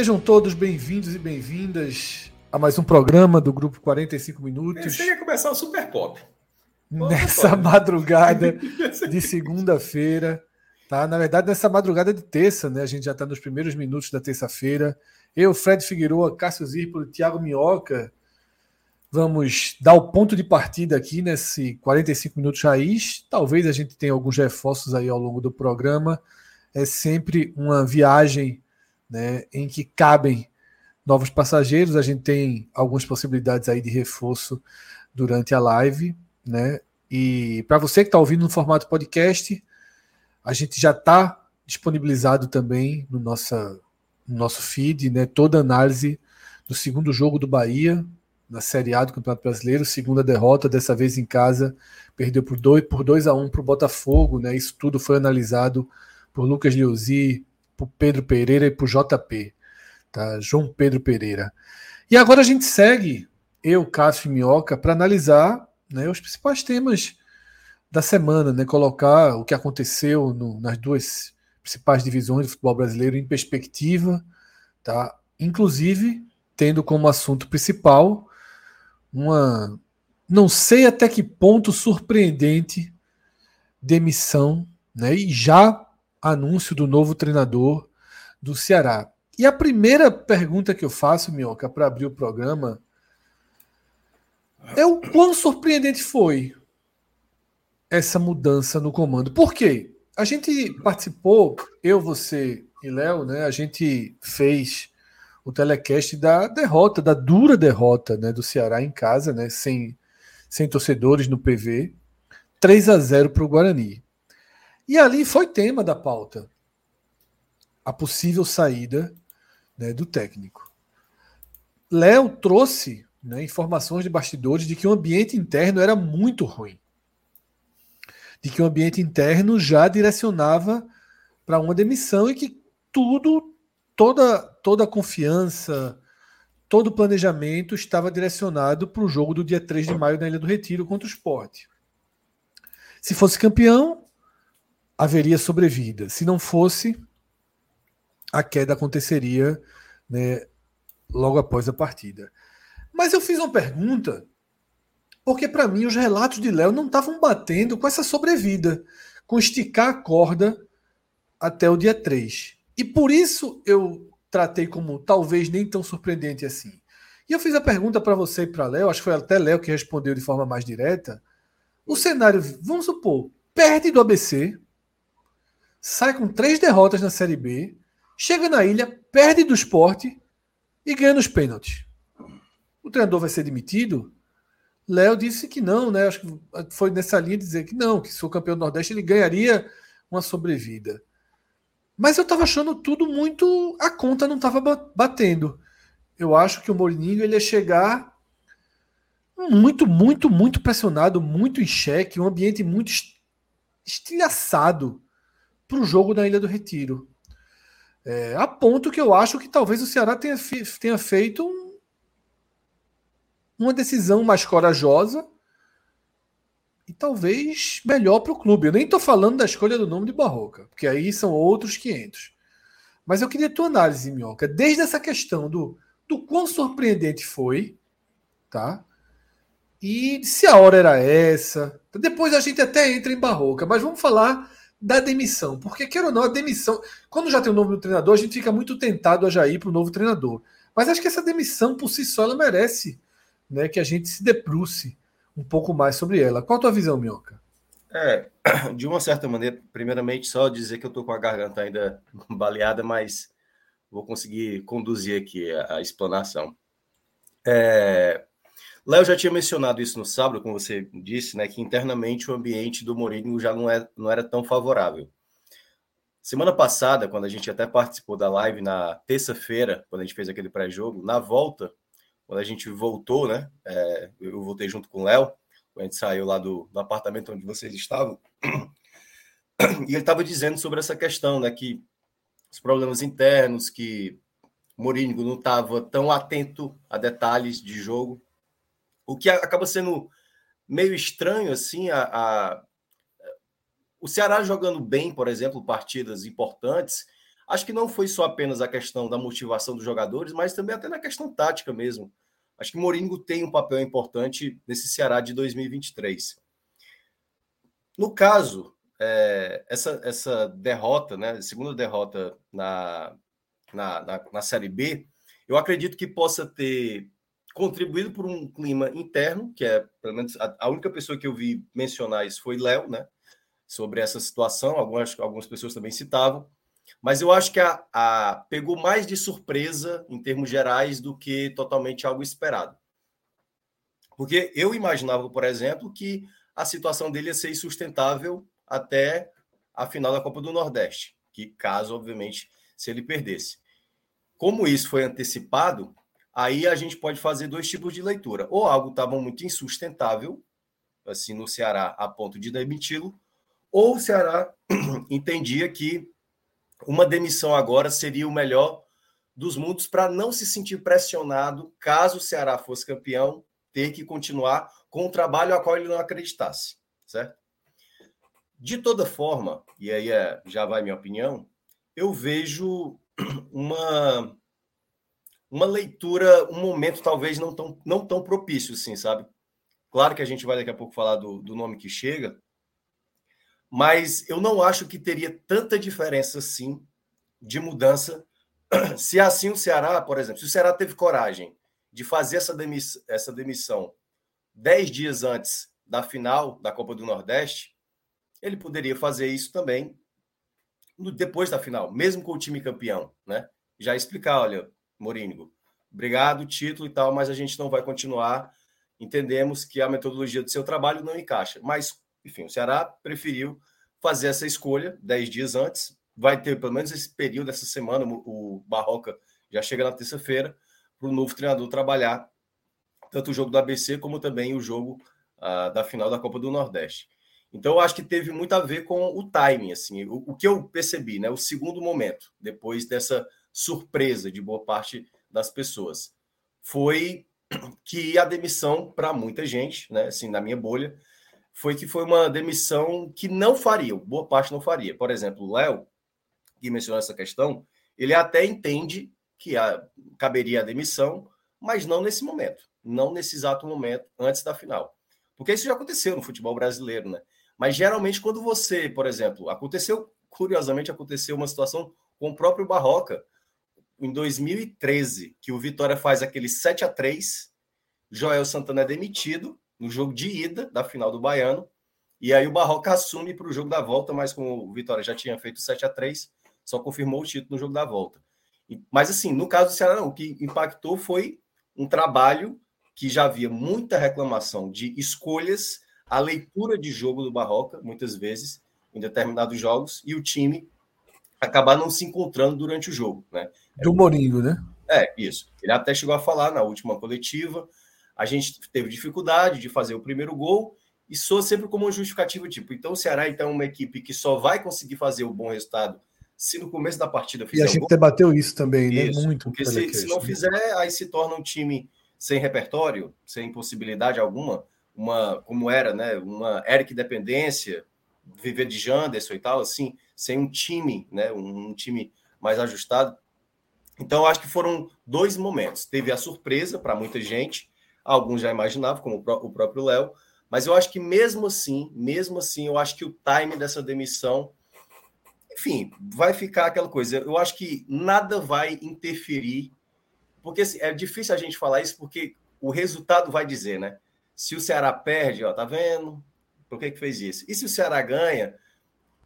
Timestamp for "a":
2.50-2.58, 12.80-12.86, 23.66-23.72, 31.96-32.02, 35.54-35.58, 40.44-40.52, 45.58-45.62, 48.94-49.04, 53.28-53.34, 62.40-62.44, 89.46-89.52, 100.16-100.24, 103.44-103.50, 112.88-112.98, 117.84-117.92, 134.82-134.88, 148.30-148.42, 151.70-151.72, 159.88-159.94, 167.54-167.60, 193.80-193.90, 208.34-208.46, 223.46-223.54, 230.46-230.56, 232.34-232.40, 236.22-236.28, 238.14-238.16, 239.26-239.30, 243.80-243.84, 246.58-246.60, 251.12-251.18, 255.52-255.76, 255.76-255.80, 267.24-267.28, 270.02-270.04, 272.38-272.44, 275.78-275.82, 286.88-286.98, 291.90-292.02, 292.02-292.64, 298.62-298.68, 320.40-320.56, 320.60-320.68, 327.60-327.84, 327.92-328.44, 336.56-336.64, 339.72-339.86, 346.66-346.74, 351.98-352.08, 365.54-365.62, 380.22-380.26, 380.70-380.74, 407.30-407.34, 409.80-409.88, 428.52-428.60, 438.18-438.24, 449.56-449.82, 450.60-450.64, 466.84-466.88, 475.86-475.88, 486.06-486.20, 496.14-496.18, 498.20-498.26, 507.64-507.70, 526.10-526.16, 541.34-541.38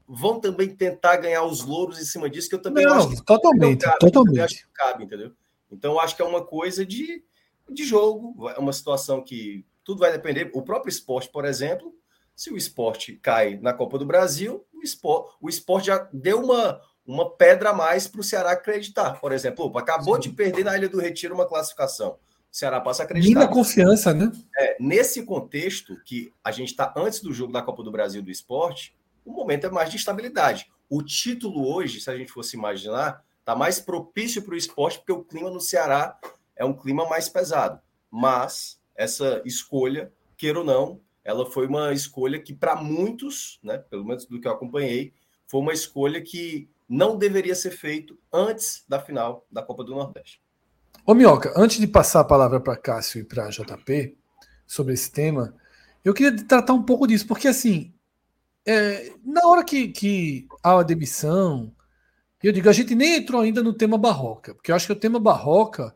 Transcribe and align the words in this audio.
vão 0.09 0.41
também 0.41 0.75
tentar 0.75 1.19
ganhar 1.19 1.45
os 1.45 1.61
louros 1.63 2.01
em 2.01 2.05
cima 2.05 2.29
disso, 2.31 2.49
que 2.49 2.55
eu 2.55 2.63
também 2.63 2.87
não, 2.87 2.97
acho 2.97 3.11
que 3.11 3.23
totalmente, 3.23 3.85
cabe, 3.85 3.99
totalmente. 3.99 4.41
acho 4.41 4.57
que 4.57 4.73
cabe, 4.73 5.05
entendeu? 5.05 5.33
Então, 5.71 5.93
eu 5.93 6.01
acho 6.01 6.17
que 6.17 6.23
é 6.23 6.25
uma 6.25 6.43
coisa 6.43 6.87
de, 6.87 7.23
de 7.69 7.85
jogo, 7.85 8.49
é 8.49 8.59
uma 8.59 8.73
situação 8.73 9.23
que 9.23 9.65
tudo 9.85 10.01
vai 10.01 10.11
depender. 10.11 10.51
O 10.55 10.63
próprio 10.63 10.89
esporte, 10.89 11.29
por 11.29 11.45
exemplo, 11.45 11.95
se 12.35 12.51
o 12.51 12.57
esporte 12.57 13.17
cai 13.17 13.59
na 13.61 13.75
Copa 13.75 13.99
do 13.99 14.07
Brasil, 14.07 14.65
o 14.73 14.83
esporte, 14.83 15.37
o 15.39 15.49
esporte 15.49 15.89
já 15.89 16.09
deu 16.13 16.43
uma, 16.43 16.81
uma 17.07 17.31
pedra 17.31 17.71
a 17.71 17.75
mais 17.75 18.09
para 18.09 18.21
o 18.23 18.25
Ceará 18.25 18.53
acreditar. 18.53 19.21
Por 19.21 19.33
exemplo, 19.33 19.67
opa, 19.67 19.81
acabou 19.81 20.15
Sim. 20.15 20.23
de 20.23 20.31
perder 20.31 20.65
na 20.65 20.77
Ilha 20.77 20.89
do 20.89 21.01
Retiro 21.01 21.35
uma 21.35 21.47
classificação. 21.47 22.19
O 22.55 22.57
Ceará 22.57 22.81
passa 22.81 23.03
a 23.03 23.05
acreditar. 23.05 23.41
Linda 23.41 23.53
confiança, 23.53 24.15
né? 24.15 24.31
É, 24.57 24.77
nesse 24.79 25.25
contexto 25.25 26.01
que 26.05 26.33
a 26.45 26.53
gente 26.53 26.69
está 26.69 26.95
antes 26.97 27.21
do 27.21 27.33
jogo 27.33 27.53
da 27.53 27.61
Copa 27.61 27.83
do 27.83 27.91
Brasil 27.91 28.23
do 28.23 28.31
esporte, 28.31 28.95
o 29.25 29.33
momento 29.33 29.67
é 29.67 29.71
mais 29.71 29.91
de 29.91 29.97
estabilidade. 29.97 30.71
O 30.89 31.03
título 31.03 31.67
hoje, 31.67 32.01
se 32.01 32.09
a 32.09 32.17
gente 32.17 32.31
fosse 32.31 32.57
imaginar, 32.57 33.25
está 33.41 33.57
mais 33.57 33.81
propício 33.81 34.41
para 34.41 34.55
o 34.55 34.57
esporte, 34.57 34.99
porque 34.99 35.11
o 35.11 35.25
clima 35.25 35.51
no 35.51 35.61
Ceará 35.61 36.17
é 36.55 36.65
um 36.65 36.73
clima 36.73 37.09
mais 37.09 37.29
pesado. 37.29 37.81
Mas 38.09 38.81
essa 38.95 39.43
escolha, 39.45 40.13
queira 40.37 40.61
ou 40.61 40.65
não, 40.65 41.01
ela 41.25 41.51
foi 41.51 41.67
uma 41.67 41.93
escolha 41.93 42.39
que, 42.39 42.55
para 42.55 42.77
muitos, 42.77 43.59
né, 43.65 43.79
pelo 43.79 44.05
menos 44.05 44.27
do 44.27 44.41
que 44.41 44.47
eu 44.47 44.53
acompanhei, 44.53 45.13
foi 45.49 45.61
uma 45.61 45.73
escolha 45.73 46.23
que 46.23 46.69
não 46.89 47.19
deveria 47.19 47.57
ser 47.57 47.73
feito 47.73 48.17
antes 48.33 48.85
da 48.89 49.01
final 49.01 49.45
da 49.51 49.61
Copa 49.61 49.83
do 49.83 49.97
Nordeste. 49.97 50.44
Ô 51.07 51.13
Minhoca, 51.13 51.53
antes 51.55 51.79
de 51.79 51.87
passar 51.87 52.21
a 52.21 52.25
palavra 52.25 52.59
para 52.59 52.79
Cássio 52.79 53.21
e 53.21 53.25
para 53.25 53.51
JP 53.51 54.17
sobre 54.67 54.95
esse 54.95 55.13
tema, 55.13 55.55
eu 56.03 56.15
queria 56.15 56.35
tratar 56.47 56.73
um 56.73 56.83
pouco 56.83 57.07
disso, 57.07 57.27
porque 57.27 57.47
assim, 57.47 57.93
é, 58.65 59.13
na 59.23 59.47
hora 59.47 59.63
que, 59.63 59.89
que 59.89 60.49
há 60.63 60.79
a 60.79 60.83
demissão, 60.83 61.71
eu 62.43 62.53
digo, 62.53 62.71
a 62.71 62.73
gente 62.73 62.95
nem 62.95 63.17
entrou 63.17 63.43
ainda 63.43 63.63
no 63.63 63.75
tema 63.75 63.99
barroca, 63.99 64.55
porque 64.55 64.71
eu 64.71 64.77
acho 64.77 64.87
que 64.87 64.93
o 64.95 64.97
tema 64.97 65.21
barroca 65.21 65.95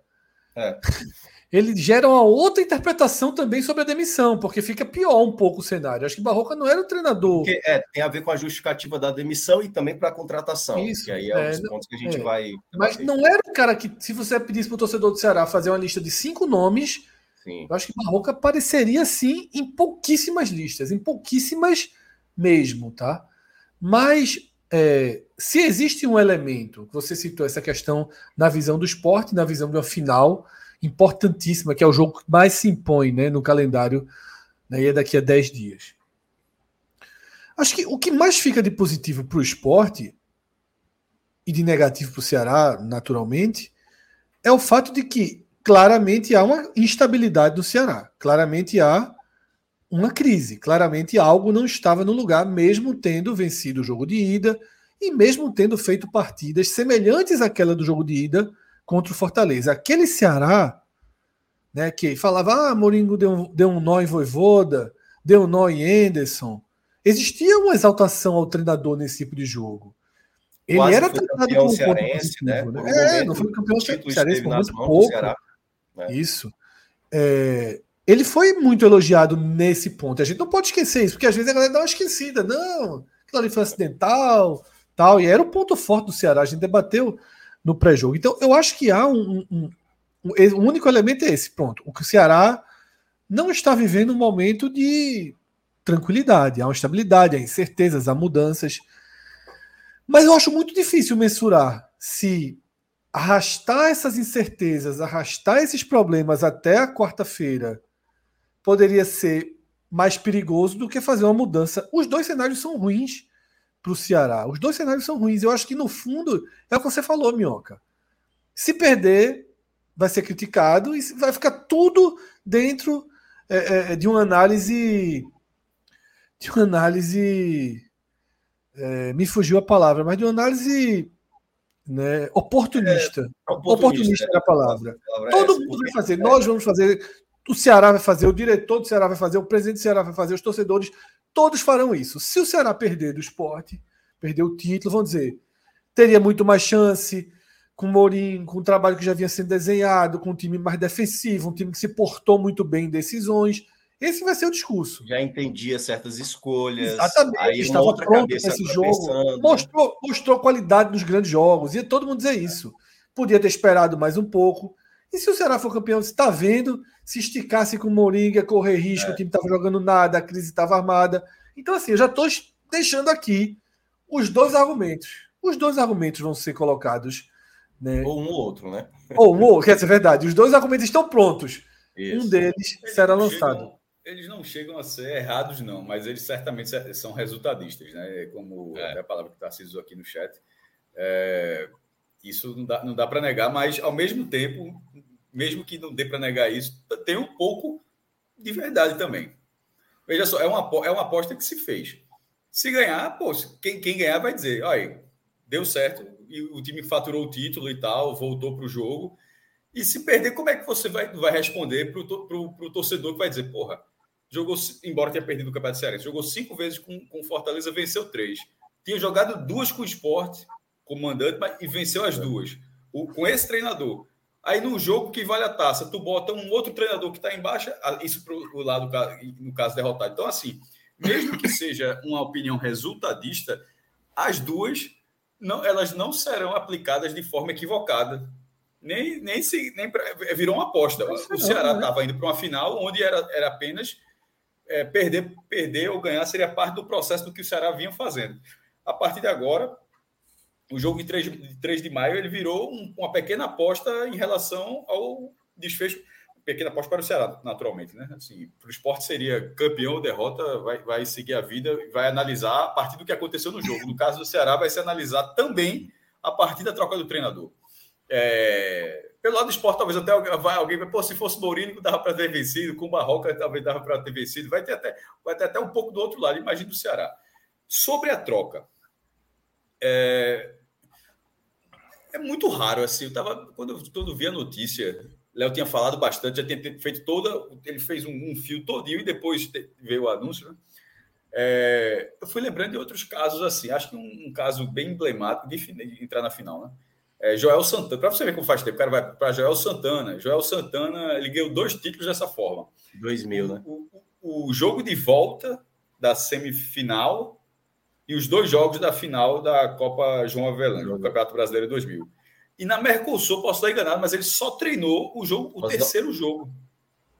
é. 0.54 0.78
ele 1.50 1.74
gera 1.74 2.06
uma 2.06 2.22
outra 2.22 2.62
interpretação 2.62 3.34
também 3.34 3.62
sobre 3.62 3.82
a 3.82 3.86
demissão, 3.86 4.38
porque 4.38 4.60
fica 4.60 4.84
pior 4.84 5.22
um 5.22 5.32
pouco 5.32 5.60
o 5.60 5.62
cenário. 5.62 6.04
Acho 6.04 6.16
que 6.16 6.22
Barroca 6.22 6.54
não 6.54 6.66
era 6.66 6.80
o 6.80 6.86
treinador. 6.86 7.38
Porque, 7.38 7.60
é, 7.64 7.82
tem 7.92 8.02
a 8.02 8.08
ver 8.08 8.22
com 8.22 8.30
a 8.30 8.36
justificativa 8.36 8.98
da 8.98 9.10
demissão 9.10 9.62
e 9.62 9.68
também 9.68 9.98
para 9.98 10.10
a 10.10 10.12
contratação. 10.12 10.78
Isso. 10.78 11.06
Que 11.06 11.12
aí 11.12 11.30
é, 11.30 11.34
é 11.34 11.46
um 11.46 11.50
dos 11.50 11.60
pontos 11.68 11.88
que 11.88 11.96
a 11.96 11.98
gente 11.98 12.18
é. 12.18 12.22
vai. 12.22 12.50
Mas 12.74 12.98
não 12.98 13.26
era 13.26 13.40
o 13.46 13.52
cara 13.54 13.74
que, 13.74 13.90
se 13.98 14.12
você 14.12 14.38
pedisse 14.38 14.68
para 14.68 14.74
o 14.74 14.78
torcedor 14.78 15.10
do 15.10 15.16
Ceará 15.16 15.46
fazer 15.46 15.70
uma 15.70 15.78
lista 15.78 16.02
de 16.02 16.10
cinco 16.10 16.46
nomes, 16.46 17.06
sim. 17.42 17.66
eu 17.68 17.74
acho 17.74 17.86
que 17.86 17.94
Barroca 17.96 18.32
apareceria 18.32 19.06
sim 19.06 19.48
em 19.54 19.64
pouquíssimas 19.70 20.50
listas, 20.50 20.92
em 20.92 20.98
pouquíssimas 20.98 21.88
mesmo, 22.36 22.90
tá? 22.90 23.24
Mas 23.80 24.38
é, 24.70 25.22
se 25.38 25.60
existe 25.60 26.06
um 26.06 26.18
elemento, 26.18 26.86
você 26.92 27.16
citou 27.16 27.46
essa 27.46 27.62
questão 27.62 28.10
na 28.36 28.50
visão 28.50 28.78
do 28.78 28.84
esporte, 28.84 29.34
na 29.34 29.46
visão 29.46 29.70
de 29.70 29.76
uma 29.76 29.82
final 29.82 30.46
importantíssima, 30.82 31.74
que 31.74 31.82
é 31.82 31.86
o 31.86 31.92
jogo 31.92 32.20
que 32.20 32.24
mais 32.28 32.52
se 32.54 32.68
impõe 32.68 33.12
né, 33.12 33.30
no 33.30 33.42
calendário, 33.42 34.06
né, 34.68 34.82
e 34.82 34.86
é 34.86 34.92
daqui 34.92 35.16
a 35.16 35.20
10 35.20 35.50
dias. 35.50 35.94
Acho 37.56 37.74
que 37.74 37.86
o 37.86 37.98
que 37.98 38.10
mais 38.10 38.38
fica 38.38 38.62
de 38.62 38.70
positivo 38.70 39.24
para 39.24 39.38
o 39.38 39.42
esporte 39.42 40.14
e 41.44 41.52
de 41.52 41.64
negativo 41.64 42.12
para 42.12 42.20
o 42.20 42.22
Ceará, 42.22 42.78
naturalmente, 42.80 43.72
é 44.44 44.52
o 44.52 44.58
fato 44.58 44.92
de 44.92 45.02
que 45.02 45.44
claramente 45.64 46.36
há 46.36 46.44
uma 46.44 46.70
instabilidade 46.76 47.56
no 47.56 47.62
Ceará. 47.62 48.10
Claramente 48.18 48.78
há 48.78 49.12
uma 49.90 50.10
crise. 50.10 50.56
Claramente 50.56 51.18
algo 51.18 51.50
não 51.50 51.64
estava 51.64 52.04
no 52.04 52.12
lugar, 52.12 52.46
mesmo 52.46 52.94
tendo 52.94 53.34
vencido 53.34 53.80
o 53.80 53.84
jogo 53.84 54.06
de 54.06 54.16
ida 54.16 54.58
e 55.00 55.10
mesmo 55.10 55.52
tendo 55.52 55.76
feito 55.76 56.10
partidas 56.10 56.70
semelhantes 56.70 57.40
àquela 57.40 57.74
do 57.74 57.84
jogo 57.84 58.04
de 58.04 58.14
ida 58.14 58.50
contra 58.88 59.12
o 59.12 59.14
Fortaleza. 59.14 59.70
Aquele 59.70 60.06
Ceará, 60.06 60.80
né, 61.74 61.90
que 61.90 62.16
falava, 62.16 62.70
ah, 62.70 62.74
Moringo 62.74 63.18
deu, 63.18 63.30
um, 63.30 63.54
deu 63.54 63.68
um 63.68 63.80
nó 63.80 64.00
em 64.00 64.06
Voivoda, 64.06 64.94
deu 65.22 65.42
um 65.42 65.46
nó 65.46 65.68
em 65.68 66.06
Anderson. 66.06 66.62
Existia 67.04 67.58
uma 67.58 67.74
exaltação 67.74 68.32
ao 68.32 68.46
treinador 68.46 68.96
nesse 68.96 69.18
tipo 69.18 69.36
de 69.36 69.44
jogo. 69.44 69.94
Ele 70.66 70.78
Quase 70.78 70.94
era 70.94 71.10
tratado 71.10 71.54
como 71.54 71.68
cearense, 71.68 72.42
né? 72.42 72.64
né? 72.64 73.18
É, 73.18 73.24
não 73.24 73.34
foi 73.34 73.52
campeão 73.52 73.78
cearense 73.78 74.42
por 74.42 74.54
muito 74.54 74.72
pouco. 74.74 75.08
Ceará, 75.08 75.36
né? 75.94 76.06
Isso. 76.10 76.50
É, 77.12 77.82
ele 78.06 78.24
foi 78.24 78.54
muito 78.54 78.86
elogiado 78.86 79.36
nesse 79.36 79.90
ponto. 79.90 80.22
A 80.22 80.24
gente 80.24 80.38
não 80.38 80.48
pode 80.48 80.68
esquecer 80.68 81.04
isso, 81.04 81.12
porque 81.12 81.26
às 81.26 81.36
vezes 81.36 81.50
a 81.50 81.54
galera 81.54 81.74
dá 81.74 81.80
uma 81.80 81.84
esquecida. 81.84 82.42
Não, 82.42 83.04
aquilo 83.26 83.42
ali 83.42 83.50
foi 83.50 83.64
acidental, 83.64 84.64
tal. 84.96 85.20
E 85.20 85.26
era 85.26 85.42
o 85.42 85.50
ponto 85.50 85.76
forte 85.76 86.06
do 86.06 86.12
Ceará. 86.12 86.40
A 86.40 86.46
gente 86.46 86.60
debateu 86.60 87.18
no 87.64 87.74
pré-jogo. 87.74 88.16
Então, 88.16 88.36
eu 88.40 88.54
acho 88.54 88.76
que 88.78 88.90
há 88.90 89.06
um, 89.06 89.44
um, 89.50 89.70
um, 90.24 90.66
único 90.66 90.88
elemento 90.88 91.24
é 91.24 91.28
esse, 91.28 91.50
pronto. 91.50 91.82
O 91.84 91.92
que 91.92 92.02
o 92.02 92.04
Ceará 92.04 92.62
não 93.28 93.50
está 93.50 93.74
vivendo 93.74 94.12
um 94.12 94.16
momento 94.16 94.70
de 94.70 95.34
tranquilidade, 95.84 96.60
há 96.60 96.66
uma 96.66 96.72
estabilidade, 96.72 97.36
há 97.36 97.38
incertezas, 97.38 98.08
há 98.08 98.14
mudanças. 98.14 98.78
Mas 100.06 100.24
eu 100.24 100.32
acho 100.32 100.50
muito 100.50 100.74
difícil 100.74 101.16
mensurar 101.16 101.88
se 101.98 102.58
arrastar 103.12 103.90
essas 103.90 104.16
incertezas, 104.16 105.00
arrastar 105.00 105.58
esses 105.58 105.82
problemas 105.82 106.44
até 106.44 106.78
a 106.78 106.92
quarta-feira 106.92 107.82
poderia 108.62 109.04
ser 109.04 109.56
mais 109.90 110.18
perigoso 110.18 110.76
do 110.76 110.88
que 110.88 111.00
fazer 111.00 111.24
uma 111.24 111.32
mudança. 111.32 111.88
Os 111.92 112.06
dois 112.06 112.26
cenários 112.26 112.60
são 112.60 112.76
ruins 112.76 113.26
para 113.82 113.92
o 113.92 113.96
Ceará. 113.96 114.46
Os 114.46 114.58
dois 114.58 114.76
cenários 114.76 115.04
são 115.04 115.18
ruins. 115.18 115.42
Eu 115.42 115.50
acho 115.50 115.66
que, 115.66 115.74
no 115.74 115.88
fundo, 115.88 116.44
é 116.70 116.76
o 116.76 116.80
que 116.80 116.90
você 116.90 117.02
falou, 117.02 117.36
Minhoca. 117.36 117.80
Se 118.54 118.74
perder, 118.74 119.48
vai 119.96 120.08
ser 120.08 120.22
criticado 120.22 120.96
e 120.96 121.00
vai 121.14 121.32
ficar 121.32 121.50
tudo 121.50 122.18
dentro 122.44 123.06
é, 123.48 123.92
é, 123.92 123.96
de 123.96 124.08
uma 124.08 124.22
análise. 124.22 125.26
De 126.38 126.50
uma 126.50 126.62
análise. 126.62 127.84
É, 128.74 129.12
me 129.12 129.26
fugiu 129.26 129.58
a 129.58 129.62
palavra, 129.62 130.04
mas 130.04 130.16
de 130.16 130.24
uma 130.24 130.30
análise 130.30 131.10
né, 131.86 132.28
oportunista. 132.34 133.22
É, 133.22 133.52
oportunista, 133.52 133.86
oportunista 133.86 134.28
é 134.32 134.36
a 134.36 134.40
palavra. 134.40 134.96
palavra 135.06 135.30
Todo 135.30 135.60
mundo 135.60 135.78
vai 135.78 135.92
fazer. 135.92 136.16
Nós 136.18 136.46
vamos 136.46 136.62
fazer. 136.62 137.00
O 137.48 137.54
Ceará 137.54 137.90
vai 137.92 138.00
fazer, 138.00 138.26
o 138.26 138.32
diretor 138.32 138.80
do 138.80 138.86
Ceará 138.86 139.08
vai 139.08 139.16
fazer, 139.16 139.38
o 139.38 139.46
presidente 139.46 139.76
do 139.76 139.82
Ceará 139.82 140.02
vai 140.02 140.12
fazer, 140.12 140.34
os 140.34 140.42
torcedores 140.42 140.90
Todos 141.32 141.60
farão 141.60 141.94
isso. 141.94 142.18
Se 142.18 142.40
o 142.40 142.46
Ceará 142.46 142.74
perder 142.74 143.14
do 143.14 143.20
esporte, 143.20 143.80
perder 144.20 144.42
o 144.42 144.56
título, 144.56 144.92
vão 144.92 145.02
dizer, 145.02 145.38
teria 145.94 146.18
muito 146.20 146.44
mais 146.44 146.62
chance 146.62 147.30
com 147.76 147.86
o 147.86 147.92
Mourinho, 147.92 148.44
com 148.44 148.58
o 148.58 148.62
trabalho 148.62 148.96
que 148.96 149.04
já 149.04 149.14
vinha 149.14 149.28
sendo 149.28 149.48
desenhado, 149.48 150.18
com 150.18 150.30
um 150.30 150.34
time 150.34 150.58
mais 150.58 150.78
defensivo, 150.78 151.48
um 151.48 151.54
time 151.54 151.70
que 151.70 151.78
se 151.78 151.88
portou 151.88 152.36
muito 152.38 152.64
bem 152.64 152.86
em 152.86 152.90
decisões. 152.90 153.64
Esse 154.00 154.24
vai 154.24 154.34
ser 154.34 154.46
o 154.46 154.50
discurso. 154.50 155.06
Já 155.06 155.20
entendia 155.20 155.78
certas 155.78 156.18
escolhas. 156.18 156.94
Exatamente. 156.94 157.38
Aí 157.38 157.60
estava 157.60 157.94
pronto 157.94 158.28
para 158.28 158.36
esse 158.36 158.64
jogo. 158.64 159.40
Mostrou, 159.40 159.96
mostrou 160.02 160.40
qualidade 160.40 160.90
nos 160.90 161.02
grandes 161.02 161.30
jogos. 161.30 161.74
Ia 161.74 161.84
todo 161.84 162.06
mundo 162.06 162.18
dizer 162.18 162.40
isso. 162.40 162.72
Podia 163.14 163.40
ter 163.40 163.48
esperado 163.48 163.98
mais 163.98 164.16
um 164.16 164.24
pouco. 164.24 164.74
E 165.12 165.18
se 165.18 165.30
o 165.30 165.34
Ceará 165.34 165.58
for 165.58 165.72
campeão, 165.72 166.02
você 166.02 166.10
está 166.10 166.30
vendo, 166.30 166.82
se 167.04 167.18
esticasse 167.18 167.78
com 167.78 167.88
o 167.88 167.90
Moringa, 167.90 168.42
correr 168.42 168.76
risco, 168.76 169.10
é. 169.10 169.12
o 169.12 169.16
time 169.16 169.28
estava 169.28 169.48
jogando 169.48 169.80
nada, 169.80 170.18
a 170.18 170.22
crise 170.22 170.48
estava 170.48 170.76
armada. 170.76 171.24
Então, 171.56 171.74
assim, 171.74 171.92
eu 171.92 171.96
já 171.96 172.06
estou 172.06 172.26
deixando 172.70 173.08
aqui 173.08 173.58
os 174.08 174.28
dois 174.28 174.54
argumentos. 174.54 175.28
Os 175.42 175.56
dois 175.56 175.78
argumentos 175.78 176.20
vão 176.20 176.34
ser 176.34 176.52
colocados. 176.52 177.30
Né? 177.80 178.02
Ou 178.04 178.20
um 178.20 178.26
ou 178.26 178.32
outro, 178.32 178.70
né? 178.70 178.88
Ou 179.16 179.34
um 179.34 179.40
ou 179.40 179.52
outro, 179.52 179.66
quer 179.66 179.74
dizer, 179.74 179.86
verdade. 179.86 180.26
Os 180.26 180.34
dois 180.34 180.52
argumentos 180.52 180.84
estão 180.84 181.08
prontos. 181.08 181.64
Isso. 181.96 182.26
Um 182.26 182.28
deles 182.28 182.78
eles 182.82 182.94
será 182.94 183.14
lançado. 183.14 183.60
Chegam, 183.60 183.78
eles 184.04 184.28
não 184.28 184.44
chegam 184.44 184.78
a 184.78 184.82
ser 184.82 185.16
errados, 185.16 185.60
não, 185.60 185.82
mas 185.82 186.06
eles 186.06 186.22
certamente 186.22 186.70
são 186.94 187.12
resultadistas, 187.12 187.92
né? 187.92 188.26
Como 188.26 188.76
é. 188.76 188.98
a 188.98 189.04
palavra 189.04 189.30
que 189.30 189.36
está 189.36 189.46
Tarcísio 189.46 189.80
aqui 189.80 189.96
no 189.96 190.04
chat. 190.04 190.32
É, 190.94 191.68
isso 192.22 192.56
não 192.56 192.64
dá, 192.64 192.84
não 192.84 192.94
dá 192.94 193.06
para 193.06 193.20
negar, 193.20 193.52
mas 193.52 193.78
ao 193.80 193.92
mesmo 193.92 194.26
tempo, 194.26 194.80
mesmo 195.38 195.64
que 195.64 195.78
não 195.78 195.94
dê 195.94 196.04
para 196.04 196.18
negar 196.18 196.50
isso, 196.50 196.84
tem 197.06 197.16
um 197.16 197.36
pouco 197.36 197.80
de 198.36 198.50
verdade 198.50 198.98
também. 198.98 199.32
Veja 200.04 200.26
só, 200.26 200.40
é 200.40 200.46
uma, 200.48 200.68
é 200.84 200.90
uma 200.90 201.02
aposta 201.02 201.36
que 201.36 201.44
se 201.44 201.54
fez. 201.58 201.96
Se 202.50 202.72
ganhar, 202.72 203.16
pô, 203.16 203.30
quem, 203.62 203.80
quem 203.80 203.96
ganhar 203.96 204.18
vai 204.18 204.34
dizer, 204.34 204.64
olha, 204.64 205.00
deu 205.46 205.64
certo, 205.64 206.04
e 206.28 206.42
o 206.42 206.60
time 206.60 206.82
faturou 206.82 207.24
o 207.24 207.30
título 207.30 207.70
e 207.70 207.78
tal, 207.78 208.16
voltou 208.16 208.56
para 208.56 208.64
o 208.64 208.68
jogo. 208.68 209.16
E 209.72 209.84
se 209.84 210.04
perder, 210.04 210.32
como 210.32 210.50
é 210.50 210.56
que 210.56 210.66
você 210.66 210.88
vai, 210.88 211.12
vai 211.12 211.30
responder 211.30 211.92
para 211.92 212.00
o 212.00 212.72
torcedor 212.72 213.12
que 213.12 213.18
vai 213.18 213.28
dizer, 213.28 213.44
porra, 213.52 213.80
jogou, 214.28 214.56
embora 214.82 215.12
tenha 215.12 215.24
perdido 215.24 215.50
o 215.50 215.52
Campeonato 215.52 215.78
Cearense, 215.78 216.02
jogou 216.02 216.24
cinco 216.24 216.56
vezes 216.56 216.80
com, 216.80 216.98
com 217.06 217.22
Fortaleza, 217.22 217.70
venceu 217.70 218.10
três. 218.10 218.40
Tinha 218.84 218.98
jogado 218.98 219.46
duas 219.46 219.70
com 219.70 219.82
o 219.82 219.84
esporte, 219.84 220.44
comandante, 220.84 221.38
mas, 221.38 221.56
e 221.60 221.68
venceu 221.68 222.04
as 222.04 222.18
duas. 222.18 222.58
O, 222.92 223.06
com 223.06 223.24
esse 223.24 223.46
treinador. 223.46 224.07
Aí 224.44 224.60
no 224.60 224.78
jogo 224.78 225.10
que 225.10 225.24
vale 225.24 225.44
a 225.44 225.52
taça, 225.52 225.90
tu 225.90 226.00
bota 226.00 226.32
um 226.32 226.50
outro 226.50 226.72
treinador 226.72 227.10
que 227.10 227.18
está 227.18 227.34
embaixo, 227.34 227.70
isso 228.02 228.24
para 228.24 228.34
o 228.34 228.62
lado, 228.62 228.90
no 229.38 229.52
caso, 229.52 229.74
derrotado. 229.74 230.12
Então, 230.12 230.26
assim, 230.26 230.60
mesmo 230.98 231.36
que 231.36 231.48
seja 231.48 232.00
uma 232.04 232.20
opinião 232.22 232.56
resultadista, 232.56 233.60
as 234.14 234.38
duas 234.38 234.90
não, 235.40 235.64
elas 235.64 235.92
não 235.92 236.12
serão 236.12 236.54
aplicadas 236.54 237.14
de 237.14 237.22
forma 237.22 237.52
equivocada. 237.52 238.28
Nem, 238.80 239.20
nem 239.20 239.42
se 239.42 239.72
nem 239.76 239.90
pra, 239.90 240.02
virou 240.34 240.54
uma 240.54 240.68
aposta. 240.68 241.04
O 241.04 241.38
Ceará 241.38 241.72
estava 241.72 242.00
né? 242.00 242.04
indo 242.04 242.14
para 242.18 242.28
uma 242.28 242.36
final 242.36 242.82
onde 242.82 243.02
era, 243.02 243.26
era 243.32 243.48
apenas 243.48 243.96
é, 244.68 244.84
perder, 244.84 245.34
perder 245.48 245.90
ou 245.90 246.00
ganhar 246.00 246.24
seria 246.26 246.48
parte 246.48 246.74
do 246.74 246.84
processo 246.84 247.24
do 247.24 247.32
que 247.32 247.40
o 247.40 247.44
Ceará 247.44 247.70
vinha 247.72 247.92
fazendo. 247.92 248.40
A 248.84 248.92
partir 248.92 249.20
de 249.20 249.26
agora, 249.26 249.76
o 250.70 250.78
jogo 250.78 250.98
de 250.98 251.04
3, 251.04 251.24
de 251.24 251.60
3 251.60 251.82
de 251.82 251.90
maio 251.90 252.16
ele 252.16 252.28
virou 252.28 252.72
um, 252.72 252.94
uma 252.96 253.10
pequena 253.10 253.44
aposta 253.44 254.08
em 254.08 254.16
relação 254.16 254.84
ao 254.88 255.32
desfecho. 255.56 256.00
Pequena 256.44 256.70
aposta 256.70 256.88
para 256.88 257.00
o 257.00 257.04
Ceará, 257.04 257.40
naturalmente. 257.44 257.94
Né? 257.94 258.08
Assim, 258.16 258.50
para 258.58 258.68
o 258.68 258.70
esporte 258.70 259.04
seria 259.04 259.54
campeão 259.54 259.94
ou 259.94 260.00
derrota, 260.00 260.58
vai, 260.60 260.78
vai 260.78 261.04
seguir 261.04 261.34
a 261.34 261.42
vida, 261.42 261.76
vai 261.92 262.08
analisar 262.08 262.64
a 262.64 262.68
partir 262.68 262.96
do 262.96 263.04
que 263.04 263.12
aconteceu 263.12 263.52
no 263.52 263.60
jogo. 263.60 263.86
No 263.86 263.94
caso 263.94 264.18
do 264.18 264.24
Ceará, 264.24 264.56
vai 264.56 264.70
se 264.70 264.78
analisar 264.78 265.34
também 265.34 265.92
a 266.22 266.32
partir 266.32 266.64
da 266.64 266.72
troca 266.72 266.96
do 266.96 267.06
treinador. 267.06 267.52
É, 268.08 269.10
pelo 269.20 269.34
lado 269.34 269.46
do 269.46 269.50
esporte, 269.50 269.78
talvez 269.78 269.96
até 269.96 270.12
vai, 270.38 270.56
alguém 270.56 270.78
vai, 270.78 270.88
pô, 270.88 271.02
se 271.02 271.14
fosse 271.14 271.38
Mourinho, 271.38 271.82
dava 271.82 271.98
para 271.98 272.14
ter 272.14 272.30
vencido, 272.30 272.74
com 272.76 272.86
o 272.86 272.90
Barroca 272.90 273.36
talvez 273.36 273.62
dava 273.62 273.80
para 273.80 274.02
ter 274.02 274.12
vencido, 274.12 274.48
vai 274.48 274.62
ter, 274.62 274.72
até, 274.72 274.96
vai 275.24 275.36
ter 275.36 275.44
até 275.44 275.58
um 275.60 275.68
pouco 275.68 275.92
do 275.92 276.00
outro 276.00 276.20
lado, 276.20 276.38
imagina 276.38 276.70
do 276.70 276.74
Ceará. 276.74 277.14
Sobre 277.66 278.10
a 278.10 278.16
troca, 278.16 278.66
é, 279.82 280.54
é 282.12 282.18
muito 282.18 282.48
raro, 282.48 282.82
assim, 282.82 283.04
eu 283.04 283.12
tava, 283.12 283.46
quando 283.54 283.72
eu, 283.72 283.82
quando 283.92 284.10
eu 284.10 284.16
vi 284.16 284.26
a 284.26 284.32
notícia, 284.32 285.08
Léo 285.34 285.52
tinha 285.52 285.66
falado 285.66 285.96
bastante, 285.98 286.38
já 286.38 286.46
tinha 286.46 286.78
feito 286.80 287.04
toda, 287.04 287.30
ele 287.64 287.78
fez 287.78 288.04
um, 288.04 288.32
um 288.32 288.36
fio 288.36 288.64
todinho 288.64 289.00
e 289.00 289.04
depois 289.04 289.50
veio 289.80 290.04
o 290.04 290.08
anúncio, 290.08 290.48
né? 290.48 290.56
É, 291.30 292.14
eu 292.20 292.26
fui 292.26 292.40
lembrando 292.40 292.72
de 292.72 292.78
outros 292.78 293.04
casos 293.04 293.42
assim, 293.42 293.70
acho 293.70 293.90
que 293.90 293.96
um, 293.96 294.28
um 294.28 294.32
caso 294.32 294.66
bem 294.66 294.92
emblemático 294.92 295.48
de, 295.48 295.56
de 295.56 296.02
entrar 296.02 296.22
na 296.22 296.30
final, 296.30 296.62
né? 296.62 296.70
É, 297.20 297.36
Joel 297.36 297.64
Santana, 297.64 298.00
para 298.00 298.10
você 298.10 298.24
ver 298.24 298.32
como 298.32 298.46
faz 298.46 298.62
tempo, 298.62 298.76
o 298.76 298.78
cara 298.78 298.90
vai 298.90 299.16
para 299.16 299.32
Joel 299.32 299.54
Santana. 299.56 300.18
Joel 300.20 300.40
Santana, 300.40 301.14
ele 301.14 301.28
ganhou 301.30 301.50
dois 301.50 301.74
títulos 301.74 302.06
dessa 302.06 302.28
forma. 302.28 302.68
2000, 303.00 303.48
né? 303.48 303.62
O, 303.64 303.88
o, 304.22 304.48
o, 304.48 304.54
jogo 304.54 304.82
de 304.82 304.94
volta 304.94 305.60
da 305.98 306.14
semifinal 306.14 307.37
e 308.08 308.14
os 308.14 308.26
dois 308.26 308.48
jogos 308.48 308.78
da 308.78 308.92
final 308.92 309.42
da 309.42 309.68
Copa 309.68 310.26
João 310.26 310.48
Avelange, 310.48 310.86
do 310.86 310.98
Campeonato 310.98 311.34
Brasileiro 311.34 311.68
2000. 311.68 312.08
E 312.58 312.64
na 312.64 312.80
Mercosul, 312.80 313.42
posso 313.42 313.60
estar 313.60 313.70
enganado, 313.70 314.00
mas 314.00 314.12
ele 314.12 314.22
só 314.22 314.52
treinou 314.52 315.12
o 315.14 315.26
jogo, 315.26 315.52
o 315.54 315.68
terceiro 315.68 316.12
jogo. 316.12 316.50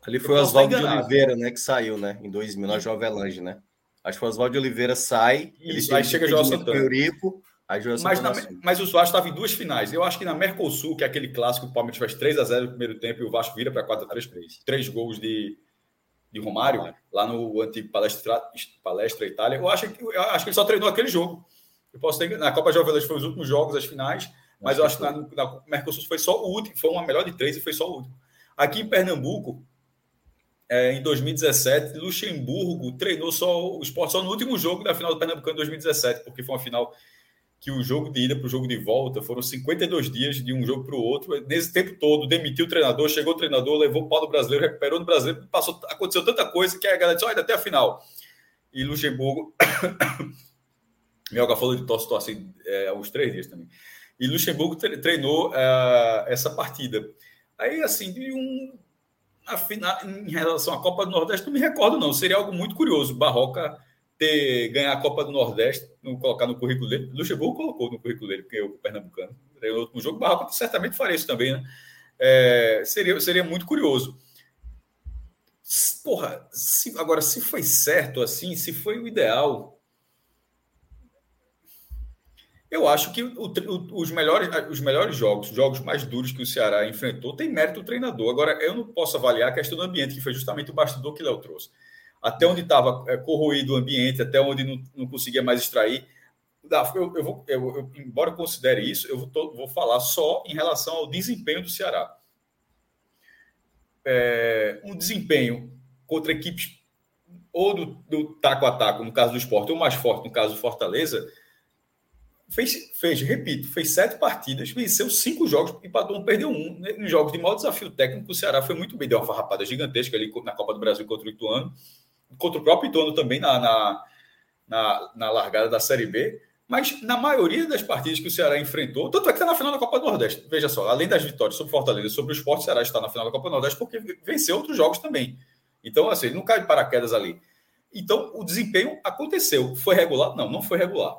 Ali 0.02 0.18
foi 0.18 0.36
o 0.36 0.42
Oswaldo 0.42 0.76
de 0.76 0.82
Oliveira, 0.82 1.36
né, 1.36 1.50
que 1.50 1.60
saiu, 1.60 1.98
né, 1.98 2.18
em 2.22 2.30
2000, 2.30 2.66
na 2.66 2.78
João 2.78 2.96
Avelange, 2.96 3.40
né? 3.40 3.58
Acho 4.02 4.18
que 4.18 4.24
o 4.24 4.28
Oswaldo 4.28 4.52
de 4.52 4.58
Oliveira 4.58 4.96
sai, 4.96 5.52
Isso, 5.60 5.90
ele 5.90 5.98
aí 5.98 6.04
chega 6.04 6.26
Joel 6.26 6.44
Santana. 6.44 6.78
Eurico, 6.78 7.42
mas, 8.02 8.22
na, 8.22 8.32
mas 8.64 8.80
o 8.80 8.86
Vasco 8.86 9.08
estava 9.08 9.28
em 9.28 9.34
duas 9.34 9.52
finais. 9.52 9.92
Eu 9.92 10.02
acho 10.02 10.18
que 10.18 10.24
na 10.24 10.32
Mercosul, 10.32 10.96
que 10.96 11.04
é 11.04 11.06
aquele 11.06 11.28
clássico, 11.28 11.66
o 11.66 11.72
Palmeiras 11.72 11.98
faz 11.98 12.14
3 12.14 12.38
a 12.38 12.44
0 12.44 12.62
no 12.62 12.70
primeiro 12.70 12.98
tempo 12.98 13.20
e 13.20 13.24
o 13.24 13.30
Vasco 13.30 13.54
vira 13.54 13.70
para 13.70 13.84
4 13.84 14.06
a 14.06 14.08
3 14.08 14.26
três, 14.26 14.58
três 14.64 14.88
gols 14.88 15.20
de, 15.20 15.58
de 16.30 16.40
Romário, 16.40 16.94
lá 17.12 17.26
no 17.26 17.62
antigo 17.62 17.90
Palestra, 17.90 18.42
Palestra 18.82 19.26
Itália. 19.26 19.56
Eu 19.56 19.68
acho, 19.68 19.88
que, 19.88 20.02
eu 20.02 20.22
acho 20.22 20.44
que 20.44 20.50
ele 20.50 20.54
só 20.54 20.64
treinou 20.64 20.88
aquele 20.88 21.08
jogo. 21.08 21.44
Eu 21.92 21.98
posso 21.98 22.18
ter, 22.18 22.36
na 22.38 22.52
Copa 22.52 22.72
Jovem 22.72 23.00
foi 23.00 23.16
os 23.16 23.24
últimos 23.24 23.48
jogos, 23.48 23.74
as 23.74 23.84
finais, 23.84 24.30
mas 24.60 24.78
eu 24.78 24.84
acho 24.84 24.98
que 24.98 25.02
na, 25.02 25.12
na 25.12 25.62
Mercosul 25.66 26.04
foi 26.04 26.18
só 26.18 26.44
o 26.44 26.50
último, 26.52 26.76
foi 26.76 26.90
uma 26.90 27.06
melhor 27.06 27.24
de 27.24 27.32
três 27.32 27.56
e 27.56 27.60
foi 27.60 27.72
só 27.72 27.88
o 27.88 27.96
último. 27.96 28.18
Aqui 28.56 28.80
em 28.80 28.88
Pernambuco, 28.88 29.64
é, 30.68 30.92
em 30.92 31.02
2017, 31.02 31.98
Luxemburgo 31.98 32.92
treinou 32.98 33.32
só 33.32 33.78
o 33.78 33.82
esporte 33.82 34.12
só 34.12 34.22
no 34.22 34.28
último 34.28 34.58
jogo 34.58 34.84
da 34.84 34.94
final 34.94 35.14
do 35.14 35.18
Pernambucano 35.18 35.54
em 35.54 35.56
2017, 35.56 36.24
porque 36.24 36.42
foi 36.42 36.56
uma 36.56 36.62
final 36.62 36.94
que 37.60 37.70
o 37.70 37.82
jogo 37.82 38.10
de 38.10 38.24
ida 38.24 38.36
para 38.36 38.46
o 38.46 38.48
jogo 38.48 38.68
de 38.68 38.76
volta 38.76 39.20
foram 39.20 39.42
52 39.42 40.10
dias 40.10 40.36
de 40.36 40.52
um 40.52 40.64
jogo 40.64 40.84
para 40.84 40.94
o 40.94 41.00
outro. 41.00 41.44
Nesse 41.46 41.72
tempo 41.72 41.98
todo, 41.98 42.26
demitiu 42.28 42.66
o 42.66 42.68
treinador, 42.68 43.08
chegou 43.08 43.34
o 43.34 43.36
treinador, 43.36 43.76
levou 43.78 44.02
o 44.02 44.08
pau 44.08 44.20
do 44.20 44.28
brasileiro, 44.28 44.64
recuperou 44.64 45.00
no 45.00 45.04
brasileiro, 45.04 45.46
passou, 45.48 45.80
aconteceu 45.88 46.24
tanta 46.24 46.44
coisa 46.46 46.78
que 46.78 46.86
a 46.86 46.96
galera 46.96 47.14
disse: 47.14 47.26
olha, 47.26 47.40
até 47.40 47.54
a 47.54 47.58
final. 47.58 48.02
E 48.72 48.84
Luxemburgo. 48.84 49.54
Melga 51.30 51.56
falou 51.56 51.76
de 51.76 51.84
tosse, 51.84 52.08
tosse 52.08 52.48
é, 52.64 52.88
há 52.88 52.94
uns 52.94 53.10
três 53.10 53.32
dias 53.32 53.46
também. 53.46 53.68
E 54.18 54.26
Luxemburgo 54.26 54.76
treinou 54.76 55.50
uh, 55.50 56.24
essa 56.26 56.50
partida. 56.50 57.08
Aí, 57.58 57.82
assim, 57.82 58.12
de 58.12 58.32
um. 58.32 58.78
Afinal, 59.46 59.98
em 60.04 60.30
relação 60.30 60.74
à 60.74 60.82
Copa 60.82 61.06
do 61.06 61.10
Nordeste, 61.10 61.46
não 61.46 61.52
me 61.52 61.60
recordo, 61.60 61.98
não. 61.98 62.12
Seria 62.12 62.36
algo 62.36 62.52
muito 62.52 62.74
curioso. 62.74 63.14
Barroca 63.14 63.78
ter 64.18 64.68
ganhar 64.70 64.92
a 64.92 65.00
Copa 65.00 65.24
do 65.24 65.30
Nordeste, 65.30 65.88
não 66.02 66.18
colocar 66.18 66.46
no 66.46 66.58
currículo 66.58 66.90
dele. 66.90 67.10
Luxemburgo 67.14 67.54
colocou 67.56 67.90
no 67.90 68.00
currículo 68.00 68.28
dele, 68.28 68.42
porque 68.42 68.56
eu, 68.56 68.66
o 68.66 68.78
Pernambucano, 68.78 69.34
no 69.62 69.80
último 69.80 70.00
jogo, 70.00 70.18
Barroca 70.18 70.52
certamente 70.52 70.96
faria 70.96 71.14
isso 71.14 71.26
também, 71.26 71.52
né? 71.52 71.62
É, 72.18 72.82
seria, 72.84 73.18
seria 73.20 73.44
muito 73.44 73.64
curioso. 73.64 74.18
Porra, 76.02 76.48
se, 76.50 76.98
agora, 76.98 77.20
se 77.20 77.40
foi 77.40 77.62
certo 77.62 78.20
assim, 78.20 78.56
se 78.56 78.72
foi 78.72 78.98
o 78.98 79.06
ideal, 79.06 79.80
eu 82.70 82.88
acho 82.88 83.12
que 83.12 83.22
o, 83.22 83.34
o, 83.36 84.00
os, 84.00 84.10
melhores, 84.10 84.48
os 84.68 84.80
melhores 84.80 85.14
jogos, 85.14 85.50
os 85.50 85.56
jogos 85.56 85.80
mais 85.80 86.04
duros 86.04 86.32
que 86.32 86.42
o 86.42 86.46
Ceará 86.46 86.88
enfrentou, 86.88 87.36
tem 87.36 87.52
mérito 87.52 87.80
do 87.80 87.86
treinador. 87.86 88.30
Agora, 88.30 88.58
eu 88.62 88.74
não 88.74 88.86
posso 88.88 89.16
avaliar 89.16 89.50
a 89.50 89.54
questão 89.54 89.78
do 89.78 89.84
ambiente, 89.84 90.14
que 90.14 90.20
foi 90.20 90.32
justamente 90.32 90.70
o 90.70 90.74
bastidor 90.74 91.14
que 91.14 91.22
Léo 91.22 91.38
trouxe 91.38 91.70
até 92.22 92.46
onde 92.46 92.62
estava 92.62 93.04
é, 93.08 93.16
corroído 93.16 93.74
o 93.74 93.76
ambiente, 93.76 94.22
até 94.22 94.40
onde 94.40 94.64
não, 94.64 94.82
não 94.94 95.06
conseguia 95.06 95.42
mais 95.42 95.60
extrair. 95.60 96.06
Eu, 96.94 97.16
eu 97.16 97.24
vou, 97.24 97.44
eu, 97.48 97.76
eu, 97.76 97.90
embora 97.96 98.30
eu 98.30 98.36
considere 98.36 98.82
isso, 98.82 99.08
eu 99.08 99.18
vou, 99.18 99.54
vou, 99.54 99.68
falar 99.68 100.00
só 100.00 100.42
em 100.46 100.54
relação 100.54 100.94
ao 100.94 101.06
desempenho 101.08 101.62
do 101.62 101.68
Ceará. 101.68 102.14
É, 104.04 104.80
um 104.84 104.96
desempenho 104.96 105.72
contra 106.06 106.32
equipes 106.32 106.78
ou 107.52 107.74
do, 107.74 107.86
do 108.08 108.34
taco 108.34 108.66
a 108.66 108.76
taco, 108.76 109.04
no 109.04 109.12
caso 109.12 109.32
do 109.32 109.38
esporte, 109.38 109.72
ou 109.72 109.78
mais 109.78 109.94
forte, 109.94 110.26
no 110.26 110.32
caso 110.32 110.54
do 110.54 110.60
Fortaleza, 110.60 111.26
fez, 112.50 112.92
fez, 112.98 113.20
repito, 113.22 113.68
fez 113.68 113.90
sete 113.90 114.18
partidas, 114.18 114.70
venceu 114.70 115.08
cinco 115.08 115.46
jogos, 115.46 115.74
empatou 115.82 116.18
um, 116.18 116.24
perdeu 116.24 116.50
um. 116.50 116.82
Em 116.86 117.08
jogos 117.08 117.32
de 117.32 117.38
maior 117.38 117.54
desafio 117.54 117.90
técnico, 117.90 118.30
o 118.30 118.34
Ceará 118.34 118.62
foi 118.62 118.74
muito 118.74 118.96
bem, 118.96 119.08
deu 119.08 119.18
uma 119.18 119.26
farrapada 119.26 119.64
gigantesca 119.64 120.16
ali 120.16 120.30
na 120.44 120.52
Copa 120.52 120.74
do 120.74 120.80
Brasil 120.80 121.06
contra 121.06 121.26
o 121.26 121.30
Ituano 121.30 121.72
contra 122.36 122.60
o 122.60 122.64
próprio 122.64 122.88
Ituano 122.88 123.14
também 123.14 123.40
na, 123.40 123.58
na, 123.58 124.04
na, 124.68 125.10
na, 125.14 125.30
largada 125.30 125.68
da 125.68 125.80
Série 125.80 126.06
B. 126.06 126.40
Mas 126.66 127.00
na 127.02 127.16
maioria 127.16 127.66
das 127.66 127.82
partidas 127.82 128.20
que 128.20 128.28
o 128.28 128.30
Ceará 128.30 128.58
enfrentou, 128.58 129.10
tanto 129.10 129.28
é 129.28 129.32
que 129.32 129.38
está 129.38 129.46
na 129.46 129.54
final 129.54 129.72
da 129.72 129.78
Copa 129.78 129.98
do 129.98 130.06
Nordeste. 130.06 130.46
Veja 130.50 130.68
só, 130.68 130.88
além 130.88 131.08
das 131.08 131.22
vitórias 131.22 131.56
sobre 131.56 131.70
Fortaleza, 131.70 132.10
sobre 132.10 132.32
o 132.32 132.36
Esporte, 132.36 132.60
o 132.60 132.64
Ceará 132.64 132.82
está 132.82 133.00
na 133.00 133.08
final 133.08 133.24
da 133.24 133.32
Copa 133.32 133.48
do 133.48 133.52
Nordeste 133.52 133.78
porque 133.78 133.98
venceu 134.22 134.56
outros 134.56 134.76
jogos 134.76 134.98
também. 134.98 135.38
Então, 135.82 136.10
assim, 136.10 136.30
não 136.30 136.44
cai 136.44 136.60
de 136.60 136.66
paraquedas 136.66 137.14
ali. 137.14 137.40
Então, 137.94 138.32
o 138.34 138.44
desempenho 138.44 138.98
aconteceu. 139.02 139.74
Foi 139.76 139.94
regular? 139.94 140.36
Não, 140.36 140.50
não 140.50 140.60
foi 140.60 140.76
regular. 140.76 141.16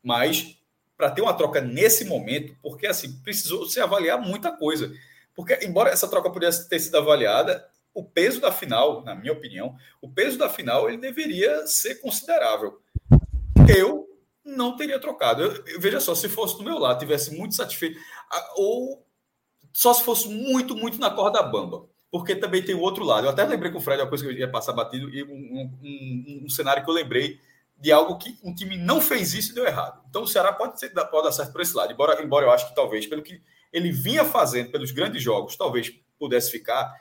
Mas 0.00 0.56
para 0.96 1.10
ter 1.10 1.22
uma 1.22 1.34
troca 1.34 1.60
nesse 1.60 2.04
momento, 2.04 2.56
porque 2.62 2.86
assim, 2.86 3.20
precisou 3.22 3.66
se 3.66 3.80
avaliar 3.80 4.20
muita 4.20 4.52
coisa. 4.52 4.92
Porque, 5.34 5.58
embora 5.62 5.90
essa 5.90 6.06
troca 6.06 6.30
pudesse 6.30 6.68
ter 6.68 6.78
sido 6.78 6.96
avaliada, 6.96 7.66
o 7.94 8.04
peso 8.04 8.40
da 8.40 8.50
final, 8.50 9.02
na 9.04 9.14
minha 9.14 9.32
opinião, 9.32 9.76
o 10.02 10.08
peso 10.08 10.36
da 10.36 10.48
final 10.48 10.88
ele 10.88 10.98
deveria 10.98 11.64
ser 11.66 11.94
considerável. 11.96 12.82
Eu 13.68 14.08
não 14.44 14.76
teria 14.76 15.00
trocado. 15.00 15.42
Eu, 15.42 15.80
veja 15.80 16.00
só, 16.00 16.14
se 16.14 16.28
fosse 16.28 16.58
do 16.58 16.64
meu 16.64 16.78
lado, 16.78 16.98
tivesse 16.98 17.34
muito 17.34 17.54
satisfeito, 17.54 17.98
ou 18.56 19.06
só 19.72 19.94
se 19.94 20.02
fosse 20.02 20.28
muito, 20.28 20.76
muito 20.76 20.98
na 20.98 21.10
corda 21.10 21.42
bamba. 21.42 21.86
Porque 22.10 22.34
também 22.36 22.62
tem 22.62 22.74
o 22.74 22.80
outro 22.80 23.04
lado. 23.04 23.26
Eu 23.26 23.30
até 23.30 23.44
lembrei 23.44 23.72
com 23.72 23.78
o 23.78 23.80
Fred 23.80 24.02
uma 24.02 24.08
coisa 24.08 24.24
que 24.24 24.30
eu 24.30 24.36
ia 24.36 24.50
passar 24.50 24.72
batido, 24.72 25.08
e 25.08 25.22
um, 25.24 25.72
um, 25.82 26.44
um, 26.44 26.48
cenário 26.48 26.84
que 26.84 26.90
eu 26.90 26.94
lembrei 26.94 27.40
de 27.76 27.90
algo 27.90 28.18
que 28.18 28.38
um 28.42 28.54
time 28.54 28.76
não 28.76 29.00
fez 29.00 29.34
isso 29.34 29.52
e 29.52 29.54
deu 29.54 29.66
errado. 29.66 30.00
Então 30.08 30.22
o 30.22 30.28
Ceará 30.28 30.52
pode, 30.52 30.78
ser, 30.78 30.90
pode 30.90 31.24
dar 31.24 31.32
certo 31.32 31.52
por 31.52 31.60
esse 31.60 31.76
lado. 31.76 31.92
Embora, 31.92 32.22
embora 32.22 32.46
eu 32.46 32.50
acho 32.50 32.68
que 32.68 32.74
talvez, 32.74 33.06
pelo 33.06 33.22
que 33.22 33.40
ele 33.72 33.90
vinha 33.90 34.24
fazendo 34.24 34.70
pelos 34.70 34.92
grandes 34.92 35.22
jogos, 35.22 35.56
talvez 35.56 35.92
pudesse 36.18 36.50
ficar. 36.50 36.92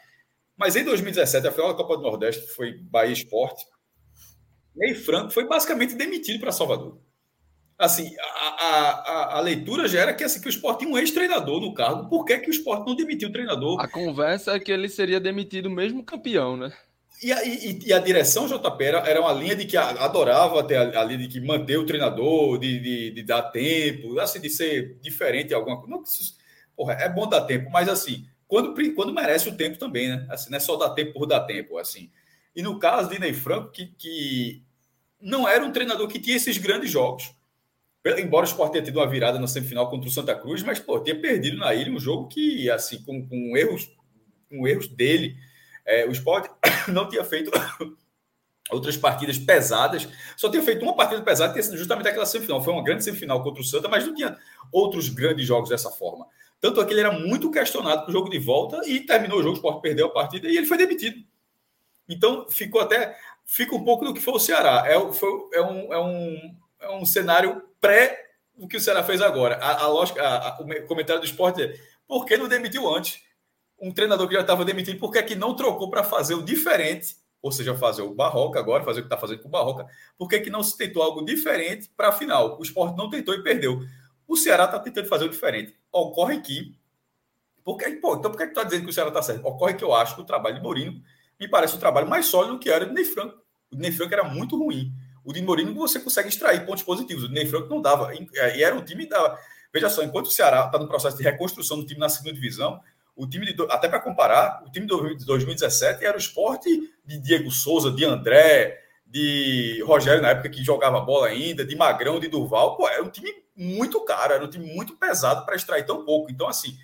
Mas 0.58 0.76
em 0.76 0.84
2017, 0.84 1.48
a 1.48 1.52
final 1.52 1.70
da 1.70 1.76
Copa 1.76 1.98
do 1.98 2.04
Nordeste 2.04 2.48
foi 2.54 2.74
Bahia 2.74 3.14
Esporte. 3.14 3.66
Ney 4.76 4.96
Franco 4.96 5.32
foi 5.32 5.48
basicamente 5.48 5.96
demitido 5.96 6.40
para 6.40 6.52
Salvador. 6.52 7.00
Assim, 7.78 8.16
a, 8.20 8.48
a, 8.48 9.38
a, 9.38 9.42
leitura 9.42 9.88
já 9.88 10.02
era 10.02 10.14
que, 10.14 10.24
assim, 10.24 10.40
que 10.40 10.48
o 10.48 10.50
esporte 10.50 10.80
tinha 10.80 10.92
um 10.92 10.98
ex-treinador 10.98 11.60
no 11.60 11.74
cargo. 11.74 12.08
Por 12.08 12.24
que, 12.24 12.38
que 12.38 12.50
o 12.50 12.52
esporte 12.52 12.86
não 12.88 12.96
demitiu 12.96 13.30
o 13.30 13.32
treinador? 13.32 13.80
A 13.80 13.88
conversa 13.88 14.54
é 14.54 14.60
que 14.60 14.72
ele 14.72 14.88
seria 14.88 15.20
demitido 15.20 15.70
mesmo 15.70 16.04
campeão, 16.04 16.56
né? 16.56 16.72
E 17.22 17.32
a, 17.32 17.44
e, 17.44 17.80
e 17.86 17.94
a 17.94 18.00
direção 18.00 18.48
JP 18.48 18.84
era, 18.84 19.00
era, 19.00 19.22
uma 19.22 19.34
linha 19.34 19.56
de 19.56 19.66
que 19.66 19.78
adorava 19.78 20.60
até 20.60 20.78
a, 20.78 21.02
a 21.02 21.04
linha 21.04 21.20
de 21.20 21.28
que 21.28 21.40
manter 21.40 21.78
o 21.78 21.86
treinador, 21.86 22.60
de, 22.60 22.80
de, 22.80 23.12
de, 23.12 23.24
dar 23.24 23.44
tempo, 23.44 24.20
assim, 24.20 24.40
de 24.40 24.50
ser 24.50 24.98
diferente 25.02 25.54
alguma 25.54 25.78
coisa. 25.78 25.92
Não, 25.92 26.04
porra, 26.76 26.94
é 26.94 27.10
bom 27.10 27.28
dar 27.28 27.42
tempo, 27.42 27.70
mas 27.72 27.90
assim, 27.90 28.26
quando, 28.54 28.94
quando 28.94 29.12
merece 29.12 29.50
o 29.50 29.58
tempo 29.58 29.80
também, 29.80 30.10
né? 30.10 30.28
Assim, 30.30 30.52
não 30.52 30.58
é 30.58 30.60
só 30.60 30.76
dar 30.76 30.92
tempo 30.92 31.14
por 31.14 31.26
dar 31.26 31.40
tempo, 31.40 31.80
assim. 31.80 32.12
E 32.56 32.62
no 32.62 32.78
caso 32.78 33.10
de 33.10 33.18
Ney 33.18 33.34
Franco, 33.34 33.72
que, 33.72 33.88
que 33.98 34.64
não 35.20 35.48
era 35.48 35.66
um 35.66 35.72
treinador 35.72 36.08
que 36.08 36.20
tinha 36.20 36.38
esses 36.38 36.60
grandes 36.60 36.92
jogos. 36.92 37.34
Embora 38.20 38.46
o 38.46 38.48
Sport 38.48 38.74
tenha 38.74 38.84
tido 38.84 39.00
uma 39.00 39.10
virada 39.10 39.40
na 39.40 39.48
semifinal 39.48 39.90
contra 39.90 40.08
o 40.08 40.12
Santa 40.12 40.36
Cruz, 40.36 40.62
mas 40.62 40.78
pô, 40.78 41.00
tinha 41.00 41.20
perdido 41.20 41.58
na 41.58 41.74
ilha 41.74 41.92
um 41.92 42.00
jogo 42.00 42.28
que, 42.28 42.70
assim, 42.70 43.02
com, 43.02 43.28
com 43.28 43.58
erros, 43.58 43.90
com 44.48 44.68
erros 44.68 44.88
dele, 44.88 45.36
é, 45.84 46.06
o 46.06 46.12
Sport 46.12 46.52
não 46.94 47.10
tinha 47.10 47.24
feito 47.24 47.50
outras 48.70 48.96
partidas 48.96 49.40
pesadas, 49.40 50.08
só 50.38 50.48
tinha 50.52 50.62
feito 50.62 50.84
uma 50.84 50.96
partida 50.96 51.24
pesada, 51.24 51.54
que 51.54 51.60
tinha 51.60 51.64
sido 51.64 51.78
justamente 51.78 52.08
aquela 52.08 52.28
semifinal. 52.28 52.62
Foi 52.62 52.72
uma 52.72 52.84
grande 52.84 53.04
semifinal 53.04 53.42
contra 53.42 53.64
o 53.64 53.66
Santa, 53.66 53.90
mas 53.90 54.06
não 54.06 54.14
tinha 54.14 54.38
outros 54.72 55.10
grandes 55.10 55.48
jogos 55.48 55.70
dessa 55.70 55.90
forma. 55.90 56.28
Tanto 56.64 56.80
é 56.80 56.86
que 56.86 56.94
ele 56.94 57.02
era 57.02 57.12
muito 57.12 57.52
questionado 57.52 58.04
para 58.04 58.10
o 58.10 58.14
jogo 58.14 58.30
de 58.30 58.40
volta 58.40 58.80
e 58.88 59.02
terminou 59.02 59.38
o 59.38 59.44
jogo, 59.44 59.56
o 59.56 59.58
Sport 59.58 59.82
perdeu 59.82 60.08
a 60.08 60.10
partida 60.10 60.48
e 60.48 60.56
ele 60.56 60.66
foi 60.66 60.78
demitido. 60.78 61.22
Então 62.08 62.50
ficou 62.50 62.80
até. 62.80 63.18
Fica 63.44 63.76
um 63.76 63.84
pouco 63.84 64.06
do 64.06 64.14
que 64.14 64.22
foi 64.22 64.34
o 64.34 64.40
Ceará. 64.40 64.82
É, 64.88 65.12
foi, 65.12 65.30
é, 65.52 65.62
um, 65.62 65.94
é, 65.94 66.00
um, 66.00 66.56
é 66.80 66.90
um 66.92 67.06
cenário 67.06 67.62
pré 67.82 68.18
o 68.58 68.66
que 68.66 68.78
o 68.78 68.80
Ceará 68.80 69.04
fez 69.04 69.22
agora. 69.22 69.58
A, 69.58 69.84
a 69.84 69.88
lógica, 69.88 70.24
a, 70.24 70.52
a, 70.52 70.62
o 70.62 70.88
comentário 70.88 71.20
do 71.20 71.26
esporte 71.26 71.62
é 71.62 71.76
por 72.08 72.26
que 72.26 72.38
não 72.38 72.48
demitiu 72.48 72.88
antes? 72.88 73.22
Um 73.78 73.92
treinador 73.92 74.26
que 74.30 74.34
já 74.34 74.40
estava 74.40 74.64
demitido, 74.64 74.98
por 75.00 75.12
que, 75.12 75.18
é 75.18 75.24
que 75.24 75.36
não 75.36 75.58
trocou 75.58 75.90
para 75.90 76.02
fazer 76.02 76.36
o 76.36 76.42
diferente? 76.42 77.18
Ou 77.42 77.52
seja, 77.52 77.76
fazer 77.76 78.04
o 78.04 78.14
Barroca 78.14 78.58
agora, 78.58 78.86
fazer 78.86 79.02
o 79.02 79.04
que 79.04 79.08
está 79.08 79.18
fazendo 79.18 79.42
com 79.42 79.50
o 79.50 79.52
Barroca. 79.52 79.86
Por 80.18 80.30
que, 80.30 80.40
que 80.40 80.50
não 80.50 80.64
se 80.64 80.78
tentou 80.78 81.04
algo 81.04 81.26
diferente 81.26 81.90
para 81.98 82.08
a 82.08 82.14
final? 82.14 82.58
O 82.58 82.64
esporte 82.64 82.96
não 82.96 83.10
tentou 83.10 83.36
e 83.36 83.44
perdeu. 83.44 83.82
O 84.34 84.36
Ceará 84.36 84.66
está 84.66 84.80
tentando 84.80 85.08
fazer 85.08 85.26
o 85.26 85.30
diferente. 85.30 85.76
Ocorre 85.92 86.42
que. 86.42 86.76
Porque, 87.64 87.88
pô, 87.92 88.16
então 88.16 88.32
por 88.32 88.38
que, 88.38 88.48
tu 88.48 88.50
está 88.50 88.64
dizendo 88.64 88.84
que 88.84 88.90
o 88.90 88.94
Ceará 88.94 89.10
está 89.10 89.22
certo? 89.22 89.46
Ocorre 89.46 89.76
que 89.76 89.84
eu 89.84 89.94
acho 89.94 90.16
que 90.16 90.22
o 90.22 90.26
trabalho 90.26 90.56
de 90.56 90.62
Mourinho 90.62 91.04
me 91.40 91.48
parece 91.48 91.76
um 91.76 91.80
trabalho 91.80 92.10
mais 92.10 92.26
sólido 92.26 92.54
do 92.54 92.60
que 92.60 92.68
era 92.68 92.84
o 92.84 92.88
de 92.88 92.96
Ney 92.96 93.06
Franco. 93.06 93.38
O 93.72 93.76
Ney 93.76 93.92
Franco 93.92 94.12
era 94.12 94.24
muito 94.24 94.58
ruim. 94.58 94.92
O 95.24 95.32
de 95.32 95.40
Mourinho 95.40 95.72
você 95.76 96.00
consegue 96.00 96.30
extrair 96.30 96.66
pontos 96.66 96.82
positivos. 96.82 97.26
O 97.26 97.30
Ney 97.30 97.46
Franco 97.46 97.70
não 97.70 97.80
dava. 97.80 98.12
E 98.16 98.64
era 98.64 98.74
um 98.74 98.84
time 98.84 99.08
da. 99.08 99.38
Veja 99.72 99.88
só, 99.88 100.02
enquanto 100.02 100.26
o 100.26 100.32
Ceará 100.32 100.66
está 100.66 100.80
no 100.80 100.88
processo 100.88 101.16
de 101.16 101.22
reconstrução 101.22 101.78
do 101.78 101.86
time 101.86 102.00
na 102.00 102.10
segunda 102.10 102.34
divisão, 102.34 102.82
o 103.16 103.28
time 103.28 103.54
de, 103.54 103.56
até 103.70 103.88
para 103.88 104.00
comparar, 104.00 104.64
o 104.66 104.72
time 104.72 104.88
de 104.88 105.26
2017 105.28 106.04
era 106.04 106.18
o 106.18 106.20
esporte 106.20 106.92
de 107.06 107.20
Diego 107.20 107.52
Souza, 107.52 107.92
de 107.92 108.04
André, 108.04 108.83
de 109.14 109.80
Rogério 109.86 110.24
na 110.24 110.30
época 110.30 110.50
que 110.50 110.64
jogava 110.64 111.00
bola 111.00 111.28
ainda, 111.28 111.64
de 111.64 111.76
Magrão, 111.76 112.20
de 112.20 112.28
Durval. 112.28 112.76
Pô, 112.76 112.90
era 112.90 113.04
um 113.04 113.12
time 113.12 113.32
muito 113.56 114.04
caro, 114.04 114.34
era 114.34 114.44
um 114.44 114.50
time 114.50 114.66
muito 114.74 114.98
pesado 114.98 115.46
para 115.46 115.56
extrair 115.56 115.86
tão 115.86 116.04
pouco. 116.04 116.32
Então, 116.32 116.48
assim, 116.48 116.76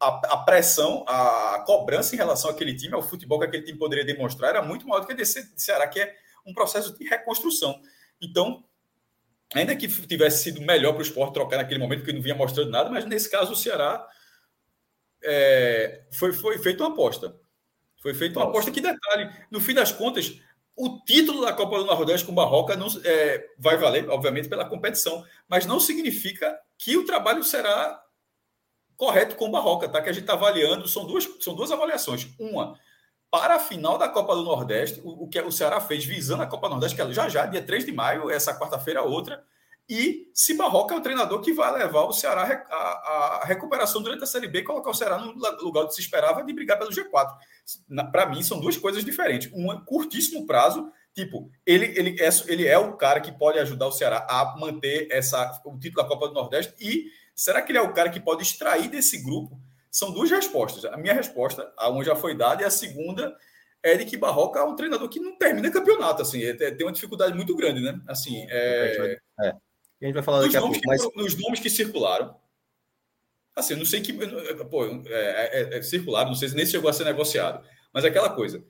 a, 0.00 0.08
a, 0.32 0.36
pressão, 0.38 1.04
a 1.06 1.62
cobrança 1.66 2.14
em 2.14 2.16
relação 2.16 2.50
àquele 2.50 2.74
time, 2.74 2.94
ao 2.94 3.02
futebol 3.02 3.38
que 3.38 3.44
aquele 3.44 3.62
time 3.62 3.78
poderia 3.78 4.06
demonstrar, 4.06 4.48
era 4.48 4.62
muito 4.62 4.88
maior 4.88 5.00
do 5.02 5.06
que 5.06 5.12
desse 5.12 5.54
de 5.54 5.60
Ceará, 5.60 5.86
que 5.86 6.00
é 6.00 6.16
um 6.46 6.54
processo 6.54 6.96
de 6.96 7.06
reconstrução. 7.06 7.78
Então, 8.22 8.64
ainda 9.54 9.76
que 9.76 9.86
tivesse 9.86 10.44
sido 10.44 10.62
melhor 10.62 10.92
para 10.92 11.00
o 11.00 11.04
esporte 11.04 11.34
trocar 11.34 11.58
naquele 11.58 11.78
momento, 11.78 11.98
porque 11.98 12.14
não 12.14 12.22
vinha 12.22 12.34
mostrando 12.34 12.70
nada, 12.70 12.88
mas 12.88 13.04
nesse 13.04 13.30
caso 13.30 13.52
o 13.52 13.56
Ceará 13.56 14.02
é, 15.22 16.06
foi, 16.10 16.32
foi 16.32 16.56
feita 16.56 16.82
uma 16.84 16.92
aposta. 16.94 17.38
Foi 18.00 18.14
feita 18.14 18.38
uma 18.38 18.46
Nossa. 18.46 18.56
aposta 18.56 18.70
que 18.70 18.80
detalhe, 18.80 19.30
no 19.50 19.60
fim 19.60 19.74
das 19.74 19.92
contas, 19.92 20.40
o 20.78 21.00
título 21.04 21.44
da 21.44 21.52
Copa 21.52 21.78
do 21.78 21.84
Nordeste 21.84 22.24
com 22.24 22.34
Barroca 22.34 22.76
não, 22.76 22.86
é, 23.04 23.46
vai 23.58 23.76
valer, 23.76 24.08
obviamente, 24.08 24.48
pela 24.48 24.64
competição, 24.64 25.24
mas 25.48 25.66
não 25.66 25.80
significa 25.80 26.56
que 26.78 26.96
o 26.96 27.04
trabalho 27.04 27.42
será 27.42 28.00
correto 28.96 29.34
com 29.34 29.50
Barroca, 29.50 29.88
tá? 29.88 30.00
Que 30.00 30.08
a 30.08 30.12
gente 30.12 30.22
está 30.22 30.34
avaliando, 30.34 30.86
são 30.86 31.04
duas, 31.04 31.28
são 31.40 31.54
duas 31.54 31.72
avaliações. 31.72 32.28
Uma, 32.38 32.78
para 33.28 33.56
a 33.56 33.60
final 33.60 33.98
da 33.98 34.08
Copa 34.08 34.36
do 34.36 34.44
Nordeste, 34.44 35.00
o, 35.04 35.24
o 35.24 35.28
que 35.28 35.40
o 35.40 35.50
Ceará 35.50 35.80
fez 35.80 36.04
visando 36.04 36.44
a 36.44 36.46
Copa 36.46 36.68
do 36.68 36.72
Nordeste, 36.72 36.94
que 36.94 37.02
é 37.02 37.12
já 37.12 37.28
já, 37.28 37.44
dia 37.46 37.62
3 37.62 37.84
de 37.84 37.92
maio, 37.92 38.30
essa 38.30 38.56
quarta-feira 38.56 39.02
outra, 39.02 39.44
e 39.88 40.30
se 40.34 40.52
Barroca 40.54 40.94
é 40.94 40.98
o 40.98 41.00
treinador 41.00 41.40
que 41.40 41.52
vai 41.52 41.72
levar 41.72 42.02
o 42.02 42.12
Ceará 42.12 42.66
a, 42.70 43.42
recuperação 43.46 44.02
durante 44.02 44.22
a 44.22 44.26
Série 44.26 44.46
B, 44.46 44.62
colocar 44.62 44.90
o 44.90 44.94
Ceará 44.94 45.18
no 45.18 45.32
lugar 45.62 45.86
que 45.86 45.94
se 45.94 46.02
esperava 46.02 46.44
de 46.44 46.52
brigar 46.52 46.78
pelo 46.78 46.90
G4. 46.90 47.34
Para 48.12 48.26
mim, 48.26 48.42
são 48.42 48.60
duas 48.60 48.76
coisas 48.76 49.02
diferentes. 49.02 49.50
Um 49.54 49.82
curtíssimo 49.86 50.46
prazo, 50.46 50.92
tipo, 51.14 51.50
ele, 51.64 51.86
ele, 51.96 52.20
é, 52.20 52.28
ele 52.48 52.66
é 52.66 52.76
o 52.76 52.98
cara 52.98 53.18
que 53.18 53.32
pode 53.32 53.58
ajudar 53.60 53.86
o 53.86 53.92
Ceará 53.92 54.26
a 54.28 54.54
manter 54.58 55.08
essa, 55.10 55.58
o 55.64 55.78
título 55.78 56.02
da 56.02 56.08
Copa 56.08 56.28
do 56.28 56.34
Nordeste, 56.34 56.74
e 56.78 57.06
será 57.34 57.62
que 57.62 57.72
ele 57.72 57.78
é 57.78 57.82
o 57.82 57.94
cara 57.94 58.10
que 58.10 58.20
pode 58.20 58.42
extrair 58.42 58.88
desse 58.88 59.22
grupo? 59.24 59.58
São 59.90 60.12
duas 60.12 60.30
respostas. 60.30 60.84
A 60.84 60.98
minha 60.98 61.14
resposta, 61.14 61.72
a 61.78 61.88
uma 61.88 62.04
já 62.04 62.14
foi 62.14 62.36
dada, 62.36 62.62
e 62.62 62.66
a 62.66 62.70
segunda 62.70 63.34
é 63.82 63.96
de 63.96 64.04
que 64.04 64.18
Barroca 64.18 64.60
é 64.60 64.64
um 64.64 64.76
treinador 64.76 65.08
que 65.08 65.18
não 65.18 65.38
termina 65.38 65.70
campeonato, 65.70 66.20
assim, 66.20 66.44
é, 66.44 66.52
tem 66.52 66.86
uma 66.86 66.92
dificuldade 66.92 67.34
muito 67.34 67.56
grande, 67.56 67.80
né? 67.80 67.98
Assim, 68.06 68.46
é... 68.50 69.18
é 69.40 69.52
a 70.00 70.06
gente 70.06 70.14
vai 70.14 70.22
falar 70.22 70.40
daqui 70.42 70.56
a 70.56 70.60
pouco. 70.60 70.78
mas... 70.86 71.02
Nos 71.14 71.36
nomes 71.36 71.60
que 71.60 71.70
circularam, 71.70 72.36
assim, 73.54 73.74
eu 73.74 73.78
não 73.78 73.86
sei 73.86 74.00
que. 74.00 74.12
Pô, 74.12 74.86
é, 74.86 75.00
é, 75.08 75.78
é, 75.78 75.82
circularam, 75.82 76.28
não 76.28 76.36
sei 76.36 76.48
se 76.48 76.56
nem 76.56 76.66
chegou 76.66 76.88
a 76.88 76.92
ser 76.92 77.04
negociado. 77.04 77.64
Mas 77.92 78.04
é 78.04 78.08
aquela 78.08 78.30
coisa. 78.30 78.62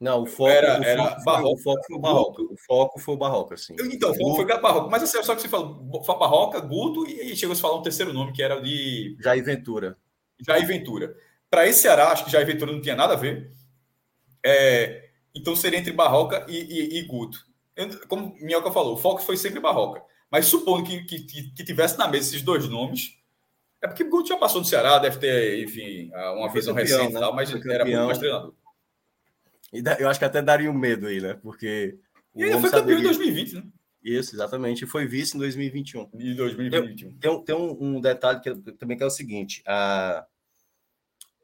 Não, 0.00 0.22
o 0.22 0.26
foco 0.26 0.50
era, 0.50 0.80
o 0.80 0.84
era 0.84 1.04
foco 1.04 1.24
Barroca. 1.24 1.52
O 1.52 1.56
foco 1.58 1.82
foi 1.82 1.96
o 1.96 1.98
Barroca. 1.98 2.42
O 2.42 2.56
foco 2.56 3.00
foi 3.00 3.14
o 3.14 3.18
Barroca, 3.18 3.56
sim. 3.56 3.74
Então, 3.80 4.12
o 4.12 4.14
foco 4.14 4.36
foi 4.36 4.44
o 4.44 4.60
Barroca. 4.60 4.88
Mas 4.88 5.02
assim, 5.02 5.22
só 5.24 5.34
que 5.34 5.42
você 5.42 5.48
falou 5.48 6.02
Barroca, 6.18 6.60
Guto 6.60 7.04
e, 7.08 7.32
e 7.32 7.36
chegou 7.36 7.52
a 7.52 7.56
se 7.56 7.62
falar 7.62 7.76
um 7.76 7.82
terceiro 7.82 8.12
nome, 8.12 8.32
que 8.32 8.42
era 8.42 8.60
de. 8.60 9.16
Jair 9.20 9.44
Ventura. 9.44 9.98
Jair 10.46 10.66
Ventura. 10.66 11.16
Para 11.50 11.66
esse 11.66 11.80
Ceará, 11.80 12.12
acho 12.12 12.24
que 12.24 12.30
Jair 12.30 12.46
Ventura 12.46 12.70
não 12.70 12.80
tinha 12.80 12.94
nada 12.94 13.14
a 13.14 13.16
ver. 13.16 13.50
É, 14.44 15.08
então 15.34 15.56
seria 15.56 15.78
entre 15.78 15.92
Barroca 15.92 16.46
e, 16.48 16.56
e, 16.56 16.98
e 16.98 17.02
Guto. 17.02 17.44
Eu, 17.74 18.06
como 18.06 18.36
Minhoca 18.40 18.70
falou, 18.70 18.94
o 18.94 18.98
foco 18.98 19.20
foi 19.20 19.36
sempre 19.36 19.58
Barroca. 19.58 20.02
Mas 20.30 20.46
supondo 20.46 20.84
que, 20.84 21.04
que, 21.04 21.50
que, 21.50 21.64
tivesse 21.64 21.98
na 21.98 22.06
mesa 22.06 22.28
esses 22.28 22.42
dois 22.42 22.68
nomes, 22.68 23.18
é 23.82 23.88
porque 23.88 24.02
o 24.02 24.10
Guto 24.10 24.28
já 24.28 24.36
passou 24.36 24.60
no 24.60 24.66
Ceará, 24.66 24.98
deve 24.98 25.18
ter, 25.18 25.62
enfim, 25.64 26.10
uma 26.12 26.52
visão 26.52 26.74
campeão, 26.74 26.98
recente 26.98 27.14
né? 27.14 27.20
tal, 27.20 27.34
mas 27.34 27.50
era 27.50 27.84
muito 27.84 28.06
mais 28.06 28.18
treinador. 28.18 28.54
E 29.72 29.82
eu 30.00 30.08
acho 30.08 30.18
que 30.18 30.24
até 30.24 30.42
daria 30.42 30.70
um 30.70 30.74
medo 30.74 31.06
aí, 31.06 31.20
né? 31.20 31.34
Porque. 31.34 31.98
E 32.34 32.42
ele 32.42 32.58
foi 32.60 32.70
campeão 32.70 32.98
em 32.98 33.02
2020, 33.02 33.54
né? 33.54 33.62
Isso, 34.02 34.34
exatamente. 34.34 34.84
E 34.84 34.86
foi 34.86 35.06
vice 35.06 35.36
em 35.36 35.40
2021. 35.40 36.08
Em 36.14 36.34
2021. 36.34 37.10
Tem, 37.10 37.18
tem, 37.18 37.44
tem 37.44 37.54
um, 37.54 37.96
um, 37.96 38.00
detalhe 38.00 38.40
que 38.40 38.54
também 38.72 38.96
que 38.96 39.02
é 39.02 39.06
o 39.06 39.10
seguinte: 39.10 39.62
a 39.66 40.24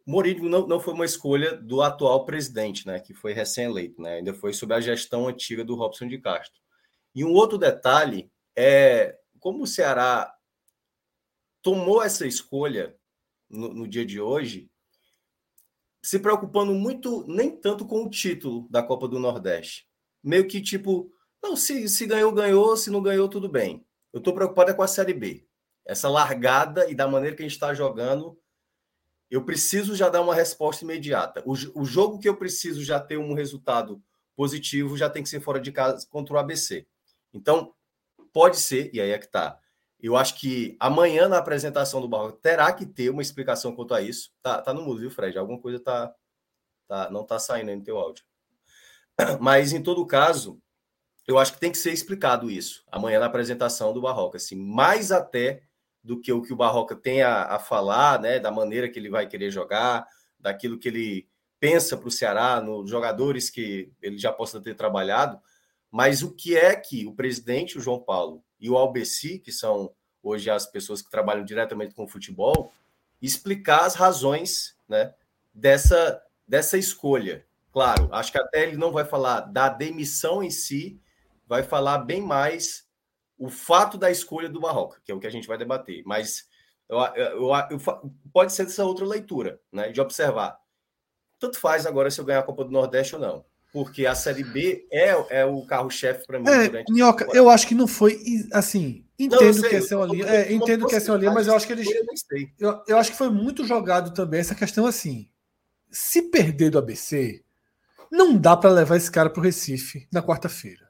Mourinho 0.06 0.48
não, 0.48 0.66
não 0.66 0.80
foi 0.80 0.94
uma 0.94 1.04
escolha 1.04 1.56
do 1.56 1.82
atual 1.82 2.24
presidente, 2.24 2.86
né? 2.86 3.00
Que 3.00 3.12
foi 3.12 3.32
recém-eleito, 3.32 4.00
né? 4.00 4.16
Ainda 4.16 4.32
foi 4.34 4.52
sob 4.52 4.72
a 4.74 4.80
gestão 4.80 5.28
antiga 5.28 5.64
do 5.64 5.74
Robson 5.74 6.06
de 6.06 6.18
Castro. 6.18 6.60
E 7.14 7.24
um 7.24 7.32
outro 7.32 7.58
detalhe 7.58 8.30
é, 8.56 9.18
como 9.38 9.62
o 9.62 9.66
Ceará 9.66 10.34
tomou 11.62 12.02
essa 12.02 12.26
escolha 12.26 12.96
no, 13.48 13.72
no, 13.72 13.88
dia 13.88 14.04
de 14.04 14.20
hoje, 14.20 14.70
se 16.02 16.18
preocupando 16.18 16.74
muito, 16.74 17.24
nem 17.26 17.50
tanto 17.50 17.86
com 17.86 18.04
o 18.04 18.10
título 18.10 18.68
da 18.70 18.82
Copa 18.82 19.08
do 19.08 19.18
Nordeste. 19.18 19.88
Meio 20.22 20.46
que 20.46 20.60
tipo, 20.60 21.10
não, 21.42 21.56
se, 21.56 21.88
se 21.88 22.06
ganhou, 22.06 22.32
ganhou, 22.32 22.76
se 22.76 22.90
não 22.90 23.02
ganhou, 23.02 23.28
tudo 23.28 23.48
bem. 23.48 23.84
Eu 24.12 24.18
estou 24.18 24.34
preocupado 24.34 24.70
é 24.70 24.74
com 24.74 24.82
a 24.82 24.88
Série 24.88 25.14
B. 25.14 25.46
Essa 25.84 26.08
largada 26.08 26.88
e 26.90 26.94
da 26.94 27.08
maneira 27.08 27.36
que 27.36 27.42
a 27.42 27.44
gente 27.44 27.52
está 27.52 27.74
jogando, 27.74 28.38
eu 29.30 29.44
preciso 29.44 29.96
já 29.96 30.08
dar 30.08 30.22
uma 30.22 30.34
resposta 30.34 30.84
imediata. 30.84 31.42
O, 31.44 31.52
o 31.80 31.84
jogo 31.84 32.18
que 32.18 32.28
eu 32.28 32.36
preciso 32.36 32.82
já 32.84 33.00
ter 33.00 33.18
um 33.18 33.34
resultado 33.34 34.02
positivo 34.36 34.96
já 34.96 35.10
tem 35.10 35.22
que 35.22 35.28
ser 35.28 35.40
fora 35.40 35.60
de 35.60 35.72
casa 35.72 36.06
contra 36.08 36.34
o 36.34 36.38
ABC. 36.38 36.86
Então, 37.32 37.73
Pode 38.34 38.58
ser, 38.58 38.90
e 38.92 39.00
aí 39.00 39.12
é 39.12 39.18
que 39.18 39.28
tá. 39.28 39.60
Eu 40.00 40.16
acho 40.16 40.34
que 40.34 40.76
amanhã, 40.80 41.28
na 41.28 41.38
apresentação 41.38 42.00
do 42.00 42.08
Barroca, 42.08 42.36
terá 42.42 42.72
que 42.72 42.84
ter 42.84 43.08
uma 43.08 43.22
explicação 43.22 43.74
quanto 43.74 43.94
a 43.94 44.02
isso. 44.02 44.32
Tá, 44.42 44.60
tá 44.60 44.74
no 44.74 44.82
mudo, 44.82 45.00
viu, 45.00 45.10
Fred? 45.10 45.38
Alguma 45.38 45.60
coisa 45.60 45.78
tá, 45.78 46.12
tá, 46.88 47.08
não 47.10 47.24
tá 47.24 47.38
saindo 47.38 47.70
aí 47.70 47.76
no 47.76 47.84
teu 47.84 47.96
áudio. 47.96 48.24
Mas, 49.40 49.72
em 49.72 49.80
todo 49.80 50.04
caso, 50.04 50.60
eu 51.28 51.38
acho 51.38 51.52
que 51.52 51.60
tem 51.60 51.70
que 51.70 51.78
ser 51.78 51.92
explicado 51.92 52.50
isso 52.50 52.84
amanhã 52.90 53.20
na 53.20 53.26
apresentação 53.26 53.92
do 53.92 54.02
Barroca. 54.02 54.36
Assim, 54.36 54.56
mais 54.56 55.12
até 55.12 55.62
do 56.02 56.20
que 56.20 56.32
o 56.32 56.42
que 56.42 56.52
o 56.52 56.56
Barroca 56.56 56.96
tem 56.96 57.22
a, 57.22 57.44
a 57.44 57.58
falar, 57.60 58.20
né? 58.20 58.40
Da 58.40 58.50
maneira 58.50 58.88
que 58.88 58.98
ele 58.98 59.08
vai 59.08 59.28
querer 59.28 59.52
jogar, 59.52 60.08
daquilo 60.40 60.76
que 60.76 60.88
ele 60.88 61.28
pensa 61.60 61.96
para 61.96 62.08
o 62.08 62.10
Ceará, 62.10 62.60
nos 62.60 62.90
jogadores 62.90 63.48
que 63.48 63.92
ele 64.02 64.18
já 64.18 64.32
possa 64.32 64.60
ter 64.60 64.74
trabalhado 64.74 65.40
mas 65.94 66.24
o 66.24 66.32
que 66.32 66.56
é 66.56 66.74
que 66.74 67.06
o 67.06 67.14
presidente, 67.14 67.78
o 67.78 67.80
João 67.80 68.00
Paulo, 68.00 68.44
e 68.58 68.68
o 68.68 68.76
Albeci, 68.76 69.38
que 69.38 69.52
são 69.52 69.94
hoje 70.20 70.50
as 70.50 70.66
pessoas 70.66 71.00
que 71.00 71.08
trabalham 71.08 71.44
diretamente 71.44 71.94
com 71.94 72.02
o 72.02 72.08
futebol, 72.08 72.72
explicar 73.22 73.84
as 73.84 73.94
razões 73.94 74.76
né, 74.88 75.14
dessa, 75.54 76.20
dessa 76.48 76.76
escolha. 76.76 77.46
Claro, 77.72 78.08
acho 78.10 78.32
que 78.32 78.38
até 78.38 78.64
ele 78.64 78.76
não 78.76 78.90
vai 78.90 79.04
falar 79.04 79.42
da 79.42 79.68
demissão 79.68 80.42
em 80.42 80.50
si, 80.50 81.00
vai 81.46 81.62
falar 81.62 81.98
bem 81.98 82.20
mais 82.20 82.88
o 83.38 83.48
fato 83.48 83.96
da 83.96 84.10
escolha 84.10 84.48
do 84.48 84.58
Barroca, 84.58 85.00
que 85.04 85.12
é 85.12 85.14
o 85.14 85.20
que 85.20 85.28
a 85.28 85.30
gente 85.30 85.46
vai 85.46 85.56
debater. 85.56 86.02
Mas 86.04 86.48
eu, 86.88 86.98
eu, 86.98 87.50
eu, 87.70 88.12
pode 88.32 88.52
ser 88.52 88.62
essa 88.62 88.84
outra 88.84 89.06
leitura, 89.06 89.60
né, 89.70 89.92
de 89.92 90.00
observar. 90.00 90.58
Tanto 91.38 91.56
faz 91.56 91.86
agora 91.86 92.10
se 92.10 92.20
eu 92.20 92.24
ganhar 92.24 92.40
a 92.40 92.44
Copa 92.44 92.64
do 92.64 92.72
Nordeste 92.72 93.14
ou 93.14 93.20
não. 93.20 93.53
Porque 93.74 94.06
a 94.06 94.14
Série 94.14 94.44
B 94.44 94.86
é, 94.88 95.40
é 95.40 95.44
o 95.44 95.66
carro-chefe 95.66 96.24
para 96.28 96.38
mim. 96.38 96.48
É, 96.48 96.84
Minhoca, 96.88 97.26
eu 97.34 97.50
acho 97.50 97.66
que 97.66 97.74
não 97.74 97.88
foi 97.88 98.20
assim. 98.52 99.04
Entendo 99.18 99.62
não, 99.62 99.68
que 99.68 99.74
essa 99.74 99.94
é 99.94 99.96
uma 99.96 100.06
linha. 100.06 100.26
É, 100.26 100.52
entendo 100.52 100.86
que 100.86 100.94
essa 100.94 101.10
é 101.10 101.12
uma 101.12 101.18
linha, 101.18 101.32
mas 101.32 101.48
eu 101.48 101.56
acho 101.56 101.66
que 101.66 101.72
eles. 101.72 101.88
Eu, 102.56 102.80
eu 102.86 102.96
acho 102.96 103.10
que 103.10 103.18
foi 103.18 103.28
muito 103.30 103.66
jogado 103.66 104.14
também 104.14 104.38
essa 104.38 104.54
questão 104.54 104.86
assim. 104.86 105.28
Se 105.90 106.22
perder 106.22 106.70
do 106.70 106.78
ABC, 106.78 107.42
não 108.12 108.36
dá 108.36 108.56
para 108.56 108.70
levar 108.70 108.96
esse 108.96 109.10
cara 109.10 109.28
para 109.28 109.40
o 109.40 109.42
Recife 109.42 110.06
na 110.12 110.22
quarta-feira. 110.22 110.88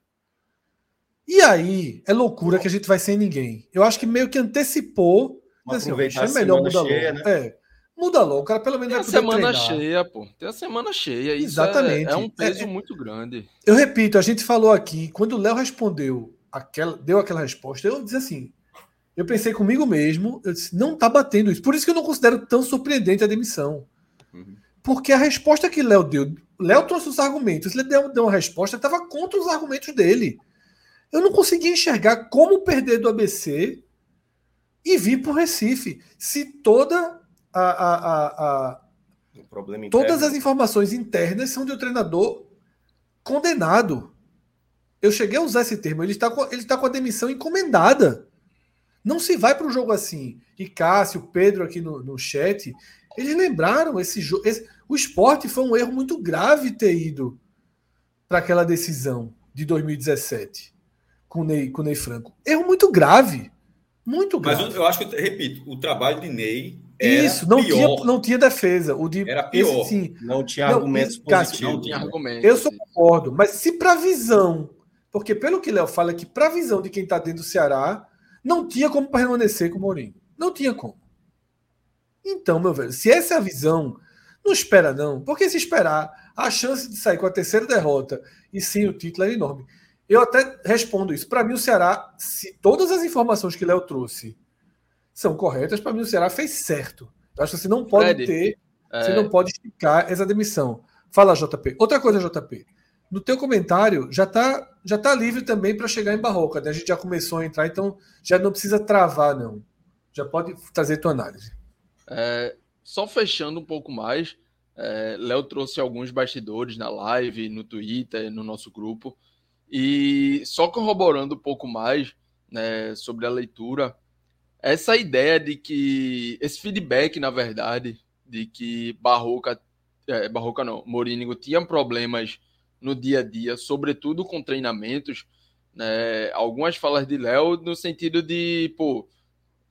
E 1.27 1.41
aí 1.41 2.03
é 2.07 2.13
loucura 2.13 2.59
que 2.59 2.69
a 2.69 2.71
gente 2.71 2.87
vai 2.87 2.99
sem 2.99 3.17
ninguém. 3.17 3.67
Eu 3.73 3.83
acho 3.83 3.99
que 3.99 4.05
meio 4.05 4.29
que 4.29 4.39
antecipou. 4.39 5.43
Assim, 5.67 5.91
é 5.91 6.29
melhor 6.35 6.61
mudar 6.61 6.83
logo. 6.83 6.91
Né? 6.91 7.23
É. 7.25 7.57
Muda 7.97 8.23
logo, 8.23 8.41
o 8.41 8.45
cara 8.45 8.61
pelo 8.61 8.79
menos 8.79 8.93
Tem 8.93 9.01
a 9.01 9.05
semana 9.05 9.53
treinar. 9.53 9.55
cheia, 9.55 10.05
pô. 10.05 10.27
Tem 10.39 10.49
a 10.49 10.53
semana 10.53 10.93
cheia. 10.93 11.35
Isso 11.37 11.61
é- 11.61 11.65
Exatamente. 11.65 12.09
É, 12.09 12.13
é 12.13 12.17
um 12.17 12.29
peso 12.29 12.65
é, 12.65 12.67
muito 12.67 12.97
grande. 12.97 13.49
Eu 13.65 13.75
repito, 13.75 14.19
a 14.19 14.23
gente 14.23 14.43
falou 14.45 14.73
aqui, 14.73 15.09
quando 15.13 15.35
o 15.35 15.39
Léo 15.39 15.55
respondeu, 15.55 16.35
aquela, 16.51 16.97
deu 16.97 17.19
aquela 17.19 17.41
resposta, 17.41 17.87
eu 17.87 18.03
disse 18.03 18.17
assim. 18.17 18.53
Eu 19.17 19.25
pensei 19.25 19.53
comigo 19.53 19.87
mesmo, 19.87 20.41
eu 20.45 20.53
disse, 20.53 20.75
não 20.75 20.97
tá 20.97 21.09
batendo 21.09 21.51
isso. 21.51 21.63
Por 21.63 21.75
isso 21.75 21.85
que 21.85 21.91
eu 21.93 21.95
não 21.95 22.03
considero 22.03 22.45
tão 22.47 22.63
surpreendente 22.65 23.23
a 23.23 23.29
demissão. 23.29 23.87
Uhum. 24.33 24.57
Porque 24.83 25.13
a 25.13 25.17
resposta 25.17 25.71
que 25.71 25.83
Léo 25.83 26.03
deu, 26.03 26.35
Léo 26.61 26.87
trouxe 26.87 27.09
os 27.09 27.21
argumentos, 27.21 27.73
ele 27.75 27.85
deu, 27.85 28.13
deu 28.13 28.25
uma 28.25 28.33
resposta, 28.33 28.77
estava 28.77 29.07
contra 29.07 29.39
os 29.39 29.47
argumentos 29.47 29.95
dele. 29.95 30.39
Eu 31.13 31.21
não 31.21 31.31
conseguia 31.31 31.73
enxergar 31.73 32.25
como 32.29 32.63
perder 32.63 32.99
do 32.99 33.09
ABC 33.09 33.83
e 34.85 34.99
vir 34.99 35.23
para 35.23 35.31
o 35.31 35.35
Recife. 35.35 36.03
Se 36.19 36.45
toda 36.45 37.21
a, 37.55 37.71
a, 37.71 37.95
a, 37.95 38.71
a 38.71 38.81
todas 39.91 40.23
as 40.23 40.35
informações 40.35 40.93
internas 40.93 41.51
são 41.51 41.65
de 41.65 41.73
um 41.73 41.79
treinador 41.79 42.47
condenado. 43.23 44.15
Eu 45.01 45.13
cheguei 45.13 45.39
a 45.39 45.43
usar 45.43 45.63
esse 45.63 45.77
termo. 45.77 46.03
Ele 46.03 46.13
está 46.13 46.31
com, 46.31 46.45
ele 46.47 46.63
está 46.63 46.77
com 46.77 46.87
a 46.87 46.91
demissão 46.91 47.31
encomendada. 47.31 48.29
Não 49.05 49.21
se 49.21 49.37
vai 49.37 49.55
para 49.55 49.67
um 49.67 49.71
jogo 49.71 49.93
assim. 49.93 50.41
E 50.59 50.69
Cássio, 50.69 51.29
Pedro 51.33 51.63
aqui 51.63 51.81
no, 51.81 52.03
no 52.03 52.19
chat, 52.19 52.73
eles 53.17 53.37
lembraram 53.37 54.01
esse 54.01 54.21
jogo. 54.21 54.45
O 54.89 54.97
esporte 54.97 55.49
foi 55.49 55.65
um 55.65 55.77
erro 55.77 55.93
muito 55.93 56.21
grave 56.21 56.73
ter 56.73 56.95
ido 56.95 57.39
para 58.29 58.39
aquela 58.39 58.65
decisão 58.65 59.35
de 59.53 59.65
2017 59.65 60.75
com 61.29 61.41
o 61.41 61.45
Ney, 61.45 61.71
com 61.71 61.83
o 61.83 61.85
Ney 61.85 61.97
Franco. 61.97 62.33
Erro 62.47 62.65
muito 62.65 62.91
grave. 62.93 63.51
Muito 64.07 64.39
grave. 64.39 64.63
Mas 64.63 64.75
eu, 64.75 64.81
eu 64.81 64.87
acho 64.87 65.01
que, 65.01 65.17
repito, 65.17 65.69
o 65.69 65.79
trabalho 65.79 66.21
de 66.21 66.29
Ney 66.29 66.84
isso, 67.01 67.49
não 67.49 67.63
tinha, 67.63 67.89
não 68.05 68.21
tinha 68.21 68.39
defesa. 68.39 68.95
O 68.95 69.09
de, 69.09 69.29
era 69.29 69.43
pior. 69.43 69.81
Esse, 69.81 69.89
sim. 69.89 70.15
Não 70.21 70.45
tinha 70.45 70.69
não, 70.69 70.77
argumentos 70.77 71.19
positivos. 71.19 71.75
Não 71.75 71.81
tinha 71.81 71.97
argumentos. 71.97 72.45
Eu 72.45 72.57
só 72.57 72.71
concordo. 72.71 73.33
Mas 73.33 73.51
se 73.51 73.73
para 73.73 73.95
visão, 73.97 74.71
porque 75.11 75.35
pelo 75.35 75.61
que 75.61 75.73
Léo 75.73 75.87
fala 75.87 76.15
que 76.15 76.27
para 76.27 76.49
visão 76.49 76.81
de 76.81 76.91
quem 76.91 77.03
está 77.03 77.19
dentro 77.19 77.43
do 77.43 77.47
Ceará, 77.47 78.07
não 78.43 78.69
tinha 78.69 78.89
como 78.89 79.11
permanecer 79.11 79.71
com 79.71 79.79
o 79.79 79.81
Mourinho. 79.81 80.15
Não 80.39 80.53
tinha 80.53 80.75
como. 80.75 80.97
Então, 82.25 82.59
meu 82.59 82.73
velho, 82.73 82.93
se 82.93 83.11
essa 83.11 83.35
é 83.35 83.37
a 83.37 83.41
visão, 83.41 83.97
não 84.45 84.53
espera 84.53 84.93
não. 84.93 85.21
Porque 85.21 85.49
se 85.49 85.57
esperar, 85.57 86.11
a 86.37 86.51
chance 86.51 86.89
de 86.89 86.97
sair 86.97 87.19
com 87.19 87.27
a 87.27 87.31
terceira 87.31 87.67
derrota 87.67 88.21
e 88.53 88.61
sim 88.61 88.87
o 88.87 88.93
título 88.93 89.27
é 89.27 89.33
enorme. 89.33 89.65
Eu 90.09 90.21
até 90.21 90.61
respondo 90.65 91.15
isso. 91.15 91.29
Para 91.29 91.43
mim, 91.43 91.55
o 91.55 91.59
Ceará, 91.59 92.15
se 92.19 92.57
todas 92.61 92.91
as 92.91 93.03
informações 93.03 93.57
que 93.57 93.65
Léo 93.65 93.81
trouxe 93.81 94.37
são 95.15 95.37
corretas, 95.37 95.79
para 95.79 95.93
mim 95.93 96.01
o 96.01 96.05
Ceará 96.05 96.29
fez 96.29 96.51
certo. 96.51 97.09
Eu 97.37 97.45
acho 97.45 97.53
que 97.53 97.63
você 97.63 97.69
não 97.69 97.85
pode 97.85 98.13
Fred, 98.15 98.27
ter, 98.27 98.59
é... 98.93 99.03
você 99.03 99.15
não 99.15 99.31
pode 99.31 99.51
esticar 99.51 100.11
essa 100.11 100.27
demissão. 100.27 100.83
Fala, 101.11 101.35
JP. 101.35 101.77
Outra 101.79 102.01
coisa, 102.01 102.19
JP. 102.19 102.67
No 103.11 103.21
teu 103.21 103.39
comentário, 103.39 104.09
já 104.11 104.25
está 104.25 104.69
já 104.85 104.99
tá 104.99 105.15
livre 105.15 105.43
também 105.43 105.77
para 105.77 105.89
chegar 105.89 106.13
em 106.13 106.21
Barroca. 106.21 106.61
Né? 106.61 106.71
A 106.71 106.73
gente 106.73 106.89
já 106.89 106.97
começou 106.97 107.39
a 107.39 107.47
entrar, 107.47 107.67
então 107.67 107.97
já 108.23 108.39
não 108.39 108.51
precisa 108.51 108.79
travar, 108.79 109.37
não. 109.37 109.65
Já 110.13 110.25
pode 110.25 110.55
trazer 110.73 110.99
tua 110.99 111.13
análise. 111.13 111.53
É, 112.11 112.57
só 112.83 113.07
fechando 113.07 113.61
um 113.61 113.65
pouco 113.65 113.91
mais, 113.91 114.37
é, 114.77 115.17
Léo 115.19 115.45
trouxe 115.45 115.81
alguns 115.81 116.11
bastidores 116.11 116.77
na 116.77 116.89
live, 116.89 117.49
no 117.49 117.65
Twitter, 117.65 118.31
no 118.31 118.43
nosso 118.43 118.71
grupo. 118.71 119.17
E 119.71 120.43
só 120.45 120.69
corroborando 120.69 121.35
um 121.35 121.39
pouco 121.39 121.67
mais 121.67 122.15
né, 122.51 122.95
sobre 122.95 123.27
a 123.27 123.31
leitura, 123.31 123.97
essa 124.65 124.97
ideia 124.97 125.39
de 125.39 125.57
que 125.57 126.39
esse 126.41 126.59
feedback, 126.59 127.21
na 127.21 127.29
verdade, 127.29 128.01
de 128.25 128.47
que 128.47 128.95
Barroca, 128.95 129.61
é, 130.09 130.27
Barroca 130.27 130.65
não, 130.65 130.83
Morínigo 130.87 131.35
tinha 131.35 131.65
problemas 131.67 132.41
no 132.81 132.95
dia 132.95 133.19
a 133.21 133.23
dia, 133.23 133.59
sobretudo 133.59 134.25
com 134.25 134.43
treinamentos, 134.43 135.27
né, 135.75 136.33
algumas 136.33 136.77
falas 136.77 137.07
de 137.07 137.19
Léo 137.19 137.59
no 137.59 137.77
sentido 137.77 138.23
de, 138.23 138.73
pô, 138.75 139.07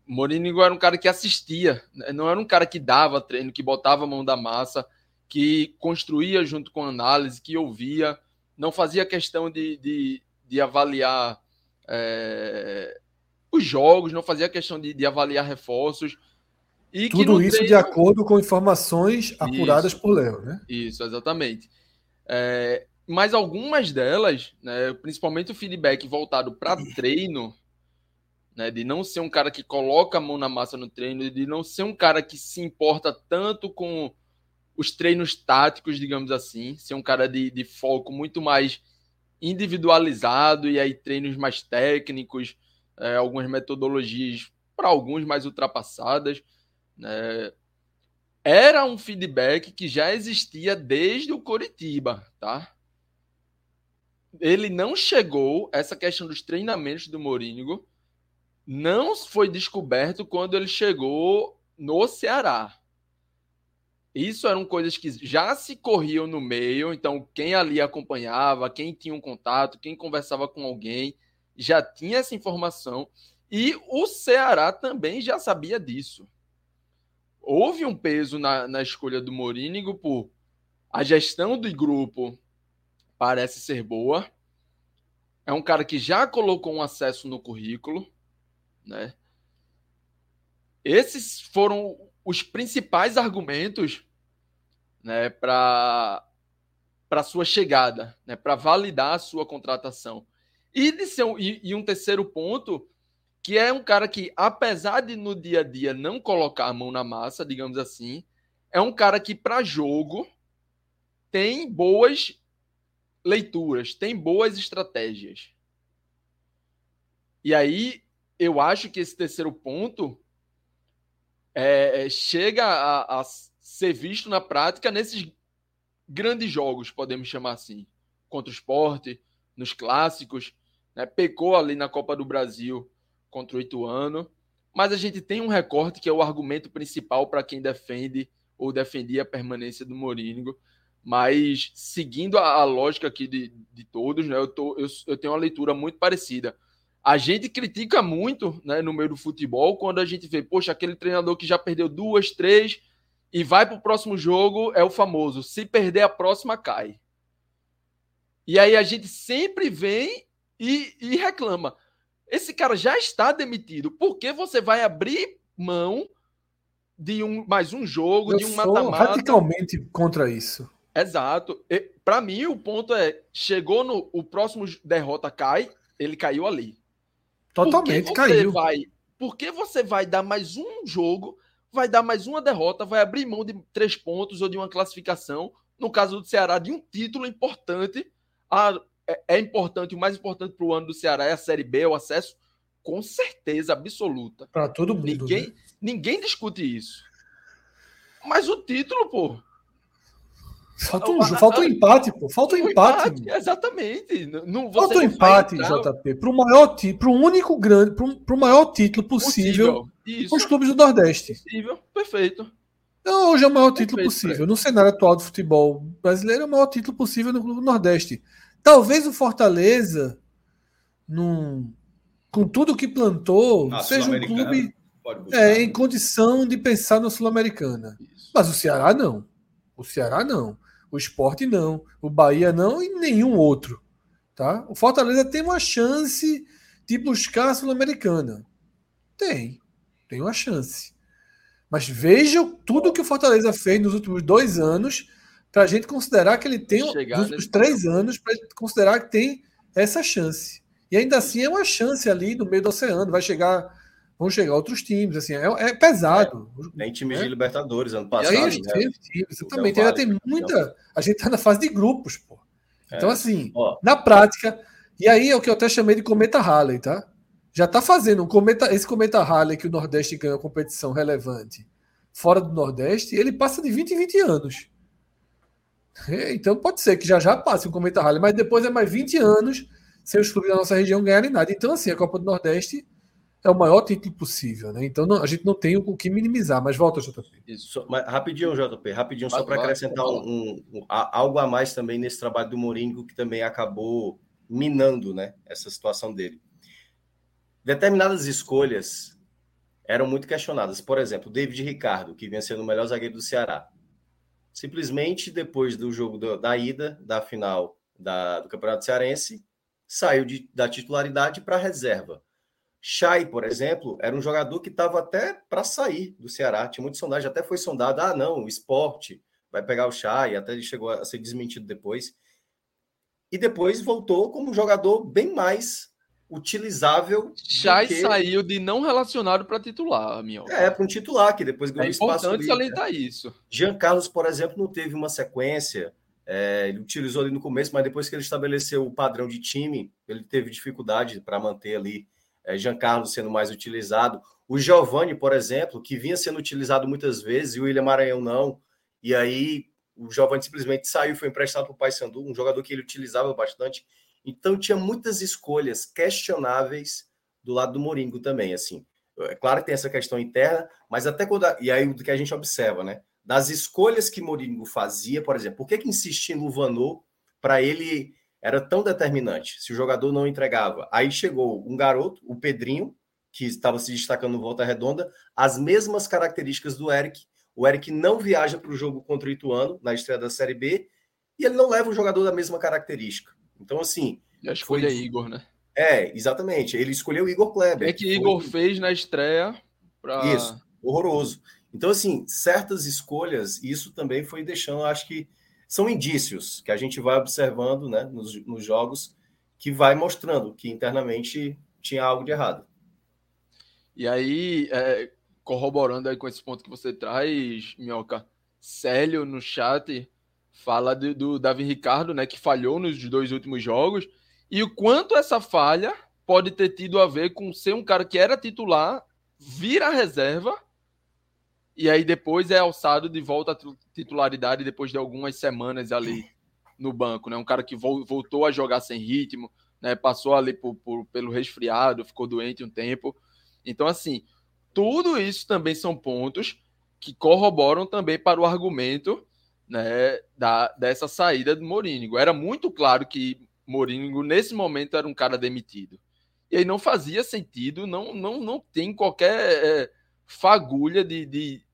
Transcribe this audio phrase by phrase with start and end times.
[0.06, 3.64] Morínigo era um cara que assistia, né, não era um cara que dava treino, que
[3.64, 4.86] botava a mão da massa,
[5.28, 8.16] que construía junto com análise, que ouvia,
[8.56, 11.42] não fazia questão de, de, de avaliar
[11.90, 13.02] é,
[13.54, 16.18] os jogos, não fazia questão de, de avaliar reforços.
[16.92, 17.68] E Tudo isso treino...
[17.68, 20.60] de acordo com informações apuradas isso, por Léo, né?
[20.68, 21.70] Isso, exatamente.
[22.28, 27.54] É, mas algumas delas, né, principalmente o feedback voltado para treino,
[28.56, 31.46] né, de não ser um cara que coloca a mão na massa no treino, de
[31.46, 34.12] não ser um cara que se importa tanto com
[34.76, 38.82] os treinos táticos, digamos assim, ser um cara de, de foco muito mais
[39.42, 42.56] individualizado e aí treinos mais técnicos,
[42.98, 46.42] é, algumas metodologias para alguns mais ultrapassadas.
[46.98, 47.52] Né?
[48.44, 52.76] Era um feedback que já existia desde o Coritiba, tá?
[54.40, 57.88] Ele não chegou, essa questão dos treinamentos do Morínigo
[58.66, 62.78] não foi descoberto quando ele chegou no Ceará.
[64.14, 69.14] Isso eram coisas que já se corriam no meio, então quem ali acompanhava, quem tinha
[69.14, 71.16] um contato, quem conversava com alguém,
[71.56, 73.08] já tinha essa informação
[73.52, 76.28] e o Ceará também já sabia disso.
[77.40, 80.30] Houve um peso na, na escolha do Morínigo por
[80.90, 82.38] a gestão do grupo
[83.18, 84.30] parece ser boa.
[85.46, 88.12] É um cara que já colocou um acesso no currículo,
[88.86, 89.14] né?
[90.84, 94.06] Esses foram os principais argumentos,
[95.04, 96.28] né, para
[97.10, 100.26] para sua chegada, né, para validar a sua contratação.
[100.74, 102.88] E, de um, e, e um terceiro ponto,
[103.42, 106.92] que é um cara que, apesar de no dia a dia não colocar a mão
[106.92, 108.24] na massa, digamos assim,
[108.72, 110.28] é um cara que, para jogo,
[111.30, 112.40] tem boas
[113.24, 115.52] leituras, tem boas estratégias.
[117.44, 118.04] E aí,
[118.40, 120.20] eu acho que esse terceiro ponto
[121.54, 125.32] é, é chega a, a, ser visto na prática nesses
[126.08, 127.86] grandes jogos, podemos chamar assim,
[128.30, 129.22] contra o esporte,
[129.56, 130.54] nos clássicos,
[130.96, 131.06] né?
[131.06, 132.90] Pecou ali na Copa do Brasil
[133.30, 134.30] contra o Ituano.
[134.74, 138.72] Mas a gente tem um recorte que é o argumento principal para quem defende ou
[138.72, 140.58] defendia a permanência do Morínigo.
[141.04, 145.34] Mas seguindo a, a lógica aqui de, de todos, né, eu, tô, eu, eu tenho
[145.34, 146.56] uma leitura muito parecida.
[147.04, 150.96] A gente critica muito né, no meio do futebol quando a gente vê, poxa, aquele
[150.96, 152.82] treinador que já perdeu duas, três
[153.32, 157.00] e vai para o próximo jogo é o famoso: se perder a próxima, cai.
[158.48, 160.26] E aí a gente sempre vem
[160.64, 161.76] e, e reclama.
[162.28, 163.92] Esse cara já está demitido.
[163.92, 166.08] Por que você vai abrir mão
[166.98, 169.04] de um mais um jogo, eu de um mata-mata?
[169.04, 170.70] radicalmente contra isso.
[170.96, 171.60] Exato.
[172.06, 176.78] Para mim, o ponto é: chegou no o próximo derrota cai, ele caiu ali.
[177.54, 178.52] Totalmente por caiu.
[178.52, 178.86] Vai,
[179.18, 181.38] por que você vai dar mais um jogo,
[181.72, 185.52] vai dar mais uma derrota, vai abrir mão de três pontos ou de uma classificação?
[185.78, 188.10] No caso do Ceará, de um título importante.
[188.50, 191.64] A, é, é importante, o mais importante para o ano do Ceará é a Série
[191.64, 192.36] B, o acesso,
[192.82, 194.48] com certeza absoluta.
[194.52, 195.06] Para todo mundo.
[195.06, 195.54] Ninguém, né?
[195.82, 197.04] ninguém discute isso.
[198.26, 199.38] Mas o título, pô.
[200.80, 202.30] Falta um, falta um empate, pô.
[202.30, 203.22] Falta um empate.
[203.22, 204.26] empate exatamente.
[204.26, 208.66] Não, falta um empate, JP, para o maior para o único grande, para o maior
[208.74, 210.36] título possível, possível.
[210.36, 211.34] os clubes do Nordeste.
[211.34, 212.52] Possível, perfeito.
[213.06, 214.30] Não, hoje é o maior perfeito, título possível.
[214.30, 214.50] Perfeito.
[214.50, 218.22] No cenário atual do futebol brasileiro, é o maior título possível no Clube do Nordeste.
[218.64, 220.18] Talvez o Fortaleza,
[221.08, 221.72] num,
[222.32, 224.74] com tudo que plantou, seja um clube
[225.32, 227.98] é, em condição de pensar na Sul-Americana.
[228.34, 229.28] Mas o Ceará não.
[229.76, 230.58] O Ceará não
[230.94, 233.82] o esporte não, o Bahia não e nenhum outro.
[234.36, 234.64] Tá?
[234.70, 236.46] O Fortaleza tem uma chance
[236.86, 238.46] de buscar a Sul-Americana.
[239.18, 239.60] Tem,
[240.08, 240.94] tem uma chance.
[241.68, 245.10] Mas veja tudo que o Fortaleza fez nos últimos dois anos
[245.54, 249.44] para a gente considerar que ele tem, nos últimos três anos, para considerar que tem
[249.76, 250.64] essa chance.
[250.92, 253.72] E ainda assim é uma chance ali no meio do oceano, vai chegar
[254.18, 256.50] vão chegar outros times, assim, é, é pesado.
[256.76, 258.34] É, tem times de Libertadores ano passado.
[258.34, 258.74] E aí, né?
[258.74, 258.92] tem,
[259.30, 260.76] exatamente, ainda tem muita.
[260.96, 262.40] A gente está na fase de grupos, pô.
[262.92, 263.14] Então, é.
[263.14, 263.78] assim, Ó.
[263.84, 264.60] na prática,
[265.00, 267.06] e aí é o que eu até chamei de cometa Halley, tá?
[267.52, 271.68] Já está fazendo um cometa, esse cometa Halley que o Nordeste ganha competição relevante
[272.12, 274.68] fora do Nordeste, ele passa de 20 em 20 anos.
[276.08, 278.92] É, então pode ser que já já passe o cometa Halley, mas depois é mais
[278.92, 279.68] 20 anos
[280.04, 281.52] sem os clubes da nossa região ganharem nada.
[281.52, 282.86] Então, assim, a Copa do Nordeste
[283.44, 284.86] é o maior título possível, né?
[284.86, 287.22] Então não, a gente não tem o que minimizar, mas volta, JP.
[287.48, 292.20] Isso, mas, rapidinho, JP, rapidinho, só para acrescentar um, um, algo a mais também nesse
[292.20, 296.42] trabalho do Moringo, que também acabou minando né, essa situação dele.
[297.64, 299.18] Determinadas escolhas
[299.86, 300.80] eram muito questionadas.
[300.80, 303.68] Por exemplo, o David Ricardo, que vinha sendo o melhor zagueiro do Ceará.
[304.54, 309.44] Simplesmente depois do jogo do, da ida, da final da, do Campeonato Cearense,
[309.88, 312.24] saiu de, da titularidade para reserva
[312.86, 316.68] Chay, por exemplo, era um jogador que estava até para sair do Ceará.
[316.68, 318.02] Tinha muita sondagem, até foi sondado.
[318.02, 322.14] Ah, não, o esporte vai pegar o Chay, até ele chegou a ser desmentido depois.
[323.32, 325.93] E depois voltou como um jogador bem mais
[326.34, 327.34] utilizável.
[327.36, 328.02] Chay que...
[328.02, 330.44] saiu de não relacionado para titular, minha.
[330.50, 332.26] É, para um titular, que depois ganhou é espaço.
[332.26, 333.34] É importante salientar isso.
[333.50, 335.94] Jean Carlos, por exemplo, não teve uma sequência.
[336.26, 339.92] É, ele utilizou ali no começo, mas depois que ele estabeleceu o padrão de time,
[340.08, 342.08] ele teve dificuldade para manter ali
[342.44, 344.22] é, Jean Carlos sendo mais utilizado.
[344.48, 348.60] O Giovani, por exemplo, que vinha sendo utilizado muitas vezes, e o William Maranhão não.
[349.02, 349.66] E aí
[349.96, 353.86] o Giovani simplesmente saiu, foi emprestado para o Paysandu, um jogador que ele utilizava bastante.
[354.26, 357.08] Então tinha muitas escolhas questionáveis
[357.44, 358.86] do lado do Moringo também, assim.
[359.20, 361.46] É claro que tem essa questão interna, mas até quando.
[361.60, 363.02] E aí o que a gente observa, né?
[363.24, 367.04] Das escolhas que Moringo fazia, por exemplo, por que, que insistia em Luvanô
[367.40, 369.62] para ele era tão determinante.
[369.62, 372.94] Se o jogador não entregava, aí chegou um garoto, o Pedrinho,
[373.32, 377.22] que estava se destacando no Volta Redonda, as mesmas características do Eric.
[377.56, 380.90] O Eric não viaja para o jogo contra o Ituano, na estreia da Série B,
[381.40, 383.32] e ele não leva o jogador da mesma característica.
[383.64, 384.22] Então, assim.
[384.44, 384.98] E a escolha foi...
[384.98, 385.46] é Igor, né?
[385.76, 386.76] É, exatamente.
[386.76, 387.88] Ele escolheu Igor Kleber.
[387.88, 388.50] É que Igor foi...
[388.50, 389.56] fez na estreia.
[390.02, 390.36] Pra...
[390.36, 391.42] Isso, horroroso.
[391.74, 395.28] Então, assim, certas escolhas, isso também foi deixando, acho que
[395.68, 399.16] são indícios que a gente vai observando né, nos, nos jogos
[399.58, 402.68] que vai mostrando que internamente tinha algo de errado.
[403.96, 405.12] E aí, é,
[405.44, 408.28] corroborando aí com esse ponto que você traz, Minhoca,
[408.60, 410.08] Célio no chat
[410.54, 414.08] fala de, do Davi Ricardo, né, que falhou nos dois últimos jogos,
[414.50, 415.94] e o quanto essa falha
[416.26, 419.04] pode ter tido a ver com ser um cara que era titular,
[419.38, 420.56] vir à reserva
[421.76, 423.58] e aí depois é alçado de volta à
[423.94, 426.30] titularidade depois de algumas semanas ali
[426.78, 427.36] no banco, né?
[427.36, 429.52] Um cara que voltou a jogar sem ritmo,
[429.82, 429.96] né?
[429.96, 433.16] Passou ali por, por, pelo resfriado, ficou doente um tempo.
[433.66, 434.24] Então, assim,
[434.74, 436.62] tudo isso também são pontos
[437.00, 439.26] que corroboram também para o argumento
[439.74, 442.20] né, da, dessa saída do Morínigo.
[442.20, 446.00] Era muito claro que Morínigo, nesse momento, era um cara demitido.
[446.52, 449.92] E aí não fazia sentido, não, não, não tem qualquer é,
[450.28, 451.66] fagulha de, de,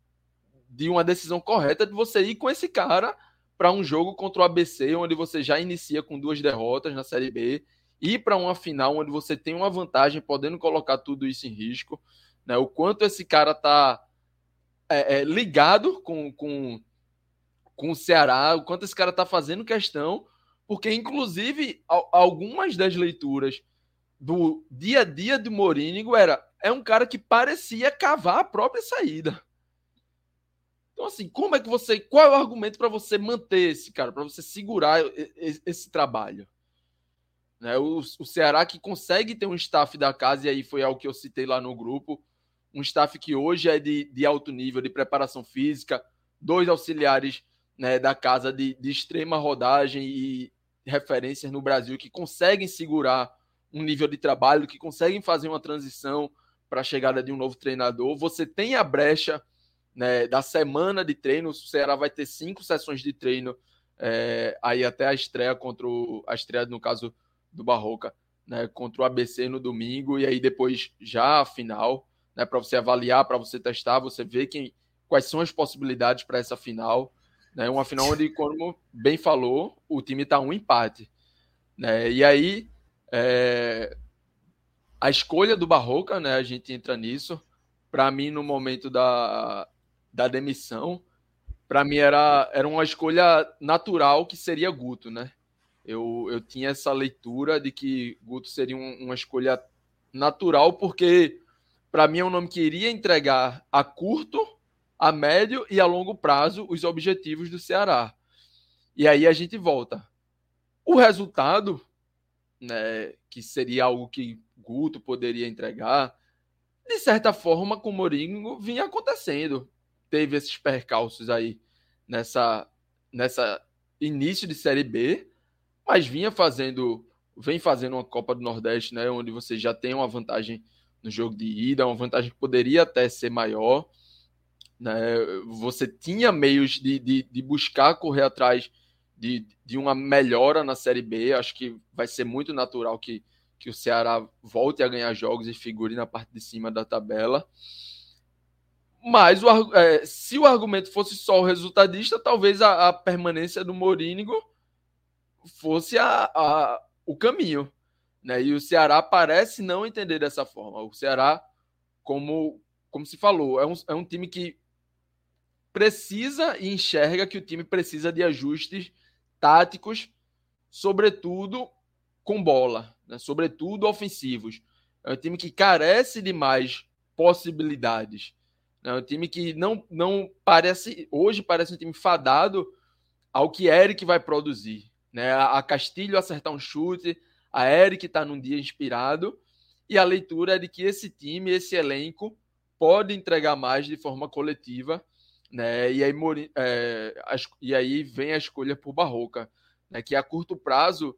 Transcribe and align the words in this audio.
de 0.70 0.88
uma 0.88 1.04
decisão 1.04 1.42
correta 1.42 1.86
de 1.86 1.92
você 1.92 2.22
ir 2.22 2.36
com 2.36 2.50
esse 2.50 2.70
cara 2.70 3.14
para 3.58 3.70
um 3.70 3.84
jogo 3.84 4.16
contra 4.16 4.44
o 4.44 4.46
ABC, 4.46 4.96
onde 4.96 5.14
você 5.14 5.44
já 5.44 5.60
inicia 5.60 6.02
com 6.02 6.18
duas 6.18 6.42
derrotas 6.42 6.94
na 6.96 7.04
Série 7.04 7.30
B, 7.30 7.66
ir 8.00 8.20
para 8.20 8.38
uma 8.38 8.56
final 8.56 8.96
onde 8.96 9.12
você 9.12 9.36
tem 9.36 9.54
uma 9.54 9.70
vantagem, 9.70 10.22
podendo 10.22 10.58
colocar 10.58 10.98
tudo 11.00 11.28
isso 11.28 11.46
em 11.48 11.50
risco. 11.50 12.00
Né? 12.46 12.56
O 12.56 12.66
quanto 12.66 13.04
esse 13.04 13.26
cara 13.26 13.52
está 13.52 14.02
é, 14.88 15.18
é, 15.18 15.24
ligado 15.26 16.02
com, 16.02 16.32
com, 16.32 16.82
com 17.80 17.92
o 17.92 17.96
Ceará, 17.96 18.54
o 18.56 18.64
quanto 18.64 18.84
esse 18.84 18.94
cara 18.94 19.10
está 19.10 19.26
fazendo 19.26 19.64
questão, 19.64 20.28
porque, 20.68 20.92
inclusive, 20.92 21.82
algumas 22.12 22.76
das 22.76 22.94
leituras 22.94 23.64
do 24.20 24.66
dia 24.70 25.00
a 25.00 25.04
dia 25.06 25.40
do 25.40 25.50
Morínigo 25.50 26.14
era 26.14 26.46
é 26.62 26.70
um 26.74 26.84
cara 26.84 27.08
que 27.08 27.18
parecia 27.18 27.90
cavar 27.90 28.40
a 28.40 28.44
própria 28.44 28.84
saída. 28.84 29.42
Então, 30.92 31.06
assim, 31.06 31.30
como 31.30 31.56
é 31.56 31.60
que 31.62 31.70
você. 31.70 32.02
Qual 32.02 32.26
é 32.26 32.30
o 32.30 32.42
argumento 32.42 32.78
para 32.78 32.90
você 32.90 33.18
manter 33.18 33.72
esse 33.72 33.94
cara, 33.94 34.12
para 34.12 34.24
você 34.24 34.42
segurar 34.42 35.02
esse 35.66 35.90
trabalho? 35.90 36.46
Né? 37.62 37.78
O, 37.78 38.00
o 38.00 38.26
Ceará 38.26 38.66
que 38.66 38.78
consegue 38.78 39.36
ter 39.36 39.46
um 39.46 39.56
staff 39.56 39.98
da 39.98 40.14
casa, 40.14 40.48
e 40.48 40.50
aí 40.50 40.64
foi 40.64 40.84
algo 40.84 41.00
que 41.00 41.08
eu 41.08 41.14
citei 41.14 41.46
lá 41.46 41.62
no 41.62 41.74
grupo, 41.74 42.22
um 42.74 42.82
staff 42.82 43.18
que 43.18 43.34
hoje 43.34 43.70
é 43.70 43.80
de, 43.80 44.04
de 44.04 44.26
alto 44.26 44.52
nível 44.52 44.82
de 44.82 44.90
preparação 44.90 45.46
física, 45.46 46.04
dois 46.42 46.68
auxiliares 46.68 47.42
né, 47.80 47.98
da 47.98 48.14
casa 48.14 48.52
de, 48.52 48.76
de 48.76 48.92
extrema 48.92 49.38
rodagem 49.38 50.04
e 50.06 50.54
referências 50.86 51.50
no 51.50 51.62
Brasil 51.62 51.98
que 51.98 52.10
conseguem 52.10 52.68
segurar 52.68 53.34
um 53.72 53.82
nível 53.82 54.08
de 54.08 54.18
trabalho, 54.18 54.68
que 54.68 54.78
conseguem 54.78 55.22
fazer 55.22 55.48
uma 55.48 55.62
transição 55.62 56.30
para 56.70 56.82
a 56.82 56.84
chegada 56.84 57.24
de 57.24 57.32
um 57.32 57.38
novo 57.38 57.56
treinador. 57.56 58.18
Você 58.18 58.46
tem 58.46 58.76
a 58.76 58.84
brecha 58.84 59.42
né, 59.96 60.28
da 60.28 60.42
semana 60.42 61.06
de 61.06 61.16
treino. 61.16 61.50
O 61.50 61.54
Ceará 61.54 61.96
vai 61.96 62.10
ter 62.10 62.26
cinco 62.26 62.64
sessões 62.64 63.02
de 63.02 63.14
treino 63.14 63.56
é, 63.98 64.58
aí 64.62 64.84
até 64.84 65.08
a 65.08 65.14
estreia 65.14 65.56
contra 65.56 65.88
o, 65.88 66.24
a 66.28 66.36
estreia, 66.36 66.66
no 66.66 66.80
caso 66.80 67.14
do 67.52 67.64
Barroca, 67.64 68.14
né, 68.46 68.68
contra 68.68 69.02
o 69.02 69.06
ABC 69.06 69.48
no 69.48 69.60
domingo, 69.60 70.20
e 70.20 70.26
aí 70.26 70.40
depois 70.40 70.92
já 71.00 71.42
a 71.42 71.46
final, 71.46 72.08
né, 72.36 72.46
para 72.46 72.60
você 72.60 72.76
avaliar, 72.76 73.26
para 73.26 73.38
você 73.38 73.60
testar, 73.60 74.00
você 74.00 74.24
ver 74.24 74.48
quem, 74.48 74.74
quais 75.08 75.26
são 75.26 75.40
as 75.40 75.52
possibilidades 75.52 76.24
para 76.24 76.40
essa 76.40 76.58
final. 76.58 77.14
Né, 77.56 77.70
uma 77.70 77.84
final 77.84 78.12
onde, 78.12 78.30
como 78.30 78.80
bem 78.94 79.18
falou, 79.18 79.82
o 79.88 80.02
time 80.02 80.24
está 80.24 80.40
um 80.40 80.54
empate. 80.54 81.10
Né, 81.78 82.12
e 82.12 82.24
aí 82.24 82.70
é, 83.12 83.98
a 85.00 85.10
escolha 85.10 85.56
do 85.56 85.68
Barroca, 85.68 86.20
né, 86.20 86.36
a 86.36 86.44
gente 86.44 86.74
entra 86.74 86.98
nisso. 86.98 87.42
Para 87.90 88.12
mim, 88.12 88.30
no 88.30 88.44
momento 88.44 88.90
da, 88.90 89.68
da 90.14 90.28
demissão, 90.28 91.02
para 91.68 91.84
mim 91.84 91.98
era, 91.98 92.50
era 92.54 92.68
uma 92.68 92.84
escolha 92.84 93.48
natural 93.60 94.26
que 94.26 94.36
seria 94.36 94.70
Guto, 94.70 95.10
né? 95.10 95.32
Eu, 95.86 96.28
eu 96.30 96.42
tinha 96.42 96.70
essa 96.70 96.92
leitura 96.92 97.60
de 97.60 97.72
que 97.72 98.18
Guto 98.22 98.48
seria 98.48 98.76
um, 98.76 99.06
uma 99.06 99.16
escolha 99.16 99.60
natural, 100.12 100.74
porque 100.74 101.40
para 101.92 102.08
mim 102.08 102.20
é 102.20 102.26
um 102.26 102.30
nome 102.30 102.48
que 102.48 102.62
iria 102.62 102.92
entregar 102.92 103.66
a 103.72 103.84
curto, 103.84 104.40
a 105.00 105.12
médio 105.12 105.66
e 105.72 105.80
a 105.80 105.86
longo 105.86 106.14
prazo 106.14 106.68
os 106.70 106.84
objetivos 106.84 107.50
do 107.50 107.58
Ceará. 107.58 108.14
E 108.96 109.08
aí 109.08 109.26
a 109.26 109.32
gente 109.32 109.58
volta. 109.58 110.06
O 110.86 110.96
resultado, 110.96 111.82
né, 112.60 113.14
que 113.30 113.42
seria 113.42 113.86
algo 113.86 114.10
que 114.10 114.40
Guto 114.58 115.00
poderia 115.00 115.48
entregar, 115.48 116.14
de 116.86 117.00
certa 117.00 117.32
forma, 117.32 117.80
com 117.80 117.90
o 117.90 117.94
Mourinho 117.94 118.60
vinha 118.60 118.84
acontecendo 118.84 119.70
teve 120.10 120.36
esses 120.36 120.58
percalços 120.58 121.30
aí 121.30 121.60
nessa, 122.08 122.68
nessa 123.12 123.62
início 124.02 124.48
de 124.48 124.56
Série 124.56 124.84
B, 124.84 125.30
mas 125.88 126.08
vinha 126.08 126.32
fazendo, 126.32 127.06
vem 127.38 127.60
fazendo 127.60 127.94
uma 127.94 128.04
Copa 128.04 128.34
do 128.34 128.42
Nordeste, 128.42 128.94
né, 128.94 129.10
onde 129.10 129.32
você 129.32 129.58
já 129.58 129.74
tem 129.74 129.94
uma 129.94 130.08
vantagem 130.08 130.64
no 131.02 131.10
jogo 131.10 131.36
de 131.36 131.46
ida, 131.46 131.86
uma 131.86 131.96
vantagem 131.96 132.32
que 132.32 132.38
poderia 132.38 132.82
até 132.82 133.08
ser 133.08 133.30
maior. 133.30 133.88
Né? 134.80 134.94
Você 135.60 135.88
tinha 135.88 136.32
meios 136.32 136.72
de, 136.80 136.98
de, 137.00 137.24
de 137.24 137.42
buscar 137.42 137.96
correr 137.96 138.24
atrás 138.24 138.72
de, 139.18 139.46
de 139.66 139.78
uma 139.78 139.94
melhora 139.94 140.64
na 140.64 140.76
Série 140.76 141.02
B. 141.02 141.34
Acho 141.34 141.54
que 141.54 141.76
vai 141.94 142.08
ser 142.08 142.24
muito 142.24 142.54
natural 142.54 142.98
que, 142.98 143.24
que 143.60 143.70
o 143.70 143.74
Ceará 143.74 144.26
volte 144.42 144.82
a 144.82 144.88
ganhar 144.88 145.14
jogos 145.14 145.48
e 145.48 145.54
figure 145.54 145.94
na 145.96 146.06
parte 146.06 146.32
de 146.32 146.40
cima 146.40 146.72
da 146.72 146.86
tabela. 146.86 147.46
Mas 149.04 149.44
o, 149.44 149.76
é, 149.76 150.06
se 150.06 150.38
o 150.38 150.46
argumento 150.46 150.92
fosse 150.92 151.16
só 151.16 151.40
o 151.40 151.46
resultadista, 151.46 152.18
talvez 152.18 152.62
a, 152.62 152.88
a 152.88 152.94
permanência 152.94 153.64
do 153.64 153.74
Morínigo 153.74 154.34
fosse 155.58 155.98
a, 155.98 156.30
a, 156.34 156.82
o 157.06 157.16
caminho. 157.16 157.72
Né? 158.24 158.44
E 158.44 158.54
o 158.54 158.62
Ceará 158.62 159.02
parece 159.02 159.62
não 159.62 159.86
entender 159.86 160.20
dessa 160.20 160.46
forma. 160.46 160.82
O 160.82 160.94
Ceará, 160.94 161.44
como, 162.04 162.62
como 162.90 163.06
se 163.06 163.18
falou, 163.18 163.60
é 163.60 163.66
um, 163.66 163.74
é 163.88 163.94
um 163.94 164.04
time 164.04 164.28
que 164.28 164.58
precisa 165.80 166.58
e 166.60 166.68
enxerga 166.74 167.26
que 167.26 167.38
o 167.38 167.42
time 167.42 167.64
precisa 167.64 168.12
de 168.12 168.22
ajustes 168.22 168.92
táticos, 169.40 170.10
sobretudo 170.70 171.70
com 172.22 172.44
bola, 172.44 172.94
né? 173.08 173.18
sobretudo 173.18 173.88
ofensivos. 173.88 174.62
É 175.06 175.14
um 175.14 175.16
time 175.16 175.38
que 175.38 175.50
carece 175.50 176.22
de 176.22 176.34
mais 176.34 176.84
possibilidades. 177.16 178.34
É 178.84 178.94
um 178.94 179.02
time 179.02 179.30
que 179.30 179.54
não, 179.54 179.82
não 179.90 180.30
parece, 180.44 181.08
hoje 181.10 181.42
parece 181.42 181.74
um 181.74 181.78
time 181.78 181.94
fadado 181.94 182.68
ao 183.32 183.50
que 183.50 183.68
Eric 183.68 184.04
vai 184.04 184.20
produzir. 184.20 184.92
Né? 185.14 185.32
A 185.32 185.64
Castilho 185.64 186.18
acertar 186.18 186.52
um 186.52 186.60
chute, 186.60 187.18
a 187.54 187.70
Eric 187.70 188.06
está 188.06 188.26
num 188.26 188.38
dia 188.40 188.60
inspirado, 188.60 189.40
e 189.88 189.98
a 189.98 190.04
leitura 190.04 190.56
é 190.56 190.60
de 190.60 190.68
que 190.68 190.84
esse 190.84 191.10
time, 191.10 191.52
esse 191.52 191.78
elenco, 191.78 192.38
pode 192.78 193.14
entregar 193.14 193.56
mais 193.56 193.86
de 193.86 193.96
forma 193.96 194.28
coletiva. 194.28 195.02
Né? 195.52 195.92
E, 195.92 196.04
aí, 196.04 196.14
é, 196.56 197.14
e 197.62 197.74
aí 197.74 198.04
vem 198.04 198.34
a 198.34 198.38
escolha 198.38 198.76
por 198.76 198.94
Barroca, 198.94 199.50
né? 199.90 200.02
que 200.02 200.16
a 200.16 200.22
curto 200.22 200.56
prazo 200.56 201.18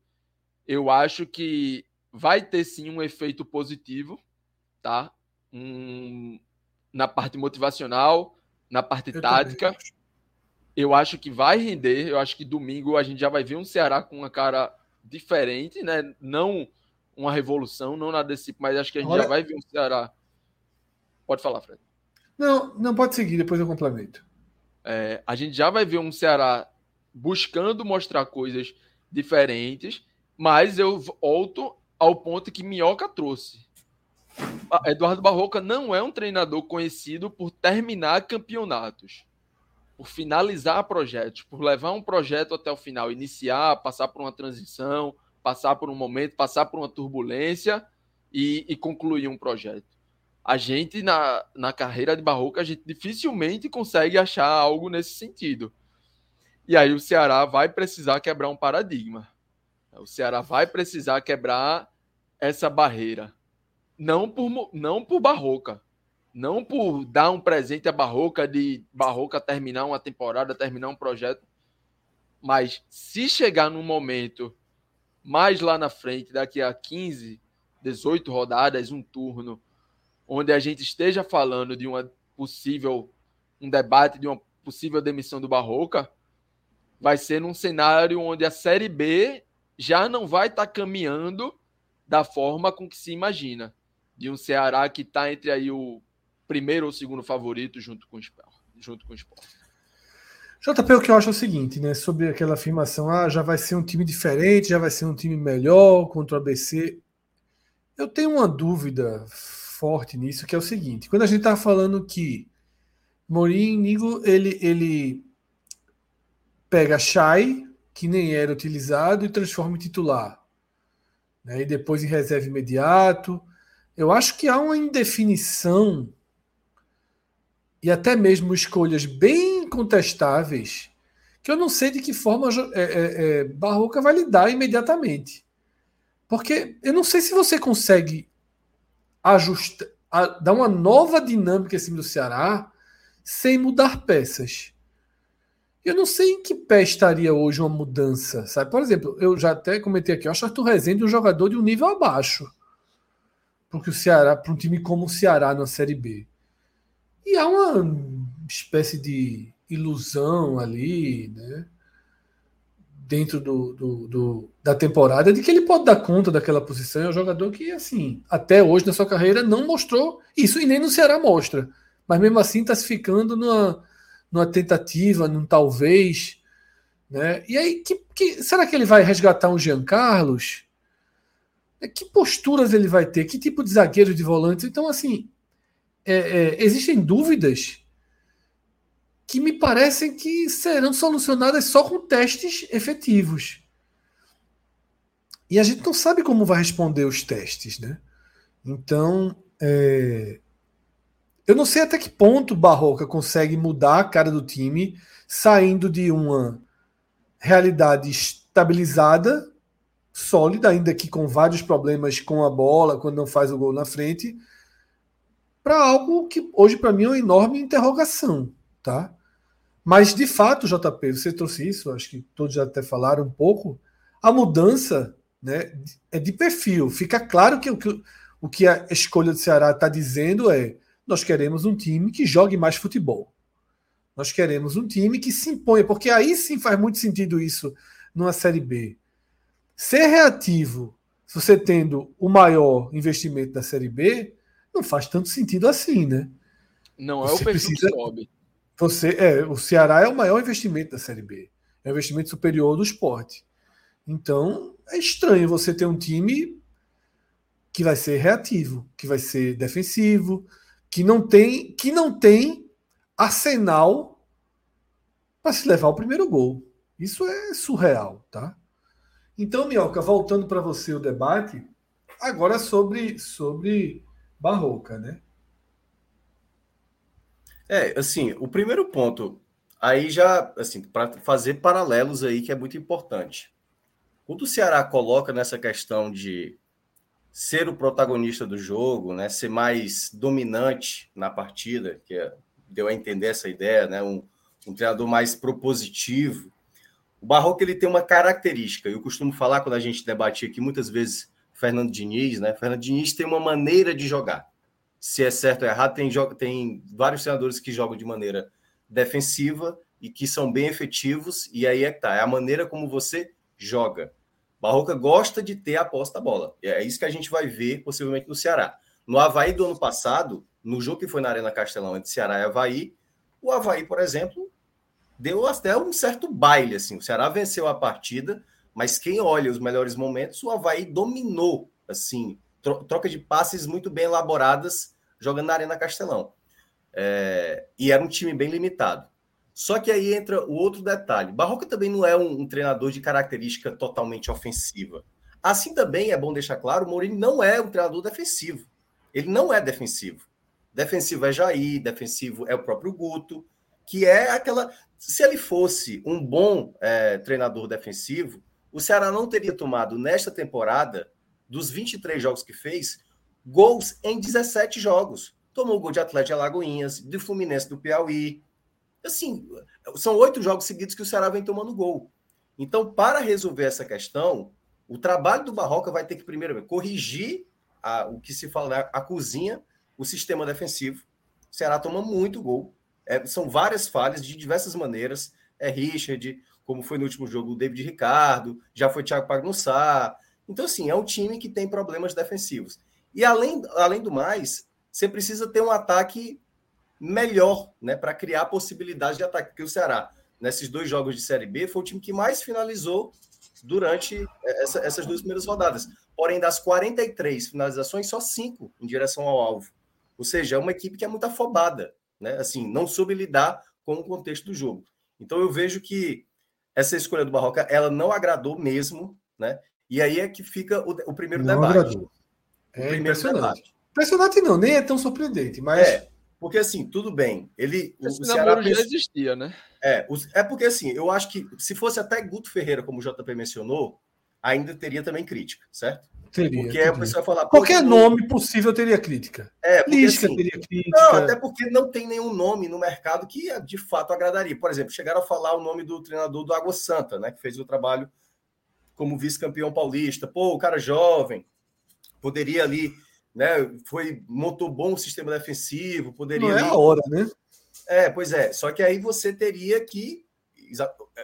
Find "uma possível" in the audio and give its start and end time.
81.85-83.13, 84.27-85.01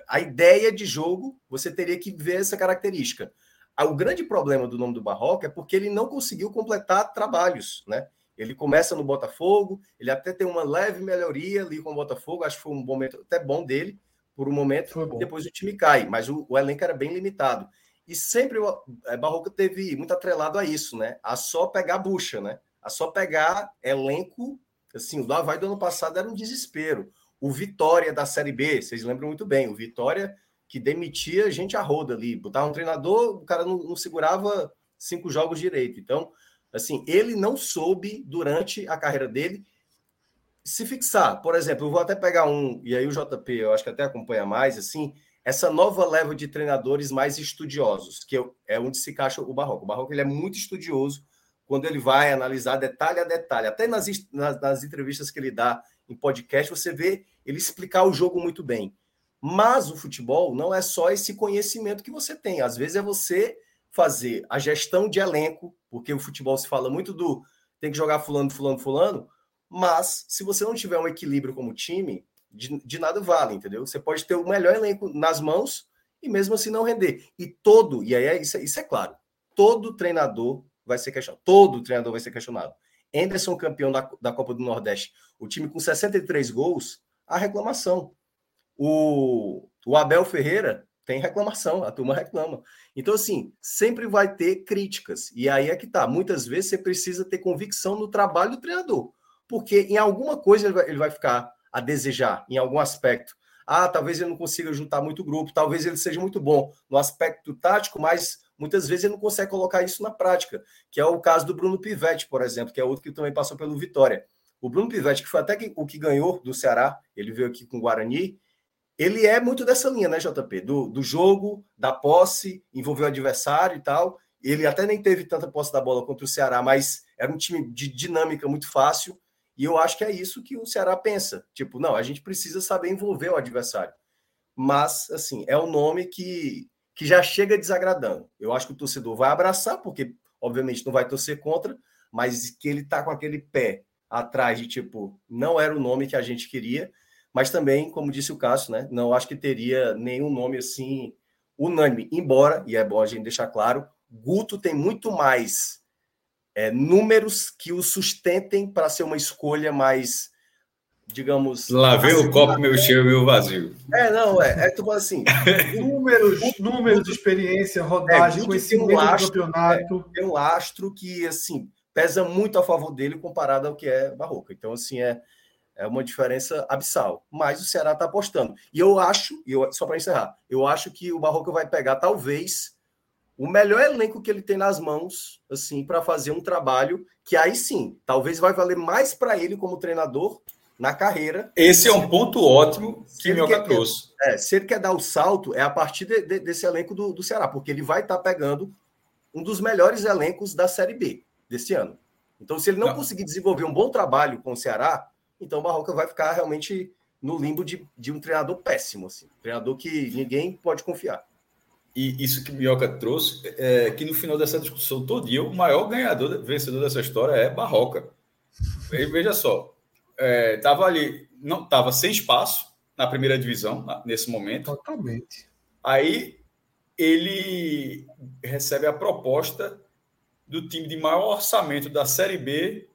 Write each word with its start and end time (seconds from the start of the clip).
A 0.09 0.19
ideia 0.19 0.73
de 0.73 0.85
jogo, 0.85 1.39
você 1.49 1.71
teria 1.71 1.97
que 1.97 2.11
ver 2.11 2.41
essa 2.41 2.57
característica. 2.57 3.31
Ah, 3.77 3.85
o 3.85 3.95
grande 3.95 4.23
problema 4.23 4.67
do 4.67 4.77
nome 4.77 4.93
do 4.93 5.01
Barroca 5.01 5.47
é 5.47 5.49
porque 5.49 5.75
ele 5.75 5.89
não 5.89 6.07
conseguiu 6.07 6.51
completar 6.51 7.13
trabalhos, 7.13 7.83
né? 7.87 8.07
Ele 8.37 8.53
começa 8.53 8.95
no 8.95 9.03
Botafogo, 9.03 9.81
ele 9.99 10.11
até 10.11 10.33
tem 10.33 10.45
uma 10.45 10.63
leve 10.63 11.03
melhoria 11.03 11.63
ali 11.63 11.81
com 11.81 11.91
o 11.91 11.95
Botafogo, 11.95 12.43
acho 12.43 12.57
que 12.57 12.63
foi 12.63 12.73
um 12.73 12.83
momento 12.83 13.19
até 13.21 13.43
bom 13.43 13.65
dele, 13.65 13.99
por 14.35 14.47
um 14.47 14.51
momento, 14.51 15.17
depois 15.17 15.45
o 15.45 15.51
time 15.51 15.73
cai, 15.73 16.07
mas 16.07 16.29
o, 16.29 16.45
o, 16.47 16.57
elenco 16.57 16.83
era 16.83 16.93
bem 16.93 17.11
limitado. 17.11 17.67
E 18.07 18.15
sempre 18.15 18.57
o 18.57 18.83
é, 19.05 19.17
Barroca 19.17 19.49
teve 19.49 19.95
muito 19.95 20.13
atrelado 20.13 20.57
a 20.57 20.63
isso, 20.63 20.97
né? 20.97 21.19
A 21.21 21.35
só 21.35 21.67
pegar 21.67 21.97
bucha, 21.97 22.39
né? 22.39 22.59
A 22.81 22.89
só 22.89 23.07
pegar 23.07 23.69
elenco, 23.83 24.59
assim, 24.95 25.19
o 25.19 25.33
Havaí 25.33 25.59
do 25.59 25.65
ano 25.65 25.77
passado 25.77 26.17
era 26.17 26.27
um 26.27 26.33
desespero. 26.33 27.11
O 27.39 27.51
Vitória 27.51 28.13
da 28.13 28.25
Série 28.25 28.51
B, 28.51 28.81
vocês 28.81 29.03
lembram 29.03 29.27
muito 29.27 29.45
bem, 29.45 29.67
o 29.67 29.75
Vitória 29.75 30.35
que 30.67 30.79
demitia 30.79 31.49
gente 31.51 31.77
a 31.77 31.81
roda 31.81 32.13
ali. 32.13 32.35
Botava 32.35 32.67
um 32.67 32.73
treinador, 32.73 33.37
o 33.37 33.45
cara 33.45 33.65
não, 33.65 33.77
não 33.77 33.95
segurava 33.95 34.71
cinco 34.97 35.29
jogos 35.29 35.59
direito. 35.59 35.99
Então, 35.99 36.31
assim, 36.73 37.03
ele 37.07 37.35
não 37.35 37.55
soube, 37.55 38.23
durante 38.25 38.87
a 38.87 38.97
carreira 38.97 39.27
dele, 39.27 39.65
se 40.63 40.85
fixar. 40.85 41.41
Por 41.41 41.55
exemplo, 41.55 41.87
eu 41.87 41.91
vou 41.91 42.01
até 42.01 42.15
pegar 42.15 42.45
um, 42.45 42.81
e 42.83 42.95
aí 42.95 43.07
o 43.07 43.11
JP, 43.11 43.53
eu 43.53 43.73
acho 43.73 43.83
que 43.83 43.89
até 43.89 44.03
acompanha 44.03 44.45
mais, 44.45 44.77
assim, 44.77 45.13
essa 45.47 45.71
nova 45.71 46.05
leva 46.05 46.35
de 46.35 46.45
treinadores 46.45 47.09
mais 47.09 47.37
estudiosos, 47.37 48.21
que 48.25 48.35
é 48.67 48.77
onde 48.77 48.97
se 48.97 49.11
encaixa 49.11 49.41
o 49.41 49.53
Barroco. 49.53 49.85
O 49.85 49.87
Barroco 49.87 50.11
ele 50.11 50.19
é 50.19 50.25
muito 50.25 50.57
estudioso 50.57 51.23
quando 51.65 51.85
ele 51.85 51.99
vai 51.99 52.33
analisar 52.33 52.75
detalhe 52.75 53.21
a 53.21 53.23
detalhe. 53.23 53.65
Até 53.65 53.87
nas, 53.87 54.07
nas, 54.29 54.59
nas 54.59 54.83
entrevistas 54.83 55.31
que 55.31 55.39
ele 55.39 55.49
dá 55.49 55.81
em 56.09 56.17
podcast, 56.17 56.69
você 56.69 56.91
vê 56.91 57.23
ele 57.45 57.57
explicar 57.57 58.03
o 58.03 58.11
jogo 58.11 58.41
muito 58.41 58.61
bem. 58.61 58.93
Mas 59.39 59.89
o 59.89 59.95
futebol 59.95 60.53
não 60.53 60.73
é 60.73 60.81
só 60.81 61.11
esse 61.11 61.33
conhecimento 61.33 62.03
que 62.03 62.11
você 62.11 62.35
tem. 62.35 62.59
Às 62.59 62.75
vezes 62.75 62.97
é 62.97 63.01
você 63.01 63.57
fazer 63.89 64.45
a 64.49 64.59
gestão 64.59 65.09
de 65.09 65.19
elenco, 65.21 65.73
porque 65.89 66.13
o 66.13 66.19
futebol 66.19 66.57
se 66.57 66.67
fala 66.67 66.89
muito 66.89 67.13
do 67.13 67.41
tem 67.79 67.89
que 67.89 67.97
jogar 67.97 68.19
fulano, 68.19 68.49
fulano, 68.49 68.79
fulano, 68.79 69.29
mas 69.69 70.25
se 70.27 70.43
você 70.43 70.65
não 70.65 70.75
tiver 70.75 70.99
um 70.99 71.07
equilíbrio 71.07 71.53
como 71.53 71.73
time, 71.73 72.26
de, 72.51 72.79
de 72.79 72.99
nada 72.99 73.19
vale, 73.19 73.55
entendeu? 73.55 73.85
Você 73.85 73.99
pode 73.99 74.25
ter 74.25 74.35
o 74.35 74.47
melhor 74.47 74.75
elenco 74.75 75.09
nas 75.13 75.39
mãos 75.39 75.87
e 76.21 76.29
mesmo 76.29 76.55
assim 76.55 76.69
não 76.69 76.83
render. 76.83 77.27
E 77.37 77.47
todo, 77.47 78.03
e 78.03 78.15
aí 78.15 78.25
é, 78.25 78.41
isso, 78.41 78.57
é, 78.57 78.63
isso 78.63 78.79
é 78.79 78.83
claro, 78.83 79.15
todo 79.55 79.95
treinador 79.95 80.63
vai 80.85 80.97
ser 80.97 81.11
questionado. 81.11 81.41
Todo 81.43 81.83
treinador 81.83 82.11
vai 82.11 82.21
ser 82.21 82.31
questionado. 82.31 82.73
Anderson, 83.13 83.55
campeão 83.55 83.91
da, 83.91 84.09
da 84.21 84.31
Copa 84.31 84.53
do 84.53 84.63
Nordeste, 84.63 85.11
o 85.39 85.47
time 85.47 85.69
com 85.69 85.79
63 85.79 86.51
gols, 86.51 87.01
a 87.25 87.37
reclamação. 87.37 88.13
O, 88.75 89.67
o 89.85 89.97
Abel 89.97 90.23
Ferreira 90.23 90.87
tem 91.05 91.21
reclamação, 91.21 91.83
a 91.83 91.91
turma 91.91 92.13
reclama. 92.13 92.61
Então, 92.95 93.13
assim, 93.13 93.53
sempre 93.61 94.07
vai 94.07 94.35
ter 94.35 94.63
críticas. 94.65 95.31
E 95.33 95.47
aí 95.47 95.69
é 95.69 95.75
que 95.75 95.87
tá. 95.87 96.05
Muitas 96.05 96.45
vezes 96.45 96.69
você 96.69 96.77
precisa 96.77 97.23
ter 97.23 97.37
convicção 97.37 97.97
no 97.97 98.09
trabalho 98.09 98.51
do 98.51 98.61
treinador. 98.61 99.11
Porque 99.47 99.81
em 99.83 99.97
alguma 99.97 100.37
coisa 100.37 100.67
ele 100.67 100.73
vai, 100.73 100.89
ele 100.89 100.97
vai 100.97 101.09
ficar 101.09 101.49
a 101.78 101.80
desejar, 101.80 102.43
em 102.49 102.57
algum 102.57 102.80
aspecto. 102.80 103.36
Ah, 103.65 103.88
talvez 103.88 104.19
ele 104.19 104.32
não 104.32 104.38
consiga 104.38 104.73
juntar 104.73 104.99
muito 104.99 105.23
grupo, 105.23 105.53
talvez 105.53 105.86
ele 105.86 105.95
seja 105.95 106.19
muito 106.19 106.39
bom 106.39 106.73
no 106.89 106.97
aspecto 106.97 107.53
tático, 107.53 108.01
mas 108.01 108.39
muitas 108.57 108.88
vezes 108.88 109.03
ele 109.05 109.13
não 109.13 109.19
consegue 109.19 109.51
colocar 109.51 109.84
isso 109.84 110.01
na 110.01 110.09
prática, 110.09 110.63
que 110.89 110.99
é 110.99 111.05
o 111.05 111.19
caso 111.19 111.45
do 111.45 111.53
Bruno 111.53 111.80
Pivetti, 111.80 112.28
por 112.28 112.41
exemplo, 112.41 112.73
que 112.73 112.82
é 112.82 112.84
outro 112.84 113.03
que 113.03 113.11
também 113.11 113.32
passou 113.32 113.55
pelo 113.55 113.78
Vitória. 113.78 114.25
O 114.59 114.71
Bruno 114.71 114.89
Pivetti, 114.89 115.21
que 115.21 115.30
foi 115.30 115.39
até 115.39 115.55
o 115.75 115.86
que 115.86 115.99
ganhou 115.99 116.41
do 116.41 116.51
Ceará, 116.51 116.97
ele 117.15 117.32
veio 117.32 117.47
aqui 117.47 117.63
com 117.67 117.78
o 117.78 117.82
Guarani, 117.82 118.39
ele 118.97 119.28
é 119.28 119.39
muito 119.39 119.63
dessa 119.63 119.88
linha, 119.88 120.09
né, 120.09 120.17
JP? 120.17 120.61
Do, 120.61 120.88
do 120.88 121.03
jogo, 121.03 121.63
da 121.78 121.93
posse, 121.93 122.63
envolver 122.73 123.03
o 123.03 123.07
adversário 123.07 123.78
e 123.78 123.84
tal. 123.84 124.17
Ele 124.41 124.65
até 124.65 124.88
nem 124.88 124.99
teve 124.99 125.25
tanta 125.25 125.47
posse 125.47 125.71
da 125.71 125.80
bola 125.80 126.03
contra 126.03 126.25
o 126.25 126.28
Ceará, 126.28 126.63
mas 126.63 127.03
era 127.19 127.32
um 127.32 127.38
time 127.38 127.71
de 127.71 127.88
dinâmica 127.88 128.47
muito 128.47 128.71
fácil. 128.71 129.19
E 129.57 129.63
eu 129.63 129.77
acho 129.77 129.97
que 129.97 130.03
é 130.03 130.11
isso 130.11 130.43
que 130.43 130.57
o 130.57 130.65
Ceará 130.65 130.95
pensa. 130.95 131.45
Tipo, 131.53 131.79
não, 131.79 131.95
a 131.95 132.03
gente 132.03 132.21
precisa 132.21 132.61
saber 132.61 132.89
envolver 132.89 133.29
o 133.29 133.35
adversário. 133.35 133.93
Mas, 134.55 135.09
assim, 135.09 135.45
é 135.47 135.57
um 135.57 135.69
nome 135.69 136.05
que, 136.05 136.69
que 136.95 137.05
já 137.05 137.21
chega 137.23 137.57
desagradando. 137.57 138.29
Eu 138.39 138.53
acho 138.53 138.67
que 138.67 138.73
o 138.73 138.77
torcedor 138.77 139.15
vai 139.15 139.29
abraçar, 139.29 139.81
porque, 139.81 140.15
obviamente, 140.39 140.85
não 140.85 140.93
vai 140.93 141.07
torcer 141.07 141.39
contra, 141.39 141.77
mas 142.11 142.51
que 142.51 142.67
ele 142.67 142.83
tá 142.83 143.03
com 143.03 143.11
aquele 143.11 143.39
pé 143.39 143.83
atrás 144.09 144.59
de, 144.59 144.67
tipo, 144.67 145.19
não 145.29 145.59
era 145.59 145.75
o 145.75 145.79
nome 145.79 146.07
que 146.07 146.15
a 146.15 146.21
gente 146.21 146.49
queria 146.49 146.91
mas 147.37 147.51
também, 147.51 147.91
como 147.91 148.11
disse 148.11 148.31
o 148.31 148.35
Cássio, 148.35 148.71
né, 148.71 148.87
não 148.89 149.13
acho 149.13 149.27
que 149.27 149.35
teria 149.35 149.93
nenhum 149.93 150.27
nome 150.27 150.57
assim 150.57 151.13
unânime. 151.55 152.09
Embora, 152.11 152.63
e 152.65 152.75
é 152.75 152.83
bom 152.83 152.99
a 152.99 153.05
gente 153.05 153.21
deixar 153.21 153.45
claro, 153.45 153.87
Guto 154.09 154.57
tem 154.57 154.73
muito 154.73 155.11
mais 155.11 155.79
é, 156.57 156.71
números 156.71 157.51
que 157.51 157.71
o 157.71 157.83
sustentem 157.83 158.65
para 158.65 158.89
ser 158.89 159.03
uma 159.03 159.15
escolha 159.15 159.71
mais, 159.71 160.31
digamos. 161.05 161.69
Lá 161.69 161.95
vem 161.97 162.15
o 162.15 162.31
copo 162.31 162.59
meu 162.59 162.75
cheio, 162.75 163.05
meu 163.05 163.23
vazio. 163.23 163.75
É, 163.93 164.09
não, 164.09 164.41
é. 164.41 164.65
É 164.65 164.71
tipo 164.71 164.89
assim. 164.89 165.23
números, 165.77 166.41
números 166.59 167.03
de 167.03 167.11
experiência, 167.11 167.83
rodagem, 167.83 168.41
é, 168.41 168.45
conhecimento 168.47 168.91
um 168.91 168.95
lastro, 168.95 169.27
do 169.27 169.33
campeonato. 169.33 170.05
É, 170.09 170.13
tem 170.15 170.25
um 170.25 170.33
lastro 170.33 170.91
que, 170.95 171.27
assim, 171.27 171.69
pesa 171.93 172.23
muito 172.23 172.57
a 172.57 172.63
favor 172.63 172.91
dele 172.91 173.19
comparado 173.19 173.67
ao 173.67 173.75
que 173.75 173.87
é 173.87 174.09
Barroca. 174.15 174.51
Então, 174.51 174.73
assim, 174.73 174.99
é 174.99 175.21
é 175.75 175.85
uma 175.85 176.03
diferença 176.03 176.65
abissal. 176.67 177.23
Mas 177.29 177.61
o 177.61 177.65
Ceará 177.65 177.91
está 177.91 178.05
apostando. 178.05 178.55
E 178.73 178.79
eu 178.79 178.99
acho, 178.99 179.35
e 179.45 179.51
eu, 179.51 179.71
só 179.71 179.85
para 179.85 179.95
encerrar, 179.95 180.35
eu 180.49 180.65
acho 180.65 180.89
que 180.89 181.13
o 181.13 181.19
Barroca 181.19 181.51
vai 181.51 181.69
pegar 181.69 181.97
talvez 181.97 182.75
o 183.38 183.47
melhor 183.47 183.81
elenco 183.81 184.21
que 184.21 184.31
ele 184.31 184.41
tem 184.41 184.57
nas 184.57 184.79
mãos, 184.79 185.41
assim, 185.49 185.85
para 185.85 186.01
fazer 186.01 186.31
um 186.31 186.41
trabalho 186.41 187.05
que 187.23 187.35
aí 187.35 187.55
sim, 187.55 187.99
talvez 188.05 188.39
vai 188.39 188.53
valer 188.53 188.77
mais 188.77 189.13
para 189.13 189.38
ele 189.38 189.55
como 189.55 189.77
treinador 189.77 190.41
na 190.79 190.93
carreira. 190.93 191.51
Esse 191.55 191.88
é 191.88 191.91
um 191.91 192.07
ponto 192.07 192.43
ótimo 192.43 193.05
que 193.21 193.33
Minhoca 193.33 193.63
trouxe. 193.63 194.13
É, 194.23 194.38
se 194.38 194.55
ele 194.55 194.65
quer 194.65 194.79
dar 194.79 194.93
o 194.93 194.99
salto, 194.99 195.53
é 195.53 195.61
a 195.61 195.69
partir 195.69 196.05
de, 196.05 196.21
de, 196.21 196.39
desse 196.39 196.65
elenco 196.65 196.95
do, 196.95 197.13
do 197.13 197.21
Ceará, 197.21 197.47
porque 197.47 197.69
ele 197.69 197.81
vai 197.81 198.01
estar 198.01 198.17
tá 198.17 198.23
pegando 198.23 198.73
um 199.33 199.43
dos 199.43 199.59
melhores 199.59 200.05
elencos 200.05 200.55
da 200.55 200.67
Série 200.67 200.93
B 200.93 201.23
desse 201.49 201.73
ano. 201.73 201.97
Então, 202.39 202.59
se 202.59 202.69
ele 202.69 202.79
não, 202.79 202.88
não. 202.88 202.95
conseguir 202.95 203.25
desenvolver 203.25 203.65
um 203.65 203.73
bom 203.73 203.89
trabalho 203.89 204.41
com 204.41 204.53
o 204.53 204.57
Ceará, 204.57 205.09
então 205.39 205.59
o 205.59 205.61
Barroca 205.61 205.93
vai 205.93 206.07
ficar 206.07 206.31
realmente 206.31 206.91
no 207.21 207.38
limbo 207.38 207.65
de, 207.65 207.85
de 207.97 208.11
um 208.11 208.19
treinador 208.19 208.57
péssimo, 208.57 209.07
assim, 209.07 209.25
um 209.25 209.41
treinador 209.41 209.75
que 209.75 210.11
ninguém 210.11 210.53
pode 210.53 210.83
confiar. 210.83 211.26
E 211.97 212.23
isso 212.23 212.43
que 212.43 212.51
o 212.51 212.53
Minhoca 212.53 212.87
trouxe, 212.87 213.41
é 213.57 213.89
que 213.89 214.05
no 214.05 214.13
final 214.13 214.37
dessa 214.37 214.59
discussão 214.59 215.03
todo 215.03 215.25
dia, 215.25 215.41
o 215.41 215.55
maior 215.55 215.87
ganhador, 215.87 216.43
vencedor 216.43 216.79
dessa 216.79 217.01
história 217.01 217.33
é 217.33 217.49
Barroca. 217.49 218.07
E 218.93 219.03
veja 219.07 219.33
só, 219.33 219.75
estava 220.15 220.83
é, 220.83 220.87
ali, 220.89 221.27
não 221.41 221.63
estava 221.63 221.91
sem 221.91 222.11
espaço, 222.11 222.71
na 222.95 223.07
primeira 223.07 223.35
divisão, 223.35 223.83
nesse 224.05 224.29
momento. 224.29 224.65
Totalmente. 224.75 225.49
Aí 225.83 226.39
ele 226.95 228.05
recebe 228.43 228.85
a 228.85 228.93
proposta 228.93 229.81
do 230.47 230.69
time 230.69 230.87
de 230.87 230.97
maior 230.97 231.33
orçamento 231.33 231.89
da 231.89 232.05
Série 232.05 232.37
B 232.37 232.87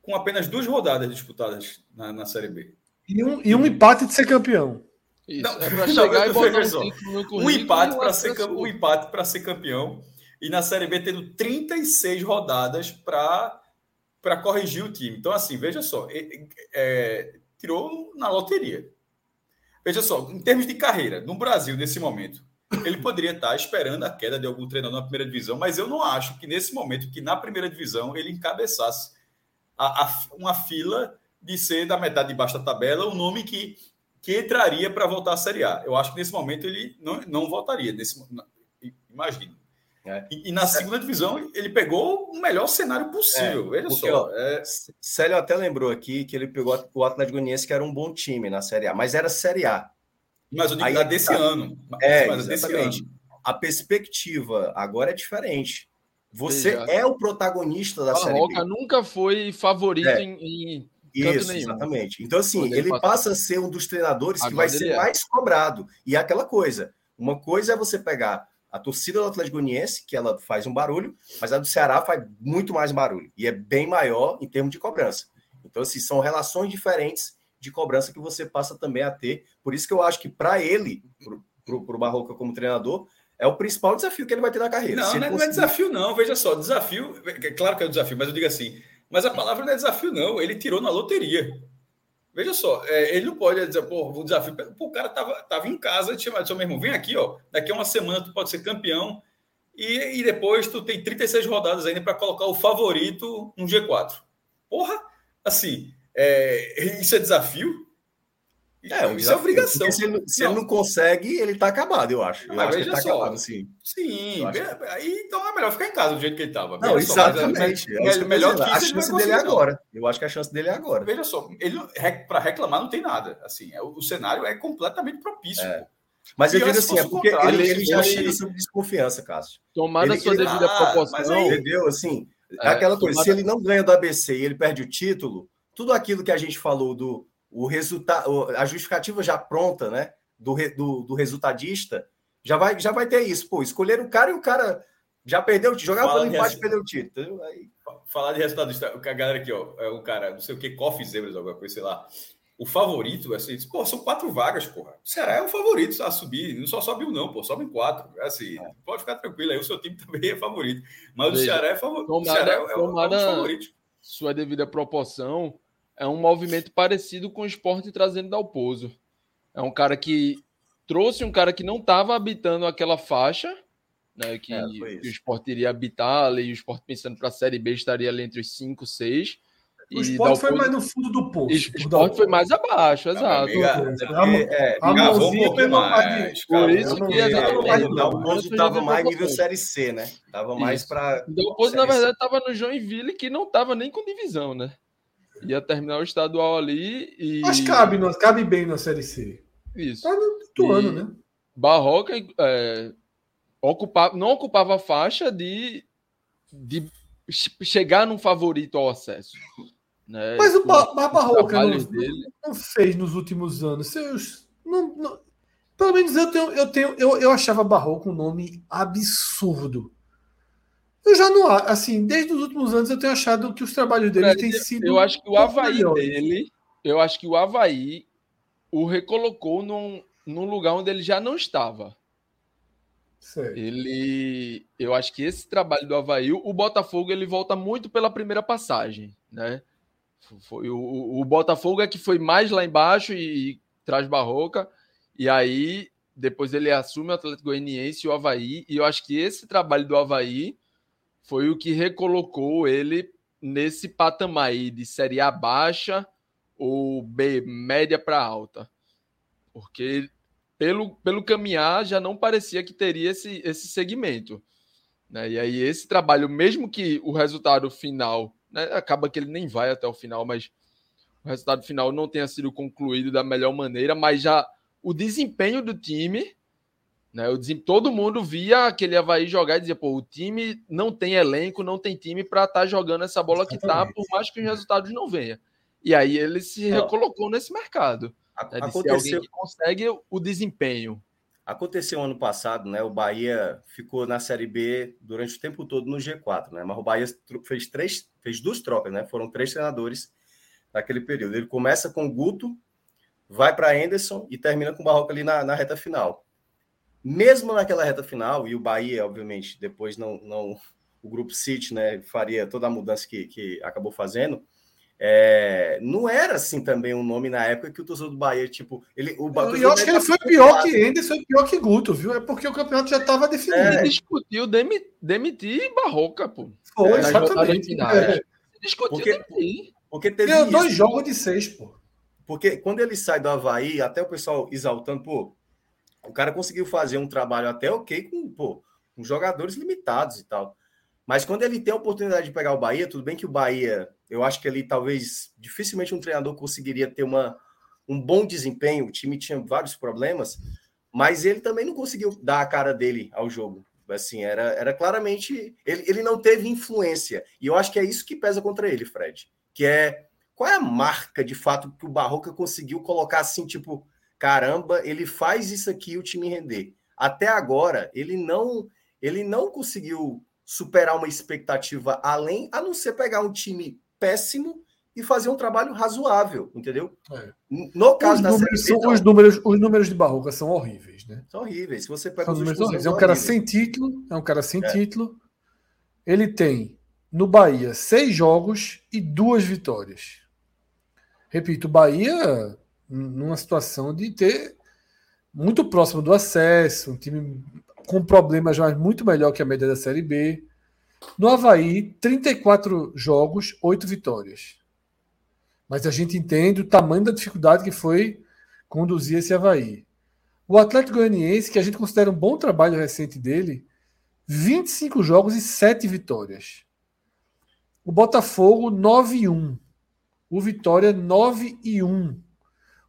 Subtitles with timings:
[0.00, 2.74] com apenas duas rodadas disputadas na, na Série B.
[3.08, 4.84] E um, e um empate de ser campeão.
[5.26, 9.10] Isso, não, é para chegar não, e botar um, um empate para ser, um empate
[9.10, 10.02] para ser campeão
[10.40, 13.60] e na Série B tendo 36 rodadas para
[14.20, 15.18] para corrigir o time.
[15.18, 18.90] Então, assim, veja só, é, é, tirou na loteria.
[19.84, 22.42] Veja só, em termos de carreira, no Brasil, nesse momento,
[22.86, 26.02] ele poderia estar esperando a queda de algum treinador na primeira divisão, mas eu não
[26.02, 29.12] acho que nesse momento, que na primeira divisão, ele encabeçasse
[29.76, 33.76] a, a, uma fila de ser da metade de baixo da tabela, o nome que,
[34.24, 35.82] que entraria para voltar à Série A.
[35.84, 37.92] Eu acho que nesse momento ele não, não voltaria.
[37.92, 38.24] Nesse,
[39.12, 39.54] imagino.
[40.06, 40.26] É.
[40.30, 43.66] E, e, na segunda divisão ele pegou o melhor cenário possível.
[43.66, 44.24] É, Veja porque, só.
[44.24, 44.62] Ó, é...
[45.00, 48.48] Célio até lembrou aqui que ele pegou o Atlético Goianiense, que era um bom time
[48.48, 49.90] na Série A, mas era Série A.
[50.50, 51.36] Mas eu digo Aí, desse tá...
[51.36, 51.78] ano.
[52.00, 53.02] É, mas exatamente.
[53.02, 53.14] Desse ano.
[53.44, 55.88] A perspectiva agora é diferente.
[56.32, 56.92] Você Veja.
[56.92, 58.68] é o protagonista da a Série Roca B.
[58.68, 60.22] nunca foi favorito é.
[60.22, 61.70] em, em isso, nenhum.
[61.70, 62.22] exatamente.
[62.22, 64.96] Então, assim, ele, ele passa a ser um dos treinadores agora que vai ser é.
[64.96, 65.86] mais cobrado.
[66.04, 66.92] E é aquela coisa.
[67.16, 71.16] Uma coisa é você pegar a torcida do Atlético Goianiense, que ela faz um barulho,
[71.40, 74.80] mas a do Ceará faz muito mais barulho e é bem maior em termos de
[74.80, 75.26] cobrança.
[75.64, 79.44] Então, assim, são relações diferentes de cobrança que você passa também a ter.
[79.62, 81.04] Por isso que eu acho que para ele,
[81.64, 83.06] para o Barroca como treinador,
[83.38, 85.02] é o principal desafio que ele vai ter na carreira.
[85.02, 85.36] Não, não é, conseguir...
[85.36, 86.14] não é desafio, não.
[86.14, 87.14] Veja só, desafio.
[87.24, 88.82] É claro que é um desafio, mas eu digo assim.
[89.10, 90.40] Mas a palavra não é desafio, não.
[90.40, 91.50] Ele tirou na loteria.
[92.34, 94.56] Veja só, é, ele não pode dizer, pô, o desafio.
[94.76, 97.38] Pô, o cara tava, tava em casa, te chamar, seu meu irmão, vem aqui, ó.
[97.52, 99.22] Daqui a uma semana tu pode ser campeão.
[99.76, 104.20] E, e depois tu tem 36 rodadas ainda para colocar o favorito no G4.
[104.68, 105.00] Porra,
[105.44, 107.83] assim, é, isso é desafio?
[108.90, 109.90] É, isso é obrigação.
[109.90, 110.50] Se, ele, se não.
[110.50, 110.66] ele, não.
[110.66, 112.46] consegue, ele tá acabado, eu acho.
[112.46, 113.08] Eu mas acho veja tá só.
[113.16, 113.68] Acabado, sim.
[113.82, 114.44] Sim,
[114.90, 116.78] aí então é melhor ficar em casa do jeito que ele tava.
[116.78, 117.80] Não, veja exatamente.
[117.80, 119.80] Só, mas, é, é, melhor que a chance dele é agora.
[119.92, 121.04] Eu acho que a chance dele é agora.
[121.04, 121.80] Veja só, ele
[122.28, 123.38] para reclamar não tem nada.
[123.42, 125.64] Assim, é, o, cenário é completamente propício.
[125.64, 125.86] É.
[126.36, 129.60] Mas eu digo assim, é porque ele, ele já chega sob desconfiança, Cássio.
[129.74, 131.36] Tomada a sua devida ah, proporção.
[131.36, 131.86] Aí, entendeu?
[131.86, 132.26] Assim,
[132.60, 133.24] é, aquela coisa, tomada...
[133.24, 136.36] se ele não ganha do ABC e ele perde o título, tudo aquilo que a
[136.36, 140.12] gente falou do o resultado, a justificativa já pronta, né?
[140.36, 142.04] Do, do, do, resultadista,
[142.42, 143.48] já vai, já vai ter isso.
[143.48, 144.84] Pô, escolher o cara e o cara
[145.24, 147.40] já perdeu, jogava pelo empate e perdeu o título.
[147.44, 147.70] Aí...
[148.06, 151.06] Falar de resultadista, a galera aqui, ó, é um cara, não sei o que, Coffee
[151.06, 152.04] Zebras, alguma coisa, sei lá.
[152.58, 154.92] O favorito, assim, pô, são quatro vagas, porra.
[155.04, 156.58] O Ceará é um favorito a subir.
[156.58, 158.10] Não só sobe um, não, pô, sobe em quatro.
[158.20, 158.70] É assim, é.
[158.84, 160.82] pode ficar tranquilo aí, o seu time também é favorito.
[161.14, 162.04] Mas Veja, o Ceará é, favor...
[162.04, 163.66] tomada, o Ceará é, é, um, é um favorito.
[164.00, 165.58] Sua devida proporção,
[165.96, 168.90] é um movimento parecido com o esporte trazendo Dalpozo.
[169.54, 170.36] É um cara que
[170.86, 173.54] trouxe um cara que não estava habitando aquela faixa,
[174.14, 177.58] né, que, é, que o esporte iria habitar ali, o esporte pensando para a Série
[177.58, 179.38] B estaria ali entre os 5, 6.
[179.92, 181.46] O esporte foi mais no fundo do poço.
[181.46, 183.52] O esporte foi mais abaixo, exato.
[186.48, 190.10] Por isso que o Pozo estava mais nível Série C, né?
[190.32, 191.24] Tava mais para.
[191.28, 194.72] O Pozo, na verdade, estava no Joinville, que não estava nem com divisão, né?
[195.42, 197.40] Ia terminar o estadual ali e.
[197.40, 199.42] Mas cabe, cabe bem na Série C.
[199.74, 200.02] Isso.
[200.02, 200.16] Tá
[200.58, 201.10] no ano, né?
[201.56, 202.92] Barroca é,
[203.60, 205.84] ocupava, não ocupava a faixa de,
[206.52, 206.90] de
[207.62, 209.36] chegar num favorito ao acesso.
[210.06, 210.36] Né?
[210.36, 212.28] Mas o ba Barroca não, dele...
[212.44, 213.86] não, fez nos últimos anos.
[213.86, 215.20] Seus, não, não,
[215.76, 219.93] pelo menos eu tenho, eu tenho, eu, eu achava Barroca um nome absurdo.
[221.04, 224.34] Eu já não assim, desde os últimos anos eu tenho achado que os trabalhos dele
[224.36, 224.86] têm sido.
[224.86, 226.50] Eu acho que o Havaí dele,
[226.82, 228.06] eu acho que o Havaí
[228.70, 231.94] o recolocou num, num lugar onde ele já não estava.
[233.20, 233.52] Sei.
[233.56, 238.42] Ele, eu acho que esse trabalho do Havaí, o Botafogo ele volta muito pela primeira
[238.42, 239.62] passagem, né?
[240.40, 244.68] Foi o, o Botafogo é que foi mais lá embaixo e, e traz Barroca,
[245.18, 249.18] e aí depois ele assume o Atlético Goianiense e o Havaí, e eu acho que
[249.18, 250.56] esse trabalho do Havaí
[251.24, 253.10] foi o que recolocou ele
[253.40, 256.06] nesse patamar aí de série A baixa
[256.56, 258.70] ou B média para alta.
[259.52, 260.08] Porque
[260.56, 264.42] pelo, pelo caminhar já não parecia que teria esse, esse segmento.
[265.08, 265.30] Né?
[265.30, 269.70] E aí esse trabalho, mesmo que o resultado final, né, acaba que ele nem vai
[269.70, 270.50] até o final, mas
[271.24, 274.46] o resultado final não tenha sido concluído da melhor maneira, mas já
[274.82, 276.36] o desempenho do time
[277.14, 277.28] né?
[277.28, 281.62] Eu todo mundo via aquele Havaí jogar e dizia, pô, o time não tem elenco,
[281.62, 284.46] não tem time para estar tá jogando essa bola que tá, por mais que os
[284.46, 285.38] resultados não venham.
[285.82, 288.12] E aí ele se recolocou nesse mercado.
[288.50, 291.00] Né, de aconteceu, alguém que consegue o desempenho.
[291.46, 292.82] aconteceu ano passado, né?
[292.82, 296.64] O Bahia ficou na Série B durante o tempo todo no G4, né?
[296.64, 297.06] Mas o Bahia
[297.44, 299.06] fez três, fez duas trocas, né?
[299.06, 300.12] Foram três treinadores
[300.72, 301.36] naquele período.
[301.36, 302.56] Ele começa com o Guto,
[303.28, 306.24] vai para Anderson e termina com o Barroca ali na, na reta final.
[307.04, 310.56] Mesmo naquela reta final, e o Bahia, obviamente, depois não, não
[311.02, 314.42] o grupo City, né, faria toda a mudança que, que acabou fazendo.
[314.98, 318.82] é, não era assim também um nome na época que o torcedor do Bahia, tipo,
[318.96, 321.58] ele, o Bahia- E eu acho que ele foi pior que Anderson e pior que
[321.58, 322.14] Guto, viu?
[322.14, 323.60] É porque o campeonato já estava definido.
[323.62, 323.80] É.
[323.80, 326.52] Ele discutiu demi- demitir Barroca, pô.
[326.74, 327.66] Foi, rodadas exatamente.
[327.66, 327.98] finais.
[328.16, 328.20] É.
[328.62, 329.72] Discutiu Porque- demitir.
[329.90, 331.74] porque teve dois jogos de seis, pô.
[332.26, 335.36] Porque quando ele sai do Havaí, até o pessoal exaltando, pô,
[336.06, 338.62] o cara conseguiu fazer um trabalho até ok com, pô,
[338.94, 340.56] com jogadores limitados e tal.
[341.06, 343.88] Mas quando ele tem a oportunidade de pegar o Bahia, tudo bem que o Bahia,
[344.08, 347.38] eu acho que ali talvez dificilmente um treinador conseguiria ter uma,
[347.86, 350.38] um bom desempenho, o time tinha vários problemas,
[350.92, 353.66] mas ele também não conseguiu dar a cara dele ao jogo.
[353.88, 355.54] Assim, era, era claramente.
[355.66, 357.22] Ele, ele não teve influência.
[357.38, 359.28] E eu acho que é isso que pesa contra ele, Fred.
[359.52, 363.86] Que é qual é a marca de fato que o Barroca conseguiu colocar assim, tipo,
[364.18, 366.74] caramba, ele faz isso aqui o time render.
[366.96, 368.68] Até agora, ele não
[369.02, 374.62] ele não conseguiu superar uma expectativa além, a não ser pegar um time péssimo
[374.96, 376.96] e fazer um trabalho razoável, entendeu?
[377.12, 377.32] É.
[377.74, 380.30] No caso Os da números, Série B, são- não, os, números, os números de Barroca
[380.32, 381.24] são horríveis, né?
[381.28, 381.82] são horríveis.
[381.82, 382.86] Se você pega São os números horríveis.
[382.86, 383.26] É um cara horríveis.
[383.26, 384.68] sem título, é um cara sem É.
[384.72, 385.18] título.
[386.06, 386.78] Ele tem
[387.10, 390.20] no Bahia seis jogos e duas vitórias.
[391.28, 392.56] Repito, o Bahia
[392.88, 394.56] numa situação de ter
[395.32, 397.42] muito próximo do acesso, um time
[397.86, 400.44] com problemas mas muito melhor que a média da Série B.
[401.18, 404.58] No Havaí, 34 jogos, 8 vitórias.
[405.68, 408.22] Mas a gente entende o tamanho da dificuldade que foi
[408.68, 409.84] conduzir esse Havaí.
[410.46, 413.66] O Atlético Goianiense, que a gente considera um bom trabalho recente dele,
[414.26, 416.64] 25 jogos e 7 vitórias.
[417.84, 419.58] O Botafogo, 9 e 1.
[420.30, 422.20] O Vitória, 9 e 1.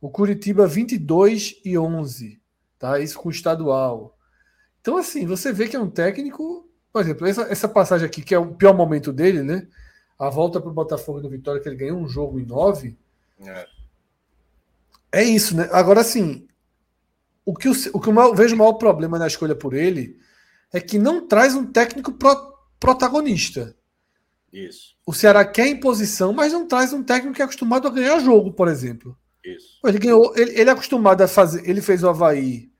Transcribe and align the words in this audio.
O 0.05 0.09
Curitiba, 0.11 0.67
22 0.67 1.59
e 1.65 1.75
11. 1.75 2.39
Tá? 2.77 2.99
Isso 2.99 3.17
com 3.17 3.29
o 3.29 3.31
estadual. 3.31 4.15
Então, 4.79 4.97
assim, 4.97 5.25
você 5.25 5.51
vê 5.51 5.67
que 5.67 5.75
é 5.75 5.79
um 5.79 5.89
técnico. 5.89 6.69
Por 6.93 7.01
exemplo, 7.01 7.25
essa, 7.25 7.41
essa 7.43 7.67
passagem 7.67 8.05
aqui, 8.05 8.21
que 8.21 8.35
é 8.35 8.37
o 8.37 8.53
pior 8.53 8.75
momento 8.75 9.11
dele, 9.11 9.41
né? 9.41 9.67
A 10.19 10.29
volta 10.29 10.61
para 10.61 10.69
o 10.69 10.73
Botafogo 10.73 11.19
do 11.21 11.27
Vitória, 11.29 11.59
que 11.59 11.67
ele 11.67 11.75
ganhou 11.75 11.97
um 11.99 12.07
jogo 12.07 12.39
em 12.39 12.45
9. 12.45 12.95
É. 13.39 13.67
É 15.11 15.23
isso, 15.23 15.57
né? 15.57 15.67
Agora, 15.71 16.01
assim, 16.01 16.47
o 17.43 17.55
que, 17.55 17.67
eu, 17.67 17.73
o 17.91 17.99
que 17.99 18.07
eu 18.09 18.13
maior- 18.13 18.35
vejo 18.35 18.53
o 18.53 18.57
maior 18.59 18.73
problema 18.73 19.17
na 19.17 19.25
escolha 19.25 19.55
por 19.55 19.73
ele 19.73 20.19
é 20.71 20.79
que 20.79 20.99
não 20.99 21.27
traz 21.27 21.55
um 21.55 21.65
técnico 21.65 22.11
pro- 22.13 22.53
protagonista. 22.79 23.75
Isso, 24.53 24.95
O 25.03 25.13
Ceará 25.13 25.43
quer 25.43 25.67
imposição, 25.67 26.31
mas 26.31 26.53
não 26.53 26.67
traz 26.67 26.93
um 26.93 27.01
técnico 27.03 27.35
que 27.35 27.41
é 27.41 27.45
acostumado 27.45 27.87
a 27.87 27.91
ganhar 27.91 28.19
jogo, 28.19 28.53
por 28.53 28.67
exemplo. 28.67 29.17
Isso. 29.49 29.79
Ele, 29.83 29.99
ganhou, 29.99 30.33
ele, 30.35 30.59
ele 30.59 30.69
é 30.69 30.73
acostumado 30.73 31.21
a 31.21 31.27
fazer. 31.27 31.67
Ele 31.67 31.81
fez 31.81 32.03
o 32.03 32.09
Havaí 32.09 32.71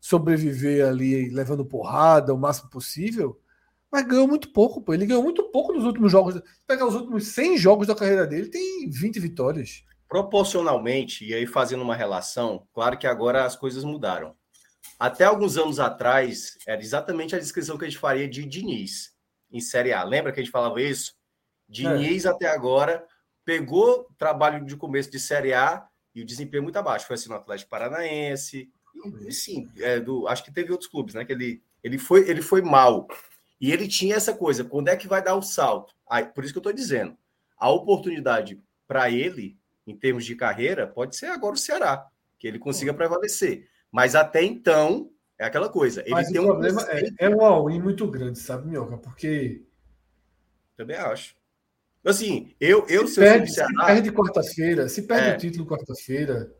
sobreviver 0.00 0.86
ali, 0.86 1.30
levando 1.30 1.64
porrada 1.64 2.34
o 2.34 2.38
máximo 2.38 2.68
possível, 2.68 3.40
mas 3.90 4.06
ganhou 4.06 4.28
muito 4.28 4.52
pouco. 4.52 4.82
Pô. 4.82 4.92
Ele 4.92 5.06
ganhou 5.06 5.22
muito 5.22 5.42
pouco 5.50 5.72
nos 5.72 5.84
últimos 5.84 6.12
jogos. 6.12 6.40
Pegar 6.66 6.86
os 6.86 6.94
últimos 6.94 7.28
100 7.28 7.58
jogos 7.58 7.86
da 7.86 7.94
carreira 7.94 8.26
dele, 8.26 8.48
tem 8.48 8.88
20 8.90 9.18
vitórias. 9.18 9.82
Proporcionalmente, 10.08 11.24
e 11.24 11.34
aí 11.34 11.46
fazendo 11.46 11.82
uma 11.82 11.96
relação, 11.96 12.66
claro 12.72 12.98
que 12.98 13.06
agora 13.06 13.44
as 13.44 13.56
coisas 13.56 13.82
mudaram. 13.82 14.34
Até 14.98 15.24
alguns 15.24 15.56
anos 15.56 15.80
atrás, 15.80 16.58
era 16.66 16.80
exatamente 16.80 17.34
a 17.34 17.38
descrição 17.38 17.78
que 17.78 17.84
a 17.84 17.88
gente 17.88 17.98
faria 17.98 18.28
de 18.28 18.44
Diniz 18.44 19.14
em 19.50 19.60
Série 19.60 19.92
A. 19.92 20.04
Lembra 20.04 20.32
que 20.32 20.40
a 20.40 20.42
gente 20.42 20.52
falava 20.52 20.80
isso? 20.80 21.14
Diniz 21.68 22.26
até 22.26 22.48
agora 22.48 23.04
pegou 23.44 24.08
trabalho 24.18 24.64
de 24.64 24.76
começo 24.76 25.10
de 25.10 25.18
Série 25.18 25.52
A 25.52 25.86
e 26.14 26.22
o 26.22 26.26
desempenho 26.26 26.62
muito 26.62 26.78
abaixo. 26.78 27.06
Foi 27.06 27.14
assim 27.14 27.28
no 27.28 27.34
Atlético 27.34 27.70
Paranaense, 27.70 28.70
e, 28.94 29.28
e 29.28 29.32
sim, 29.32 29.68
é, 29.78 29.98
do, 29.98 30.28
acho 30.28 30.44
que 30.44 30.52
teve 30.52 30.70
outros 30.70 30.88
clubes, 30.88 31.14
né? 31.14 31.24
Que 31.24 31.32
ele, 31.32 31.62
ele, 31.82 31.98
foi, 31.98 32.28
ele 32.28 32.40
foi 32.40 32.62
mal. 32.62 33.08
E 33.60 33.72
ele 33.72 33.88
tinha 33.88 34.16
essa 34.16 34.34
coisa: 34.34 34.64
quando 34.64 34.88
é 34.88 34.96
que 34.96 35.08
vai 35.08 35.22
dar 35.22 35.34
o 35.34 35.42
salto? 35.42 35.94
Aí, 36.08 36.24
por 36.24 36.44
isso 36.44 36.52
que 36.52 36.58
eu 36.58 36.60
estou 36.60 36.72
dizendo, 36.72 37.16
a 37.56 37.70
oportunidade 37.70 38.60
para 38.86 39.10
ele, 39.10 39.56
em 39.86 39.96
termos 39.96 40.24
de 40.24 40.36
carreira, 40.36 40.86
pode 40.86 41.16
ser 41.16 41.26
agora 41.26 41.54
o 41.54 41.58
Ceará, 41.58 42.06
que 42.38 42.46
ele 42.46 42.58
consiga 42.58 42.94
prevalecer. 42.94 43.68
Mas 43.90 44.14
até 44.14 44.42
então, 44.42 45.10
é 45.38 45.44
aquela 45.44 45.68
coisa. 45.68 46.02
Ele 46.02 46.10
Mas 46.10 46.28
tem 46.28 46.40
o 46.40 46.44
um 46.44 46.46
problema 46.46 46.82
é, 46.90 47.10
é 47.18 47.28
um 47.28 47.44
all-in 47.44 47.80
muito 47.80 48.06
grande, 48.08 48.38
sabe, 48.38 48.68
Minhoca? 48.68 48.98
Porque 48.98 49.62
Também 50.76 50.96
acho. 50.96 51.36
Assim, 52.04 52.54
eu, 52.60 52.86
eu 52.88 53.06
se 53.08 53.14
se 53.14 53.20
eu 53.20 53.24
sou 53.24 53.24
do 53.24 53.26
perde, 53.30 53.48
se 53.48 53.54
Ceará, 53.54 53.86
perde 53.86 54.12
quarta-feira, 54.12 54.88
se 54.88 55.02
perde 55.02 55.28
É. 55.30 55.34
o 55.34 55.38
título 55.38 55.66
quarta-feira, 55.66 56.52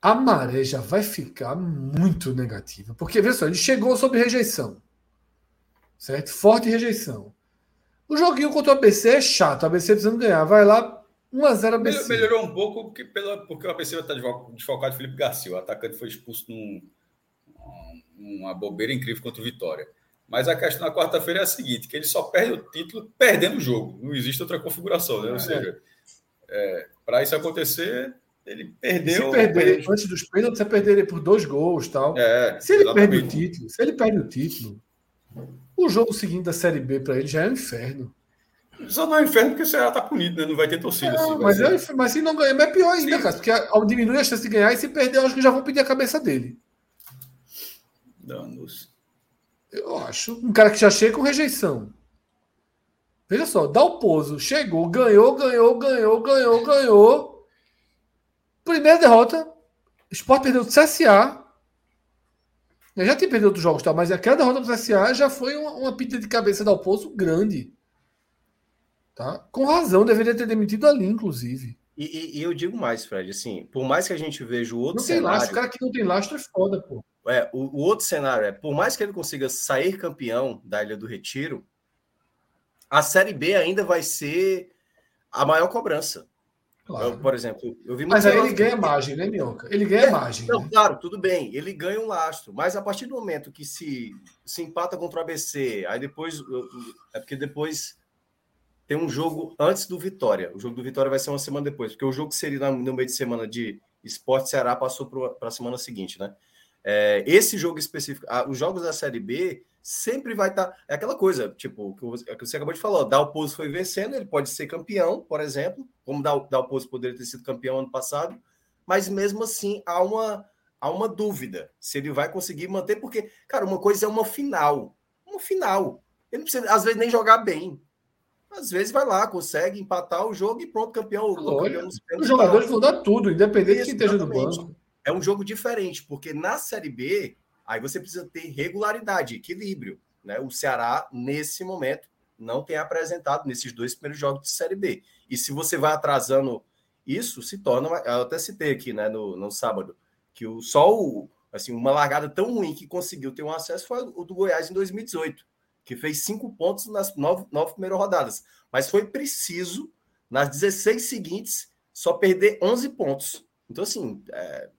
a 0.00 0.14
maré 0.14 0.64
já 0.64 0.80
vai 0.80 1.02
ficar 1.02 1.54
muito 1.54 2.34
negativa. 2.34 2.94
Porque, 2.94 3.20
veja 3.20 3.34
só, 3.36 3.46
ele 3.46 3.54
chegou 3.54 3.96
sob 3.96 4.16
rejeição. 4.18 4.80
Certo? 5.98 6.30
Forte 6.32 6.68
rejeição. 6.70 7.34
O 8.08 8.16
joguinho 8.16 8.50
contra 8.50 8.72
o 8.72 8.76
ABC 8.76 9.08
é 9.16 9.20
chato. 9.20 9.64
O 9.64 9.66
ABC 9.66 9.92
precisando 9.92 10.18
ganhar. 10.18 10.44
Vai 10.44 10.64
lá, 10.64 11.02
1x0 11.32 11.74
ABC. 11.74 12.08
Melhor- 12.08 12.08
Melhorou 12.08 12.44
um 12.46 12.54
pouco 12.54 12.84
porque, 12.84 13.04
pela, 13.04 13.46
porque 13.46 13.66
o 13.66 13.70
ABC 13.70 13.98
está 13.98 14.14
desfalcado 14.54 14.92
de 14.92 14.96
Felipe 14.98 15.16
Garcia. 15.16 15.52
O 15.52 15.56
atacante 15.56 15.98
foi 15.98 16.08
expulso 16.08 16.44
num, 16.48 16.82
uma 18.18 18.54
bobeira 18.54 18.92
incrível 18.92 19.22
contra 19.22 19.40
o 19.40 19.44
Vitória. 19.44 19.86
Mas 20.28 20.48
a 20.48 20.56
questão 20.56 20.86
na 20.88 20.94
quarta-feira 20.94 21.40
é 21.40 21.42
a 21.42 21.46
seguinte: 21.46 21.86
que 21.88 21.96
ele 21.96 22.04
só 22.04 22.22
perde 22.24 22.52
o 22.54 22.70
título 22.70 23.10
perdendo 23.18 23.56
o 23.58 23.60
jogo. 23.60 23.98
Não 24.02 24.14
existe 24.14 24.42
outra 24.42 24.58
configuração, 24.58 25.22
né? 25.22 25.30
Ou 25.30 25.36
É. 25.36 25.38
seja, 25.38 25.80
para 27.04 27.22
isso 27.22 27.34
acontecer, 27.36 28.14
ele 28.44 28.64
Se 28.66 28.72
perdeu. 28.80 29.30
perder 29.30 29.84
antes 29.88 30.06
dos 30.08 30.22
pênaltis, 30.24 30.58
você 30.58 30.64
perderia 30.64 31.06
por 31.06 31.20
dois 31.20 31.44
gols 31.44 31.88
tal. 31.88 32.16
É, 32.18 32.58
Se 32.60 32.72
ele 32.74 32.84
perde 32.92 33.16
o 33.16 33.20
exatamente. 33.20 33.36
título, 33.50 33.70
se 33.70 33.82
ele 33.82 33.92
perde 33.92 34.18
o 34.18 34.28
título, 34.28 34.80
o 35.76 35.88
jogo 35.88 36.12
seguinte 36.12 36.44
da 36.44 36.52
Série 36.52 36.80
B 36.80 37.00
para 37.00 37.18
ele 37.18 37.26
já 37.28 37.44
é 37.44 37.48
um 37.48 37.52
inferno. 37.52 38.14
Só 38.88 39.06
não 39.06 39.16
é 39.16 39.22
inferno 39.24 39.50
porque 39.50 39.62
o 39.62 39.66
Ceará 39.66 39.90
tá 39.90 40.02
punido, 40.02 40.36
né? 40.42 40.46
Não 40.46 40.54
vai 40.56 40.68
ter 40.68 40.78
torcida. 40.78 41.12
Assim, 41.14 41.36
mas, 41.38 41.60
é 41.60 41.68
um 41.92 41.96
mas 41.96 42.12
se 42.12 42.20
não 42.20 42.36
ganhar, 42.36 42.52
mas 42.54 42.68
é 42.68 42.72
pior 42.72 42.90
ainda, 42.92 43.16
Sim. 43.16 43.22
cara, 43.22 43.34
porque 43.34 43.50
ao 43.50 43.86
diminuir 43.86 44.18
a 44.18 44.24
chance 44.24 44.42
de 44.42 44.48
ganhar, 44.50 44.72
e 44.72 44.76
se 44.76 44.88
perder, 44.88 45.16
eu 45.18 45.24
acho 45.26 45.34
que 45.34 45.40
já 45.42 45.50
vão 45.50 45.62
pedir 45.62 45.80
a 45.80 45.84
cabeça 45.84 46.20
dele. 46.20 46.58
Danos. 48.18 48.94
Eu 49.72 49.98
acho. 49.98 50.34
Um 50.44 50.52
cara 50.52 50.70
que 50.70 50.78
já 50.78 50.90
chega 50.90 51.14
com 51.14 51.22
rejeição. 51.22 51.92
Veja 53.28 53.44
só, 53.44 53.66
dá 53.66 53.82
o 53.82 53.98
pouso, 53.98 54.38
chegou, 54.38 54.88
ganhou, 54.88 55.34
ganhou, 55.34 55.78
ganhou, 55.78 56.22
ganhou, 56.22 56.64
ganhou. 56.64 57.48
Primeira 58.64 58.98
derrota. 58.98 59.52
Sport 60.10 60.42
perdeu 60.42 60.64
do 60.64 60.70
CSA. 60.70 61.44
Eu 62.94 63.04
já 63.04 63.16
tinha 63.16 63.28
perdido 63.28 63.48
outros 63.48 63.62
jogos, 63.62 63.82
tá? 63.82 63.92
mas 63.92 64.10
aquela 64.10 64.36
derrota 64.36 64.60
do 64.60 64.72
CSA 64.72 65.12
já 65.12 65.28
foi 65.28 65.56
uma, 65.56 65.72
uma 65.72 65.96
pita 65.96 66.18
de 66.18 66.28
cabeça 66.28 66.64
dar 66.64 66.72
o 66.72 66.78
pouso 66.78 67.10
grande. 67.10 67.72
Tá? 69.14 69.38
Com 69.50 69.66
razão, 69.66 70.04
deveria 70.04 70.34
ter 70.34 70.46
demitido 70.46 70.86
ali, 70.86 71.04
inclusive. 71.04 71.78
E, 71.96 72.38
e, 72.38 72.42
eu 72.42 72.54
digo 72.54 72.76
mais, 72.76 73.06
Fred, 73.06 73.30
assim, 73.30 73.66
por 73.72 73.84
mais 73.84 74.06
que 74.06 74.12
a 74.12 74.18
gente 74.18 74.44
veja 74.44 74.74
o 74.74 74.78
outro 74.78 75.00
não 75.00 75.06
tem 75.06 75.16
cenário... 75.16 75.38
lastro, 75.38 75.52
o 75.52 75.54
cara 75.54 75.68
que 75.68 75.78
não 75.80 75.90
tem 75.90 76.04
lastro 76.04 76.36
é 76.36 76.38
foda, 76.38 76.82
pô. 76.82 77.02
É, 77.28 77.50
o, 77.52 77.64
o, 77.64 77.80
outro 77.80 78.04
cenário 78.04 78.46
é, 78.46 78.52
por 78.52 78.74
mais 78.74 78.96
que 78.96 79.02
ele 79.02 79.12
consiga 79.12 79.48
sair 79.48 79.98
campeão 79.98 80.60
da 80.64 80.82
Ilha 80.82 80.96
do 80.96 81.06
Retiro, 81.06 81.66
a 82.88 83.02
Série 83.02 83.32
B 83.32 83.54
ainda 83.54 83.84
vai 83.84 84.02
ser 84.02 84.70
a 85.30 85.44
maior 85.44 85.68
cobrança. 85.68 86.28
Claro. 86.84 87.08
Eu, 87.08 87.18
por 87.18 87.34
exemplo, 87.34 87.76
eu 87.84 87.96
vi 87.96 88.06
Mas 88.06 88.24
aí 88.24 88.38
ele 88.38 88.52
ganha 88.52 88.76
margem, 88.76 89.16
né, 89.16 89.26
Minhoca? 89.26 89.68
Ele 89.72 89.84
ganha 89.84 90.06
é, 90.06 90.10
margem. 90.10 90.46
Não, 90.46 90.60
né? 90.60 90.68
claro, 90.70 90.96
tudo 91.00 91.18
bem. 91.18 91.52
Ele 91.52 91.72
ganha 91.72 91.98
um 92.00 92.06
lastro. 92.06 92.54
Mas 92.54 92.76
a 92.76 92.82
partir 92.82 93.06
do 93.06 93.16
momento 93.16 93.50
que 93.50 93.64
se, 93.64 94.12
se 94.44 94.62
empata 94.62 94.96
contra 94.96 95.18
o 95.18 95.22
ABC, 95.22 95.84
aí 95.88 95.98
depois. 95.98 96.40
É 97.12 97.18
porque 97.18 97.34
depois 97.34 97.98
tem 98.86 98.96
um 98.96 99.08
jogo 99.08 99.52
antes 99.58 99.86
do 99.86 99.98
Vitória. 99.98 100.52
O 100.54 100.60
jogo 100.60 100.76
do 100.76 100.82
Vitória 100.82 101.10
vai 101.10 101.18
ser 101.18 101.30
uma 101.30 101.40
semana 101.40 101.64
depois, 101.64 101.90
porque 101.90 102.04
o 102.04 102.12
jogo 102.12 102.28
que 102.28 102.36
seria 102.36 102.70
no 102.70 102.94
meio 102.94 103.06
de 103.06 103.12
semana 103.12 103.48
de 103.48 103.80
Esporte 104.04 104.48
Ceará 104.48 104.76
passou 104.76 105.06
para 105.06 105.48
a 105.48 105.50
semana 105.50 105.76
seguinte, 105.76 106.20
né? 106.20 106.36
É, 106.88 107.24
esse 107.26 107.58
jogo 107.58 107.80
específico, 107.80 108.24
os 108.48 108.56
jogos 108.56 108.80
da 108.80 108.92
Série 108.92 109.18
B 109.18 109.66
sempre 109.82 110.36
vai 110.36 110.50
estar. 110.50 110.66
Tá, 110.66 110.76
é 110.86 110.94
aquela 110.94 111.16
coisa, 111.16 111.48
tipo, 111.48 111.96
que 111.96 112.04
você, 112.04 112.24
que 112.24 112.46
você 112.46 112.56
acabou 112.56 112.72
de 112.72 112.78
falar, 112.78 113.00
o 113.00 113.04
Dalpozo 113.04 113.56
foi 113.56 113.68
vencendo, 113.68 114.14
ele 114.14 114.24
pode 114.24 114.48
ser 114.48 114.68
campeão, 114.68 115.20
por 115.20 115.40
exemplo, 115.40 115.84
como 116.04 116.20
o 116.20 116.48
Dalpozo 116.48 116.88
poderia 116.88 117.18
ter 117.18 117.24
sido 117.24 117.42
campeão 117.42 117.80
ano 117.80 117.90
passado, 117.90 118.40
mas 118.86 119.08
mesmo 119.08 119.42
assim 119.42 119.82
há 119.84 120.00
uma, 120.00 120.48
há 120.80 120.88
uma 120.88 121.08
dúvida 121.08 121.72
se 121.80 121.98
ele 121.98 122.12
vai 122.12 122.30
conseguir 122.30 122.68
manter, 122.68 123.00
porque, 123.00 123.32
cara, 123.48 123.64
uma 123.64 123.80
coisa 123.80 124.06
é 124.06 124.08
uma 124.08 124.24
final. 124.24 124.96
Uma 125.26 125.40
final. 125.40 126.04
Ele 126.30 126.38
não 126.38 126.44
precisa, 126.44 126.72
às 126.72 126.84
vezes, 126.84 127.00
nem 127.00 127.10
jogar 127.10 127.38
bem. 127.38 127.82
Às 128.48 128.70
vezes 128.70 128.92
vai 128.92 129.04
lá, 129.04 129.26
consegue 129.26 129.80
empatar 129.80 130.24
o 130.24 130.32
jogo 130.32 130.60
e 130.60 130.68
pronto, 130.68 130.92
campeão. 130.92 131.34
campeão 131.34 132.20
os 132.20 132.28
jogadores 132.28 132.70
vão 132.70 132.78
dar 132.78 133.02
tudo, 133.02 133.28
independente 133.28 133.78
de 133.78 133.84
quem 133.86 133.94
esteja 133.94 134.16
no 134.16 134.26
banco. 134.28 134.76
É 135.06 135.12
um 135.12 135.22
jogo 135.22 135.42
diferente, 135.42 136.02
porque 136.02 136.34
na 136.34 136.58
Série 136.58 136.90
B 136.90 137.38
Aí 137.66 137.80
você 137.80 137.98
precisa 137.98 138.26
ter 138.26 138.48
regularidade, 138.50 139.34
equilíbrio. 139.34 140.00
Né? 140.22 140.38
O 140.38 140.50
Ceará, 140.50 141.08
nesse 141.12 141.64
momento, 141.64 142.08
não 142.38 142.62
tem 142.62 142.76
apresentado 142.76 143.46
nesses 143.46 143.72
dois 143.72 143.94
primeiros 143.94 144.20
jogos 144.20 144.42
de 144.42 144.50
Série 144.50 144.76
B. 144.76 145.02
E 145.28 145.36
se 145.36 145.50
você 145.50 145.76
vai 145.76 145.92
atrasando 145.92 146.62
isso, 147.04 147.42
se 147.42 147.58
torna. 147.58 147.88
Eu 147.88 148.22
até 148.22 148.38
citei 148.38 148.70
aqui 148.70 148.92
né, 148.92 149.08
no, 149.08 149.36
no 149.36 149.50
sábado, 149.50 149.96
que 150.32 150.46
o, 150.46 150.60
só 150.60 150.94
o, 150.94 151.28
assim, 151.52 151.72
uma 151.72 151.90
largada 151.90 152.28
tão 152.28 152.54
ruim 152.54 152.74
que 152.74 152.86
conseguiu 152.86 153.32
ter 153.32 153.42
um 153.42 153.50
acesso 153.50 153.86
foi 153.86 154.02
o 154.02 154.24
do 154.24 154.34
Goiás 154.34 154.70
em 154.70 154.74
2018, 154.74 155.44
que 155.84 155.96
fez 155.96 156.24
cinco 156.24 156.52
pontos 156.54 156.86
nas 156.86 157.16
nove, 157.16 157.46
nove 157.50 157.72
primeiras 157.72 157.98
rodadas. 157.98 158.44
Mas 158.70 158.88
foi 158.88 159.06
preciso, 159.06 159.92
nas 160.30 160.50
16 160.50 161.02
seguintes, 161.02 161.72
só 161.92 162.12
perder 162.12 162.58
11 162.62 162.90
pontos. 162.90 163.46
Então, 163.68 163.82
assim, 163.82 164.22
é, 164.32 164.70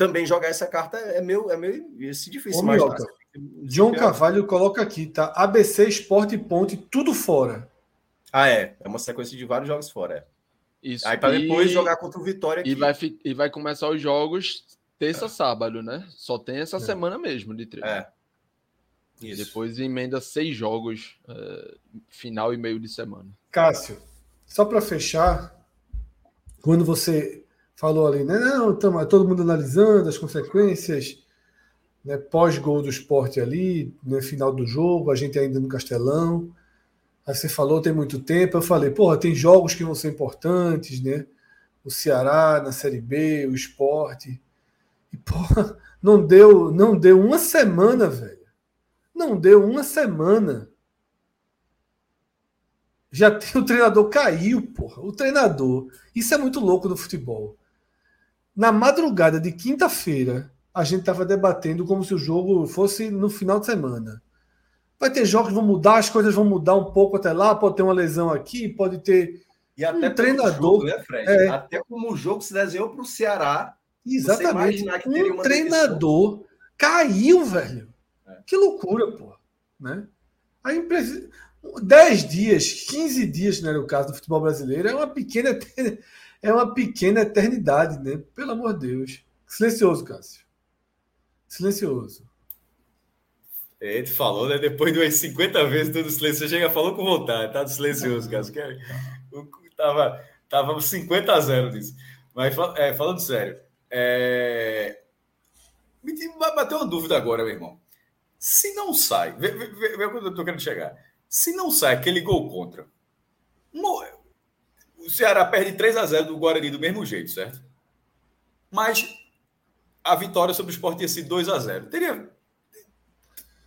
também 0.00 0.24
jogar 0.24 0.48
essa 0.48 0.66
carta 0.66 0.96
é 0.96 1.20
meio, 1.20 1.50
é 1.50 1.58
meio 1.58 1.84
esse 2.00 2.30
difícil. 2.30 2.64
Ô, 2.64 2.96
John 3.64 3.92
Carvalho 3.92 4.46
coloca 4.46 4.80
aqui, 4.80 5.04
tá? 5.04 5.30
ABC, 5.36 5.86
Esporte 5.86 6.36
e 6.36 6.38
Ponte, 6.38 6.74
tudo 6.74 7.12
fora. 7.12 7.70
Ah, 8.32 8.48
é. 8.48 8.76
É 8.80 8.88
uma 8.88 8.98
sequência 8.98 9.36
de 9.36 9.44
vários 9.44 9.68
jogos 9.68 9.90
fora, 9.90 10.14
é. 10.14 10.24
Isso. 10.82 11.06
Aí 11.06 11.18
para 11.18 11.38
depois 11.38 11.70
jogar 11.70 11.96
contra 11.96 12.18
o 12.18 12.24
Vitória 12.24 12.62
aqui. 12.62 12.70
E 12.70 12.74
vai, 12.74 12.94
e 13.22 13.34
vai 13.34 13.50
começar 13.50 13.90
os 13.90 14.00
jogos 14.00 14.64
terça, 14.98 15.26
é. 15.26 15.28
sábado, 15.28 15.82
né? 15.82 16.06
Só 16.08 16.38
tem 16.38 16.56
essa 16.56 16.78
é. 16.78 16.80
semana 16.80 17.18
mesmo 17.18 17.54
de 17.54 17.66
treino. 17.66 17.86
É. 17.86 18.08
Isso. 19.20 19.44
Depois 19.44 19.78
emenda 19.78 20.18
seis 20.18 20.56
jogos, 20.56 21.18
uh, 21.28 21.78
final 22.08 22.54
e 22.54 22.56
meio 22.56 22.80
de 22.80 22.88
semana. 22.88 23.28
Cássio, 23.50 23.98
só 24.46 24.64
para 24.64 24.80
fechar, 24.80 25.54
quando 26.62 26.86
você 26.86 27.44
falou 27.80 28.06
ali, 28.06 28.22
né? 28.24 28.38
Não, 28.38 28.74
estamos 28.74 29.06
todo 29.06 29.26
mundo 29.26 29.40
analisando 29.40 30.06
as 30.06 30.18
consequências 30.18 31.18
né, 32.04 32.18
pós-gol 32.18 32.82
do 32.82 32.90
esporte 32.90 33.40
ali, 33.40 33.96
no 34.04 34.16
né, 34.16 34.22
final 34.22 34.52
do 34.52 34.66
jogo, 34.66 35.10
a 35.10 35.16
gente 35.16 35.38
ainda 35.38 35.58
no 35.58 35.66
Castelão. 35.66 36.54
Aí 37.26 37.34
você 37.34 37.48
falou, 37.48 37.80
tem 37.80 37.90
muito 37.90 38.20
tempo. 38.20 38.58
Eu 38.58 38.62
falei, 38.62 38.90
porra, 38.90 39.16
tem 39.16 39.34
jogos 39.34 39.74
que 39.74 39.82
vão 39.82 39.94
ser 39.94 40.10
importantes, 40.10 41.02
né? 41.02 41.24
O 41.82 41.90
Ceará 41.90 42.60
na 42.62 42.70
Série 42.70 43.00
B, 43.00 43.46
o 43.46 43.54
esporte. 43.54 44.38
E, 45.10 45.16
porra, 45.16 45.78
não 46.02 46.26
deu, 46.26 46.70
não 46.70 46.94
deu 46.94 47.18
uma 47.18 47.38
semana, 47.38 48.06
velho. 48.08 48.46
Não 49.14 49.40
deu 49.40 49.64
uma 49.64 49.82
semana. 49.82 50.68
Já 53.10 53.30
tem, 53.30 53.58
o 53.58 53.64
treinador 53.64 54.10
caiu, 54.10 54.60
porra. 54.74 55.00
O 55.00 55.12
treinador. 55.12 55.90
Isso 56.14 56.34
é 56.34 56.38
muito 56.38 56.60
louco 56.60 56.86
no 56.86 56.96
futebol. 56.96 57.56
Na 58.54 58.72
madrugada 58.72 59.40
de 59.40 59.52
quinta-feira, 59.52 60.50
a 60.74 60.84
gente 60.84 61.00
estava 61.00 61.24
debatendo 61.24 61.84
como 61.84 62.04
se 62.04 62.14
o 62.14 62.18
jogo 62.18 62.66
fosse 62.66 63.10
no 63.10 63.28
final 63.28 63.60
de 63.60 63.66
semana. 63.66 64.22
Vai 64.98 65.10
ter 65.10 65.24
jogos 65.24 65.48
que 65.48 65.54
vão 65.54 65.64
mudar, 65.64 65.98
as 65.98 66.10
coisas 66.10 66.34
vão 66.34 66.44
mudar 66.44 66.74
um 66.76 66.92
pouco 66.92 67.16
até 67.16 67.32
lá, 67.32 67.54
pode 67.54 67.76
ter 67.76 67.82
uma 67.82 67.92
lesão 67.92 68.30
aqui, 68.30 68.68
pode 68.68 68.98
ter. 68.98 69.42
E 69.76 69.84
até 69.84 70.08
um 70.08 70.14
treinador. 70.14 70.80
Jogo, 70.80 70.84
né? 70.84 71.04
É, 71.26 71.48
até 71.48 71.82
como 71.88 72.12
o 72.12 72.16
jogo 72.16 72.42
se 72.42 72.52
desenhou 72.52 72.90
para 72.90 73.00
o 73.00 73.06
Ceará. 73.06 73.74
Exatamente. 74.06 74.84
Um 75.06 75.38
treinador 75.38 76.44
caiu, 76.76 77.44
velho. 77.44 77.88
É. 78.26 78.38
Que 78.46 78.56
loucura, 78.56 79.10
pô. 79.12 79.34
Né? 79.78 80.06
A 80.62 80.74
empresa. 80.74 81.28
10 81.82 82.28
dias, 82.28 82.72
15 82.88 83.26
dias, 83.26 83.60
não 83.60 83.70
era 83.70 83.80
o 83.80 83.86
caso 83.86 84.08
do 84.08 84.14
futebol 84.14 84.40
brasileiro, 84.40 84.88
é 84.88 84.94
uma 84.94 85.06
pequena 85.06 85.58
é 86.42 86.52
uma 86.52 86.72
pequena 86.72 87.20
eternidade, 87.20 87.98
né? 87.98 88.22
Pelo 88.34 88.52
amor 88.52 88.78
de 88.78 88.88
Deus. 88.88 89.24
Silencioso, 89.46 90.04
Cássio. 90.04 90.44
Silencioso. 91.46 92.28
Ele 93.80 94.06
falou, 94.06 94.48
né? 94.48 94.58
Depois 94.58 94.92
de 94.92 94.98
umas 94.98 95.14
50 95.14 95.66
vezes 95.66 95.92
tudo 95.92 96.10
silencioso, 96.10 96.52
chega 96.52 96.70
falou 96.70 96.94
com 96.94 97.04
vontade, 97.04 97.52
tá 97.52 97.66
silencioso, 97.66 98.28
Cássio. 98.30 98.54
Tava, 99.76 100.24
tava 100.48 100.80
50 100.80 101.32
a 101.32 101.40
0 101.40 101.70
disso. 101.70 101.96
Mas 102.34 102.56
é, 102.76 102.94
falando 102.94 103.20
sério, 103.20 103.58
é... 103.90 105.02
me 106.02 106.12
bateu 106.38 106.78
uma 106.78 106.86
dúvida 106.86 107.16
agora, 107.16 107.42
meu 107.42 107.54
irmão. 107.54 107.80
Se 108.38 108.72
não 108.74 108.94
sai, 108.94 109.32
vê, 109.32 109.50
vê, 109.50 109.66
vê, 109.66 109.96
vê 109.96 110.06
onde 110.06 110.26
eu 110.26 110.34
tô 110.34 110.44
querendo 110.44 110.60
chegar. 110.60 110.94
Se 111.28 111.52
não 111.52 111.70
sai 111.70 111.94
aquele 111.94 112.20
gol 112.20 112.48
contra, 112.48 112.86
o 115.10 115.12
Ceará 115.16 115.44
perde 115.44 115.72
3 115.72 115.96
a 115.96 116.06
0 116.06 116.26
do 116.26 116.38
Guarani 116.38 116.70
do 116.70 116.78
mesmo 116.78 117.04
jeito, 117.04 117.30
certo? 117.30 117.60
Mas 118.70 119.04
a 120.04 120.14
vitória 120.14 120.54
sobre 120.54 120.70
o 120.70 120.74
Sport 120.74 120.98
tinha 120.98 121.08
sido 121.08 121.28
2 121.28 121.48
a 121.48 121.58
0 121.58 121.86
Teria. 121.86 122.30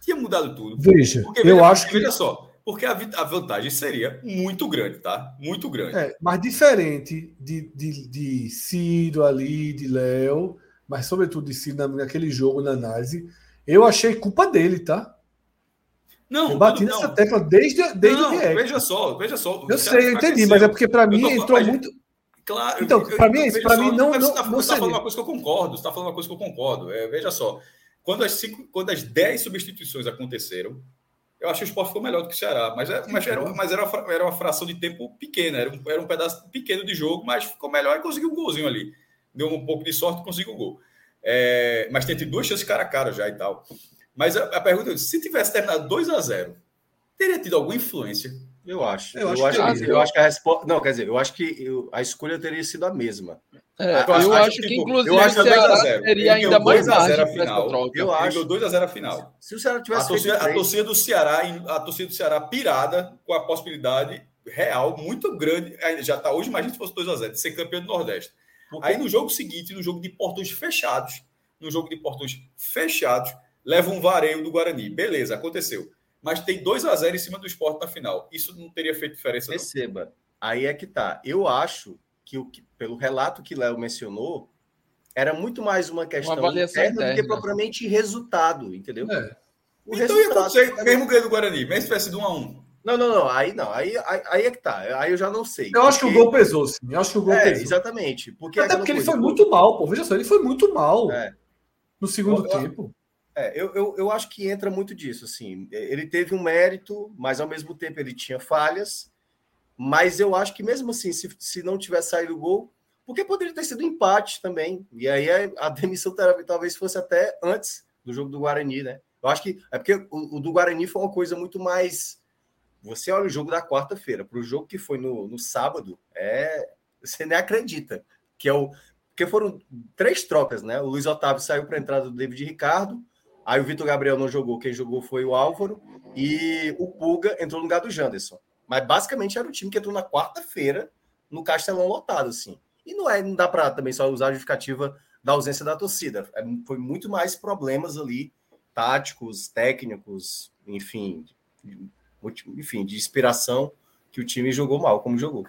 Tinha 0.02 0.16
mudado 0.16 0.56
tudo. 0.56 0.78
Veja, 0.80 1.22
porque, 1.22 1.42
eu 1.42 1.56
veja, 1.58 1.66
acho 1.66 1.88
que. 1.88 1.94
Veja 1.94 2.12
só, 2.12 2.52
porque 2.66 2.86
a, 2.86 2.92
a, 2.92 3.24
vantagem 3.24 3.70
seria 3.70 4.20
muito 4.24 4.68
grande, 4.70 5.00
tá? 5.00 5.36
Muito 5.40 5.70
grande. 5.70 5.98
É, 5.98 6.16
mas 6.22 6.42
diferente 6.42 7.36
de, 7.40 7.72
de, 7.76 8.08
de 8.08 8.50
Ciro 8.50 9.24
ali, 9.26 9.74
de 9.74 9.88
Léo, 9.88 10.58
mas 10.88 11.06
sobretudo 11.06 11.46
de 11.46 11.54
Ciro 11.54 11.88
naquele 11.90 12.30
jogo, 12.32 12.62
na 12.62 12.72
análise, 12.72 13.30
eu 13.68 13.86
achei 13.86 14.16
culpa 14.16 14.48
dele, 14.48 14.80
tá? 14.80 15.14
Não, 16.34 16.54
eu 16.54 16.58
bati 16.58 16.84
nessa 16.84 17.10
não. 17.10 17.14
tecla 17.14 17.40
desde, 17.40 17.94
desde 17.94 18.20
não, 18.20 18.30
o 18.30 18.32
react. 18.32 18.56
Veja 18.56 18.80
só, 18.80 19.14
veja 19.14 19.38
só. 19.38 19.68
Eu 19.70 19.78
sei, 19.78 20.08
eu 20.08 20.14
entendi, 20.14 20.48
mas 20.48 20.64
é 20.64 20.68
porque 20.68 20.88
para 20.88 21.06
mim 21.06 21.22
tô, 21.22 21.30
entrou 21.30 21.64
muito. 21.64 21.92
Claro. 22.44 22.84
Então, 22.84 23.06
para 23.06 23.30
mim, 23.30 23.52
para 23.62 23.78
mim 23.78 23.92
não. 23.92 24.12
Você 24.14 24.30
está 24.30 24.44
tá 24.44 24.78
falando 24.80 24.94
uma 24.94 25.02
coisa 25.02 25.16
que 25.16 25.22
eu 25.22 25.26
concordo. 25.26 25.78
Você 25.78 25.82
está 25.82 25.92
falando 25.92 26.08
uma 26.08 26.14
coisa 26.16 26.28
que 26.28 26.34
eu 26.34 26.40
concordo. 26.40 26.92
É, 26.92 27.08
veja 27.08 27.30
só, 27.30 27.62
quando 28.02 28.24
as 28.24 28.32
cinco, 28.32 28.68
quando 28.72 28.90
as 28.90 29.04
dez 29.04 29.42
substituições 29.42 30.08
aconteceram, 30.08 30.82
eu 31.40 31.50
acho 31.50 31.60
que 31.60 31.66
o 31.66 31.68
esporte 31.68 31.90
ficou 31.90 32.02
melhor 32.02 32.24
do 32.24 32.30
que 32.30 32.34
o 32.34 32.38
Ceará. 32.38 32.74
Mas, 32.76 32.90
é, 32.90 33.06
mas, 33.10 33.28
era, 33.28 33.54
mas 33.54 33.72
era, 33.72 33.86
uma, 33.86 34.12
era 34.12 34.24
uma 34.24 34.34
fração 34.34 34.66
de 34.66 34.74
tempo 34.74 35.16
pequena, 35.20 35.60
era 35.60 35.70
um, 35.70 35.84
era 35.88 36.02
um 36.02 36.08
pedaço 36.08 36.50
pequeno 36.50 36.84
de 36.84 36.96
jogo, 36.96 37.24
mas 37.24 37.44
ficou 37.44 37.70
melhor 37.70 37.96
e 37.96 38.02
conseguiu 38.02 38.32
um 38.32 38.36
golzinho 38.36 38.66
ali. 38.66 38.92
Deu 39.36 39.54
um 39.54 39.68
pouco 39.68 39.84
de 39.84 39.94
sorte 39.94 40.22
e 40.22 40.26
conseguiu 40.26 40.54
o 40.54 40.56
um 40.56 40.58
gol. 40.58 40.80
É, 41.22 41.88
mas 41.92 42.06
teve 42.06 42.26
duas 42.26 42.48
chances 42.48 42.66
cara 42.66 42.82
a 42.82 42.88
cara 42.88 43.12
já 43.14 43.30
e 43.30 43.34
tal. 43.34 43.64
Mas 44.16 44.38
a, 44.38 44.46
a 44.46 44.62
pergunta 44.62 44.92
é: 44.92 44.98
se 44.98 45.20
tivesse 45.22 45.52
terminado 45.52 45.88
2 45.88 46.10
a 46.10 46.20
0 46.20 46.56
teria 47.18 47.40
tido 47.40 47.56
alguma 47.56 47.76
influência? 47.76 48.32
Eu 48.66 48.84
acho. 48.84 49.18
Eu, 49.18 49.36
eu 49.36 49.46
acho, 49.46 49.58
que, 49.78 49.92
eu 49.92 50.00
acho 50.00 50.14
que 50.14 50.20
a 50.20 50.24
resposta. 50.24 50.66
Não, 50.66 50.80
quer 50.80 50.92
dizer, 50.92 51.08
eu 51.08 51.18
acho 51.18 51.34
que 51.34 51.44
eu, 51.62 51.90
a 51.92 52.02
escolha 52.02 52.40
teria 52.40 52.64
sido 52.64 52.86
a 52.86 52.94
mesma. 52.94 53.42
É, 53.78 54.04
eu, 54.08 54.14
acho, 54.14 54.34
acho 54.34 54.62
que, 54.62 54.68
tipo, 54.68 54.82
inclusive, 54.84 55.16
eu 55.16 55.20
acho 55.20 55.36
que 55.36 55.50
2x0. 55.50 56.04
Seria 56.04 56.34
ainda 56.36 56.60
mais 56.60 56.88
2x0 56.88 57.20
a 57.20 57.28
final. 57.28 57.92
Eu 57.94 58.14
acho. 58.14 58.46
2x0 58.46 58.84
a 58.84 58.88
final. 58.88 59.38
Se 59.40 59.56
o 59.56 59.60
Ceará 59.60 59.82
tivesse 59.82 60.06
a 60.06 60.08
torcida, 60.08 60.38
a 60.38 60.54
torcida 60.54 60.84
do 60.84 60.96
Ceará, 60.96 61.42
a 61.68 61.80
torcida 61.82 62.08
do 62.08 62.16
Ceará 62.16 62.40
pirada 62.40 63.20
com 63.26 63.34
a 63.34 63.46
possibilidade 63.46 64.26
real 64.48 64.96
muito 64.98 65.36
grande. 65.38 65.78
Já 66.00 66.16
está 66.16 66.32
hoje, 66.32 66.50
imagina 66.50 66.72
se 66.72 66.78
fosse 66.78 66.94
2x0, 66.94 67.32
de 67.32 67.40
ser 67.40 67.52
campeão 67.52 67.82
do 67.82 67.88
Nordeste. 67.88 68.32
Porque... 68.70 68.88
Aí 68.88 68.98
no 68.98 69.10
jogo 69.10 69.30
seguinte, 69.30 69.74
no 69.74 69.84
jogo 69.84 70.00
de 70.00 70.10
portões 70.10 70.50
fechados, 70.52 71.22
no 71.60 71.70
jogo 71.70 71.90
de 71.90 71.98
portões 71.98 72.40
fechados, 72.56 73.34
leva 73.66 73.92
um 73.92 74.02
vareio 74.02 74.44
do 74.44 74.52
Guarani. 74.52 74.90
Beleza, 74.90 75.36
aconteceu 75.36 75.90
mas 76.24 76.40
tem 76.40 76.64
2 76.64 76.86
a 76.86 76.96
0 76.96 77.16
em 77.16 77.20
cima 77.20 77.38
do 77.38 77.46
esporte 77.46 77.82
na 77.82 77.88
final. 77.88 78.30
Isso 78.32 78.58
não 78.58 78.70
teria 78.70 78.96
feito 78.96 79.18
diferença? 79.18 79.52
Receba. 79.52 80.14
Aí 80.40 80.66
é 80.66 80.74
que 80.74 80.88
tá. 80.88 81.22
Eu 81.26 81.46
acho 81.46 82.00
que, 82.24 82.38
o, 82.38 82.50
pelo 82.78 82.96
relato 82.96 83.44
que 83.44 83.54
Léo 83.54 83.78
mencionou, 83.78 84.50
era 85.14 85.34
muito 85.34 85.62
mais 85.62 85.90
uma 85.90 86.08
questão 86.08 86.40
uma 86.40 86.64
interna 86.64 87.10
do 87.10 87.16
que 87.16 87.28
propriamente 87.28 87.86
resultado, 87.86 88.74
entendeu? 88.74 89.06
É. 89.12 89.36
O 89.86 89.94
então 89.96 90.16
resultado... 90.16 90.56
ia 90.56 90.64
acontecer, 90.64 90.84
mesmo 90.84 91.08
ganho 91.08 91.24
do 91.24 91.30
Guarani, 91.30 91.66
mesmo 91.66 91.82
se 91.82 91.88
tivesse 91.88 92.10
de 92.10 92.16
1 92.16 92.22
a 92.22 92.34
1 92.34 92.64
não, 92.86 92.98
não, 92.98 93.08
não. 93.08 93.30
Aí 93.30 93.54
não. 93.54 93.72
Aí, 93.72 93.98
aí, 94.06 94.22
aí, 94.28 94.46
é 94.46 94.52
que 94.52 94.62
tá. 94.62 94.80
Aí 95.00 95.12
eu 95.12 95.18
já 95.18 95.30
não 95.30 95.46
sei. 95.46 95.68
Eu 95.68 95.72
porque... 95.72 95.88
acho 95.88 96.00
que 96.00 96.06
o 96.06 96.12
gol 96.12 96.32
pesou, 96.32 96.68
sim. 96.68 96.80
Eu 96.90 97.00
acho 97.00 97.14
que 97.14 97.18
o 97.18 97.22
gol 97.22 97.34
é, 97.34 97.44
pesou. 97.44 97.64
Exatamente. 97.64 98.34
Porque 98.34 98.60
Até 98.60 98.76
porque 98.76 98.92
ele 98.92 99.02
foi 99.02 99.16
muito 99.16 99.50
mal, 99.50 99.78
pô. 99.78 99.88
Veja 99.88 100.04
só, 100.04 100.16
ele 100.16 100.26
foi 100.26 100.40
muito 100.40 100.74
mal 100.74 101.10
é. 101.10 101.34
no 101.98 102.10
segundo 102.10 102.46
eu, 102.46 102.50
tempo. 102.50 102.94
É, 103.36 103.60
eu, 103.60 103.74
eu, 103.74 103.96
eu 103.98 104.12
acho 104.12 104.30
que 104.30 104.50
entra 104.50 104.70
muito 104.70 104.94
disso, 104.94 105.26
assim. 105.26 105.68
Ele 105.72 106.08
teve 106.08 106.36
um 106.36 106.42
mérito, 106.42 107.14
mas 107.18 107.40
ao 107.40 107.48
mesmo 107.48 107.76
tempo 107.76 108.00
ele 108.00 108.14
tinha 108.14 108.40
falhas. 108.40 109.12
Mas 109.76 110.20
eu 110.20 110.36
acho 110.36 110.54
que 110.54 110.62
mesmo 110.62 110.92
assim, 110.92 111.12
se, 111.12 111.30
se 111.40 111.64
não 111.64 111.78
tivesse 111.78 112.12
saído 112.12 112.36
o 112.36 112.40
gol, 112.40 112.74
porque 113.06 113.26
poderia 113.26 113.54
ter 113.54 113.64
sido 113.64 113.84
um 113.84 113.88
empate 113.88 114.42
também. 114.42 114.88
E 114.92 115.08
aí 115.08 115.30
a, 115.30 115.66
a 115.66 115.70
demissão 115.70 116.16
talvez 116.46 116.76
fosse 116.76 116.98
até 116.98 117.38
antes 117.44 117.86
do 118.06 118.14
jogo 118.14 118.30
do 118.30 118.40
Guarani, 118.40 118.84
né? 118.84 119.02
Eu 119.22 119.30
acho 119.30 119.42
que 119.42 119.60
é 119.72 119.78
porque 119.78 120.08
o, 120.12 120.38
o 120.38 120.40
do 120.40 120.52
Guarani 120.52 120.86
foi 120.86 121.02
uma 121.02 121.12
coisa 121.12 121.36
muito 121.36 121.60
mais 121.60 122.22
você 122.84 123.12
olha 123.12 123.26
o 123.26 123.30
jogo 123.30 123.50
da 123.50 123.66
quarta-feira 123.66 124.26
para 124.26 124.38
o 124.38 124.44
jogo 124.44 124.68
que 124.68 124.78
foi 124.78 124.98
no, 124.98 125.26
no 125.26 125.40
sábado, 125.40 125.98
é 126.14 126.70
você 127.02 127.26
nem 127.26 127.38
acredita 127.38 128.04
que 128.38 128.50
é 128.50 128.54
o 128.54 128.72
porque 129.10 129.28
foram 129.28 129.62
três 129.96 130.24
trocas, 130.24 130.64
né? 130.64 130.82
O 130.82 130.88
Luiz 130.88 131.06
Otávio 131.06 131.40
saiu 131.40 131.68
para 131.68 131.78
a 131.78 131.80
entrada 131.80 132.06
do 132.10 132.16
David 132.16 132.46
Ricardo, 132.46 133.00
aí 133.46 133.60
o 133.60 133.64
Vitor 133.64 133.86
Gabriel 133.86 134.18
não 134.18 134.28
jogou, 134.28 134.60
quem 134.60 134.74
jogou 134.74 135.02
foi 135.02 135.26
o 135.26 135.36
Álvaro 135.36 135.82
e 136.16 136.76
o 136.80 136.88
Pulga 136.88 137.36
entrou 137.40 137.60
no 137.60 137.66
lugar 137.66 137.82
do 137.82 137.90
Janderson. 137.90 138.40
Mas 138.68 138.86
basicamente 138.86 139.38
era 139.38 139.48
o 139.48 139.52
time 139.52 139.70
que 139.70 139.78
entrou 139.78 139.94
na 139.94 140.04
quarta-feira 140.04 140.92
no 141.30 141.44
Castelão 141.44 141.88
lotado, 141.88 142.30
assim. 142.30 142.60
E 142.86 142.94
não 142.94 143.10
é, 143.10 143.22
não 143.22 143.36
dá 143.36 143.48
para 143.48 143.72
também 143.72 143.94
só 143.94 144.10
usar 144.10 144.28
a 144.28 144.32
justificativa 144.32 144.98
da 145.24 145.34
ausência 145.34 145.64
da 145.64 145.76
torcida. 145.76 146.30
É, 146.36 146.44
foi 146.66 146.78
muito 146.78 147.10
mais 147.10 147.36
problemas 147.36 147.98
ali 147.98 148.32
táticos, 148.74 149.48
técnicos, 149.48 150.52
enfim, 150.68 151.26
enfim, 152.56 152.86
de 152.86 152.96
inspiração 152.96 153.72
que 154.12 154.22
o 154.22 154.26
time 154.26 154.52
jogou 154.52 154.80
mal, 154.80 155.02
como 155.02 155.18
jogou. 155.18 155.46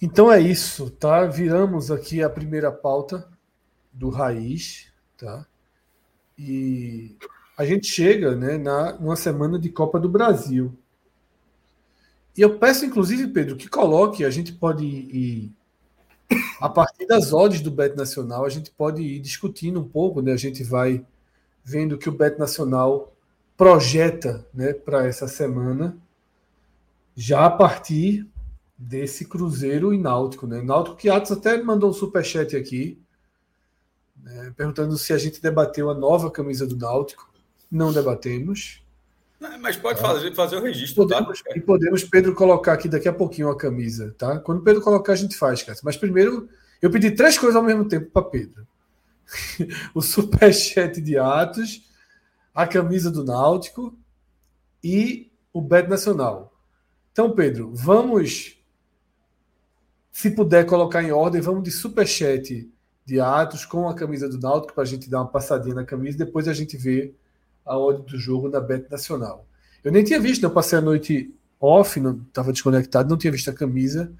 Então 0.00 0.30
é 0.30 0.40
isso, 0.40 0.90
tá? 0.90 1.24
Viramos 1.24 1.90
aqui 1.90 2.22
a 2.22 2.28
primeira 2.28 2.70
pauta 2.70 3.30
do 3.92 4.10
Raiz, 4.10 4.92
tá? 5.16 5.46
E 6.38 7.16
a 7.56 7.64
gente 7.64 7.86
chega, 7.86 8.34
né, 8.34 8.58
na 8.58 8.94
uma 8.96 9.16
semana 9.16 9.58
de 9.58 9.70
Copa 9.70 9.98
do 9.98 10.08
Brasil. 10.08 10.76
E 12.36 12.42
eu 12.42 12.58
peço, 12.58 12.84
inclusive, 12.84 13.28
Pedro, 13.28 13.56
que 13.56 13.68
coloque, 13.68 14.24
a 14.24 14.30
gente 14.30 14.52
pode 14.52 14.84
ir, 14.84 15.52
a 16.60 16.68
partir 16.68 17.06
das 17.06 17.32
odds 17.32 17.62
do 17.62 17.70
Bet 17.70 17.96
Nacional, 17.96 18.44
a 18.44 18.50
gente 18.50 18.70
pode 18.70 19.02
ir 19.02 19.20
discutindo 19.20 19.80
um 19.80 19.88
pouco, 19.88 20.20
né? 20.20 20.32
A 20.32 20.36
gente 20.36 20.62
vai 20.62 21.04
vendo 21.64 21.96
que 21.96 22.08
o 22.08 22.12
Bet 22.12 22.38
Nacional 22.38 23.12
projeta 23.56 24.46
né, 24.52 24.74
para 24.74 25.06
essa 25.06 25.26
semana, 25.26 25.96
já 27.16 27.46
a 27.46 27.50
partir 27.50 28.28
desse 28.76 29.24
Cruzeiro 29.24 29.94
e 29.94 29.98
Náutico. 29.98 30.46
Né? 30.46 30.60
Náutico 30.60 30.96
que 30.96 31.08
Atos 31.08 31.32
até 31.32 31.60
mandou 31.62 31.90
um 31.90 31.94
superchat 31.94 32.54
aqui, 32.54 33.00
né, 34.26 34.52
perguntando 34.56 34.98
se 34.98 35.12
a 35.12 35.18
gente 35.18 35.40
debateu 35.40 35.88
a 35.88 35.94
nova 35.94 36.30
camisa 36.30 36.66
do 36.66 36.76
Náutico. 36.76 37.30
Não 37.70 37.92
debatemos. 37.92 38.82
Mas 39.60 39.76
pode 39.76 40.00
tá? 40.00 40.08
fazer, 40.08 40.34
fazer 40.34 40.56
o 40.56 40.62
registro. 40.62 41.06
Tá? 41.06 41.18
Podemos, 41.18 41.42
tá? 41.42 41.56
E 41.56 41.60
podemos, 41.60 42.04
Pedro, 42.04 42.34
colocar 42.34 42.72
aqui 42.72 42.88
daqui 42.88 43.08
a 43.08 43.12
pouquinho 43.12 43.48
a 43.48 43.56
camisa. 43.56 44.14
tá? 44.18 44.40
Quando 44.40 44.58
o 44.58 44.62
Pedro 44.62 44.82
colocar, 44.82 45.12
a 45.12 45.16
gente 45.16 45.36
faz, 45.36 45.62
cara. 45.62 45.78
Mas 45.84 45.96
primeiro, 45.96 46.48
eu 46.82 46.90
pedi 46.90 47.12
três 47.12 47.38
coisas 47.38 47.54
ao 47.54 47.62
mesmo 47.62 47.86
tempo 47.86 48.10
para 48.10 48.22
Pedro. 48.22 48.66
o 49.94 50.02
superchat 50.02 51.00
de 51.00 51.16
Atos, 51.16 51.88
a 52.52 52.66
camisa 52.66 53.10
do 53.10 53.24
Náutico 53.24 53.96
e 54.82 55.30
o 55.52 55.60
Bet 55.60 55.88
Nacional. 55.88 56.52
Então, 57.12 57.30
Pedro, 57.30 57.70
vamos, 57.72 58.58
se 60.10 60.30
puder 60.30 60.66
colocar 60.66 61.02
em 61.02 61.12
ordem, 61.12 61.40
vamos 61.40 61.62
de 61.62 61.70
superchat 61.70 62.68
de 63.06 63.20
Atos 63.20 63.64
com 63.64 63.88
a 63.88 63.94
camisa 63.94 64.28
do 64.28 64.38
Náutico 64.38 64.74
para 64.74 64.82
a 64.82 64.86
gente 64.86 65.08
dar 65.08 65.20
uma 65.20 65.28
passadinha 65.28 65.76
na 65.76 65.84
camisa. 65.84 66.18
Depois 66.18 66.48
a 66.48 66.52
gente 66.52 66.76
vê 66.76 67.14
a 67.64 67.78
ordem 67.78 68.04
do 68.04 68.18
jogo 68.18 68.48
na 68.48 68.60
Bet 68.60 68.90
Nacional. 68.90 69.46
Eu 69.82 69.92
nem 69.92 70.02
tinha 70.02 70.20
visto, 70.20 70.42
eu 70.42 70.50
passei 70.50 70.78
a 70.78 70.82
noite 70.82 71.32
off, 71.60 72.00
não 72.00 72.20
estava 72.28 72.52
desconectado, 72.52 73.08
não 73.08 73.16
tinha 73.16 73.32
visto 73.32 73.48
a 73.48 73.54
camisa. 73.54 74.12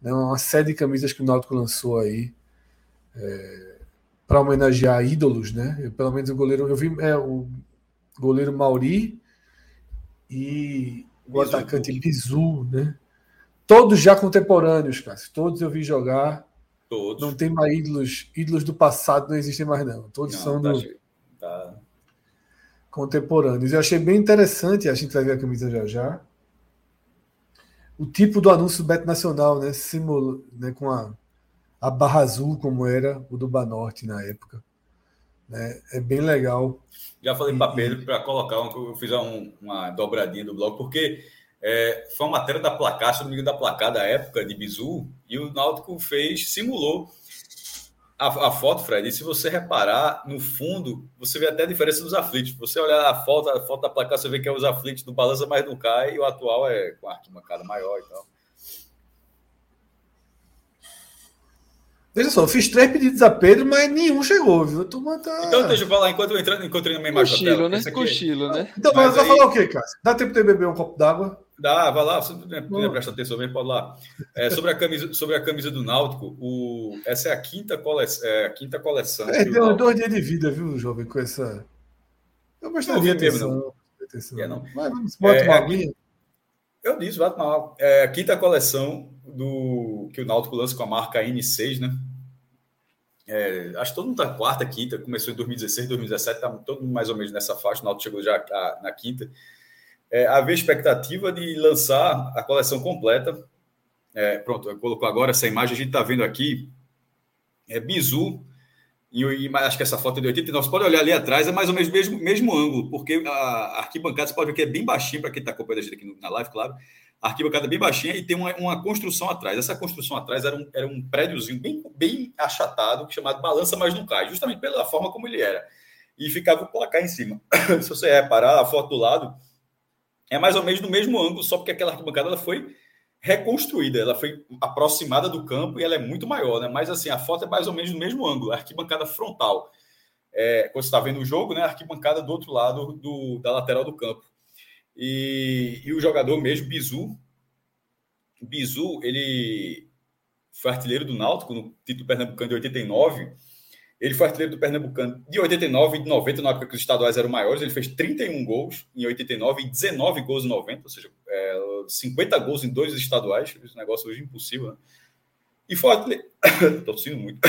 Né, 0.00 0.12
uma 0.12 0.38
série 0.38 0.68
de 0.68 0.74
camisas 0.74 1.12
que 1.12 1.22
o 1.22 1.24
Náutico 1.24 1.54
lançou 1.54 1.98
aí. 1.98 2.32
É, 3.16 3.74
para 4.26 4.40
homenagear 4.40 5.04
ídolos, 5.04 5.52
né? 5.52 5.78
Eu, 5.80 5.90
pelo 5.90 6.10
menos 6.10 6.30
o 6.30 6.36
goleiro, 6.36 6.68
eu 6.68 6.76
vi 6.76 6.94
é, 7.00 7.16
o 7.16 7.46
goleiro 8.18 8.52
Mauri 8.56 9.20
e 10.30 11.06
o 11.26 11.40
atacante 11.40 11.92
Bizu, 11.92 12.64
né? 12.70 12.96
Todos 13.66 14.00
já 14.00 14.16
contemporâneos, 14.16 15.00
cara. 15.00 15.18
Todos 15.32 15.60
eu 15.60 15.70
vi 15.70 15.82
jogar. 15.82 16.46
Todos. 16.88 17.22
Não 17.22 17.34
tem 17.34 17.50
mais 17.50 17.72
ídolos, 17.72 18.30
ídolos 18.36 18.64
do 18.64 18.74
passado 18.74 19.28
não 19.28 19.36
existem 19.36 19.66
mais 19.66 19.84
não. 19.84 20.10
Todos 20.10 20.34
não, 20.34 20.42
são 20.42 20.62
tá 20.62 20.72
do 20.72 20.82
tá... 21.38 21.74
contemporâneos. 22.90 23.72
Eu 23.72 23.80
achei 23.80 23.98
bem 23.98 24.16
interessante, 24.16 24.88
a 24.88 24.94
gente 24.94 25.12
vai 25.12 25.24
ver 25.24 25.32
a 25.32 25.38
camisa 25.38 25.70
já 25.70 25.86
já. 25.86 26.20
O 27.96 28.06
tipo 28.06 28.40
do 28.40 28.50
anúncio 28.50 28.82
do 28.82 28.86
Beto 28.86 29.06
Nacional, 29.06 29.60
né? 29.60 29.72
Simula, 29.72 30.40
né? 30.52 30.72
Com 30.72 30.90
a 30.90 31.14
a 31.84 31.90
barra 31.90 32.20
azul, 32.20 32.56
como 32.56 32.86
era 32.86 33.22
o 33.28 33.36
do 33.36 33.46
Banorte 33.46 34.06
na 34.06 34.22
época. 34.22 34.64
Né? 35.46 35.82
É 35.92 36.00
bem 36.00 36.22
legal. 36.22 36.82
Já 37.22 37.36
falei 37.36 37.54
para 37.54 37.72
Pedro 37.72 38.06
para 38.06 38.20
colocar, 38.20 38.58
um, 38.58 38.88
eu 38.88 38.96
fiz 38.96 39.12
um, 39.12 39.52
uma 39.60 39.90
dobradinha 39.90 40.46
do 40.46 40.54
blog, 40.54 40.78
porque 40.78 41.22
é, 41.66 42.08
foi 42.14 42.26
uma 42.26 42.38
matéria 42.38 42.60
da 42.60 42.70
placar, 42.70 43.14
se 43.14 43.22
não 43.22 43.30
me 43.30 43.36
engano, 43.36 43.50
da 43.50 43.56
placar 43.56 43.90
da 43.90 44.02
época 44.02 44.44
de 44.44 44.54
Bizu, 44.54 45.08
e 45.26 45.38
o 45.38 45.50
Náutico 45.50 45.98
fez, 45.98 46.52
simulou 46.52 47.10
a, 48.18 48.48
a, 48.48 48.50
foto, 48.50 48.84
Fred, 48.84 49.08
e 49.08 49.10
se 49.10 49.24
você 49.24 49.48
reparar, 49.48 50.24
no 50.26 50.38
fundo, 50.38 51.08
você 51.18 51.38
vê 51.38 51.48
até 51.48 51.62
a 51.62 51.66
diferença 51.66 52.02
dos 52.02 52.12
aflitos. 52.12 52.52
Você 52.52 52.78
olhar 52.78 53.08
a 53.08 53.14
foto, 53.14 53.48
a 53.48 53.66
foto 53.66 53.80
da 53.80 53.88
placar, 53.88 54.18
você 54.18 54.28
vê 54.28 54.40
que 54.40 54.48
é 54.48 54.52
os 54.52 54.62
aflitos 54.62 55.04
do 55.04 55.12
balança, 55.14 55.46
mas 55.46 55.64
não 55.64 55.74
cai, 55.74 56.14
e 56.14 56.18
o 56.18 56.24
atual 56.24 56.68
é 56.68 56.90
com 57.00 57.08
a 57.08 57.12
arquibancada 57.14 57.64
maior 57.64 57.98
e 57.98 58.08
tal. 58.10 58.26
Veja 62.14 62.30
só, 62.30 62.42
eu 62.42 62.48
fiz 62.48 62.68
três 62.68 62.92
pedidos 62.92 63.22
a 63.22 63.30
Pedro, 63.30 63.64
mas 63.64 63.90
nenhum 63.90 64.22
chegou, 64.22 64.66
viu? 64.66 64.84
Tá... 64.84 65.44
Então 65.46 65.66
deixa 65.66 65.84
eu 65.84 65.88
falar 65.88 66.10
enquanto 66.10 66.30
eu 66.32 66.38
entro, 66.38 66.62
enquanto 66.62 66.86
eu 66.86 66.92
na 66.92 66.98
minha 66.98 67.10
imagem. 67.10 67.38
Cochilo, 67.38 67.68
né? 67.70 67.82
Cochilo, 67.90 68.48
né? 68.52 68.72
Então, 68.78 68.92
mas 68.94 69.14
vai 69.14 69.24
aí... 69.24 69.28
falar 69.28 69.46
o 69.46 69.50
quê, 69.50 69.66
Cássio? 69.66 69.98
Dá 70.04 70.14
tempo 70.14 70.32
de 70.32 70.42
beber 70.44 70.68
um 70.68 70.74
copo 70.74 70.96
d'água? 70.96 71.43
Dá, 71.58 71.90
vai 71.90 72.04
lá, 72.04 72.20
você 72.20 72.34
presta 72.90 73.12
atenção 73.12 73.38
mesmo, 73.38 73.52
pode 73.52 73.68
lá. 73.68 73.96
É, 74.34 74.50
sobre, 74.50 74.72
a 74.72 74.74
camisa, 74.74 75.14
sobre 75.14 75.36
a 75.36 75.40
camisa 75.40 75.70
do 75.70 75.84
Náutico, 75.84 76.36
o, 76.40 77.00
essa 77.06 77.28
é 77.28 77.32
a 77.32 77.40
quinta, 77.40 77.78
cole, 77.78 78.04
é, 78.22 78.46
a 78.46 78.50
quinta 78.50 78.80
coleção. 78.80 79.28
É, 79.28 79.44
deu 79.44 79.76
dois 79.76 79.94
dias 79.94 80.12
de 80.12 80.20
vida, 80.20 80.50
viu, 80.50 80.76
jovem, 80.78 81.06
com 81.06 81.20
essa. 81.20 81.64
Eu 82.60 82.72
gostaria 82.72 83.14
de 83.14 83.30
não. 83.38 83.72
atenção. 84.02 84.40
É, 84.40 84.48
não. 84.48 84.64
Mas 84.74 84.90
vamos, 84.90 85.16
bota 85.16 85.36
é, 85.36 85.44
uma 85.44 85.56
aguinha. 85.56 85.92
Eu 86.82 86.98
disse, 86.98 87.18
vai 87.18 87.30
tomar. 87.30 87.74
É 87.78 88.02
a 88.02 88.08
quinta 88.08 88.36
coleção 88.36 89.10
do 89.24 90.10
que 90.12 90.20
o 90.20 90.26
Náutico 90.26 90.56
lança 90.56 90.76
com 90.76 90.82
a 90.82 90.86
marca 90.86 91.22
N6, 91.22 91.80
né? 91.80 91.96
É, 93.26 93.72
acho 93.76 93.92
que 93.92 93.96
todo 93.96 94.06
mundo 94.06 94.22
está 94.22 94.34
quarta, 94.34 94.66
quinta, 94.66 94.98
começou 94.98 95.32
em 95.32 95.36
2016, 95.36 95.88
2017, 95.88 96.36
está 96.36 96.50
todo 96.50 96.82
mundo 96.82 96.92
mais 96.92 97.08
ou 97.08 97.16
menos 97.16 97.32
nessa 97.32 97.56
faixa, 97.56 97.80
o 97.80 97.84
Náutico 97.84 98.02
chegou 98.02 98.22
já 98.22 98.44
na 98.82 98.92
quinta. 98.92 99.30
É, 100.10 100.26
havia 100.26 100.54
expectativa 100.54 101.32
de 101.32 101.56
lançar 101.56 102.32
a 102.36 102.42
coleção 102.42 102.80
completa. 102.80 103.36
É, 104.14 104.38
pronto, 104.38 104.70
eu 104.70 104.78
coloco 104.78 105.04
agora 105.06 105.32
essa 105.32 105.46
imagem, 105.46 105.74
a 105.74 105.78
gente 105.78 105.88
está 105.88 106.02
vendo 106.02 106.22
aqui, 106.22 106.70
é 107.68 107.80
Bizu, 107.80 108.44
e, 109.10 109.22
e, 109.22 109.56
acho 109.56 109.76
que 109.76 109.82
essa 109.82 109.96
foto 109.96 110.18
é 110.18 110.20
de 110.20 110.26
89, 110.26 110.64
você 110.64 110.70
pode 110.70 110.84
olhar 110.84 110.98
ali 110.98 111.12
atrás, 111.12 111.46
é 111.46 111.52
mais 111.52 111.68
ou 111.68 111.74
menos 111.74 111.88
o 111.88 111.92
mesmo, 111.92 112.18
mesmo 112.18 112.56
ângulo, 112.56 112.90
porque 112.90 113.22
a 113.26 113.78
arquibancada, 113.78 114.26
você 114.26 114.34
pode 114.34 114.50
ver 114.50 114.56
que 114.56 114.62
é 114.62 114.66
bem 114.66 114.84
baixinho, 114.84 115.22
para 115.22 115.30
quem 115.30 115.40
está 115.40 115.52
acompanhando 115.52 115.80
a 115.80 115.82
gente 115.82 115.94
aqui 115.94 116.20
na 116.20 116.28
live, 116.28 116.50
claro, 116.50 116.74
a 117.22 117.28
arquibancada 117.28 117.68
bem 117.68 117.78
baixinha 117.78 118.14
e 118.14 118.22
tem 118.22 118.36
uma, 118.36 118.54
uma, 118.56 118.82
construção 118.82 119.30
atrás. 119.30 119.56
Essa 119.56 119.74
construção 119.74 120.16
atrás 120.16 120.44
era 120.44 120.56
um, 120.56 120.68
era 120.74 120.86
um 120.86 121.00
prédiozinho 121.00 121.58
bem, 121.58 121.82
bem 121.96 122.34
achatado, 122.36 123.10
chamado 123.10 123.40
Balança 123.40 123.76
Mas 123.76 123.94
Não 123.94 124.04
Cai, 124.04 124.28
justamente 124.28 124.60
pela 124.60 124.84
forma 124.84 125.10
como 125.10 125.26
ele 125.26 125.40
era. 125.40 125.64
E 126.18 126.28
ficava 126.28 126.64
o 126.64 126.66
placar 126.66 127.02
em 127.02 127.08
cima. 127.08 127.40
Se 127.80 127.88
você 127.88 128.12
reparar, 128.20 128.60
a 128.60 128.66
foto 128.66 128.90
do 128.90 128.96
lado 128.96 129.34
é 130.34 130.38
mais 130.38 130.56
ou 130.56 130.62
menos 130.62 130.80
no 130.80 130.90
mesmo 130.90 131.20
ângulo, 131.20 131.42
só 131.42 131.56
porque 131.56 131.70
aquela 131.70 131.92
arquibancada 131.92 132.28
ela 132.28 132.36
foi 132.36 132.74
reconstruída, 133.20 134.00
ela 134.00 134.14
foi 134.14 134.44
aproximada 134.60 135.28
do 135.28 135.46
campo 135.46 135.80
e 135.80 135.84
ela 135.84 135.94
é 135.94 135.98
muito 135.98 136.26
maior, 136.26 136.60
né? 136.60 136.68
Mas 136.68 136.90
assim, 136.90 137.08
a 137.08 137.18
foto 137.18 137.44
é 137.44 137.48
mais 137.48 137.66
ou 137.66 137.72
menos 137.72 137.90
no 137.90 137.98
mesmo 137.98 138.26
ângulo, 138.26 138.52
a 138.52 138.56
arquibancada 138.56 139.06
frontal. 139.06 139.70
É, 140.32 140.68
quando 140.68 140.82
você 140.82 140.88
está 140.88 141.00
vendo 141.00 141.20
o 141.20 141.24
jogo, 141.24 141.54
né? 141.54 141.62
A 141.62 141.66
arquibancada 141.66 142.20
do 142.20 142.30
outro 142.30 142.52
lado 142.52 142.92
do, 142.92 143.38
da 143.38 143.52
lateral 143.52 143.84
do 143.84 143.96
campo. 143.96 144.24
E, 144.96 145.80
e 145.84 145.92
o 145.94 146.00
jogador 146.00 146.40
mesmo, 146.40 146.68
Bizu, 146.68 147.18
Bizu, 148.42 149.00
ele 149.02 149.88
foi 150.52 150.70
artilheiro 150.70 151.04
do 151.04 151.14
Náutico 151.14 151.54
no 151.54 151.74
título 151.84 152.06
pernambucano 152.06 152.48
de 152.48 152.54
89. 152.56 153.32
Ele 154.04 154.12
foi 154.12 154.26
artilheiro 154.26 154.54
do 154.54 154.58
Pernambucano 154.58 155.24
de 155.30 155.40
89 155.40 155.96
e 155.96 156.02
de 156.02 156.08
90, 156.10 156.42
na 156.42 156.50
época 156.50 156.66
que 156.66 156.74
os 156.74 156.80
estaduais 156.82 157.16
eram 157.16 157.30
maiores. 157.30 157.62
Ele 157.62 157.70
fez 157.70 157.88
31 157.88 158.44
gols 158.44 158.86
em 158.94 159.06
89 159.06 159.62
e 159.62 159.70
19 159.70 160.20
gols 160.20 160.44
em 160.44 160.48
90, 160.48 160.82
ou 160.84 160.90
seja, 160.90 161.10
é, 161.26 161.60
50 161.88 162.38
gols 162.40 162.64
em 162.64 162.68
dois 162.68 162.92
estaduais. 162.92 163.56
Esse 163.64 163.74
negócio 163.74 164.10
hoje 164.10 164.20
é 164.20 164.22
impossível, 164.22 164.72
né? 164.72 164.76
E 165.66 165.74
foi 165.74 165.92
artilheiro. 165.92 166.22
Tossindo 166.84 167.16
muito. 167.16 167.40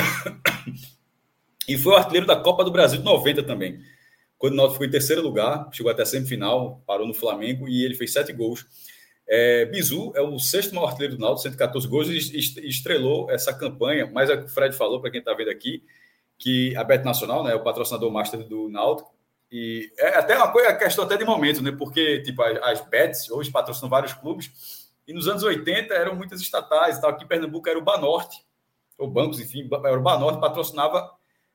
e 1.67 1.77
foi 1.77 1.91
o 1.91 1.97
artilheiro 1.97 2.25
da 2.25 2.37
Copa 2.37 2.63
do 2.63 2.71
Brasil 2.71 2.99
de 2.99 3.03
90 3.03 3.43
também. 3.43 3.81
Quando 4.37 4.53
o 4.53 4.55
Náutico 4.55 4.75
ficou 4.75 4.87
em 4.87 4.91
terceiro 4.91 5.21
lugar, 5.21 5.69
chegou 5.73 5.91
até 5.91 6.03
a 6.03 6.05
semifinal, 6.05 6.81
parou 6.87 7.05
no 7.05 7.13
Flamengo 7.13 7.67
e 7.67 7.83
ele 7.83 7.95
fez 7.95 8.13
sete 8.13 8.31
gols. 8.31 8.65
É, 9.27 9.65
Bizu 9.65 10.13
é 10.15 10.21
o 10.21 10.39
sexto 10.39 10.73
maior 10.73 10.87
artilheiro 10.87 11.17
do 11.17 11.19
Náutico, 11.19 11.49
114 11.49 11.85
gols, 11.85 12.07
e 12.07 12.37
estrelou 12.65 13.29
essa 13.29 13.53
campanha, 13.53 14.09
mas 14.09 14.29
é 14.29 14.35
o 14.35 14.45
o 14.45 14.47
Fred 14.47 14.73
falou, 14.73 15.01
para 15.01 15.11
quem 15.11 15.19
está 15.19 15.33
vendo 15.33 15.49
aqui, 15.49 15.83
que 16.37 16.75
a 16.75 16.83
Bet 16.83 17.03
Nacional, 17.03 17.43
né, 17.43 17.55
o 17.55 17.63
patrocinador 17.63 18.11
master 18.11 18.43
do 18.47 18.69
Náutico, 18.69 19.13
e 19.51 19.91
é 19.97 20.17
até 20.17 20.35
uma 20.35 20.51
coisa, 20.51 20.73
questão 20.75 21.05
até 21.05 21.17
de 21.17 21.23
momento, 21.23 21.61
né, 21.61 21.71
porque 21.71 22.21
tipo, 22.23 22.41
as, 22.41 22.81
bets 22.81 23.29
hoje 23.29 23.51
patrocinam 23.51 23.89
vários 23.89 24.13
clubes, 24.13 24.89
e 25.07 25.13
nos 25.13 25.27
anos 25.27 25.43
80 25.43 25.93
eram 25.93 26.15
muitas 26.15 26.41
estatais, 26.41 26.99
tal. 26.99 27.11
aqui 27.11 27.23
em 27.23 27.27
Pernambuco 27.27 27.69
era 27.69 27.77
o 27.77 27.83
Banorte, 27.83 28.43
ou 28.97 29.09
bancos, 29.09 29.39
enfim, 29.39 29.69
era 29.71 29.99
o 29.99 30.01
Banorte, 30.01 30.39
patrocinava 30.39 31.11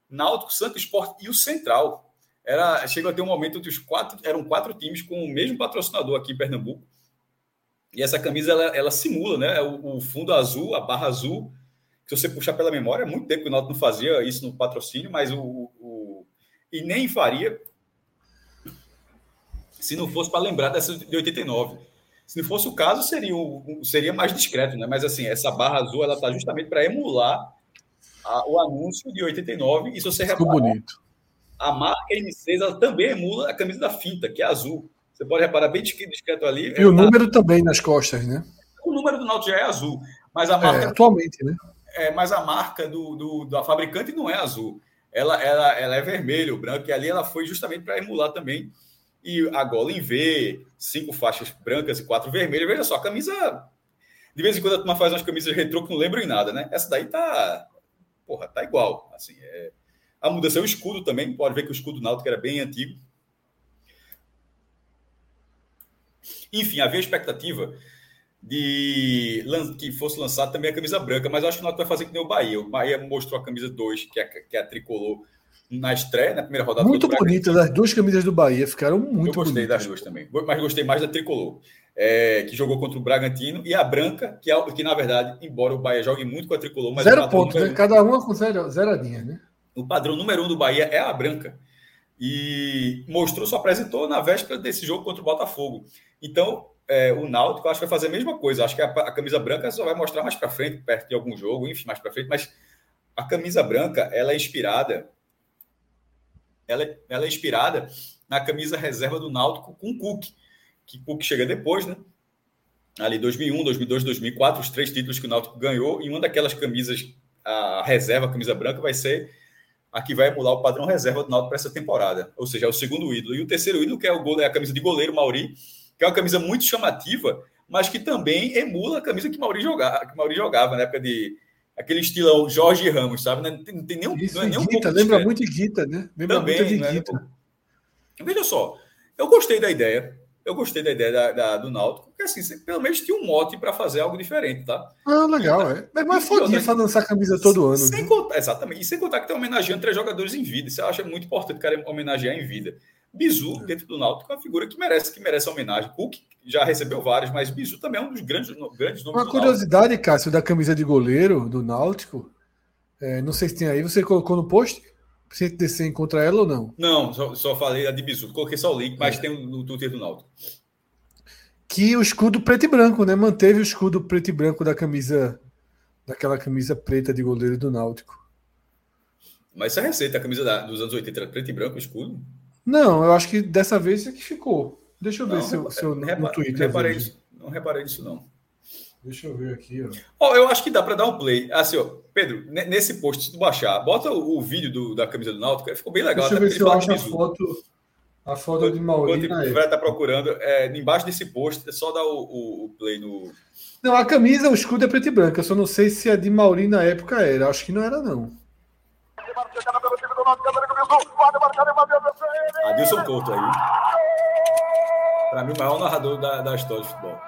Náutico, 0.08 0.52
Santo 0.52 0.78
Esporte 0.78 1.24
e 1.24 1.28
o 1.28 1.34
Central. 1.34 2.12
Era, 2.44 2.86
chegou 2.86 3.10
a 3.10 3.14
ter 3.14 3.22
um 3.22 3.26
momento 3.26 3.58
onde 3.58 3.68
os 3.68 3.78
quatro, 3.78 4.18
eram 4.22 4.44
quatro 4.44 4.74
times 4.74 5.02
com 5.02 5.24
o 5.24 5.28
mesmo 5.28 5.58
patrocinador 5.58 6.18
aqui 6.18 6.32
em 6.32 6.36
Pernambuco, 6.36 6.82
e 7.92 8.02
essa 8.02 8.18
camisa 8.18 8.52
ela, 8.52 8.64
ela 8.76 8.90
simula 8.90 9.36
né, 9.36 9.60
o, 9.60 9.96
o, 9.96 10.00
fundo 10.00 10.32
azul, 10.32 10.74
a 10.74 10.80
barra 10.80 11.08
azul. 11.08 11.52
Se 12.10 12.16
você 12.16 12.28
puxar 12.28 12.54
pela 12.54 12.72
memória, 12.72 13.04
é 13.04 13.06
muito 13.06 13.28
tempo 13.28 13.44
que 13.44 13.48
o 13.48 13.52
Náutico 13.52 13.72
não 13.72 13.78
fazia 13.78 14.20
isso 14.24 14.44
no 14.44 14.52
patrocínio, 14.52 15.12
mas 15.12 15.30
o, 15.30 15.70
o 15.78 16.26
e 16.72 16.82
nem 16.82 17.06
faria 17.06 17.56
se 19.70 19.94
não 19.94 20.08
fosse 20.08 20.28
para 20.28 20.40
lembrar 20.40 20.70
dessa 20.70 20.98
de 20.98 21.16
89. 21.16 21.78
Se 22.26 22.42
não 22.42 22.48
fosse 22.48 22.66
o 22.66 22.74
caso, 22.74 23.04
seria, 23.04 23.32
seria 23.84 24.12
mais 24.12 24.34
discreto, 24.34 24.76
né? 24.76 24.88
Mas 24.88 25.04
assim, 25.04 25.24
essa 25.24 25.52
barra 25.52 25.78
azul 25.78 26.02
ela 26.02 26.14
está 26.14 26.32
justamente 26.32 26.68
para 26.68 26.84
emular 26.84 27.54
a, 28.24 28.50
o 28.50 28.58
anúncio 28.58 29.12
de 29.12 29.22
89. 29.22 29.90
E 29.90 30.00
se 30.00 30.04
você 30.04 30.24
reparar, 30.24 30.50
bonito. 30.50 31.00
a 31.60 31.70
marca 31.70 32.12
M6 32.12 32.60
ela 32.60 32.80
também 32.80 33.10
emula 33.10 33.50
a 33.50 33.54
camisa 33.54 33.78
da 33.78 33.90
Finta, 33.90 34.28
que 34.28 34.42
é 34.42 34.46
azul. 34.46 34.90
Você 35.14 35.24
pode 35.24 35.44
reparar 35.44 35.68
bem 35.68 35.84
discreto 35.84 36.44
ali. 36.44 36.74
E 36.76 36.84
o 36.84 36.90
número 36.90 37.30
também 37.30 37.62
nas 37.62 37.78
costas, 37.78 38.26
né? 38.26 38.44
O 38.84 38.92
número 38.92 39.16
do 39.16 39.24
Náutico 39.24 39.50
já 39.50 39.58
é 39.58 39.62
azul, 39.62 40.00
mas 40.34 40.50
a 40.50 40.58
marca. 40.58 40.86
É, 40.86 40.86
atualmente, 40.86 41.44
né? 41.44 41.54
É, 41.94 42.10
mas 42.10 42.32
a 42.32 42.44
marca 42.44 42.88
do, 42.88 43.16
do, 43.16 43.44
da 43.44 43.62
fabricante 43.62 44.12
não 44.12 44.28
é 44.28 44.34
azul. 44.34 44.80
Ela, 45.12 45.42
ela, 45.42 45.72
ela 45.78 45.96
é 45.96 46.02
vermelho, 46.02 46.56
branco, 46.56 46.88
e 46.88 46.92
ali 46.92 47.08
ela 47.08 47.24
foi 47.24 47.44
justamente 47.46 47.84
para 47.84 47.98
emular 47.98 48.32
também. 48.32 48.72
E 49.22 49.48
a 49.54 49.64
gola 49.64 49.92
em 49.92 50.00
V, 50.00 50.64
cinco 50.78 51.12
faixas 51.12 51.50
brancas 51.50 51.98
e 51.98 52.04
quatro 52.04 52.30
vermelhas. 52.30 52.68
Veja 52.68 52.84
só, 52.84 52.94
a 52.96 53.02
camisa. 53.02 53.68
De 54.34 54.42
vez 54.42 54.56
em 54.56 54.62
quando 54.62 54.74
a 54.74 54.78
turma 54.78 54.96
faz 54.96 55.12
umas 55.12 55.22
camisas 55.22 55.54
retrô 55.54 55.84
que 55.84 55.90
não 55.90 55.98
lembram 55.98 56.22
em 56.22 56.26
nada, 56.26 56.52
né? 56.52 56.68
Essa 56.72 56.88
daí 56.88 57.06
tá. 57.06 57.66
Porra, 58.26 58.48
tá 58.48 58.62
igual. 58.62 59.10
Assim, 59.14 59.36
é... 59.40 59.72
A 60.20 60.30
mudança 60.30 60.58
é 60.58 60.62
o 60.62 60.64
escudo 60.64 61.02
também. 61.02 61.34
Pode 61.34 61.54
ver 61.54 61.64
que 61.64 61.70
o 61.70 61.72
escudo 61.72 62.00
náutico 62.00 62.28
era 62.28 62.38
bem 62.38 62.60
antigo. 62.60 62.98
Enfim, 66.52 66.80
havia 66.80 67.00
expectativa 67.00 67.74
de 68.42 69.44
que 69.78 69.92
fosse 69.92 70.18
lançado 70.18 70.52
também 70.52 70.70
a 70.70 70.74
camisa 70.74 70.98
branca, 70.98 71.28
mas 71.28 71.44
acho 71.44 71.58
que 71.58 71.62
o 71.62 71.64
Náutico 71.64 71.82
vai 71.82 71.88
fazer 71.88 72.06
que 72.06 72.12
nem 72.12 72.22
o 72.22 72.28
Bahia. 72.28 72.58
O 72.58 72.68
Bahia 72.68 72.98
mostrou 72.98 73.40
a 73.40 73.44
camisa 73.44 73.68
2, 73.68 74.06
que 74.06 74.18
é, 74.18 74.24
que 74.24 74.56
é 74.56 74.60
a 74.60 74.66
tricolor, 74.66 75.20
na 75.70 75.92
estreia, 75.92 76.34
na 76.34 76.42
primeira 76.42 76.66
rodada. 76.66 76.88
Muito 76.88 77.06
bonita, 77.06 77.50
as 77.62 77.70
duas 77.70 77.92
camisas 77.92 78.24
do 78.24 78.32
Bahia 78.32 78.66
ficaram 78.66 78.98
muito 78.98 79.28
Eu 79.28 79.34
gostei 79.34 79.66
bonitas. 79.66 79.68
das 79.68 79.86
duas 79.86 80.00
também, 80.00 80.28
mas 80.32 80.60
gostei 80.60 80.82
mais 80.82 81.00
da 81.00 81.06
tricolor, 81.06 81.60
é, 81.94 82.42
que 82.42 82.56
jogou 82.56 82.80
contra 82.80 82.98
o 82.98 83.02
Bragantino, 83.02 83.62
e 83.64 83.74
a 83.74 83.84
branca, 83.84 84.38
que, 84.42 84.50
é, 84.50 84.72
que 84.72 84.82
na 84.82 84.94
verdade, 84.94 85.46
embora 85.46 85.74
o 85.74 85.78
Bahia 85.78 86.02
jogue 86.02 86.24
muito 86.24 86.48
com 86.48 86.54
a 86.54 86.58
tricolor, 86.58 86.92
mas. 86.94 87.04
Zero 87.04 87.28
pontos, 87.28 87.60
né? 87.60 87.72
Cada 87.74 88.02
uma 88.02 88.24
com 88.24 88.34
zero, 88.34 88.68
zeradinha, 88.70 89.22
né? 89.22 89.40
O 89.74 89.86
padrão 89.86 90.16
número 90.16 90.44
um 90.44 90.48
do 90.48 90.56
Bahia 90.56 90.84
é 90.84 90.98
a 90.98 91.12
branca. 91.12 91.58
E 92.18 93.04
mostrou, 93.08 93.46
só 93.46 93.56
apresentou 93.56 94.06
na 94.06 94.20
véspera 94.20 94.58
desse 94.58 94.84
jogo 94.84 95.04
contra 95.04 95.22
o 95.22 95.24
Botafogo. 95.24 95.86
Então, 96.20 96.66
é, 96.90 97.12
o 97.12 97.28
Náutico 97.28 97.68
acho 97.68 97.78
que 97.78 97.86
vai 97.86 97.98
fazer 97.98 98.08
a 98.08 98.10
mesma 98.10 98.36
coisa. 98.36 98.64
Acho 98.64 98.74
que 98.74 98.82
a, 98.82 98.86
a 98.86 99.12
camisa 99.12 99.38
branca 99.38 99.70
só 99.70 99.84
vai 99.84 99.94
mostrar 99.94 100.24
mais 100.24 100.34
para 100.34 100.48
frente, 100.48 100.82
perto 100.82 101.08
de 101.08 101.14
algum 101.14 101.36
jogo, 101.36 101.68
enfim, 101.68 101.84
mais 101.86 102.00
para 102.00 102.10
frente. 102.10 102.28
Mas 102.28 102.52
a 103.16 103.22
camisa 103.22 103.62
branca, 103.62 104.10
ela 104.12 104.32
é 104.32 104.36
inspirada, 104.36 105.08
ela, 106.66 106.82
é, 106.82 106.98
ela 107.08 107.24
é 107.24 107.28
inspirada 107.28 107.88
na 108.28 108.40
camisa 108.40 108.76
reserva 108.76 109.20
do 109.20 109.30
Náutico 109.30 109.72
com 109.76 109.90
o 109.90 109.98
Cook, 109.98 110.24
que 110.84 110.98
Cook 110.98 111.22
chega 111.22 111.46
depois, 111.46 111.86
né? 111.86 111.96
Ali 112.98 113.20
2001, 113.20 113.62
2002, 113.62 114.02
2004, 114.02 114.60
os 114.60 114.68
três 114.68 114.92
títulos 114.92 115.20
que 115.20 115.26
o 115.26 115.28
Náutico 115.28 115.56
ganhou. 115.60 116.02
E 116.02 116.10
uma 116.10 116.20
daquelas 116.20 116.52
camisas, 116.52 117.14
a 117.44 117.84
reserva, 117.84 118.26
a 118.26 118.32
camisa 118.32 118.52
branca, 118.52 118.80
vai 118.80 118.92
ser 118.92 119.32
a 119.92 120.02
que 120.02 120.14
vai 120.14 120.28
emular 120.28 120.54
o 120.54 120.62
padrão 120.62 120.86
reserva 120.86 121.22
do 121.22 121.30
Náutico 121.30 121.50
para 121.50 121.56
essa 121.56 121.70
temporada. 121.70 122.32
Ou 122.36 122.48
seja, 122.48 122.66
é 122.66 122.68
o 122.68 122.72
segundo 122.72 123.14
ídolo. 123.14 123.36
E 123.36 123.40
o 123.40 123.46
terceiro 123.46 123.80
ídolo, 123.80 123.98
que 123.98 124.08
é, 124.08 124.12
o 124.12 124.22
goleiro, 124.22 124.42
é 124.42 124.46
a 124.46 124.52
camisa 124.52 124.72
de 124.72 124.80
goleiro 124.80 125.14
Mauri, 125.14 125.54
que 126.00 126.04
é 126.04 126.06
uma 126.06 126.14
camisa 126.14 126.38
muito 126.38 126.64
chamativa, 126.64 127.44
mas 127.68 127.90
que 127.90 127.98
também 127.98 128.56
emula 128.56 128.96
a 128.96 129.02
camisa 129.02 129.28
que 129.28 129.36
Mauri 129.36 129.60
jogava, 129.60 130.06
que 130.06 130.16
Mauri 130.16 130.34
jogava 130.34 130.74
na 130.74 130.84
época 130.84 130.98
de 130.98 131.36
aquele 131.76 132.00
estilo 132.00 132.48
Jorge 132.48 132.88
Ramos, 132.88 133.22
sabe? 133.22 133.42
Não 133.42 133.62
tem, 133.62 133.74
não 133.74 133.84
tem 133.84 133.98
nenhum, 133.98 134.16
Isso, 134.16 134.36
não 134.36 134.44
é 134.44 134.46
nem 134.48 134.58
um 134.58 134.64
Guita, 134.64 134.88
lembra 134.88 135.18
diferente. 135.18 135.24
muito 135.26 135.44
de 135.44 135.50
Guita, 135.50 135.84
né? 135.84 136.08
Lembra 136.16 136.38
também, 136.38 136.56
muito 136.56 136.68
de 136.70 136.80
né? 136.80 136.92
Guita. 136.92 137.28
Veja 138.24 138.42
só, 138.44 138.78
eu 139.18 139.28
gostei 139.28 139.60
da 139.60 139.70
ideia. 139.70 140.18
Eu 140.42 140.54
gostei 140.54 140.82
da 140.82 140.90
ideia 140.90 141.12
da, 141.12 141.32
da, 141.32 141.56
do 141.58 141.70
Náutico, 141.70 142.08
porque 142.08 142.22
assim, 142.22 142.42
você, 142.42 142.56
pelo 142.56 142.80
menos 142.80 143.02
tinha 143.02 143.14
um 143.14 143.26
mote 143.26 143.58
para 143.58 143.74
fazer 143.74 144.00
algo 144.00 144.16
diferente, 144.16 144.64
tá? 144.64 144.90
Ah, 145.06 145.26
legal, 145.26 145.70
é. 145.70 145.86
Mas, 145.92 146.06
mas 146.06 146.26
fodia 146.26 146.62
para 146.62 146.72
lançar 146.72 147.04
camisa 147.04 147.38
todo 147.38 147.66
ano. 147.66 147.76
Sem 147.76 148.06
contar, 148.06 148.38
exatamente. 148.38 148.80
E 148.80 148.84
sem 148.86 148.98
contar 148.98 149.20
que 149.20 149.26
tem 149.28 149.36
homenageando 149.36 149.82
três 149.82 149.94
jogadores 149.94 150.32
em 150.32 150.42
vida. 150.42 150.68
Isso 150.68 150.80
eu 150.80 150.86
acho 150.86 151.04
muito 151.06 151.26
importante 151.26 151.58
o 151.58 151.60
cara 151.60 151.82
homenagear 151.86 152.34
em 152.34 152.46
vida. 152.46 152.74
Bizu, 153.12 153.64
dentro 153.66 153.86
do 153.86 153.98
Náutico, 153.98 154.32
é 154.32 154.36
uma 154.36 154.42
figura 154.42 154.68
que 154.68 154.78
merece, 154.78 155.12
que 155.12 155.20
merece 155.20 155.48
homenagem. 155.48 155.90
Cook 155.90 156.16
já 156.46 156.64
recebeu 156.64 157.02
vários, 157.02 157.32
mas 157.32 157.50
Bizu 157.50 157.78
também 157.78 158.00
é 158.00 158.04
um 158.04 158.12
dos 158.12 158.22
grandes, 158.22 158.50
grandes 158.76 159.04
nomes. 159.04 159.22
Uma 159.22 159.30
curiosidade, 159.30 159.98
Cássio, 159.98 160.30
da 160.30 160.40
camisa 160.40 160.74
de 160.74 160.84
goleiro 160.84 161.48
do 161.48 161.62
Náutico. 161.62 162.30
É, 163.00 163.20
não 163.20 163.32
sei 163.32 163.48
se 163.48 163.56
tem 163.56 163.68
aí, 163.68 163.82
você 163.82 164.02
colocou 164.02 164.36
no 164.36 164.46
post? 164.46 164.82
Você 165.28 165.48
descer 165.48 165.86
encontra 165.86 166.24
ela 166.24 166.40
ou 166.40 166.46
não? 166.46 166.74
Não, 166.76 167.12
só, 167.14 167.34
só 167.34 167.56
falei 167.56 167.86
a 167.86 167.92
de 167.92 168.02
Bizu. 168.02 168.32
Coloquei 168.32 168.58
só 168.58 168.74
o 168.74 168.78
link, 168.78 168.98
mas 168.98 169.16
é. 169.16 169.20
tem 169.20 169.46
no 169.46 169.64
Twitter 169.64 169.90
do 169.90 169.98
Náutico. 169.98 170.28
Que 171.68 171.96
o 171.96 172.02
escudo 172.02 172.40
preto 172.40 172.64
e 172.64 172.68
branco, 172.68 173.04
né? 173.04 173.14
Manteve 173.14 173.60
o 173.60 173.62
escudo 173.62 174.00
preto 174.00 174.28
e 174.28 174.32
branco 174.32 174.64
da 174.64 174.74
camisa, 174.74 175.40
daquela 176.04 176.36
camisa 176.36 176.74
preta 176.74 177.14
de 177.14 177.22
goleiro 177.22 177.56
do 177.56 177.70
Náutico. 177.70 178.18
Mas 179.54 179.72
essa 179.72 179.80
é 179.80 179.86
receita, 179.88 180.18
a 180.18 180.20
camisa 180.20 180.42
da, 180.42 180.66
dos 180.66 180.80
anos 180.80 180.94
80 180.94 181.20
era 181.20 181.30
preto 181.30 181.50
e 181.50 181.52
branco, 181.52 181.78
escudo? 181.78 182.20
Não, 182.64 183.04
eu 183.04 183.12
acho 183.12 183.28
que 183.28 183.40
dessa 183.40 183.78
vez 183.78 184.06
é 184.06 184.12
que 184.12 184.22
ficou. 184.22 184.80
Deixa 185.00 185.22
eu 185.22 185.26
ver 185.26 185.36
não, 185.36 185.42
se, 185.42 185.56
eu, 185.56 185.70
se 185.70 185.82
eu 185.82 185.94
no, 185.94 186.06
no 186.06 186.32
Twitter. 186.32 186.66
Reparei 186.66 186.96
isso, 186.96 187.18
não 187.38 187.48
reparei 187.48 187.82
nisso, 187.82 188.04
não. 188.04 188.24
Deixa 189.02 189.28
eu 189.28 189.36
ver 189.36 189.54
aqui, 189.54 189.82
ó. 189.82 189.88
Oh, 190.18 190.36
eu 190.36 190.48
acho 190.48 190.62
que 190.62 190.70
dá 190.70 190.82
para 190.82 190.94
dar 190.94 191.06
um 191.06 191.16
play. 191.16 191.50
Assim, 191.52 191.78
ó, 191.78 191.84
Pedro, 192.12 192.44
nesse 192.50 193.00
post, 193.00 193.24
se 193.24 193.32
tu 193.32 193.38
baixar, 193.38 193.78
bota 193.80 194.10
o, 194.10 194.36
o 194.36 194.42
vídeo 194.42 194.70
do, 194.70 194.94
da 194.94 195.06
camisa 195.06 195.32
do 195.32 195.38
Náutico, 195.38 195.74
ficou 195.74 195.92
bem 195.92 196.02
legal. 196.02 196.28
Deixa 196.28 196.34
eu 196.34 196.48
ver 196.48 196.54
se 196.54 196.60
eu 196.60 196.70
acho 196.70 196.92
a 196.92 196.98
foto, 196.98 197.62
a 198.26 198.36
foto 198.36 198.70
de 198.70 198.78
Maurício. 198.78 199.24
Enquanto 199.24 199.48
o 199.48 199.54
vai 199.54 199.64
estar 199.64 199.78
procurando, 199.78 200.30
é, 200.40 200.66
embaixo 200.76 201.06
desse 201.06 201.24
post, 201.24 201.66
é 201.66 201.72
só 201.72 201.92
dar 201.92 202.04
o, 202.04 202.24
o, 202.24 202.64
o, 202.66 202.68
play 202.78 202.98
no... 202.98 203.32
Não, 203.82 203.96
a 203.96 204.04
camisa, 204.04 204.50
o 204.50 204.54
escudo 204.54 204.84
é 204.84 204.88
preto 204.88 205.08
e 205.08 205.10
branco. 205.10 205.40
Eu 205.40 205.44
só 205.44 205.54
não 205.54 205.66
sei 205.66 205.88
se 205.88 206.10
a 206.10 206.16
de 206.16 206.28
Mauri 206.28 206.68
na 206.68 206.82
época 206.82 207.22
era. 207.22 207.48
Acho 207.48 207.64
que 207.64 207.72
não 207.72 207.82
era, 207.82 208.02
não. 208.02 208.30
Adilson 212.64 213.04
Couto 213.04 213.32
aí. 213.32 213.40
Para 215.30 215.44
mim, 215.44 215.52
o 215.52 215.58
maior 215.58 215.78
narrador 215.78 216.18
da, 216.18 216.42
da 216.42 216.54
história 216.54 216.82
do 216.82 216.88
futebol. 216.88 217.20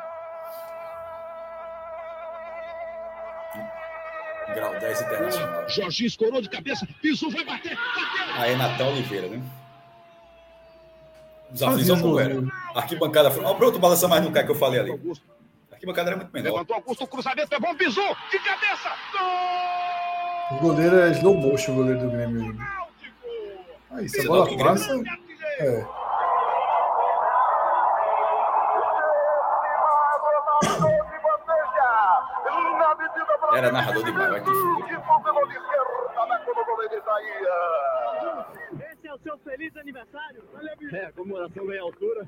Grau 4.55 4.79
10 4.79 5.01
internacional. 5.01 5.69
Jorginho 5.69 6.07
escorou 6.09 6.43
de 6.43 6.49
cabeça, 6.49 6.87
pisou, 7.01 7.31
vai 7.31 7.45
bater, 7.45 7.77
bateu. 7.77 8.35
Aí, 8.43 8.57
Natal 8.57 8.89
Oliveira, 8.89 9.29
né? 9.29 9.43
Os 11.53 11.63
aflitos 11.63 11.87
são 11.87 12.01
como 12.01 12.19
era. 12.19 12.43
Arquibancada. 12.75 13.29
Olha 13.29 13.55
pronto, 13.55 13.79
balança 13.79 14.09
mais 14.09 14.23
no 14.23 14.33
cara 14.33 14.45
que 14.45 14.53
eu 14.53 14.57
falei 14.57 14.81
ali. 14.81 15.01
Arquibancada 15.71 16.11
era 16.11 16.17
muito 16.17 16.33
menor. 16.33 16.53
Levantou 16.53 16.77
Augusto, 16.77 17.07
cruzamento 17.07 17.55
é 17.55 17.61
bom, 17.61 17.75
pisou, 17.77 18.17
de 18.31 18.39
cabeça. 18.41 18.91
Gol! 19.13 20.02
O 20.51 20.57
goleiro 20.61 20.97
é 21.01 21.11
slow 21.13 21.35
motion, 21.35 21.73
o 21.73 21.77
goleiro 21.77 22.01
do 22.01 22.11
Grêmio. 22.11 22.57
Aí, 23.91 24.09
se 24.09 24.21
a 24.21 24.25
bola 24.25 24.59
passa. 24.59 25.03
É. 25.61 25.85
Era 33.55 33.71
narrador 33.71 34.03
vai 34.03 34.41
te 34.41 34.47
fuder. 34.47 34.93
Esse 38.93 39.09
é 39.09 39.15
o 39.15 39.19
seu 39.19 39.39
feliz 39.39 39.77
aniversário. 39.77 40.43
É, 40.91 41.05
a 41.07 41.13
comemoração 41.13 41.67
ganha 41.67 41.83
altura. 41.83 42.27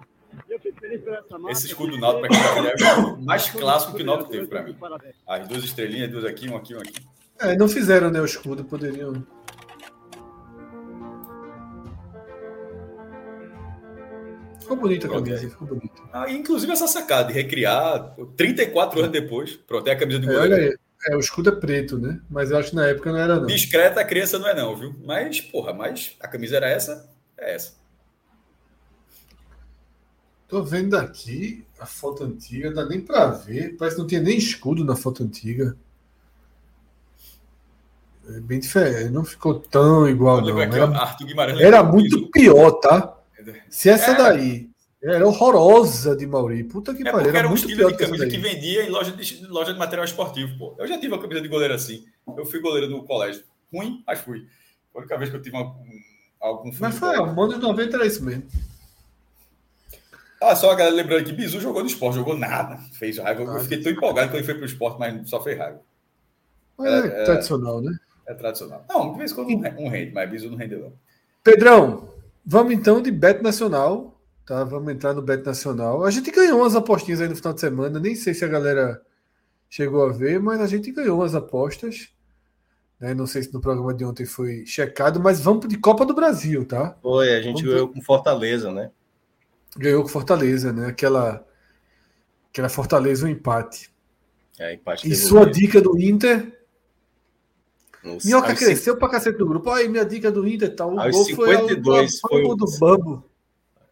Eu 0.49 0.59
fico 0.61 0.78
feliz 0.81 1.03
por 1.03 1.15
essa 1.15 1.39
marca. 1.39 1.53
Esse 1.53 1.66
escudo 1.69 1.93
do 1.93 1.99
Náutico 1.99 2.28
pra 2.28 2.74
quem 2.74 2.89
é 2.89 2.95
o 2.97 3.23
mais 3.23 3.51
clássico 3.51 3.97
que 3.97 4.03
o 4.03 4.07
Náutico 4.07 4.31
teve 4.31 4.47
pra 4.47 4.62
mim. 4.62 4.77
As 5.27 5.49
duas 5.49 5.65
estrelinhas, 5.65 6.11
duas 6.11 6.24
aqui, 6.24 6.49
um 6.49 6.57
aqui, 6.57 6.74
um 6.74 6.81
aqui. 6.81 7.14
É, 7.40 7.56
não 7.56 7.69
fizeram 7.69 8.11
né, 8.11 8.20
o 8.20 8.24
escudo, 8.24 8.65
poderiam. 8.65 9.24
Ficou 14.61 14.77
bonita 14.78 15.06
a 15.06 15.11
camisa, 15.11 15.39
ficou 15.51 15.69
bonita. 15.69 16.02
Ah, 16.12 16.31
inclusive 16.31 16.73
essa 16.73 16.86
sacada 16.86 17.28
de 17.28 17.35
recriar 17.35 18.15
34 18.36 19.01
anos 19.01 19.12
depois. 19.12 19.56
Pronto, 19.56 19.86
é 19.89 19.93
a 19.93 19.97
camisa 19.98 20.20
de 20.20 20.27
É, 20.27 20.32
goleiro. 20.32 20.55
olha 20.55 20.65
aí. 20.70 20.78
É, 21.06 21.16
o 21.16 21.20
escudo 21.20 21.51
é 21.51 21.52
preto, 21.52 21.98
né? 21.98 22.19
Mas 22.31 22.51
eu 22.51 22.56
acho 22.56 22.70
que 22.70 22.77
na 22.77 22.86
época 22.86 23.12
não 23.12 23.19
era, 23.19 23.36
não. 23.39 23.47
Discreta 23.47 24.01
a 24.01 24.05
criança 24.05 24.39
não 24.39 24.48
é 24.48 24.55
não, 24.55 24.74
viu? 24.74 24.94
Mas, 25.05 25.39
porra, 25.39 25.74
mas 25.74 26.16
a 26.19 26.27
camisa 26.27 26.56
era 26.56 26.66
essa, 26.69 27.11
é 27.36 27.55
essa. 27.55 27.74
Tô 30.48 30.62
vendo 30.62 30.97
aqui 30.97 31.66
a 31.78 31.85
foto 31.85 32.24
antiga, 32.24 32.69
não 32.69 32.77
dá 32.77 32.86
nem 32.86 33.01
pra 33.01 33.27
ver. 33.27 33.77
Parece 33.77 33.97
que 33.97 34.01
não 34.01 34.09
tinha 34.09 34.23
nem 34.23 34.39
escudo 34.39 34.82
na 34.82 34.97
foto 34.97 35.23
antiga. 35.23 35.77
É 38.29 38.41
bem 38.41 38.59
diferente, 38.59 39.11
não 39.11 39.25
ficou 39.25 39.55
tão 39.61 40.09
igual, 40.09 40.41
não. 40.41 40.61
Era, 40.61 40.87
era 41.63 41.83
muito 41.83 42.31
pior, 42.31 42.71
tá? 42.73 43.17
Se 43.69 43.91
essa 43.91 44.13
É. 44.13 44.17
daí 44.17 44.71
era 45.03 45.27
horrorosa 45.27 46.17
de 46.17 46.27
Mauri, 46.27 46.65
puta 46.65 46.95
que 46.95 47.07
É 47.07 47.13
pariu, 47.13 47.29
era 47.29 47.41
era 47.41 47.47
um 47.47 47.51
muito 47.51 47.69
estilo 47.69 47.91
de 47.91 47.97
que 47.99 48.05
camisa 48.07 48.27
que 48.27 48.39
vendia 48.39 48.87
em 48.87 48.89
loja 48.89 49.13
de, 49.13 49.47
loja 49.47 49.73
de 49.75 49.79
material 49.79 50.07
esportivo, 50.07 50.57
pô. 50.57 50.75
Eu 50.79 50.87
já 50.89 50.99
tive 50.99 51.13
uma 51.13 51.21
camisa 51.21 51.43
de 51.43 51.49
goleiro 51.49 51.75
assim. 51.75 52.05
Eu 52.37 52.47
fui 52.47 52.61
goleiro 52.61 52.89
no 52.89 53.05
colégio. 53.05 53.43
Ruim, 53.73 54.03
mas 54.07 54.21
fui. 54.21 54.47
Foi 54.91 55.01
a 55.01 55.05
única 55.05 55.19
vez 55.19 55.29
que 55.31 55.37
eu 55.37 55.43
tive 55.43 55.57
uma, 55.57 55.67
um, 55.67 56.01
algum 56.41 56.71
Mas 56.81 56.97
foi, 56.99 57.19
o 57.19 57.27
Mundo 57.27 57.59
90 57.59 57.97
era 57.97 58.07
isso 58.07 58.25
mesmo. 58.25 58.45
Ah, 60.41 60.57
só 60.57 60.71
a 60.71 60.75
galera 60.75 60.97
lembrando 60.97 61.25
que 61.25 61.33
Bizu 61.33 61.61
jogou 61.61 61.83
no 61.83 61.89
esporte, 61.89 62.17
jogou 62.17 62.37
nada. 62.37 62.79
Fez 62.99 63.19
raiva. 63.19 63.43
Eu 63.43 63.47
Nada. 63.47 63.61
fiquei 63.61 63.83
tão 63.83 63.93
empolgado 63.93 64.29
quando 64.29 64.37
ele 64.37 64.45
foi 64.45 64.55
pro 64.55 64.65
esporte, 64.65 64.99
mas 64.99 65.29
só 65.29 65.43
fez 65.43 65.59
raiva. 65.59 65.81
É, 66.81 66.89
É, 66.89 66.99
é. 67.23 67.25
tradicional, 67.25 67.81
né? 67.81 67.93
É 68.27 68.35
tradicional. 68.35 68.85
Não, 68.89 69.13
de 69.13 69.19
vez 69.19 69.33
em 69.33 69.35
quando 69.35 69.49
um 69.51 69.61
re- 69.61 69.89
rende, 69.89 70.13
mas 70.13 70.31
Bizu 70.31 70.51
não 70.51 70.57
rendeu, 70.57 70.81
não. 70.81 70.93
Pedrão, 71.43 72.09
vamos 72.45 72.73
então 72.73 73.01
de 73.03 73.11
Bet 73.11 73.43
Nacional, 73.43 74.19
tá? 74.47 74.65
Vamos 74.65 74.93
entrar 74.93 75.13
no 75.13 75.21
Bet 75.23 75.45
Nacional. 75.45 76.05
A 76.05 76.11
gente 76.11 76.31
ganhou 76.31 76.61
umas 76.61 76.75
apostinhas 76.75 77.21
aí 77.21 77.29
no 77.29 77.37
final 77.37 77.53
de 77.53 77.61
semana, 77.61 78.01
nem 78.01 78.15
sei 78.15 78.33
se 78.33 78.45
a 78.45 78.49
galera 78.49 79.03
chegou 79.69 80.05
a 80.07 80.13
ver, 80.13 80.41
mas 80.41 80.61
a 80.61 80.67
gente 80.67 80.91
ganhou 80.93 81.19
umas 81.21 81.35
apostas. 81.35 82.09
né? 82.99 83.13
Não 83.13 83.27
sei 83.27 83.43
se 83.43 83.53
no 83.53 83.61
programa 83.61 83.93
de 83.93 84.05
ontem 84.05 84.25
foi 84.25 84.65
checado, 84.65 85.21
mas 85.21 85.41
vamos 85.41 85.69
de 85.69 85.77
Copa 85.77 86.07
do 86.07 86.15
Brasil, 86.15 86.65
tá? 86.65 86.97
Foi, 87.03 87.29
a 87.35 87.43
gente 87.43 87.57
Vamos 87.63 87.73
ganhou 87.75 87.89
com 87.89 88.01
Fortaleza, 88.01 88.73
né? 88.73 88.91
Ganhou 89.77 90.03
com 90.03 90.09
Fortaleza, 90.09 90.73
né? 90.73 90.87
Aquela, 90.87 91.45
aquela 92.51 92.69
Fortaleza, 92.69 93.27
um 93.27 93.29
empate. 93.29 93.93
É, 94.59 94.73
empate 94.75 95.09
E 95.11 95.15
sua 95.17 95.45
dica 95.51 95.81
do 95.81 95.99
Inter, 96.01 96.54
no- 98.05 98.19
Minhoca 98.25 98.55
cresceu 98.55 98.97
pra 98.97 99.09
cacete 99.09 99.39
do 99.39 99.47
grupo. 99.47 99.71
Aí 99.71 99.89
minha 99.89 100.05
dica 100.05 100.31
do 100.31 100.47
Inter 100.47 100.75
tá. 100.75 100.87
O 100.87 101.01
Aos 101.01 101.11
gol 101.15 101.25
foi 101.37 101.55
ao- 101.55 101.69
52 101.69 102.21
ao 102.23 102.31
foi 102.31 102.43
bambo 102.43 102.53
o- 102.53 102.57
do 102.57 102.79
Bambo. 102.79 103.31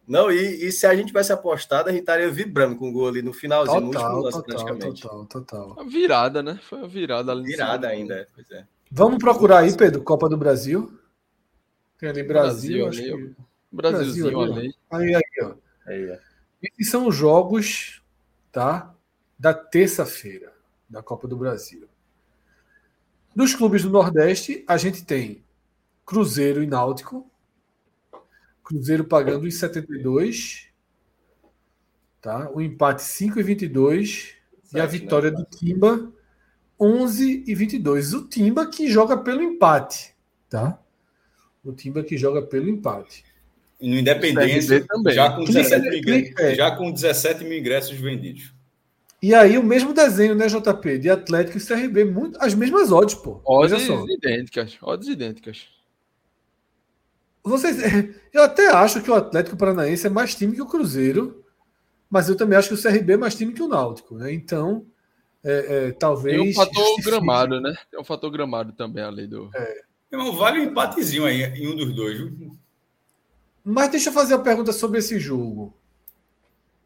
Não, 0.07 0.29
e, 0.31 0.65
e 0.67 0.71
se 0.71 0.85
a 0.85 0.93
gente 0.93 1.07
tivesse 1.07 1.31
apostado, 1.31 1.87
a 1.87 1.91
gente 1.91 2.01
estaria 2.01 2.29
vibrando 2.29 2.75
com 2.75 2.89
o 2.89 2.91
gol 2.91 3.07
ali 3.07 3.21
no 3.21 3.31
finalzinho, 3.31 3.79
no 3.79 3.87
último 3.87 4.01
Total, 4.03 4.21
lance, 4.21 4.37
total, 4.37 4.65
praticamente. 4.65 5.01
total, 5.01 5.25
total. 5.25 5.85
Virada, 5.87 6.43
né? 6.43 6.59
Foi 6.67 6.79
uma 6.79 6.87
virada 6.89 7.31
ali. 7.31 7.43
Virada 7.45 7.87
ainda, 7.87 8.27
pois 8.35 8.51
é. 8.51 8.65
Vamos 8.91 9.17
procurar 9.17 9.59
aí, 9.59 9.75
Pedro, 9.75 10.03
Copa 10.03 10.27
do 10.27 10.35
Brasil. 10.37 10.91
Tem 11.97 12.09
ali 12.09 12.21
Brasil, 12.21 12.83
Brasil 12.83 12.87
acho 12.87 13.13
ali, 13.15 13.27
que... 13.33 13.35
Brasilzinho 13.71 14.37
Brasil 14.37 14.53
ali, 14.53 14.59
ali. 14.59 14.75
Aí, 14.91 15.15
aí, 15.15 15.23
ó. 15.41 15.51
Aí, 15.87 16.11
ó. 16.11 16.15
Esses 16.61 16.91
são 16.91 17.07
os 17.07 17.15
jogos, 17.15 18.01
tá? 18.51 18.93
Da 19.39 19.53
terça-feira 19.53 20.51
da 20.89 21.01
Copa 21.01 21.27
do 21.29 21.37
Brasil. 21.37 21.87
Dos 23.35 23.55
clubes 23.55 23.83
do 23.83 23.89
Nordeste, 23.89 24.63
a 24.67 24.77
gente 24.77 25.03
tem 25.03 25.43
Cruzeiro 26.05 26.61
e 26.61 26.67
Náutico. 26.67 27.29
Cruzeiro 28.63 29.05
pagando 29.05 29.45
1,72. 29.47 30.67
Tá? 32.21 32.49
O 32.51 32.61
empate 32.61 33.01
5,22. 33.01 34.35
E 34.73 34.79
a 34.79 34.83
Sete, 34.83 34.99
vitória 34.99 35.31
né? 35.31 35.37
do 35.37 35.45
Timba 35.45 36.11
11,22. 36.79 38.13
O 38.17 38.27
Timba 38.27 38.67
que 38.67 38.89
joga 38.89 39.17
pelo 39.17 39.41
empate. 39.41 40.13
Tá? 40.49 40.79
O 41.63 41.71
Timba 41.71 42.03
que 42.03 42.17
joga 42.17 42.41
pelo 42.41 42.69
empate. 42.69 43.23
E 43.79 43.89
no 43.89 43.95
Independência, 43.97 44.85
já 45.11 45.31
com, 45.31 45.43
Clica, 45.43 45.59
17 45.61 45.89
mil 45.89 45.99
ingressos, 45.99 46.33
clica. 46.35 46.55
já 46.55 46.75
com 46.75 46.91
17 46.91 47.43
mil 47.43 47.57
ingressos 47.57 47.97
vendidos. 47.97 48.53
E 49.23 49.33
aí 49.33 49.57
o 49.57 49.63
mesmo 49.63 49.93
desenho, 49.93 50.35
né, 50.35 50.47
JP? 50.47 50.97
De 50.97 51.09
Atlético 51.09 51.57
e 51.57 51.65
CRB, 51.65 52.03
muito, 52.03 52.37
as 52.41 52.53
mesmas 52.53 52.91
odds, 52.91 53.15
pô. 53.15 53.39
Odds 53.45 53.83
só. 53.83 54.05
idênticas. 54.05 54.77
Odds 54.81 55.07
idênticas. 55.07 55.69
Vocês, 57.41 57.77
eu 58.33 58.43
até 58.43 58.67
acho 58.67 59.01
que 59.01 59.09
o 59.09 59.13
Atlético 59.13 59.55
Paranaense 59.55 60.05
é 60.05 60.09
mais 60.09 60.35
time 60.35 60.53
que 60.53 60.61
o 60.61 60.65
Cruzeiro, 60.65 61.41
mas 62.09 62.27
eu 62.27 62.35
também 62.35 62.57
acho 62.57 62.67
que 62.67 62.73
o 62.73 62.81
CRB 62.81 63.13
é 63.13 63.17
mais 63.17 63.33
time 63.33 63.53
que 63.53 63.63
o 63.63 63.67
Náutico, 63.69 64.15
né? 64.15 64.33
Então, 64.33 64.85
é, 65.41 65.87
é, 65.87 65.91
talvez. 65.93 66.37
Tem 66.37 66.49
um 66.49 66.53
fator 66.53 66.75
justifique. 66.75 67.09
gramado, 67.09 67.61
né? 67.61 67.73
Tem 67.89 67.99
um 68.01 68.03
fator 68.03 68.29
gramado 68.29 68.73
também, 68.73 69.05
além 69.05 69.29
do. 69.29 69.49
Irmão, 70.11 70.35
vale 70.35 70.59
um 70.59 70.63
empatezinho 70.63 71.23
aí 71.23 71.43
em 71.43 71.65
um 71.69 71.77
dos 71.77 71.95
dois. 71.95 72.17
viu? 72.17 72.57
Mas 73.63 73.87
deixa 73.87 74.09
eu 74.09 74.13
fazer 74.13 74.35
uma 74.35 74.43
pergunta 74.43 74.73
sobre 74.73 74.99
esse 74.99 75.17
jogo 75.17 75.73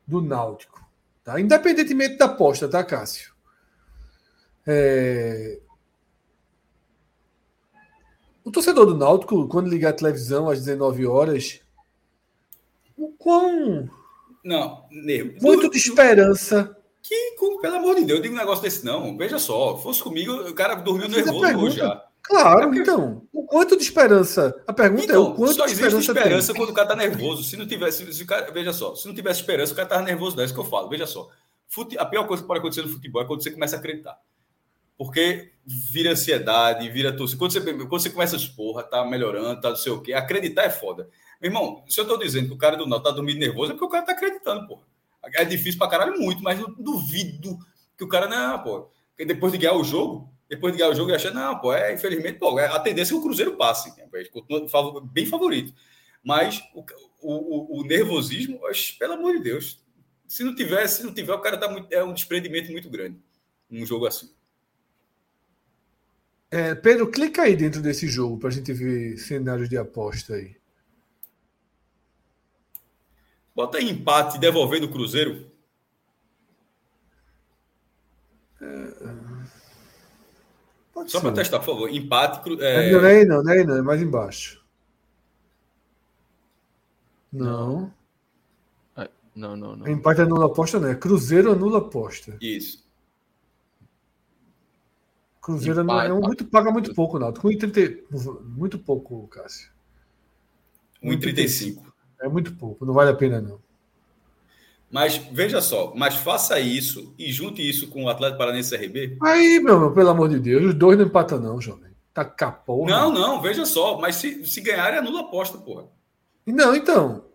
do 0.06 0.22
Náutico. 0.22 0.87
Tá? 1.28 1.42
Independentemente 1.42 2.16
da 2.16 2.24
aposta, 2.24 2.70
tá, 2.70 2.82
Cássio? 2.86 3.34
É, 4.66 5.60
O 8.46 8.50
torcedor 8.50 8.86
do 8.86 8.96
Náutico, 8.96 9.46
quando 9.50 9.70
ligar 9.70 9.90
a 9.90 9.94
televisão 9.94 10.50
às 10.50 10.60
19 10.60 11.06
horas, 11.06 11.60
o 12.98 13.10
quão 13.18 13.90
Não, 14.42 14.86
nervo. 14.90 15.34
muito 15.42 15.70
de 15.70 15.78
esperança. 15.78 16.78
Que, 17.04 17.36
pelo 17.62 17.76
amor 17.76 17.96
de 17.96 18.06
Deus, 18.06 18.20
eu 18.20 18.24
digo 18.24 18.34
um 18.34 18.38
negócio 18.38 18.64
desse 18.64 18.86
não. 18.86 19.18
Veja 19.18 19.38
só, 19.38 19.78
fosse 19.78 20.02
comigo, 20.02 20.32
o 20.32 20.54
cara 20.54 20.76
dormiu 20.76 21.10
nervoso 21.10 21.72
já. 21.72 22.07
Claro, 22.28 22.60
É 22.60 22.64
porque- 22.66 22.80
então. 22.82 23.24
O 23.32 23.46
quanto 23.46 23.78
de 23.78 23.84
esperança? 23.84 24.62
A 24.68 24.74
pergunta 24.74 25.04
é 25.04 25.06
Então, 25.06 25.24
o 25.32 25.36
quanto 25.36 25.54
só 25.54 25.66
de 25.66 25.72
existe 25.72 25.86
esperança, 25.88 26.12
esperança, 26.12 26.54
tem. 26.54 26.62
quando 26.62 26.70
o 26.72 26.74
cara 26.74 26.88
tá 26.90 26.96
nervoso. 26.96 27.44
Se 27.44 27.56
não 27.56 27.66
tivesse, 27.66 28.12
se 28.14 28.24
o 28.24 28.28
cara, 28.28 28.52
veja 28.52 28.74
só, 28.74 28.94
se 28.96 29.08
não 29.08 29.16
tivesse 29.16 29.40
esperança, 29.40 29.72
o 29.72 29.76
cara 29.76 29.88
tava 29.88 30.02
nervoso, 30.04 30.36
não 30.36 30.44
é 30.44 30.46
isso 30.46 30.54
que 30.54 30.60
eu 30.60 30.66
falo. 30.66 30.90
Veja 30.90 31.08
só. 31.08 31.30
Fute- 31.70 31.98
a 31.98 32.06
pior 32.06 32.28
coisa 32.28 32.44
que 32.44 32.48
pode 32.48 32.60
acontecer 32.60 32.82
no 32.82 32.90
futebol 32.90 33.22
é 33.22 33.26
quando 33.26 33.42
você 33.42 33.52
começa 33.52 33.76
a 33.76 33.80
acreditar. 33.80 34.18
Porque 34.98 35.52
vira 35.66 36.12
ansiedade, 36.12 36.90
vira 36.90 37.16
torcida. 37.16 37.38
Quando 37.40 37.52
você, 37.52 37.62
quando 37.62 37.90
você 37.90 38.10
começa 38.10 38.36
a 38.36 38.40
porra, 38.56 38.84
tá 38.84 39.06
melhorando, 39.06 39.62
tá 39.62 39.70
não 39.70 39.76
sei 39.76 39.92
o 39.92 40.02
quê. 40.02 40.14
Acreditar 40.14 40.64
é 40.64 40.70
foda. 40.70 41.08
Meu 41.42 41.50
irmão, 41.52 41.84
se 41.88 42.00
eu 42.02 42.08
tô 42.08 42.18
dizendo 42.18 42.48
que 42.48 42.54
o 42.54 42.58
cara 42.58 42.76
do 42.76 42.88
Náutico 42.88 43.10
tá 43.10 43.16
dormindo 43.16 43.38
nervoso, 43.40 43.72
é 43.72 43.74
porque 43.76 43.86
o 43.86 43.90
cara 43.90 44.06
tá 44.06 44.14
acreditando, 44.14 44.68
porra. 44.68 44.82
É 45.36 45.46
difícil 45.46 45.78
pra 45.78 45.88
caralho 45.88 46.18
muito, 46.20 46.42
mas 46.42 46.60
eu 46.60 46.74
duvido 46.80 47.58
que 47.98 48.04
o 48.04 48.08
cara, 48.08 48.28
não, 48.28 48.60
pô. 48.64 48.90
Porque 49.12 49.26
depois 49.26 49.52
de 49.52 49.58
ganhar 49.60 49.76
o 49.76 49.84
jogo, 49.84 50.30
depois 50.50 50.74
de 50.74 50.80
ganhar 50.80 50.92
o 50.92 50.96
jogo, 50.96 51.12
e 51.12 51.16
achar, 51.16 51.34
não, 51.34 51.60
pô, 51.60 51.74
é, 51.74 51.94
infelizmente, 51.94 52.40
pô, 52.40 52.60
é- 52.60 52.68
a 52.68 52.80
tendência 52.80 53.12
é 53.12 53.16
que 53.16 53.20
o 53.20 53.24
Cruzeiro 53.24 53.58
passe. 53.58 53.96
Né? 53.98 54.08
Ele 54.14 54.30
continua 54.30 55.02
bem 55.02 55.26
favorito. 55.26 55.74
Mas 56.24 56.62
o, 56.74 56.86
o, 57.22 57.80
o- 57.82 57.84
nervosismo, 57.86 58.60
pelo 58.98 59.14
amor 59.14 59.34
de 59.38 59.44
Deus. 59.44 59.80
Se 60.28 60.44
não 60.44 60.54
tiver, 60.54 60.86
se 60.88 61.04
não 61.04 61.14
tiver, 61.14 61.34
o 61.34 61.40
cara 61.40 61.58
tá 61.58 61.70
muito, 61.70 61.92
é 61.94 62.04
um 62.04 62.14
desprendimento 62.14 62.72
muito 62.72 62.90
grande 62.90 63.18
num 63.70 63.86
jogo 63.86 64.06
assim. 64.06 64.30
É, 66.50 66.76
Pedro, 66.76 67.10
clica 67.12 67.44
aí 67.44 67.56
dentro 67.56 67.82
desse 67.82 68.08
jogo 68.08 68.38
para 68.38 68.50
a 68.50 68.52
gente 68.52 68.72
ver 68.74 69.18
cenários 69.18 69.70
de 69.70 69.78
aposta 69.78 70.34
aí. 70.36 70.56
Bota 73.56 73.78
aí 73.78 73.90
empate 73.90 74.38
devolvendo 74.38 74.86
o 74.86 74.92
Cruzeiro. 74.92 75.52
Pode 81.08 81.12
Só 81.12 81.22
para 81.22 81.32
testar, 81.32 81.60
por 81.60 81.66
favor. 81.68 81.90
Empate. 81.90 82.42
cru- 82.42 82.62
É, 82.62 82.90
É, 82.90 82.92
Não 82.92 83.06
é 83.06 83.12
aí 83.20 83.26
não, 83.26 83.42
não 83.42 83.52
é 83.52 83.58
aí 83.60 83.64
não, 83.66 83.78
é 83.78 83.82
mais 83.82 84.02
embaixo. 84.02 84.62
Não. 87.32 87.94
Não, 89.36 89.56
não, 89.56 89.76
não. 89.76 89.88
Empate 89.88 90.22
anula 90.22 90.48
aposta, 90.48 90.80
não. 90.80 90.90
É 90.90 90.96
Cruzeiro 90.96 91.52
anula 91.52 91.78
aposta. 91.78 92.36
Isso. 92.42 92.84
Cruzeiro 95.40 95.82
Empate. 95.82 96.00
anula, 96.08 96.10
é 96.10 96.14
um 96.14 96.28
muito, 96.28 96.46
paga 96.46 96.72
muito 96.72 96.94
pouco, 96.96 97.20
Náutico. 97.20 97.48
Com 97.48 97.56
30 97.56 98.04
Muito 98.44 98.80
pouco, 98.80 99.28
Cássio. 99.28 99.70
1,35. 101.04 101.84
É 102.20 102.28
muito 102.28 102.56
pouco, 102.56 102.84
não 102.84 102.96
vale 102.96 103.12
a 103.12 103.16
pena 103.16 103.40
não. 103.40 103.60
Mas 104.90 105.18
veja 105.18 105.60
só, 105.62 105.94
mas 105.96 106.16
faça 106.16 106.60
isso 106.60 107.14
e 107.20 107.32
junte 107.32 107.68
isso 107.68 107.90
com 107.90 108.06
o 108.06 108.10
Atlético 108.10 108.38
Paranaense 108.38 108.78
CRB. 108.78 109.18
Aí, 109.22 109.60
meu 109.60 109.74
irmão, 109.74 109.94
pelo 109.94 110.10
amor 110.10 110.30
de 110.30 110.40
Deus, 110.40 110.64
os 110.64 110.74
dois 110.74 110.98
não 110.98 111.06
empatam, 111.06 111.40
não, 111.40 111.60
jovem. 111.60 111.92
Tá 112.14 112.24
capô. 112.24 112.86
Não, 112.88 113.12
não, 113.12 113.42
veja 113.42 113.66
só. 113.66 114.00
Mas 114.00 114.16
se, 114.16 114.46
se 114.46 114.62
ganharem, 114.62 115.00
anula 115.00 115.20
a 115.20 115.24
aposta, 115.24 115.58
porra. 115.58 115.86
Não, 116.46 116.74
então. 116.74 117.26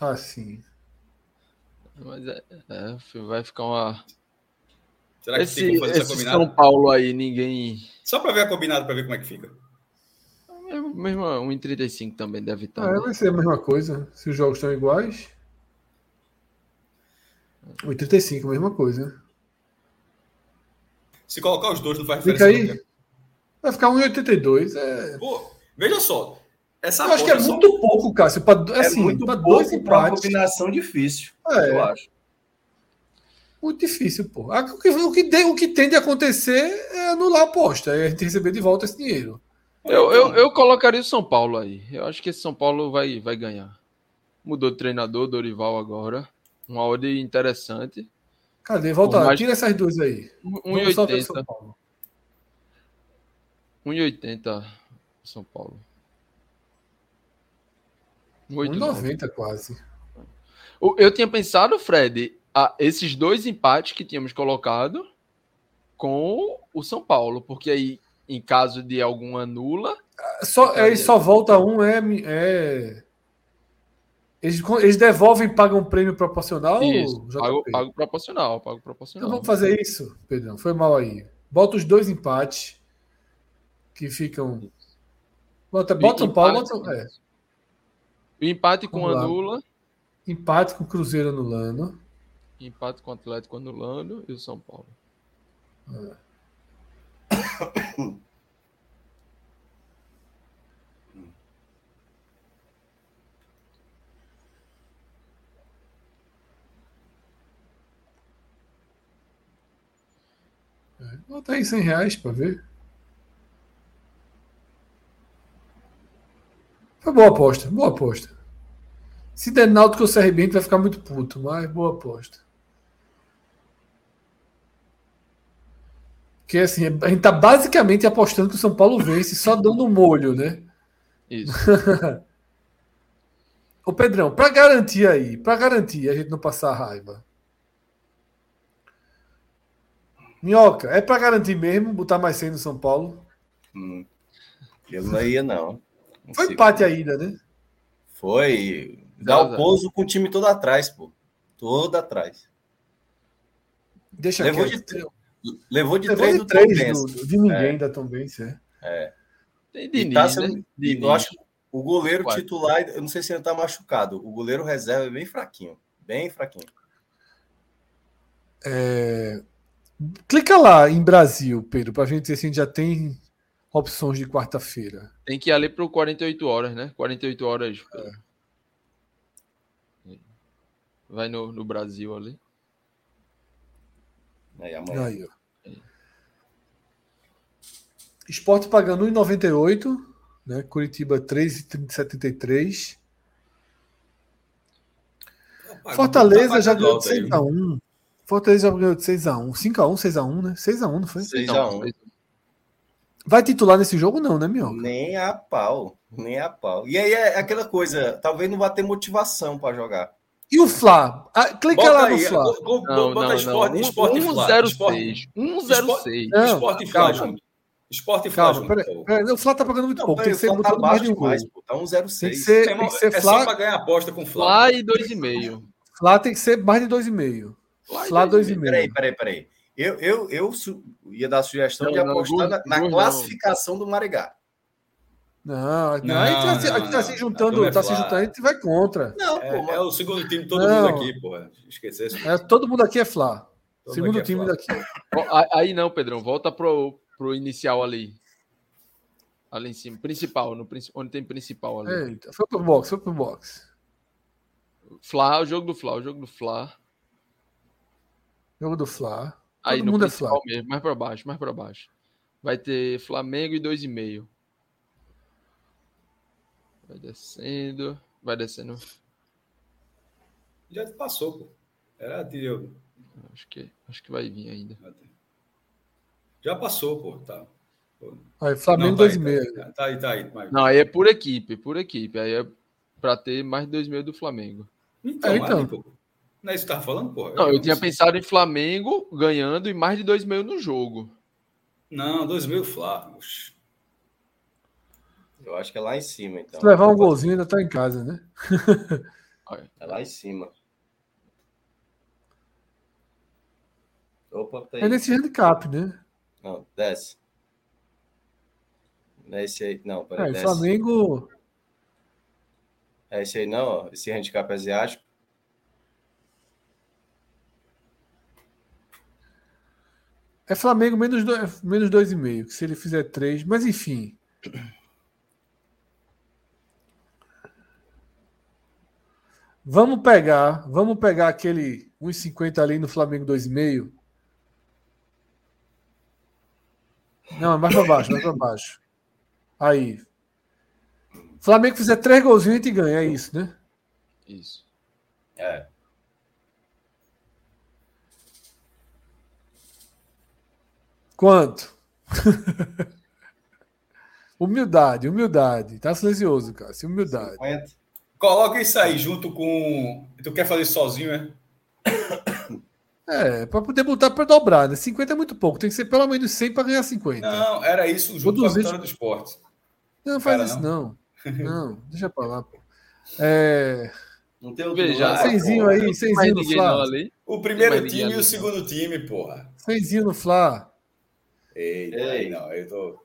Assim. 0.00 0.62
Mas 1.98 2.26
é, 2.26 2.42
é, 2.70 3.20
vai 3.20 3.44
ficar 3.44 3.64
uma. 3.64 4.04
Será 5.20 5.36
que 5.36 5.42
esse 5.42 5.56
tem 5.56 5.74
como 5.74 5.80
fazer 5.80 5.92
essa 5.92 6.02
esse 6.02 6.12
combinada? 6.12 6.38
São 6.38 6.54
Paulo 6.54 6.90
aí, 6.90 7.12
ninguém. 7.12 7.78
Só 8.02 8.20
para 8.20 8.32
ver 8.32 8.40
a 8.42 8.48
combinada, 8.48 8.86
para 8.86 8.94
ver 8.94 9.02
como 9.02 9.14
é 9.14 9.18
que 9.18 9.26
fica. 9.26 9.50
Mesmo, 10.64 10.94
mesmo 10.94 11.22
1,35 11.22 12.16
também 12.16 12.42
deve 12.42 12.64
estar. 12.64 12.88
É, 12.88 12.92
né? 12.92 13.00
vai 13.00 13.12
ser 13.12 13.28
a 13.28 13.32
mesma 13.32 13.58
coisa. 13.58 14.08
Se 14.14 14.30
os 14.30 14.36
jogos 14.36 14.58
estão 14.58 14.72
iguais. 14.72 15.28
85, 17.84 18.48
mesma 18.48 18.70
coisa. 18.70 19.20
Se 21.26 21.40
colocar 21.40 21.72
os 21.72 21.80
dois, 21.80 21.98
não 21.98 22.04
faz 22.06 22.22
Fica 22.24 22.32
diferença. 22.32 22.72
aí. 22.72 22.78
não, 22.78 22.84
Vai 23.62 23.72
ficar 23.72 23.88
1,82. 23.90 24.74
É... 24.74 25.18
Pô, 25.18 25.50
veja 25.76 26.00
só. 26.00 26.38
Essa 26.82 27.04
Eu 27.04 27.12
acho 27.12 27.24
que 27.24 27.30
é 27.30 27.34
aposta 27.34 27.52
só- 27.52 27.58
muito 27.58 27.78
pouco, 27.80 28.14
Cássio. 28.14 28.40
Pra, 28.40 28.64
É 28.74 28.80
assim, 28.80 29.00
muito 29.02 29.24
pra 29.26 29.36
pouco 29.36 29.50
dois 29.50 29.68
para 29.68 29.76
uma 29.78 29.82
empates. 30.08 30.22
combinação 30.22 30.70
difícil, 30.70 31.32
É. 31.50 31.70
eu 31.70 31.82
acho. 31.84 32.08
Muito 33.62 33.80
difícil, 33.80 34.28
pô. 34.30 34.50
O 34.54 34.78
que, 34.78 34.88
o, 34.88 35.12
que 35.12 35.22
de- 35.24 35.44
o 35.44 35.54
que 35.54 35.68
tende 35.68 35.94
a 35.94 35.98
acontecer 35.98 36.58
é 36.92 37.10
anular 37.10 37.42
a 37.42 37.44
aposta, 37.44 37.94
é 37.94 38.06
a 38.06 38.10
gente 38.10 38.24
receber 38.24 38.50
de 38.52 38.60
volta 38.60 38.86
esse 38.86 38.96
dinheiro. 38.96 39.38
Eu, 39.84 40.10
eu, 40.12 40.34
eu 40.34 40.50
colocaria 40.52 41.00
o 41.00 41.04
São 41.04 41.22
Paulo 41.22 41.58
aí. 41.58 41.82
Eu 41.92 42.06
acho 42.06 42.22
que 42.22 42.30
esse 42.30 42.40
São 42.40 42.54
Paulo 42.54 42.90
vai, 42.90 43.20
vai 43.20 43.36
ganhar. 43.36 43.78
Mudou 44.42 44.70
de 44.70 44.78
treinador, 44.78 45.26
Dorival 45.26 45.78
agora. 45.78 46.26
Uma 46.70 46.84
odd 46.86 47.18
interessante. 47.20 48.08
Cadê? 48.62 48.92
Volta 48.92 49.24
mas- 49.24 49.36
tira 49.36 49.50
essas 49.50 49.74
duas 49.74 49.98
aí. 49.98 50.30
Vamos 50.44 50.94
só 50.94 51.04
ver 51.04 51.14
o 51.16 51.22
São 51.24 51.34
1,80. 51.34 51.44
Paulo. 51.44 51.76
1,80 53.84 54.64
São 55.24 55.42
Paulo. 55.42 55.80
1,89. 58.48 58.78
1,90 58.78 59.28
quase. 59.28 59.82
Eu 60.96 61.12
tinha 61.12 61.26
pensado, 61.26 61.76
Fred, 61.76 62.38
a- 62.54 62.72
esses 62.78 63.16
dois 63.16 63.46
empates 63.46 63.92
que 63.92 64.04
tínhamos 64.04 64.32
colocado 64.32 65.04
com 65.96 66.56
o 66.72 66.84
São 66.84 67.02
Paulo, 67.02 67.40
porque 67.42 67.68
aí, 67.68 68.00
em 68.28 68.40
caso 68.40 68.80
de 68.80 69.02
alguma 69.02 69.44
nula, 69.44 69.98
Só, 70.42 70.72
aí 70.76 70.96
só 70.96 71.18
volta 71.18 71.58
um, 71.58 71.82
é. 71.82 72.00
é... 72.24 73.04
Eles, 74.42 74.62
eles 74.80 74.96
devolvem 74.96 75.48
e 75.48 75.54
pagam 75.54 75.78
um 75.78 75.84
prêmio 75.84 76.16
proporcional? 76.16 76.82
isso, 76.82 77.26
pago, 77.32 77.62
pago 77.70 77.92
proporcional, 77.92 78.58
pago 78.60 78.76
Então 78.78 78.82
proporcional. 78.84 79.28
vamos 79.30 79.46
fazer 79.46 79.78
isso, 79.80 80.16
Pedrão. 80.26 80.56
Foi 80.56 80.72
mal 80.72 80.96
aí. 80.96 81.26
Bota 81.50 81.76
os 81.76 81.84
dois 81.84 82.08
empates 82.08 82.80
que 83.94 84.08
ficam. 84.08 84.70
Bota, 85.70 85.94
bota 85.94 86.26
Paulo, 86.28 86.58
Empate- 86.60 86.72
bota, 86.72 86.92
é, 86.94 87.06
O 88.40 88.44
empate 88.44 88.88
com 88.88 89.02
Vamos 89.02 89.16
a 89.16 89.52
lá. 89.56 89.60
empate 90.26 90.74
com 90.74 90.84
o 90.84 90.86
Cruzeiro 90.86 91.28
anulando. 91.28 92.00
empate 92.58 93.02
com 93.02 93.10
o 93.10 93.14
Atlético 93.14 93.56
anulando 93.58 94.24
e 94.26 94.32
o 94.32 94.38
São 94.38 94.58
Paulo. 94.58 94.86
Bota 111.28 111.52
aí 111.52 111.64
100 111.64 111.80
reais 111.80 112.16
pra 112.16 112.32
ver. 112.32 112.64
Foi 117.00 117.12
boa 117.12 117.28
aposta, 117.28 117.70
boa 117.70 117.88
aposta. 117.88 118.28
Se 119.34 119.50
der 119.50 119.66
Náutico 119.66 120.02
ou 120.02 120.08
CRB, 120.08 120.48
vai 120.48 120.62
ficar 120.62 120.78
muito 120.78 121.00
puto, 121.00 121.40
mas 121.40 121.70
boa 121.70 121.94
aposta. 121.94 122.38
Porque 126.50 126.58
assim, 126.58 126.84
a 127.00 127.08
gente 127.08 127.22
tá 127.22 127.32
basicamente 127.32 128.06
apostando 128.06 128.48
que 128.48 128.56
o 128.56 128.58
São 128.58 128.74
Paulo 128.74 128.98
vence, 128.98 129.36
só 129.36 129.54
dando 129.54 129.84
um 129.84 129.88
molho, 129.88 130.34
né? 130.34 130.60
Isso. 131.30 131.52
Ô 133.86 133.92
Pedrão, 133.92 134.34
pra 134.34 134.48
garantir 134.50 135.06
aí, 135.06 135.36
pra 135.36 135.56
garantir 135.56 136.08
a 136.08 136.14
gente 136.14 136.28
não 136.28 136.38
passar 136.38 136.74
raiva. 136.74 137.24
Minhoca, 140.42 140.88
é 140.90 141.00
pra 141.00 141.18
garantir 141.18 141.54
mesmo 141.54 141.92
botar 141.92 142.18
mais 142.18 142.36
100 142.36 142.50
no 142.50 142.58
São 142.58 142.78
Paulo? 142.78 143.24
Hum. 143.74 144.04
Eu 144.90 145.04
não 145.04 145.22
ia, 145.22 145.42
não. 145.42 145.80
Não 146.24 146.34
Foi 146.34 146.52
empate 146.52 146.82
ainda, 146.82 147.16
né? 147.16 147.38
Foi. 148.14 148.98
Zero 149.16 149.24
Dá 149.24 149.34
a 149.34 149.42
o 149.42 149.44
zero. 149.46 149.56
pouso 149.56 149.90
com 149.92 150.02
o 150.02 150.06
time 150.06 150.30
todo 150.30 150.46
atrás, 150.46 150.88
pô. 150.88 151.12
Todo 151.58 151.94
atrás. 151.96 152.48
Deixa 154.12 154.42
Levou 154.44 154.64
quieto. 154.66 154.86
de- 155.42 155.58
Levou 155.70 155.98
de 155.98 156.08
Levou 156.08 156.16
três 156.24 156.32
de 156.34 156.38
do 156.38 156.46
três 156.46 156.92
do- 157.02 157.26
de 157.26 157.36
ninguém 157.38 157.78
da 157.78 157.88
Tom 157.88 158.06
Benz, 158.06 158.38
é. 158.40 159.12
Tem 159.72 159.84
E 159.84 159.88
Diniz, 159.88 160.34
tá 160.34 160.40
né? 160.42 160.62
Diniz. 160.76 161.02
Eu 161.02 161.12
acho 161.12 161.30
que 161.30 161.36
o 161.70 161.82
goleiro 161.82 162.24
Quatro. 162.24 162.42
titular, 162.42 162.80
eu 162.88 163.00
não 163.00 163.08
sei 163.08 163.22
se 163.22 163.32
ele 163.32 163.42
tá 163.42 163.54
machucado. 163.54 164.16
O 164.16 164.32
goleiro 164.32 164.64
reserva 164.64 165.06
é 165.06 165.10
bem 165.10 165.24
fraquinho. 165.24 165.78
Bem 166.00 166.28
fraquinho. 166.28 166.66
É, 168.64 169.42
Clica 170.26 170.56
lá 170.56 170.88
em 170.88 171.02
Brasil, 171.02 171.62
Pedro, 171.62 171.92
pra 171.92 172.06
gente 172.06 172.26
ver 172.26 172.36
se 172.36 172.46
a 172.46 172.48
gente 172.48 172.56
já 172.56 172.66
tem 172.66 173.18
opções 173.70 174.18
de 174.18 174.26
quarta-feira. 174.26 175.12
Tem 175.26 175.38
que 175.38 175.50
ir 175.50 175.52
ali 175.52 175.68
pro 175.68 175.90
48 175.90 176.46
horas, 176.46 176.74
né? 176.74 176.92
48 176.96 177.46
horas. 177.46 177.84
É. 177.94 178.10
Vai 181.08 181.28
no, 181.28 181.52
no 181.52 181.64
Brasil 181.64 182.16
ali. 182.16 182.38
Aí, 184.58 184.74
amanhã. 184.74 185.04
Aí, 185.04 185.24
ó. 185.24 185.40
Esporte 188.28 188.68
pagando 188.68 189.04
1,98, 189.06 190.06
né? 190.46 190.62
Curitiba 190.62 191.20
3,73. 191.20 192.96
Fortaleza 195.94 196.60
já 196.60 196.72
ganhou 196.72 196.98
de 196.98 197.08
6x1. 197.08 197.80
Fortaleza 198.30 198.68
já 198.68 198.74
ganhou 198.76 198.94
de 198.94 199.02
6x1. 199.02 199.50
5x1, 199.52 199.96
6x1, 199.96 200.42
né? 200.42 200.54
6x1, 200.56 201.00
não 201.00 201.06
foi? 201.08 201.22
6 201.22 201.42
Então, 201.42 201.56
a 201.56 201.74
1 201.74 201.90
Vai 203.26 203.42
titular 203.42 203.76
nesse 203.76 203.98
jogo, 203.98 204.20
não, 204.20 204.38
né, 204.38 204.46
Minhoca? 204.48 204.80
Nem 204.80 205.16
a 205.16 205.34
pau. 205.34 205.96
Nem 206.16 206.38
a 206.40 206.48
pau. 206.48 206.86
E 206.88 206.96
aí 206.96 207.12
é 207.12 207.38
aquela 207.38 207.64
coisa, 207.64 208.18
talvez 208.22 208.48
não 208.50 208.56
vá 208.58 208.70
ter 208.70 208.82
motivação 208.82 209.58
para 209.58 209.74
jogar. 209.76 210.12
E 210.50 210.58
o 210.60 210.66
Fla? 210.68 211.28
Ah, 211.34 211.48
clica 211.54 211.82
Bota 211.82 211.92
lá 211.92 212.06
aí, 212.06 212.12
no 212.22 212.28
Fla. 212.28 212.42
go- 212.44 212.62
go- 212.62 212.82
Não, 212.86 213.14
bota 213.14 213.28
não, 213.28 213.34
esporte, 213.36 213.72
não. 213.74 213.80
esporte 213.80 214.18
e 214.18 214.22
Fla. 214.22 214.60
Esporte, 214.64 214.96
106. 214.96 215.28
106. 215.34 216.28
Não, 216.30 216.44
esporte 216.46 216.84
e 216.84 216.86
Fla 216.86 217.00
calma. 217.00 217.14
junto. 217.14 217.42
Esporte 217.90 218.28
e 218.28 218.30
Fla 218.30 218.52
junto. 218.54 218.72
O 219.32 219.36
Fla 219.36 219.54
tá 219.54 219.64
pagando 219.64 219.86
muito 219.86 219.98
Não, 219.98 220.06
pouco. 220.06 220.22
Tem 220.22 220.32
que 220.32 220.38
ser 220.38 220.48
o 220.50 220.54
Fla 220.54 220.62
tá 220.62 220.78
mais 220.78 221.02
de 221.02 221.10
um 221.10 221.14
gol. 221.14 221.30
pô. 221.52 221.62
Tá 221.66 221.76
um 221.76 221.84
0,6. 221.84 222.20
Tem 222.20 222.30
que 222.30 222.36
ser, 222.36 222.66
Tem 222.66 222.78
tem 222.78 222.88
que 222.88 222.94
ser 222.94 223.06
é 223.14 223.20
Fla. 223.20 223.38
só 223.40 223.44
para 223.44 223.54
ganhar 223.54 223.74
aposta 223.74 224.12
com 224.12 224.22
o 224.22 224.26
Flávio. 224.26 224.54
Fla 224.54 224.72
e 224.72 224.82
2,5. 224.82 225.62
Fla 225.98 226.18
tem 226.18 226.32
que 226.32 226.38
ser 226.38 226.56
mais 226.64 226.80
de 226.82 226.88
2,5. 226.88 227.54
Fla 227.90 228.04
e 228.04 228.08
Fla 228.08 228.26
2,5. 228.26 228.54
2,5. 228.56 228.60
Peraí, 228.60 228.92
peraí, 228.92 229.12
peraí. 229.16 229.48
Eu, 229.76 229.94
eu, 230.00 230.30
eu 230.30 230.52
su- 230.52 230.84
ia 231.10 231.28
dar 231.28 231.38
a 231.38 231.42
sugestão 231.42 231.86
Não, 231.86 231.92
de 231.92 231.98
não, 232.04 232.10
apostar 232.12 232.36
duas- 232.36 232.50
na, 232.50 232.62
na 232.66 232.76
duas 232.78 232.82
não. 232.82 232.90
classificação 232.90 233.78
do 233.78 233.86
Marigá. 233.86 234.34
Não, 235.42 235.96
não, 235.98 236.04
Não, 236.04 236.18
a 236.20 236.26
gente, 236.26 236.42
tá 236.42 236.60
se- 236.60 236.66
não, 236.68 236.74
a 236.74 236.78
gente 236.80 236.90
tá 236.90 236.96
não. 236.98 237.02
se 237.04 237.16
juntando, 237.16 237.64
é 237.64 237.70
tá 237.70 237.82
se 237.82 237.94
juntando, 237.94 238.14
a 238.16 238.24
gente 238.24 238.42
vai 238.42 238.60
contra. 238.60 239.14
Não, 239.18 239.38
pô, 239.40 239.46
É, 239.46 239.62
mas- 239.62 239.74
é 239.76 239.80
o 239.80 239.90
segundo 239.90 240.28
time 240.28 240.42
de 240.42 240.48
todo 240.50 240.68
Não. 240.68 240.82
mundo 240.82 240.96
aqui, 240.96 241.20
porra. 241.20 241.50
Esquecesse. 241.68 242.28
É, 242.28 242.36
todo 242.36 242.68
mundo 242.68 242.82
aqui 242.82 242.98
é 242.98 243.04
Fla. 243.06 243.50
Todo 243.84 243.94
Segundo 243.94 244.18
é 244.18 244.22
time 244.22 244.44
Fla. 244.44 244.54
daqui. 244.54 244.66
Aí 245.54 245.72
não, 245.72 245.90
Pedrão. 245.90 246.20
Volta 246.20 246.52
pro, 246.52 247.00
pro 247.16 247.34
inicial 247.34 247.82
ali. 247.82 248.14
Ali 249.50 249.70
em 249.70 249.72
cima. 249.72 249.96
Principal. 249.96 250.54
No, 250.54 250.68
onde 250.94 251.10
tem 251.10 251.24
principal 251.24 251.80
ali. 251.80 252.10
Eita, 252.10 252.30
foi 252.34 252.46
pro 252.46 252.60
box, 252.60 252.90
foi 252.90 252.98
pro 252.98 253.12
box. 253.12 253.66
Fla, 255.00 255.40
o 255.40 255.46
jogo 255.46 255.66
do 255.68 255.74
Fla, 255.74 255.94
o 255.94 256.02
jogo 256.02 256.20
do 256.20 256.26
Fla. 256.26 256.72
Jogo 258.60 258.76
do 258.76 258.86
Fla. 258.86 259.36
Aí 259.62 259.78
Todo 259.78 259.86
no 259.86 259.92
mundo 259.92 260.06
é 260.06 260.10
Fla. 260.10 260.30
mesmo, 260.44 260.68
mais 260.68 260.82
pra 260.82 260.94
baixo, 260.94 261.26
mais 261.26 261.38
pra 261.38 261.52
baixo. 261.52 261.88
Vai 262.42 262.56
ter 262.58 262.98
Flamengo 263.00 263.54
e 263.54 263.60
2,5. 263.60 264.26
Vai 266.88 266.98
descendo, 266.98 268.00
vai 268.22 268.36
descendo. 268.36 268.78
Já 270.70 270.90
passou, 270.92 271.38
pô. 271.38 271.48
Era 271.98 272.24
tio. 272.24 272.74
Acho 273.32 273.46
que, 273.48 273.70
acho 273.88 274.02
que 274.02 274.10
vai 274.10 274.28
vir 274.30 274.50
ainda. 274.50 274.76
Já 276.42 276.56
passou, 276.56 277.00
pô. 277.00 277.18
Tá. 277.18 277.46
Aí, 278.40 278.56
Flamengo 278.56 278.90
Não, 278.92 278.96
tá 278.96 279.04
aí, 279.04 279.10
2,5. 279.18 279.54
Tá, 279.54 279.72
tá 279.72 279.84
aí, 279.84 279.98
tá 279.98 280.10
aí. 280.12 280.30
Mas... 280.32 280.52
Não, 280.52 280.64
aí 280.64 280.78
é 280.78 280.84
por 280.84 281.06
equipe, 281.06 281.56
por 281.56 281.76
equipe. 281.76 282.18
Aí 282.18 282.32
é 282.32 282.46
pra 283.00 283.16
ter 283.16 283.42
mais 283.44 283.66
de 283.68 283.76
2,5 283.76 284.02
do 284.02 284.14
Flamengo. 284.14 284.66
Então, 285.04 285.32
É, 285.32 285.36
então. 285.36 285.58
aí, 285.58 285.66
pô. 285.66 285.84
Não 286.42 286.52
é 286.52 286.54
isso 286.54 286.64
que 286.64 286.72
você 286.72 286.74
tava 286.74 286.84
falando, 286.84 287.12
pô? 287.12 287.30
Não, 287.30 287.48
eu 287.52 287.60
tinha 287.60 287.76
pensado 287.76 288.16
em 288.16 288.22
Flamengo 288.22 289.08
ganhando 289.12 289.68
e 289.68 289.74
mais 289.74 289.98
de 289.98 290.04
2,5 290.04 290.42
no 290.42 290.58
jogo. 290.58 291.10
Não, 291.90 292.26
2000 292.26 292.64
Flá. 292.64 293.10
Oxi. 293.14 293.54
Eu 295.44 295.56
acho 295.56 295.72
que 295.72 295.78
é 295.78 295.80
lá 295.80 295.96
em 295.96 296.00
cima, 296.00 296.40
então. 296.40 296.60
Se 296.60 296.66
levar 296.66 296.86
um 296.86 296.96
golzinho, 296.96 297.32
ainda 297.32 297.46
tá 297.46 297.60
em 297.60 297.68
casa, 297.68 298.04
né? 298.04 298.24
É 299.80 299.84
lá 299.84 300.00
em 300.00 300.04
cima. 300.04 300.48
Opa, 304.30 304.60
tá 304.60 304.76
aí. 304.76 304.84
É 304.84 304.88
nesse 304.88 305.12
handicap, 305.12 305.66
né? 305.66 305.98
Não, 306.40 306.64
desce. 306.76 307.16
Não 309.26 309.38
é 309.38 309.42
esse 309.42 309.64
aí. 309.64 309.80
Não, 309.84 310.04
peraí, 310.04 310.28
É, 310.28 310.32
desce. 310.32 310.44
Flamengo. 310.44 311.28
É 313.10 313.22
esse 313.22 313.38
aí 313.38 313.46
não, 313.46 313.66
ó. 313.66 313.88
Esse 313.92 314.12
handicap 314.12 314.52
asiático. 314.52 315.02
É 320.50 320.54
Flamengo 320.56 320.96
menos, 320.96 321.22
dois, 321.22 321.62
menos 321.62 322.56
se 322.56 322.64
ele 322.64 322.74
fizer 322.74 323.04
três, 323.04 323.44
mas 323.44 323.64
enfim. 323.64 324.18
Vamos 329.64 330.02
pegar, 330.02 330.68
vamos 330.68 330.98
pegar 330.98 331.28
aquele 331.28 331.88
1,50 332.02 332.58
ali 332.60 332.80
no 332.80 332.88
Flamengo 332.88 333.24
2,5. 333.24 333.92
Não, 337.38 337.54
é 337.54 337.56
mais 337.56 337.72
para 337.72 337.86
baixo, 337.86 338.10
mais 338.10 338.24
para 338.24 338.32
baixo. 338.32 338.80
Aí. 339.56 340.04
Flamengo 341.38 341.76
fizer 341.76 341.94
três 341.98 342.24
golzinhos, 342.24 342.54
a 342.54 342.56
gente 342.56 342.72
ganha, 342.72 342.98
é 342.98 343.04
isso, 343.04 343.36
né? 343.38 343.56
Isso. 344.26 344.66
É. 345.36 345.68
Quanto? 351.20 351.76
humildade, 354.40 355.06
humildade. 355.06 355.78
Tá 355.78 355.94
silencioso, 355.94 356.54
cara. 356.54 356.72
Se 356.72 356.86
humildade. 356.86 357.32
50. 357.32 357.64
Coloca 358.18 358.58
isso 358.58 358.78
aí 358.78 358.96
junto 358.96 359.30
com. 359.30 360.08
Tu 360.24 360.32
quer 360.32 360.46
fazer 360.46 360.64
sozinho, 360.64 361.12
é? 361.12 361.30
É, 363.06 363.44
para 363.44 363.60
poder 363.60 363.82
botar 363.82 364.10
para 364.12 364.24
dobrar, 364.24 364.66
né? 364.66 364.76
50 364.76 365.12
é 365.12 365.16
muito 365.16 365.34
pouco, 365.34 365.58
tem 365.58 365.68
que 365.68 365.76
ser 365.76 365.84
pelo 365.84 366.06
menos 366.06 366.30
100 366.30 366.54
para 366.54 366.62
ganhar 366.62 366.82
50. 366.82 367.20
Não, 367.30 367.38
Não, 367.56 367.64
era 367.64 367.86
isso 367.86 368.18
junto 368.18 368.40
com 368.40 368.46
a 368.46 368.48
200. 368.48 368.56
vitória 368.56 368.78
do 368.78 368.84
esporte. 368.86 369.38
não 370.02 370.20
faz 370.20 370.38
Cara, 370.38 370.48
isso 370.48 370.60
não. 370.60 370.98
Não, 371.36 371.78
deixa 371.90 372.08
pra 372.08 372.26
lá, 372.26 372.42
pô. 372.42 372.58
É, 373.18 373.92
Não 374.40 374.54
tem 374.54 374.64
outro 374.64 374.82
Veja, 374.82 375.18
Cenzinho 375.18 375.68
aí, 375.68 375.94
cenzinho 375.94 376.34
no 376.34 376.42
não 376.56 376.80
ali. 376.80 377.12
O 377.26 377.42
primeiro 377.42 377.86
time 377.86 378.12
e 378.12 378.14
o 378.14 378.14
ali, 378.14 378.24
segundo 378.24 378.64
time, 378.64 379.00
porra. 379.00 379.52
Cenzinho 379.58 380.04
no 380.04 380.14
Fla. 380.14 380.69
Eita, 381.54 381.96
Ei. 381.96 382.10
aí 382.10 382.30
não, 382.30 382.52
eu 382.52 382.68
tô. 382.68 383.04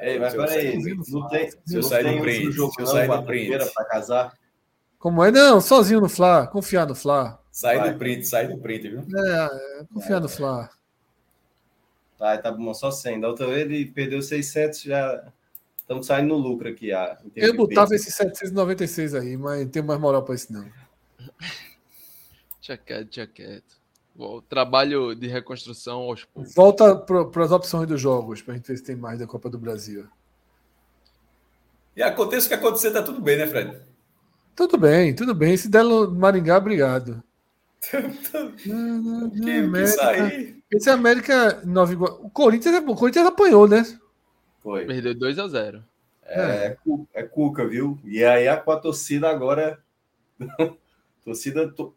Ei, 0.00 0.18
mas 0.18 0.32
Se 0.32 0.38
eu 0.38 0.44
peraí, 0.44 0.82
sair- 0.82 0.96
não 1.08 1.28
tem, 1.28 1.50
Se 1.50 1.76
eu 1.76 1.82
sair 1.82 2.16
do 2.16 2.22
print, 2.22 2.50
jogo 2.52 2.72
se 2.74 2.82
eu 2.82 2.86
sair 2.86 3.08
do 3.08 3.22
print. 3.24 3.72
pra 3.74 3.84
casar? 3.84 4.34
Como 4.98 5.22
é? 5.22 5.30
Não, 5.30 5.60
sozinho 5.60 6.00
no 6.00 6.08
Fla. 6.08 6.46
Confiar 6.46 6.86
no 6.86 6.94
Fla. 6.94 7.40
Sai 7.52 7.78
Vai. 7.78 7.92
do 7.92 7.98
print, 7.98 8.26
sai 8.26 8.48
do 8.48 8.58
print, 8.58 8.88
viu? 8.88 9.00
É, 9.00 9.80
é, 9.80 9.84
confiar 9.92 10.18
no 10.20 10.28
Fla. 10.28 10.68
Tá, 12.18 12.36
tá 12.38 12.50
bom, 12.50 12.72
só 12.74 12.90
100. 12.90 13.20
Da 13.20 13.28
outra 13.28 13.46
vez 13.46 13.60
ele 13.62 13.86
perdeu 13.86 14.20
600, 14.22 14.82
já 14.82 15.24
estamos 15.76 16.06
saindo 16.06 16.28
no 16.28 16.36
lucro 16.36 16.68
aqui. 16.68 16.90
ah, 16.92 17.16
Eu 17.36 17.54
botava 17.54 17.90
peso. 17.90 18.02
esse 18.08 18.10
796 18.12 19.14
aí, 19.14 19.36
mas 19.36 19.60
não 19.60 19.68
tenho 19.68 19.84
mais 19.84 20.00
moral 20.00 20.22
pra 20.24 20.34
isso 20.34 20.52
não. 20.52 20.68
Tinha 22.60 22.76
quieto, 22.78 23.08
tinha 23.10 23.26
quieto. 23.26 23.76
O 24.16 24.40
trabalho 24.42 25.14
de 25.14 25.26
reconstrução 25.26 26.02
aos 26.02 26.24
poucos. 26.24 26.54
Volta 26.54 26.94
para 26.94 27.44
as 27.44 27.50
opções 27.50 27.88
dos 27.88 28.00
jogos, 28.00 28.40
pra 28.42 28.54
gente 28.54 28.68
ver 28.68 28.76
se 28.76 28.84
tem 28.84 28.94
mais 28.94 29.18
da 29.18 29.26
Copa 29.26 29.50
do 29.50 29.58
Brasil. 29.58 30.06
E 31.96 32.02
aconteça 32.02 32.46
o 32.46 32.48
que 32.48 32.54
acontecer, 32.54 32.92
tá 32.92 33.02
tudo 33.02 33.20
bem, 33.20 33.36
né, 33.36 33.46
Fred? 33.46 33.76
Tudo 34.54 34.78
bem, 34.78 35.14
tudo 35.14 35.34
bem. 35.34 35.56
Se 35.56 35.68
der 35.68 35.84
Maringá, 35.84 36.56
obrigado. 36.58 37.22
Que, 38.56 39.86
sair? 39.88 40.62
Esse 40.70 40.88
América 40.90 41.60
Nova 41.64 41.92
Igua- 41.92 42.18
O 42.22 42.30
Corinthians, 42.30 42.76
o 42.86 42.94
Corinthians 42.94 43.26
apanhou, 43.26 43.68
né? 43.68 43.82
Foi. 44.62 44.86
Perdeu 44.86 45.14
2 45.14 45.38
a 45.38 45.48
0 45.48 45.84
É, 46.24 46.40
é, 46.40 46.76
é 47.12 47.22
Cuca, 47.24 47.66
viu? 47.66 47.98
E 48.04 48.24
aí 48.24 48.48
a, 48.48 48.56
com 48.56 48.72
a 48.72 48.78
torcida 48.80 49.28
agora. 49.28 49.78
torcida 51.24 51.68
to- 51.70 51.92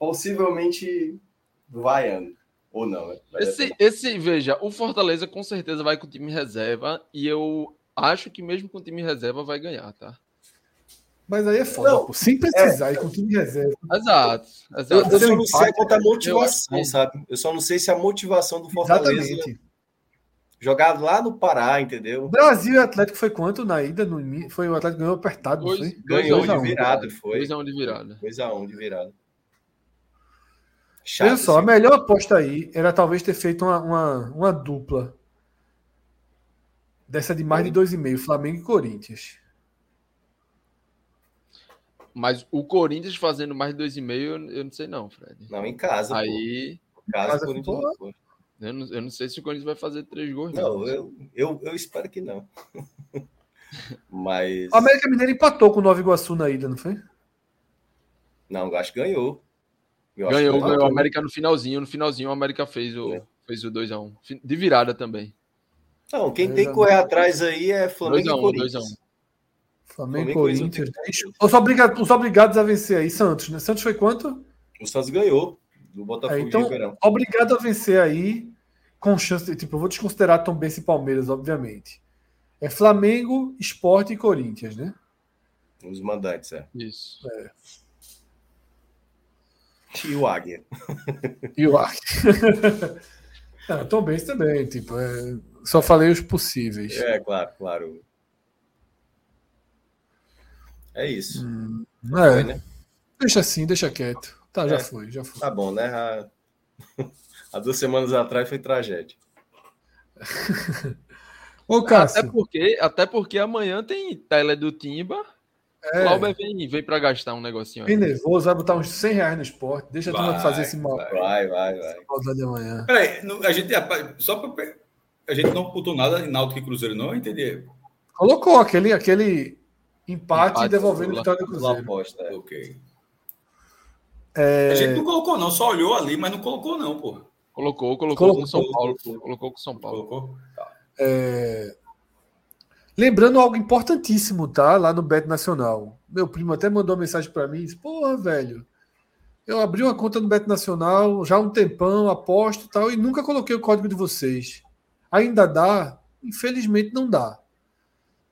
possivelmente 1.71 1.83
vaiando. 1.83 2.37
Ou 2.71 2.85
não, 2.85 3.07
né? 3.07 3.17
Vai 3.31 3.43
Esse, 3.43 3.73
esse, 3.79 4.19
veja, 4.19 4.57
o 4.61 4.69
Fortaleza 4.69 5.25
com 5.25 5.41
certeza 5.41 5.83
vai 5.83 5.97
com 5.97 6.05
o 6.05 6.09
time 6.09 6.31
reserva 6.31 7.01
e 7.13 7.25
eu 7.27 7.75
acho 7.95 8.29
que 8.29 8.41
mesmo 8.43 8.69
com 8.69 8.77
o 8.77 8.83
time 8.83 9.01
reserva 9.01 9.43
vai 9.43 9.59
ganhar, 9.59 9.91
tá? 9.93 10.15
Mas 11.27 11.45
aí 11.47 11.57
é 11.57 11.65
foda, 11.65 11.89
Não, 11.91 12.05
pô. 12.05 12.13
Sem 12.13 12.39
precisar 12.39 12.91
ir 12.93 12.99
com 12.99 13.07
o 13.07 13.09
time 13.11 13.33
reserva. 13.35 13.73
Exato, 13.93 14.47
Eu, 14.71 14.79
exato. 14.79 15.11
eu 15.13 15.19
Seu 15.19 15.27
só 15.29 15.35
não 15.35 15.45
sei 15.45 15.73
quanto 15.73 15.91
a 15.93 15.97
eu 15.97 16.01
motivação, 16.03 16.79
acho. 16.79 16.89
sabe? 16.89 17.23
Eu 17.27 17.35
só 17.37 17.51
não 17.53 17.59
sei 17.59 17.79
se 17.79 17.89
a 17.91 17.97
motivação 17.97 18.61
do 18.61 18.69
Fortaleza 18.69 19.21
Exatamente. 19.21 19.59
jogar 20.59 21.01
lá 21.01 21.21
no 21.21 21.37
Pará, 21.37 21.81
entendeu? 21.81 22.29
Brasil 22.29 22.75
e 22.75 22.77
Atlético 22.77 23.17
foi 23.17 23.29
quanto 23.29 23.65
na 23.65 23.81
ida? 23.83 24.05
No, 24.05 24.49
foi 24.49 24.69
o 24.69 24.75
Atlético 24.75 24.99
ganhou 25.01 25.15
apertado, 25.15 25.65
não 25.65 25.75
Dois- 25.75 25.79
foi? 25.93 26.01
Ganhou 26.05 26.39
Dois 26.45 26.51
de 26.51 26.57
um. 26.57 26.61
virada, 26.61 27.09
foi. 27.09 27.37
2 27.39 27.51
a 27.51 27.57
1 27.57 27.63
de 27.65 27.71
virada. 27.73 28.19
2x1 28.21 28.67
de 28.67 28.75
virada. 28.75 29.11
Chato, 31.09 31.29
Veja 31.29 31.41
só, 31.41 31.59
a 31.59 31.61
melhor 31.61 31.93
aposta 31.93 32.35
aí 32.35 32.69
era 32.73 32.91
talvez 32.91 33.21
ter 33.21 33.33
feito 33.33 33.63
uma, 33.63 33.79
uma, 33.79 34.29
uma 34.31 34.51
dupla 34.51 35.17
dessa 37.07 37.33
de 37.33 37.45
mais 37.45 37.63
de 37.63 37.71
2,5, 37.71 38.17
Flamengo 38.17 38.57
e 38.57 38.61
Corinthians. 38.61 39.39
Mas 42.13 42.45
o 42.51 42.61
Corinthians 42.61 43.15
fazendo 43.15 43.55
mais 43.55 43.73
de 43.73 43.81
2,5, 43.81 44.11
eu, 44.11 44.49
eu 44.49 44.63
não 44.65 44.71
sei 44.73 44.85
não, 44.85 45.09
Fred. 45.09 45.49
Não, 45.49 45.65
em 45.65 45.77
casa. 45.77 46.09
pô. 46.09 46.19
Aí, 46.19 46.77
Em 47.07 47.11
casa, 47.13 47.31
Casa 47.31 47.43
o 47.45 47.47
Corinthians 47.47 47.79
não 48.01 48.13
eu 48.59 48.73
não, 48.73 48.87
eu 48.87 49.01
não 49.01 49.09
sei 49.09 49.29
se 49.29 49.39
o 49.39 49.43
Corinthians 49.43 49.65
vai 49.65 49.75
fazer 49.75 50.03
três 50.03 50.33
gols, 50.33 50.51
Não, 50.51 50.85
eu, 50.85 51.15
eu, 51.33 51.57
eu 51.63 51.73
espero 51.73 52.09
que 52.09 52.19
não. 52.19 52.45
Mas. 54.11 54.69
O 54.73 54.75
América 54.75 55.09
Mineiro 55.09 55.31
empatou 55.31 55.71
com 55.71 55.79
o 55.79 55.83
Nova 55.83 56.01
Iguaçu 56.01 56.35
na 56.35 56.49
ida, 56.49 56.67
não 56.67 56.75
foi? 56.75 57.01
Não, 58.49 58.67
eu 58.67 58.75
acho 58.75 58.91
que 58.91 58.99
ganhou. 58.99 59.46
Eu 60.17 60.29
Ganhou, 60.29 60.59
ganhou 60.59 60.81
o 60.81 60.85
América 60.85 61.21
no 61.21 61.29
finalzinho. 61.29 61.79
No 61.79 61.85
finalzinho, 61.87 62.29
o 62.29 62.31
América 62.31 62.65
fez 62.65 62.97
o, 62.97 63.13
É. 63.13 63.21
fez 63.45 63.63
o 63.63 63.69
2x1. 63.71 64.13
Fi- 64.23 64.41
De 64.43 64.55
virada 64.55 64.93
também. 64.93 65.33
Não, 66.11 66.31
quem 66.31 66.51
tem 66.53 66.65
que 66.65 66.71
um. 66.71 66.73
correr 66.73 66.95
atrás 66.95 67.41
aí 67.41 67.69
é 67.71 67.87
Flamengo 67.87 68.23
2x1, 68.29 68.37
e 68.37 68.41
Corinthians. 68.41 68.73
2x1. 68.73 68.97
Flamengo 69.85 70.29
e 70.29 70.33
Flamengo 70.33 70.33
Corinthians. 70.33 70.89
Os, 71.41 71.53
obriga- 71.53 72.01
os 72.01 72.09
obrigados 72.09 72.57
a 72.57 72.63
vencer 72.63 72.97
aí, 72.97 73.09
Santos, 73.09 73.49
né? 73.49 73.59
Santos 73.59 73.83
foi 73.83 73.93
quanto? 73.93 74.43
O 74.81 74.85
Santos 74.87 75.09
ganhou 75.09 75.59
do 75.93 76.05
Botafogo 76.05 76.39
É, 76.39 76.41
então, 76.41 76.97
obrigado 77.03 77.55
a 77.55 77.57
vencer 77.57 77.99
aí, 78.01 78.49
com 78.99 79.17
chance 79.17 79.45
de. 79.45 79.55
Tipo, 79.55 79.75
eu 79.75 79.79
vou 79.81 79.89
desconsiderar 79.89 80.43
Tom 80.43 80.55
Benz 80.55 80.77
e 80.77 80.81
Palmeiras, 80.81 81.29
obviamente. 81.29 82.01
É 82.59 82.69
Flamengo, 82.69 83.55
Esporte 83.59 84.13
e 84.13 84.17
Corinthians, 84.17 84.75
né? 84.75 84.93
Os 85.83 86.01
mandantes, 86.01 86.51
é. 86.53 86.67
Isso. 86.73 87.19
E 90.05 90.15
o 90.15 90.27
Águia. 90.27 90.63
E 91.55 91.67
o 91.67 91.77
Arc. 91.77 91.97
Não, 93.69 93.85
Tom 93.89 94.01
Benz 94.03 94.23
também, 94.23 94.65
tipo, 94.65 94.97
é, 94.97 95.37
só 95.63 95.81
falei 95.81 96.09
os 96.09 96.21
possíveis. 96.21 96.95
É, 96.97 97.19
claro, 97.19 97.49
claro. 97.57 98.01
É 100.93 101.09
isso. 101.09 101.45
É, 102.05 102.09
Foi, 102.09 102.43
né? 102.43 102.61
Deixa 103.19 103.39
assim, 103.39 103.65
deixa 103.65 103.89
quieto. 103.89 104.37
Tá, 104.51 104.67
já 104.67 104.75
É. 104.75 104.79
foi, 104.79 105.11
já 105.11 105.23
foi. 105.23 105.39
Tá 105.39 105.49
bom, 105.51 105.71
né? 105.71 105.85
Há... 105.85 106.27
Há 107.53 107.59
duas 107.59 107.77
semanas 107.77 108.11
atrás 108.13 108.49
foi 108.49 108.59
tragédia. 108.59 109.15
Ô, 111.67 111.77
Até 111.77 111.87
Cássio, 111.89 112.31
porque, 112.31 112.77
até 112.79 113.05
porque 113.05 113.37
amanhã 113.39 113.83
tem 113.83 114.15
tele 114.17 114.55
do 114.55 114.71
Timba. 114.71 115.25
É, 115.93 116.03
Clauber 116.03 116.35
vem, 116.35 116.67
vem 116.67 116.83
pra 116.83 116.99
gastar 116.99 117.33
um 117.33 117.41
negocinho 117.41 117.85
aí. 117.85 117.95
bem 117.95 118.07
nervoso, 118.09 118.45
vai 118.45 118.55
botar 118.55 118.75
uns 118.75 118.89
100 118.89 119.13
reais 119.13 119.35
no 119.37 119.41
esporte. 119.43 119.87
Deixa 119.91 120.09
a 120.11 120.13
turma 120.13 120.31
Vai, 120.33 120.41
fazer 120.41 120.61
esse 120.63 120.77
mal. 120.77 120.97
vai. 120.97 121.11
Vai, 121.11 121.47
vai, 121.47 121.77
vai. 121.79 121.95
maldade 122.09 122.43
amanhã. 122.43 122.83
Peraí, 122.85 123.23
não- 123.23 123.41
a 123.43 123.51
gente, 123.51 123.71
só 124.17 124.37
pra. 124.37 124.73
A 125.29 125.33
gente 125.33 125.49
não 125.51 125.71
botou 125.71 125.95
nada 125.95 126.19
em 126.21 126.31
Náutico 126.31 126.59
e 126.59 126.63
Cruzeiro, 126.63 126.95
não? 126.95 127.07
Eu 127.07 127.15
entendi. 127.15 127.63
Colocou 128.15 128.57
aquele, 128.59 128.93
aquele 128.93 129.57
empate, 130.07 130.51
Empate, 130.51 130.69
devolvendo 130.69 131.13
lá. 131.13 131.17
a 131.17 131.21
vitória 131.21 131.39
do 131.39 131.45
Cruzeiro. 131.51 131.79
aposta. 131.81 132.23
É. 132.23 132.33
Ok. 132.35 132.77
É, 134.35 134.69
A 134.71 134.75
gente 134.75 134.95
não 134.95 135.03
colocou, 135.03 135.37
não. 135.37 135.49
Só 135.51 135.69
olhou 135.71 135.95
ali, 135.95 136.15
mas 136.15 136.31
não 136.31 136.39
colocou, 136.39 136.77
não, 136.77 136.97
pô. 136.99 137.21
Colocou, 137.51 137.97
colocou, 137.97 138.15
Colocou, 138.15 138.35
com 138.37 138.43
o 138.43 138.47
São 138.47 138.61
Paulo. 138.71 138.95
colocou. 139.03 139.19
Colocou 139.21 139.51
com 139.51 139.57
o 139.57 139.59
São 139.61 139.77
Paulo. 139.79 140.05
Colocou? 140.07 140.37
Tá. 140.55 140.71
é, 140.99 141.75
Lembrando 142.97 143.39
algo 143.39 143.55
importantíssimo, 143.55 144.47
tá? 144.47 144.75
Lá 144.75 144.91
no 144.91 145.03
Bet 145.03 145.27
Nacional. 145.27 145.99
Meu 146.09 146.27
primo 146.27 146.53
até 146.53 146.67
mandou 146.67 146.95
uma 146.95 147.01
mensagem 147.01 147.29
pra 147.29 147.47
mim 147.47 147.63
disse: 147.63 147.75
Porra, 147.75 148.17
velho, 148.17 148.65
Eu 149.45 149.61
abri 149.61 149.83
uma 149.83 149.93
conta 149.93 150.19
no 150.19 150.27
Beto 150.27 150.49
Nacional 150.49 151.23
já 151.23 151.35
há 151.35 151.39
um 151.39 151.49
tempão, 151.49 152.09
aposto 152.09 152.67
tal, 152.67 152.91
e 152.91 152.97
nunca 152.97 153.23
coloquei 153.23 153.55
o 153.55 153.61
código 153.61 153.87
de 153.87 153.95
vocês. 153.95 154.63
Ainda 155.11 155.45
dá? 155.45 155.99
Infelizmente 156.23 156.91
não 156.93 157.07
dá. 157.07 157.39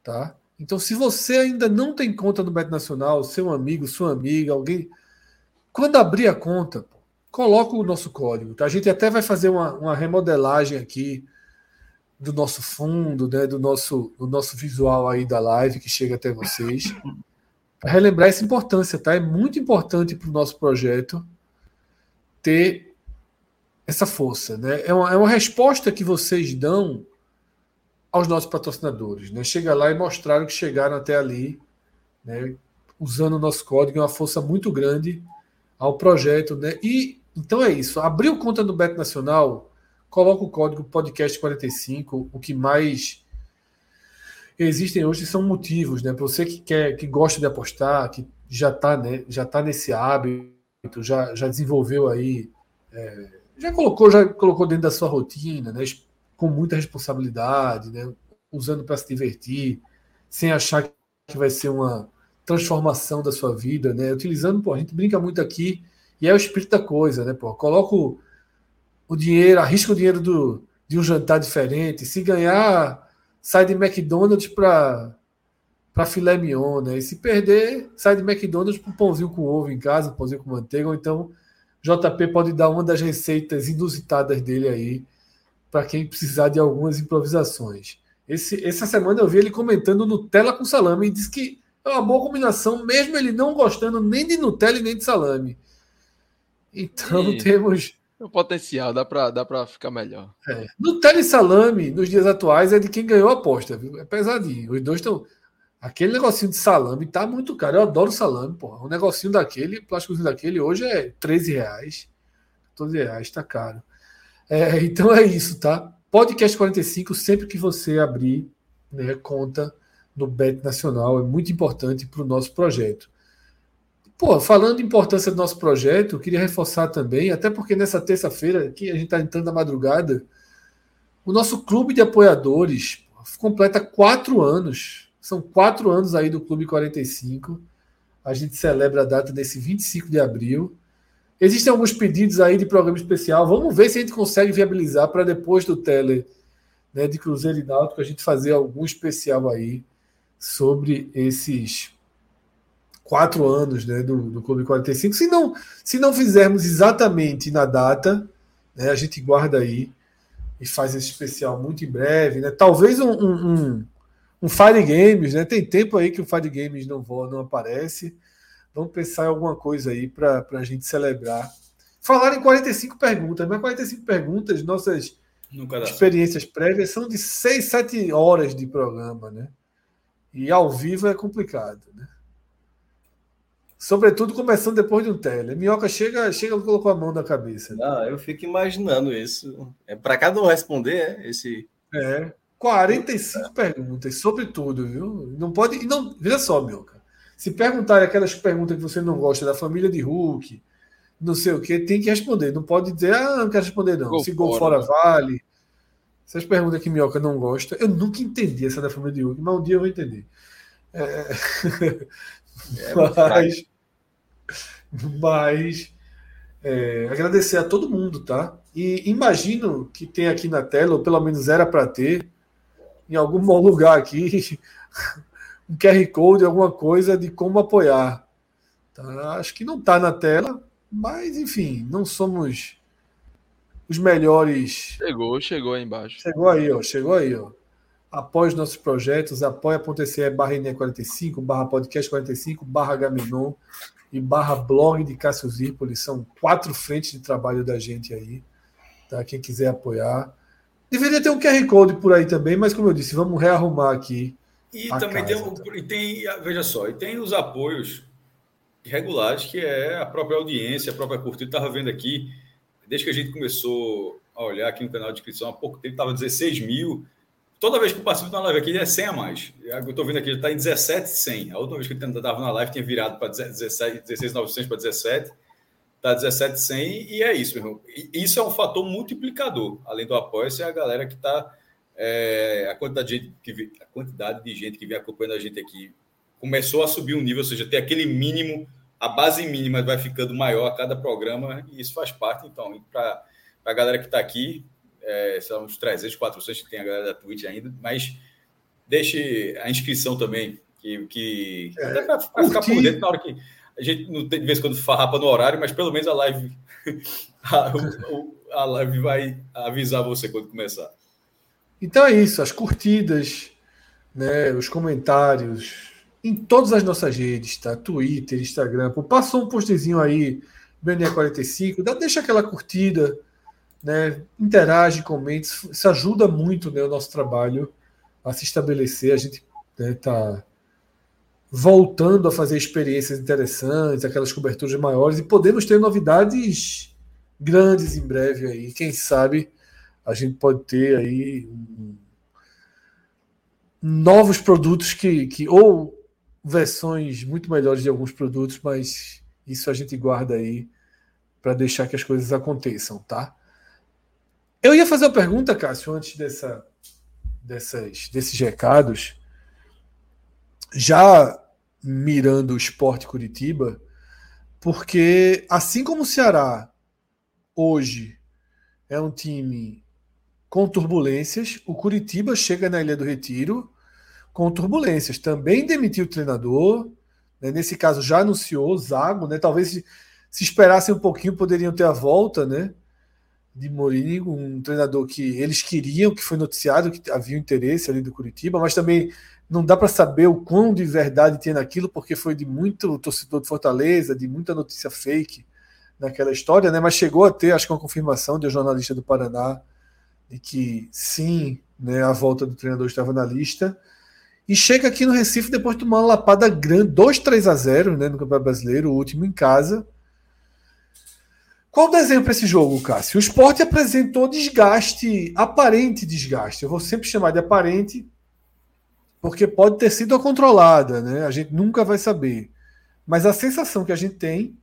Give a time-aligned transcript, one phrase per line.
[0.03, 0.35] Tá?
[0.59, 4.89] Então, se você ainda não tem conta no Beto Nacional, seu amigo, sua amiga, alguém.
[5.71, 6.85] Quando abrir a conta,
[7.29, 8.55] coloca o nosso código.
[8.55, 8.65] Tá?
[8.65, 11.23] A gente até vai fazer uma, uma remodelagem aqui
[12.19, 16.31] do nosso fundo, né, do nosso, do nosso visual aí da live que chega até
[16.31, 16.95] vocês
[17.85, 19.15] relembrar essa importância, tá?
[19.15, 21.25] É muito importante para o nosso projeto
[22.41, 22.95] ter
[23.85, 24.81] essa força, né?
[24.85, 27.05] É uma, é uma resposta que vocês dão
[28.11, 29.43] aos nossos patrocinadores, né?
[29.43, 31.59] Chega lá e mostraram que chegaram até ali,
[32.23, 32.55] né?
[32.99, 35.21] Usando o nosso código, é uma força muito grande
[35.77, 36.79] ao projeto, né?
[36.81, 37.99] E então é isso.
[37.99, 39.71] Abriu conta no Bet Nacional,
[40.15, 43.21] coloca o código podcast 45, o que mais
[44.57, 46.13] existem hoje são motivos, né?
[46.13, 49.91] Para você que quer, que gosta de apostar, que já está né, já tá nesse
[49.91, 52.49] hábito, já, já desenvolveu aí,
[52.93, 55.83] é, já colocou, já colocou dentro da sua rotina, né?
[56.37, 58.09] Com muita responsabilidade, né?
[58.49, 59.81] Usando para se divertir,
[60.29, 60.89] sem achar
[61.27, 62.07] que vai ser uma
[62.45, 64.13] transformação da sua vida, né?
[64.13, 65.83] Utilizando, pô, a gente brinca muito aqui
[66.21, 67.33] e é o espírito da coisa, né?
[67.33, 67.93] Pô, coloca
[69.07, 73.05] o, dinheiro, arrisca o dinheiro do, de um jantar diferente, se ganhar
[73.41, 75.15] sai de McDonald's para
[75.93, 76.97] para filé mignon, né?
[76.97, 80.43] E se perder, sai de McDonald's para um pãozinho com ovo em casa, um pãozinho
[80.43, 81.31] com manteiga, ou então
[81.81, 85.05] JP pode dar uma das receitas inusitadas dele aí
[85.71, 87.99] para quem precisar de algumas improvisações.
[88.27, 92.01] Esse, essa semana eu vi ele comentando Nutella com salame e disse que é uma
[92.01, 95.57] boa combinação, mesmo ele não gostando nem de Nutella e nem de salame.
[96.73, 97.37] Então e...
[97.37, 100.33] temos o potencial, dá para dá ficar melhor.
[100.47, 100.67] É.
[100.79, 103.99] No telesalame, nos dias atuais, é de quem ganhou a aposta, viu?
[103.99, 104.71] É pesadinho.
[104.71, 105.25] Os dois estão.
[105.81, 107.77] Aquele negocinho de salame tá muito caro.
[107.77, 108.85] Eu adoro salame, porra.
[108.85, 112.09] Um negocinho daquele, plásticozinho daquele, hoje é 13 reais.
[112.71, 113.83] 14 reais, tá caro.
[114.49, 115.93] É, então é isso, tá?
[116.09, 118.49] Podcast 45, sempre que você abrir
[118.91, 119.73] né, conta
[120.15, 123.09] no Bet Nacional, é muito importante para o nosso projeto.
[124.17, 128.69] Pô, falando de importância do nosso projeto, eu queria reforçar também, até porque nessa terça-feira,
[128.71, 130.25] que a gente está entrando na madrugada,
[131.25, 133.05] o nosso clube de apoiadores
[133.37, 135.09] completa quatro anos.
[135.19, 137.59] São quatro anos aí do Clube 45.
[138.23, 140.77] A gente celebra a data desse 25 de abril.
[141.41, 143.47] Existem alguns pedidos aí de programa especial.
[143.47, 146.25] Vamos ver se a gente consegue viabilizar para depois do Tele
[146.93, 149.83] né, de Cruzeiro e Náutico a gente fazer algum especial aí
[150.39, 151.91] sobre esses
[153.05, 155.15] quatro anos né, do, do Clube 45.
[155.15, 158.27] Se não, se não fizermos exatamente na data,
[158.75, 159.89] né, a gente guarda aí
[160.59, 162.41] e faz esse especial muito em breve.
[162.41, 162.51] Né?
[162.51, 163.85] Talvez um, um, um,
[164.41, 165.45] um Fire Games, né?
[165.45, 168.17] tem tempo aí que o Fire Games não, voa, não aparece.
[168.73, 171.49] Vamos pensar em alguma coisa aí para a gente celebrar.
[172.01, 175.15] Falar em 45 perguntas, mas 45 perguntas, nossas
[175.83, 179.47] experiências prévias são de 6, 7 horas de programa, né?
[180.33, 182.07] E ao vivo é complicado, né?
[183.85, 185.53] Sobretudo começando depois de um tele.
[185.53, 187.75] Minhoca chega, chega e colocou a mão na cabeça.
[187.75, 189.71] Não, eu fico imaginando isso.
[189.85, 191.29] É para cada um responder, é?
[191.29, 191.69] Esse.
[191.93, 192.33] É.
[192.57, 193.49] 45 é.
[193.53, 195.35] perguntas, sobretudo, viu?
[195.37, 195.85] Não pode.
[195.85, 196.99] Não, veja só, Minhoca.
[197.37, 200.63] Se perguntarem aquelas perguntas que você não gosta da família de Hulk,
[201.21, 202.51] não sei o que, tem que responder.
[202.51, 204.09] Não pode dizer, ah, não quero responder, não.
[204.09, 205.43] Gol Se gol fora, fora vale.
[206.27, 207.77] Essas perguntas que Minhoca não gosta.
[207.79, 210.25] Eu nunca entendi essa da família de Hulk, mas um dia eu vou entender.
[210.91, 211.35] É...
[212.79, 212.95] É
[213.29, 213.74] mas,
[215.19, 215.93] mas
[216.63, 218.57] é, agradecer a todo mundo, tá?
[218.75, 222.27] E imagino que tem aqui na tela, ou pelo menos era para ter,
[223.09, 224.59] em algum lugar aqui,
[225.69, 228.27] um QR Code, alguma coisa de como apoiar.
[228.93, 229.37] Tá?
[229.37, 230.61] Acho que não está na tela,
[230.91, 232.77] mas enfim, não somos
[233.87, 234.95] os melhores.
[234.97, 236.19] Chegou, chegou aí embaixo.
[236.19, 236.81] Chegou aí, ó.
[236.81, 237.51] Chegou aí, ó.
[238.11, 243.53] Apoie os nossos projetos, apoia.se barra 45, barra podcast 45, barra Gaminon
[244.17, 245.95] e barra blog de Cássio Zirpoli.
[245.95, 248.43] São quatro frentes de trabalho da gente aí.
[249.09, 249.23] Tá?
[249.23, 250.33] Quem quiser apoiar.
[250.89, 254.35] Deveria ter um QR Code por aí também, mas como eu disse, vamos rearrumar aqui.
[254.73, 255.63] E também tem, tá?
[255.87, 258.03] tem, veja só, e tem os apoios
[258.83, 261.49] regulares, que é a própria audiência, a própria curtida.
[261.49, 262.29] Estava vendo aqui,
[262.87, 265.93] desde que a gente começou a olhar aqui no canal de inscrição há pouco tempo,
[265.93, 267.05] estava 16 mil.
[267.59, 269.53] Toda vez que eu participo na live aqui é 100 a mais.
[269.63, 271.51] Eu estou vendo aqui, ele está em 17,100.
[271.51, 275.31] A última vez que eu estava na live tinha virado para 16,900 para 17.
[275.95, 277.81] Está 17,100 e é isso, meu irmão.
[278.13, 279.79] Isso é um fator multiplicador.
[279.85, 281.53] Além do apoio, é a galera que está.
[281.97, 285.57] É, a, quantidade de gente que, a quantidade de gente que vem acompanhando a gente
[285.57, 285.93] aqui
[286.41, 288.67] começou a subir um nível, ou seja, ter aquele mínimo
[288.99, 292.47] a base mínima vai ficando maior a cada programa e isso faz parte.
[292.47, 293.23] Então, para
[293.63, 294.65] a galera que está aqui,
[295.05, 298.17] é, são uns 300, 400 que tem a galera da Twitch ainda, mas
[298.87, 303.35] deixe a inscrição também, que, que é, até para ficar por dentro na hora que
[303.77, 306.13] a gente não tem de vez em quando farrapa no horário, mas pelo menos a
[306.13, 306.51] live
[307.43, 307.73] a,
[308.51, 310.91] a live vai avisar você quando começar.
[311.81, 313.51] Então é isso, as curtidas,
[314.13, 317.75] né, os comentários em todas as nossas redes, tá?
[317.75, 318.89] Twitter, Instagram.
[318.91, 320.41] Passou um postzinho aí,
[320.83, 323.15] BNE45, dá, deixa aquela curtida,
[323.85, 324.19] né?
[324.39, 327.71] Interage, comente, isso ajuda muito né, o nosso trabalho
[328.23, 329.13] a se estabelecer.
[329.13, 329.45] A gente
[329.77, 330.43] está né, tá
[331.51, 336.95] voltando a fazer experiências interessantes, aquelas coberturas maiores, e podemos ter novidades
[337.39, 338.73] grandes em breve aí.
[338.73, 339.51] Quem sabe
[340.03, 341.47] a gente pode ter aí
[343.79, 345.93] novos produtos que, que ou
[346.43, 350.67] versões muito melhores de alguns produtos, mas isso a gente guarda aí
[351.39, 353.35] para deixar que as coisas aconteçam, tá?
[354.65, 356.65] Eu ia fazer uma pergunta, Cássio, antes dessa,
[357.39, 359.15] dessas, desses recados,
[360.73, 361.39] já
[361.83, 363.79] mirando o esporte Curitiba,
[364.59, 366.67] porque assim como o Ceará
[367.55, 368.17] hoje
[368.89, 369.85] é um time
[370.49, 371.61] com turbulências.
[371.67, 373.71] O Curitiba chega na Ilha do Retiro
[374.33, 375.19] com turbulências.
[375.19, 376.89] Também demitiu o treinador.
[377.39, 377.51] Né?
[377.51, 379.27] Nesse caso, já anunciou Zago.
[379.27, 379.37] Né?
[379.37, 379.85] Talvez se,
[380.31, 382.73] se esperassem um pouquinho, poderiam ter a volta né?
[383.55, 388.11] De Morini, um treinador que eles queriam, que foi noticiado, que havia interesse ali do
[388.11, 389.11] Curitiba, mas também
[389.49, 393.41] não dá para saber o quão de verdade tem naquilo, porque foi de muito torcedor
[393.41, 395.45] de Fortaleza, de muita notícia fake
[395.97, 396.79] naquela história, né?
[396.79, 399.61] mas chegou a ter, acho que uma confirmação de um jornalista do Paraná
[400.29, 403.77] de que sim, né, a volta do treinador estava na lista.
[404.47, 408.09] E chega aqui no Recife depois de uma lapada grande, 2 3 a 0 né,
[408.09, 409.87] no Campeonato Brasileiro, o último em casa.
[411.75, 413.17] Qual o desenho para esse jogo, Cássio?
[413.17, 416.63] O esporte apresentou desgaste, aparente desgaste.
[416.63, 418.09] Eu vou sempre chamar de aparente,
[419.19, 421.25] porque pode ter sido a controlada, né?
[421.25, 422.49] A gente nunca vai saber.
[423.05, 424.57] Mas a sensação que a gente tem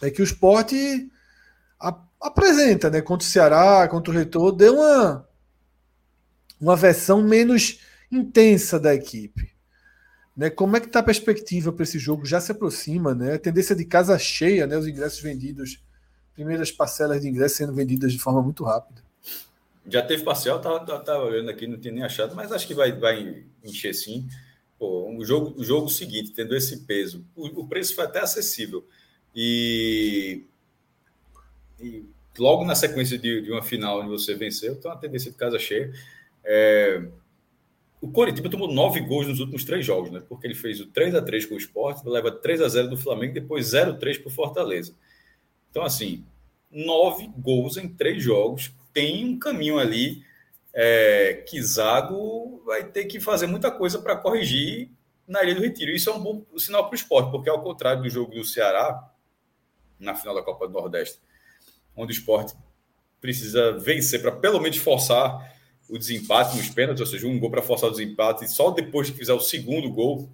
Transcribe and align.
é 0.00 0.10
que 0.10 0.22
o 0.22 0.24
esporte 0.24 1.06
apresenta, 2.18 2.88
né? 2.88 3.02
Contra 3.02 3.28
o 3.28 3.30
Ceará, 3.30 3.86
contra 3.86 4.10
o 4.10 4.16
Retor, 4.16 4.52
deu 4.52 4.76
uma, 4.76 5.28
uma 6.58 6.76
versão 6.76 7.22
menos 7.22 7.78
intensa 8.10 8.80
da 8.80 8.94
equipe. 8.94 9.54
Né? 10.34 10.48
Como 10.48 10.78
é 10.78 10.80
que 10.80 10.86
está 10.86 11.00
a 11.00 11.02
perspectiva 11.02 11.70
para 11.70 11.82
esse 11.82 11.98
jogo? 11.98 12.24
Já 12.24 12.40
se 12.40 12.52
aproxima, 12.52 13.14
né? 13.14 13.34
A 13.34 13.38
tendência 13.38 13.76
de 13.76 13.84
casa 13.84 14.18
cheia, 14.18 14.66
né? 14.66 14.78
Os 14.78 14.88
ingressos 14.88 15.20
vendidos, 15.20 15.78
primeiras 16.34 16.70
parcelas 16.70 17.20
de 17.20 17.28
ingressos 17.28 17.56
sendo 17.56 17.72
vendidas 17.72 18.12
de 18.12 18.18
forma 18.18 18.42
muito 18.42 18.64
rápida. 18.64 19.02
Já 19.86 20.02
teve 20.02 20.22
parcial, 20.22 20.60
tá, 20.60 20.78
tá, 20.80 20.98
tá 20.98 21.22
olhando 21.22 21.50
aqui, 21.50 21.66
não 21.66 21.78
tinha 21.78 21.92
nem 21.92 22.02
achado, 22.02 22.34
mas 22.36 22.52
acho 22.52 22.66
que 22.66 22.74
vai, 22.74 22.92
vai 22.92 23.44
encher 23.64 23.94
sim. 23.94 24.28
Pô, 24.78 25.10
o, 25.16 25.24
jogo, 25.24 25.54
o 25.58 25.64
jogo 25.64 25.88
seguinte, 25.88 26.32
tendo 26.32 26.54
esse 26.54 26.84
peso, 26.84 27.24
o, 27.34 27.62
o 27.62 27.68
preço 27.68 27.94
foi 27.94 28.04
até 28.04 28.20
acessível. 28.20 28.86
E 29.34 30.44
e 31.80 32.04
logo 32.38 32.64
na 32.64 32.74
sequência 32.74 33.18
de, 33.18 33.40
de, 33.40 33.50
uma 33.50 33.62
final 33.62 34.00
onde 34.00 34.10
você 34.10 34.34
venceu, 34.34 34.74
então 34.74 34.90
a 34.90 34.96
tendência 34.96 35.30
de 35.30 35.36
casa 35.36 35.58
cheia. 35.58 35.90
É... 36.44 37.02
O 38.00 38.10
Coritiba 38.10 38.48
tomou 38.48 38.72
nove 38.72 39.00
gols 39.00 39.26
nos 39.26 39.40
últimos 39.40 39.64
três 39.64 39.84
jogos, 39.84 40.10
né? 40.10 40.22
Porque 40.26 40.46
ele 40.46 40.54
fez 40.54 40.80
o 40.80 40.86
3 40.86 41.14
a 41.14 41.22
3 41.22 41.44
com 41.46 41.54
o 41.54 41.58
Sport, 41.58 42.04
leva 42.06 42.30
3 42.30 42.62
a 42.62 42.68
0 42.68 42.88
do 42.88 42.96
Flamengo, 42.96 43.34
depois 43.34 43.66
0 43.66 43.92
a 43.92 43.94
3 43.94 44.18
para 44.18 44.28
o 44.28 44.30
Fortaleza. 44.30 44.94
Então, 45.70 45.84
assim, 45.84 46.24
nove 46.70 47.28
gols 47.38 47.76
em 47.76 47.88
três 47.88 48.22
jogos. 48.22 48.72
Tem 48.92 49.24
um 49.24 49.38
caminho 49.38 49.78
ali 49.78 50.22
é, 50.72 51.44
que 51.48 51.62
Zago 51.62 52.62
vai 52.64 52.84
ter 52.84 53.04
que 53.04 53.20
fazer 53.20 53.46
muita 53.46 53.70
coisa 53.70 54.00
para 54.00 54.16
corrigir 54.16 54.90
na 55.26 55.42
Ilha 55.42 55.54
do 55.54 55.62
Retiro. 55.62 55.90
Isso 55.92 56.10
é 56.10 56.12
um 56.12 56.20
bom 56.20 56.44
sinal 56.56 56.84
para 56.84 56.92
o 56.92 56.96
esporte, 56.96 57.30
porque 57.30 57.48
ao 57.48 57.62
contrário 57.62 58.02
do 58.02 58.10
jogo 58.10 58.34
do 58.34 58.44
Ceará, 58.44 59.08
na 59.98 60.14
final 60.14 60.34
da 60.34 60.42
Copa 60.42 60.66
do 60.66 60.72
Nordeste, 60.72 61.20
onde 61.96 62.12
o 62.12 62.16
esporte 62.16 62.54
precisa 63.20 63.72
vencer 63.78 64.22
para 64.22 64.32
pelo 64.32 64.60
menos 64.60 64.78
forçar 64.78 65.54
o 65.88 65.98
desempate 65.98 66.56
nos 66.56 66.68
pênaltis, 66.68 67.00
ou 67.00 67.06
seja, 67.06 67.26
um 67.26 67.38
gol 67.38 67.50
para 67.50 67.62
forçar 67.62 67.88
o 67.88 67.92
desempate, 67.92 68.44
e 68.44 68.48
só 68.48 68.70
depois 68.70 69.10
que 69.10 69.16
fizer 69.16 69.34
o 69.34 69.40
segundo 69.40 69.90
gol, 69.90 70.30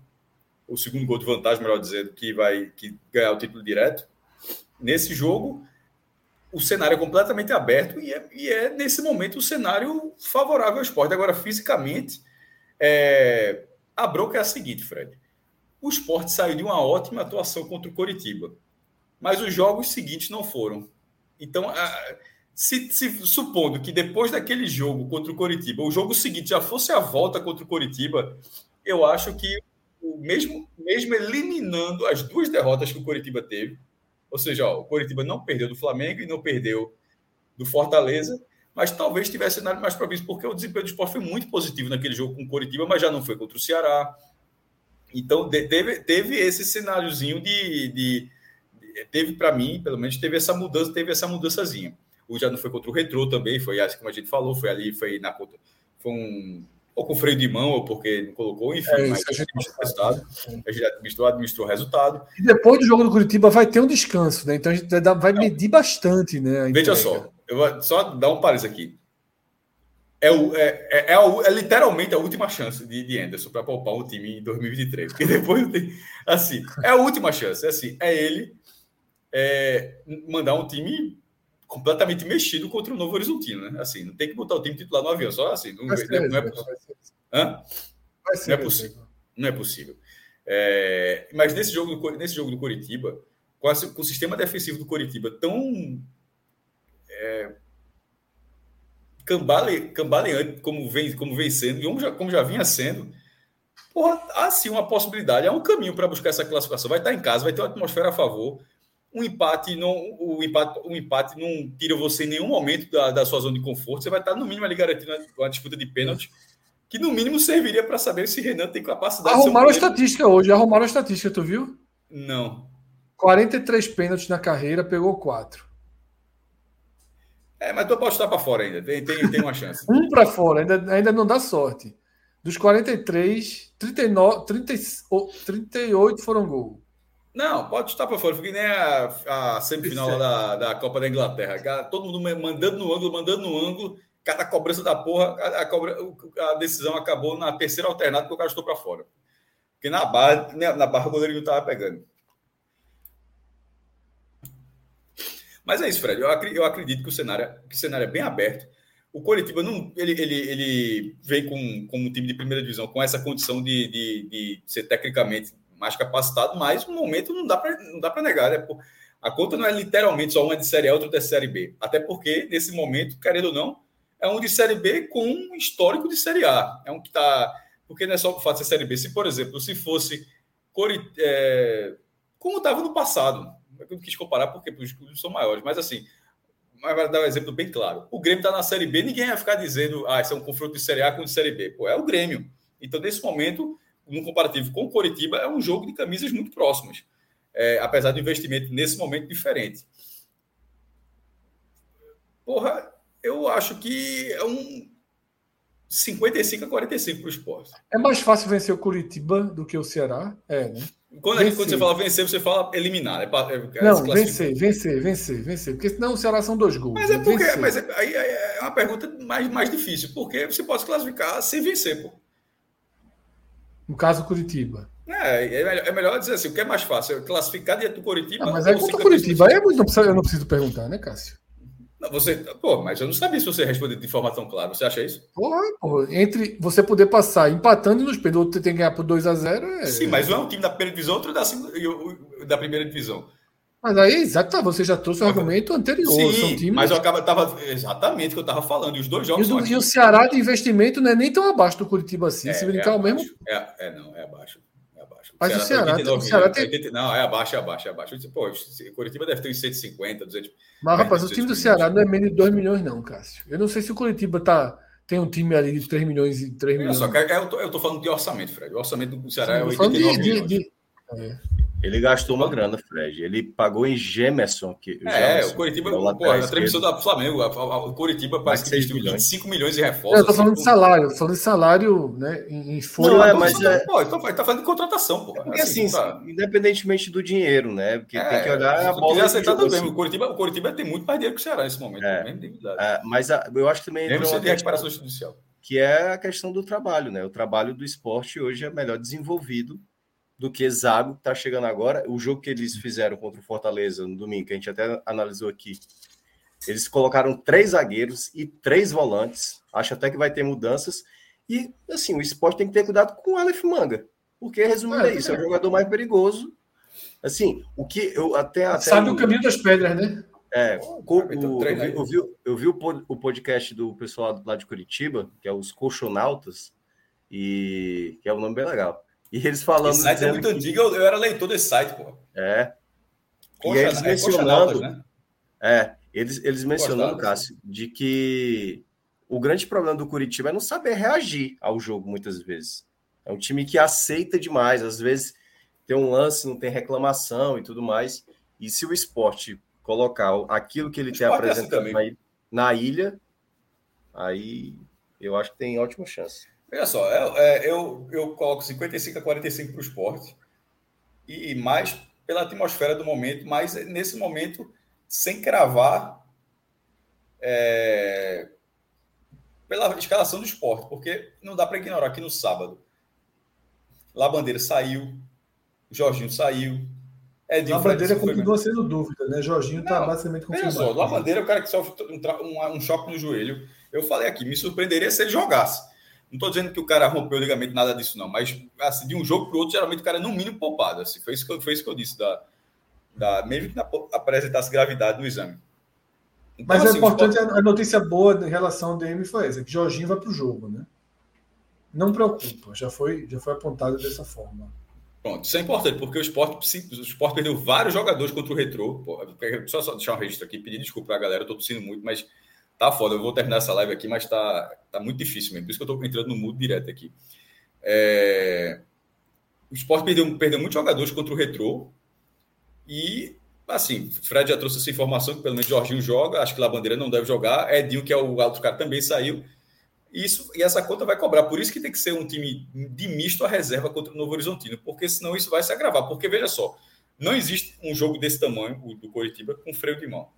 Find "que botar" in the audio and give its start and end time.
84.28-84.55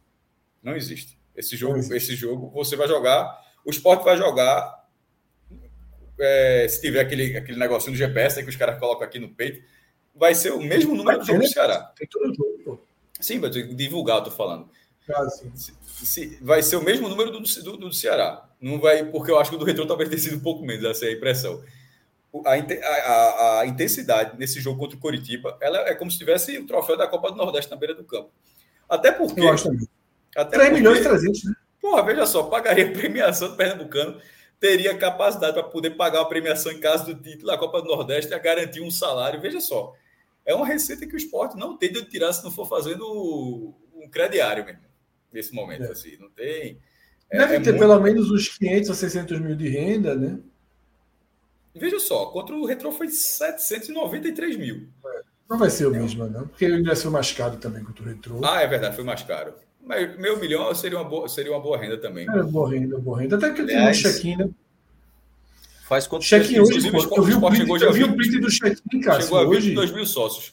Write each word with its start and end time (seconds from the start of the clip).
Não 0.63 0.75
existe. 0.75 1.18
Esse 1.39 1.57
jogo, 1.57 1.79
esse 1.95 2.17
jogo 2.17 2.51
você 2.51 2.75
vai 2.75 2.89
jogar, 2.89 3.41
o 3.65 3.71
esporte 3.71 4.05
vai 4.05 4.17
jogar. 4.17 4.77
É, 6.21 6.67
se 6.69 6.81
tiver 6.81 6.99
aquele, 6.99 7.37
aquele 7.37 7.57
negocinho 7.57 7.93
do 7.93 7.97
GPS 7.99 8.37
né, 8.37 8.43
que 8.43 8.49
os 8.49 8.57
caras 8.57 8.79
colocam 8.81 9.07
aqui 9.07 9.21
no 9.21 9.29
peito, 9.29 9.63
vai 10.13 10.35
ser 10.35 10.53
o 10.53 10.61
mesmo 10.61 10.97
número 10.97 11.21
do 11.21 11.25
jogo 11.25 11.39
do 11.39 11.47
Ceará. 11.47 11.93
Tem 11.97 12.09
todo 12.09 12.35
jogo, 12.35 12.59
pô. 12.65 12.81
Sim, 13.21 13.39
vai 13.39 13.51
divulgar, 13.51 14.19
eu 14.19 14.25
tô 14.25 14.31
falando. 14.33 14.69
Ah, 15.15 15.29
se, 15.31 15.73
se, 15.85 16.39
vai 16.43 16.61
ser 16.61 16.77
o 16.77 16.83
mesmo 16.83 17.09
número 17.09 17.31
do, 17.31 17.41
do, 17.41 17.77
do, 17.77 17.93
Ceará. 17.93 18.49
Não 18.61 18.81
vai, 18.81 19.05
porque 19.05 19.31
eu 19.31 19.39
acho 19.39 19.51
que 19.51 19.57
o 19.57 19.59
do 19.59 19.65
Retro 19.65 19.87
talvez 19.87 20.11
tenha 20.11 20.21
sido 20.21 20.37
um 20.37 20.41
pouco 20.41 20.65
menos, 20.65 20.85
essa 20.85 21.07
é 21.07 21.11
a 21.11 21.13
impressão. 21.13 21.63
A, 22.45 22.53
a, 22.53 23.61
a, 23.61 23.67
intensidade 23.67 24.37
nesse 24.37 24.61
jogo 24.61 24.79
contra 24.79 24.97
o 24.97 25.01
Coritiba, 25.01 25.57
ela 25.63 25.79
é 25.89 25.95
como 25.95 26.11
se 26.11 26.19
tivesse 26.19 26.59
o 26.59 26.67
troféu 26.67 26.97
da 26.97 27.07
Copa 27.07 27.31
do 27.31 27.37
Nordeste 27.37 27.71
na 27.71 27.77
beira 27.77 27.95
do 27.95 28.05
campo. 28.05 28.31
Até 28.89 29.13
porque. 29.13 29.41
Eu 29.41 29.49
acho 29.51 29.65
também. 29.65 29.89
Até 30.37 30.57
3 30.57 30.69
porque, 30.69 30.81
milhões 30.81 31.01
e 31.01 31.09
300, 31.09 31.45
né? 31.45 31.53
Porra, 31.81 32.03
veja 32.03 32.27
só, 32.27 32.45
pagaria 32.45 32.89
a 32.89 32.93
premiação 32.93 33.51
do 33.51 33.57
Pernambucano, 33.57 34.21
teria 34.61 34.97
capacidade 34.97 35.55
para 35.55 35.63
poder 35.63 35.91
pagar 35.91 36.23
a 36.23 36.25
premiação 36.25 36.73
em 36.73 36.81
caso 36.81 37.07
do 37.07 37.23
título 37.23 37.47
da 37.47 37.59
Copa 37.59 37.81
do 37.81 37.89
Nordeste 37.89 38.33
e 38.33 38.39
garantir 38.39 38.81
um 38.81 38.91
salário. 38.91 39.41
Veja 39.41 39.61
só, 39.61 39.95
é 40.45 40.55
uma 40.55 40.67
receita 40.67 41.07
que 41.07 41.15
o 41.15 41.17
esporte 41.17 41.57
não 41.57 41.77
tem 41.77 41.93
de 41.93 42.03
tirar 42.05 42.33
se 42.33 42.43
não 42.43 42.51
for 42.51 42.67
fazendo 42.67 43.75
um 43.95 44.09
crediário 44.11 44.65
mesmo, 44.65 44.81
nesse 45.33 45.55
momento. 45.55 45.85
É. 45.85 45.91
Assim, 45.91 46.17
não 46.19 46.31
tem. 46.31 46.79
É, 47.31 47.39
Deve 47.39 47.57
é 47.57 47.61
ter 47.61 47.71
muito... 47.71 47.81
pelo 47.81 48.01
menos 48.01 48.31
uns 48.31 48.57
500 48.57 48.91
a 48.91 48.95
600 48.95 49.41
mil 49.41 49.55
de 49.55 49.69
renda, 49.69 50.15
né? 50.15 50.39
Veja 51.75 52.01
só, 52.01 52.27
contra 52.27 52.57
o 52.57 52.65
Retro 52.65 52.91
foi 52.91 53.09
793 53.09 54.57
mil. 54.57 54.89
É. 55.07 55.23
Não 55.49 55.57
vai 55.57 55.71
ser 55.71 55.87
o 55.87 55.91
mesmo, 55.91 56.27
não, 56.27 56.49
porque 56.49 56.65
ele 56.65 56.83
vai 56.83 56.97
ser 56.97 57.09
mais 57.09 57.33
caro 57.33 57.57
também 57.57 57.85
contra 57.85 58.03
o 58.03 58.07
Retro. 58.07 58.45
Ah, 58.45 58.63
é 58.63 58.67
verdade, 58.67 58.97
foi 58.97 59.05
mais 59.05 59.23
caro. 59.23 59.55
Mas 59.85 60.19
meio 60.19 60.39
milhão 60.39 60.75
seria 60.75 60.99
uma 60.99 61.09
boa, 61.09 61.29
seria 61.29 61.53
uma 61.53 61.61
boa 61.61 61.79
renda 61.79 61.97
também. 61.99 62.29
É, 62.29 62.43
boa 62.43 62.71
renda, 62.71 62.99
boa 62.99 63.21
renda. 63.21 63.37
Até 63.37 63.53
que 63.53 63.65
tem 63.65 63.81
um 63.81 63.93
check-in, 63.93 64.37
né? 64.37 64.51
Faz 65.89 66.07
quanto 66.07 66.25
check-in 66.25 66.61
hoje, 66.61 66.87
eu 66.87 67.23
vi 67.23 67.35
o 67.35 67.41
print, 67.41 67.83
eu 67.83 67.93
vi 67.93 68.05
o 68.05 68.15
print 68.15 68.41
do 68.41 68.51
check-in, 68.51 69.01
cara. 69.01 69.23
Chegou 69.23 69.39
a 69.39 69.49
22 69.49 69.93
mil 69.93 70.05
sócios. 70.05 70.53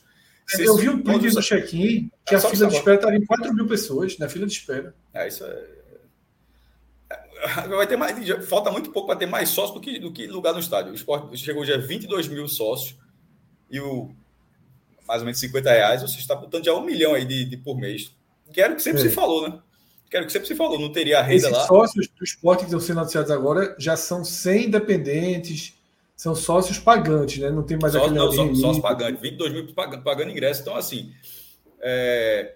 É, 0.54 0.68
eu 0.68 0.78
vi 0.78 0.90
o 0.90 1.04
print 1.04 1.32
do 1.32 1.42
check-in 1.42 2.10
que 2.26 2.36
é, 2.36 2.38
a 2.38 2.42
fila 2.42 2.68
de 2.68 2.76
espera 2.76 2.96
estaria 2.96 3.20
em 3.20 3.26
4 3.26 3.54
mil 3.54 3.68
pessoas 3.68 4.18
na 4.18 4.30
fila 4.30 4.46
de 4.46 4.54
espera. 4.54 4.96
É, 5.14 5.28
isso 5.28 5.44
é. 5.44 5.66
é 7.10 7.68
vai 7.68 7.86
ter 7.86 7.98
mais, 7.98 8.48
falta 8.48 8.72
muito 8.72 8.92
pouco 8.92 9.08
para 9.08 9.20
ter 9.20 9.26
mais 9.26 9.50
sócios 9.50 9.74
do 9.74 9.82
que, 9.82 10.00
do 10.00 10.12
que 10.12 10.26
lugar 10.28 10.54
no 10.54 10.60
estádio. 10.60 10.92
O 10.92 10.96
esporte 10.96 11.36
chegou 11.38 11.66
já 11.66 11.76
a 11.76 11.80
22 11.80 12.28
mil 12.28 12.48
sócios 12.48 12.96
e 13.70 13.80
o 13.80 14.10
mais 15.08 15.22
ou 15.22 15.26
menos 15.26 15.40
50 15.40 15.70
reais, 15.70 16.02
você 16.02 16.18
está 16.18 16.36
botando 16.36 16.66
já 16.66 16.74
um 16.74 16.84
milhão 16.84 17.14
aí 17.14 17.26
de, 17.26 17.46
de 17.46 17.58
por 17.58 17.78
mês. 17.78 18.16
Que 18.52 18.62
era 18.62 18.74
o 18.74 18.76
que 18.76 18.82
sempre 18.82 19.02
é. 19.02 19.04
se 19.04 19.10
falou, 19.10 19.50
né? 19.50 19.60
Que 20.10 20.18
era 20.18 20.24
o 20.24 20.28
que 20.28 20.34
sempre 20.34 20.48
se 20.48 20.56
falou, 20.56 20.80
não 20.80 20.92
teria 20.92 21.20
a 21.20 21.22
renda 21.22 21.36
Esses 21.36 21.52
lá. 21.52 21.62
Os 21.62 21.68
sócios 21.68 22.08
do 22.08 22.24
esporte 22.24 22.60
que 22.60 22.66
estão 22.66 22.80
sendo 22.80 23.00
anunciados 23.00 23.32
agora 23.32 23.76
já 23.78 23.98
são 23.98 24.24
100 24.24 24.66
independentes, 24.66 25.74
são 26.16 26.36
sócios 26.36 26.80
pagantes, 26.80 27.40
né? 27.40 27.50
Não 27.50 27.64
tem 27.64 27.78
mais 27.78 27.96
aquele. 27.96 28.14
Não, 28.14 28.32
só, 28.32 28.54
sócios 28.54 28.80
pagantes, 28.80 29.22
22 29.22 29.54
mil 29.54 29.74
pagando, 29.74 30.04
pagando 30.04 30.32
ingresso. 30.32 30.62
Então, 30.62 30.76
assim. 30.76 31.12
É, 31.82 32.56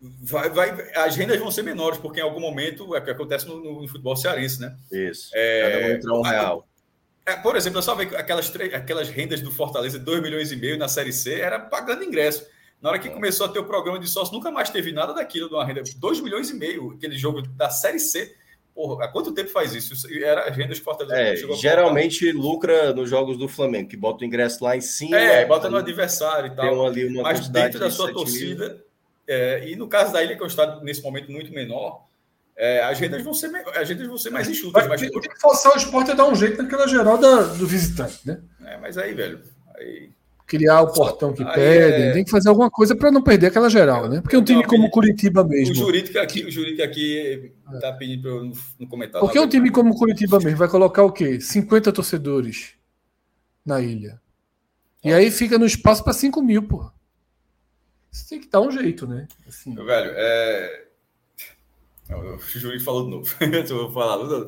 vai, 0.00 0.50
vai, 0.50 0.92
as 0.94 1.16
rendas 1.16 1.38
vão 1.38 1.50
ser 1.50 1.62
menores, 1.62 1.98
porque 1.98 2.20
em 2.20 2.22
algum 2.22 2.40
momento 2.40 2.94
é 2.94 2.98
o 2.98 3.04
que 3.04 3.10
acontece 3.10 3.46
no, 3.46 3.80
no 3.80 3.88
futebol 3.88 4.16
cearense, 4.16 4.60
né? 4.60 4.76
Isso. 4.92 5.30
É, 5.34 5.98
Cada 5.98 6.14
um 6.14 6.18
um 6.18 6.22
real. 6.22 6.68
É, 7.24 7.34
por 7.34 7.56
exemplo, 7.56 7.78
eu 7.78 7.82
só 7.82 7.94
ver 7.94 8.14
aquelas, 8.16 8.52
aquelas 8.72 9.08
rendas 9.08 9.40
do 9.40 9.50
Fortaleza, 9.50 9.98
2 9.98 10.22
milhões 10.22 10.52
e 10.52 10.56
meio 10.56 10.78
na 10.78 10.86
Série 10.86 11.12
C, 11.12 11.40
era 11.40 11.58
pagando 11.58 12.04
ingresso. 12.04 12.46
Na 12.80 12.90
hora 12.90 12.98
que 12.98 13.08
começou 13.08 13.46
a 13.46 13.48
ter 13.48 13.58
o 13.58 13.64
programa 13.64 13.98
de 13.98 14.08
sócio, 14.08 14.34
nunca 14.34 14.50
mais 14.50 14.70
teve 14.70 14.92
nada 14.92 15.12
daquilo 15.14 15.48
de 15.48 15.54
uma 15.54 15.64
renda. 15.64 15.82
2 15.96 16.20
milhões 16.20 16.50
e 16.50 16.54
meio, 16.54 16.92
aquele 16.92 17.16
jogo 17.16 17.42
da 17.42 17.70
Série 17.70 17.98
C. 17.98 18.34
Porra, 18.74 19.06
há 19.06 19.08
quanto 19.08 19.32
tempo 19.32 19.48
faz 19.48 19.74
isso? 19.74 19.94
Era 20.22 20.48
as 20.48 20.54
rendas 20.54 20.78
que 20.78 20.84
Fortaleza 20.84 21.18
é, 21.18 21.56
Geralmente 21.56 22.30
lucra 22.30 22.92
nos 22.92 23.08
jogos 23.08 23.38
do 23.38 23.48
Flamengo, 23.48 23.88
que 23.88 23.96
bota 23.96 24.22
o 24.22 24.26
ingresso 24.26 24.62
lá 24.62 24.76
em 24.76 24.82
cima. 24.82 25.16
É, 25.16 25.46
bota 25.46 25.70
no 25.70 25.78
adversário 25.78 26.52
e 26.52 26.54
tal. 26.54 26.86
ali 26.86 27.06
uma 27.06 27.22
mas 27.22 27.48
dentro 27.48 27.80
da 27.80 27.90
sua 27.90 28.12
torcida. 28.12 28.84
É, 29.26 29.66
e 29.66 29.74
no 29.74 29.88
caso 29.88 30.12
da 30.12 30.22
ilha, 30.22 30.36
que 30.36 30.42
é 30.42 30.44
um 30.44 30.48
estado 30.48 30.84
nesse 30.84 31.02
momento 31.02 31.32
muito 31.32 31.50
menor, 31.52 32.04
é, 32.54 32.82
as 32.82 33.00
rendas 33.00 33.22
vão 33.22 33.32
ser, 33.32 33.50
as 33.74 33.88
rendas 33.88 34.06
vão 34.06 34.18
ser 34.18 34.30
mais 34.30 34.48
enxutas. 34.48 34.86
Mas, 34.86 35.00
tem, 35.00 35.10
tem 35.10 35.20
que 35.22 35.40
forçar 35.40 35.72
o 35.72 35.78
esporte 35.78 36.10
a 36.10 36.14
dar 36.14 36.28
um 36.28 36.34
jeito 36.34 36.62
naquela 36.62 36.86
geral 36.86 37.16
da, 37.16 37.44
do 37.44 37.66
visitante, 37.66 38.20
né? 38.26 38.40
É, 38.64 38.76
mas 38.76 38.98
aí, 38.98 39.14
velho. 39.14 39.42
Aí 39.74 40.10
criar 40.46 40.82
o 40.82 40.92
portão 40.92 41.32
que 41.32 41.44
pede, 41.44 42.02
é... 42.02 42.12
tem 42.12 42.24
que 42.24 42.30
fazer 42.30 42.48
alguma 42.48 42.70
coisa 42.70 42.94
para 42.94 43.10
não 43.10 43.20
perder 43.20 43.48
aquela 43.48 43.68
geral, 43.68 44.08
né? 44.08 44.20
Porque 44.20 44.36
um 44.36 44.44
time 44.44 44.64
como 44.64 44.88
Curitiba 44.90 45.42
mesmo. 45.42 45.74
O 45.74 45.76
jurídico 45.76 46.18
aqui, 46.18 46.44
o 46.44 46.50
jurídico 46.50 46.82
aqui 46.82 47.52
tá 47.80 47.92
pedindo 47.92 48.22
para 48.22 48.30
eu 48.30 48.52
não 48.78 48.86
comentar. 48.86 49.20
Porque 49.20 49.38
um 49.38 49.48
time 49.48 49.70
como 49.70 49.96
Curitiba 49.96 50.38
mesmo 50.38 50.56
vai 50.56 50.68
colocar 50.68 51.02
o 51.02 51.12
quê? 51.12 51.40
50 51.40 51.92
torcedores 51.92 52.74
na 53.64 53.80
ilha. 53.80 54.20
E 55.04 55.12
aí 55.12 55.30
fica 55.30 55.58
no 55.58 55.66
espaço 55.66 56.04
para 56.04 56.12
5 56.12 56.40
mil, 56.40 56.62
pô. 56.62 56.90
Isso 58.12 58.28
tem 58.28 58.40
que 58.40 58.48
dar 58.48 58.60
um 58.60 58.70
jeito, 58.70 59.06
né? 59.06 59.26
Assim. 59.48 59.74
Meu 59.74 59.84
velho, 59.84 60.12
é. 60.14 60.84
O 62.08 62.38
jurídico 62.38 62.84
falou 62.84 63.04
de 63.04 63.10
novo. 63.10 63.34
eu 63.42 63.90
vou 63.90 63.92
falar. 63.92 64.46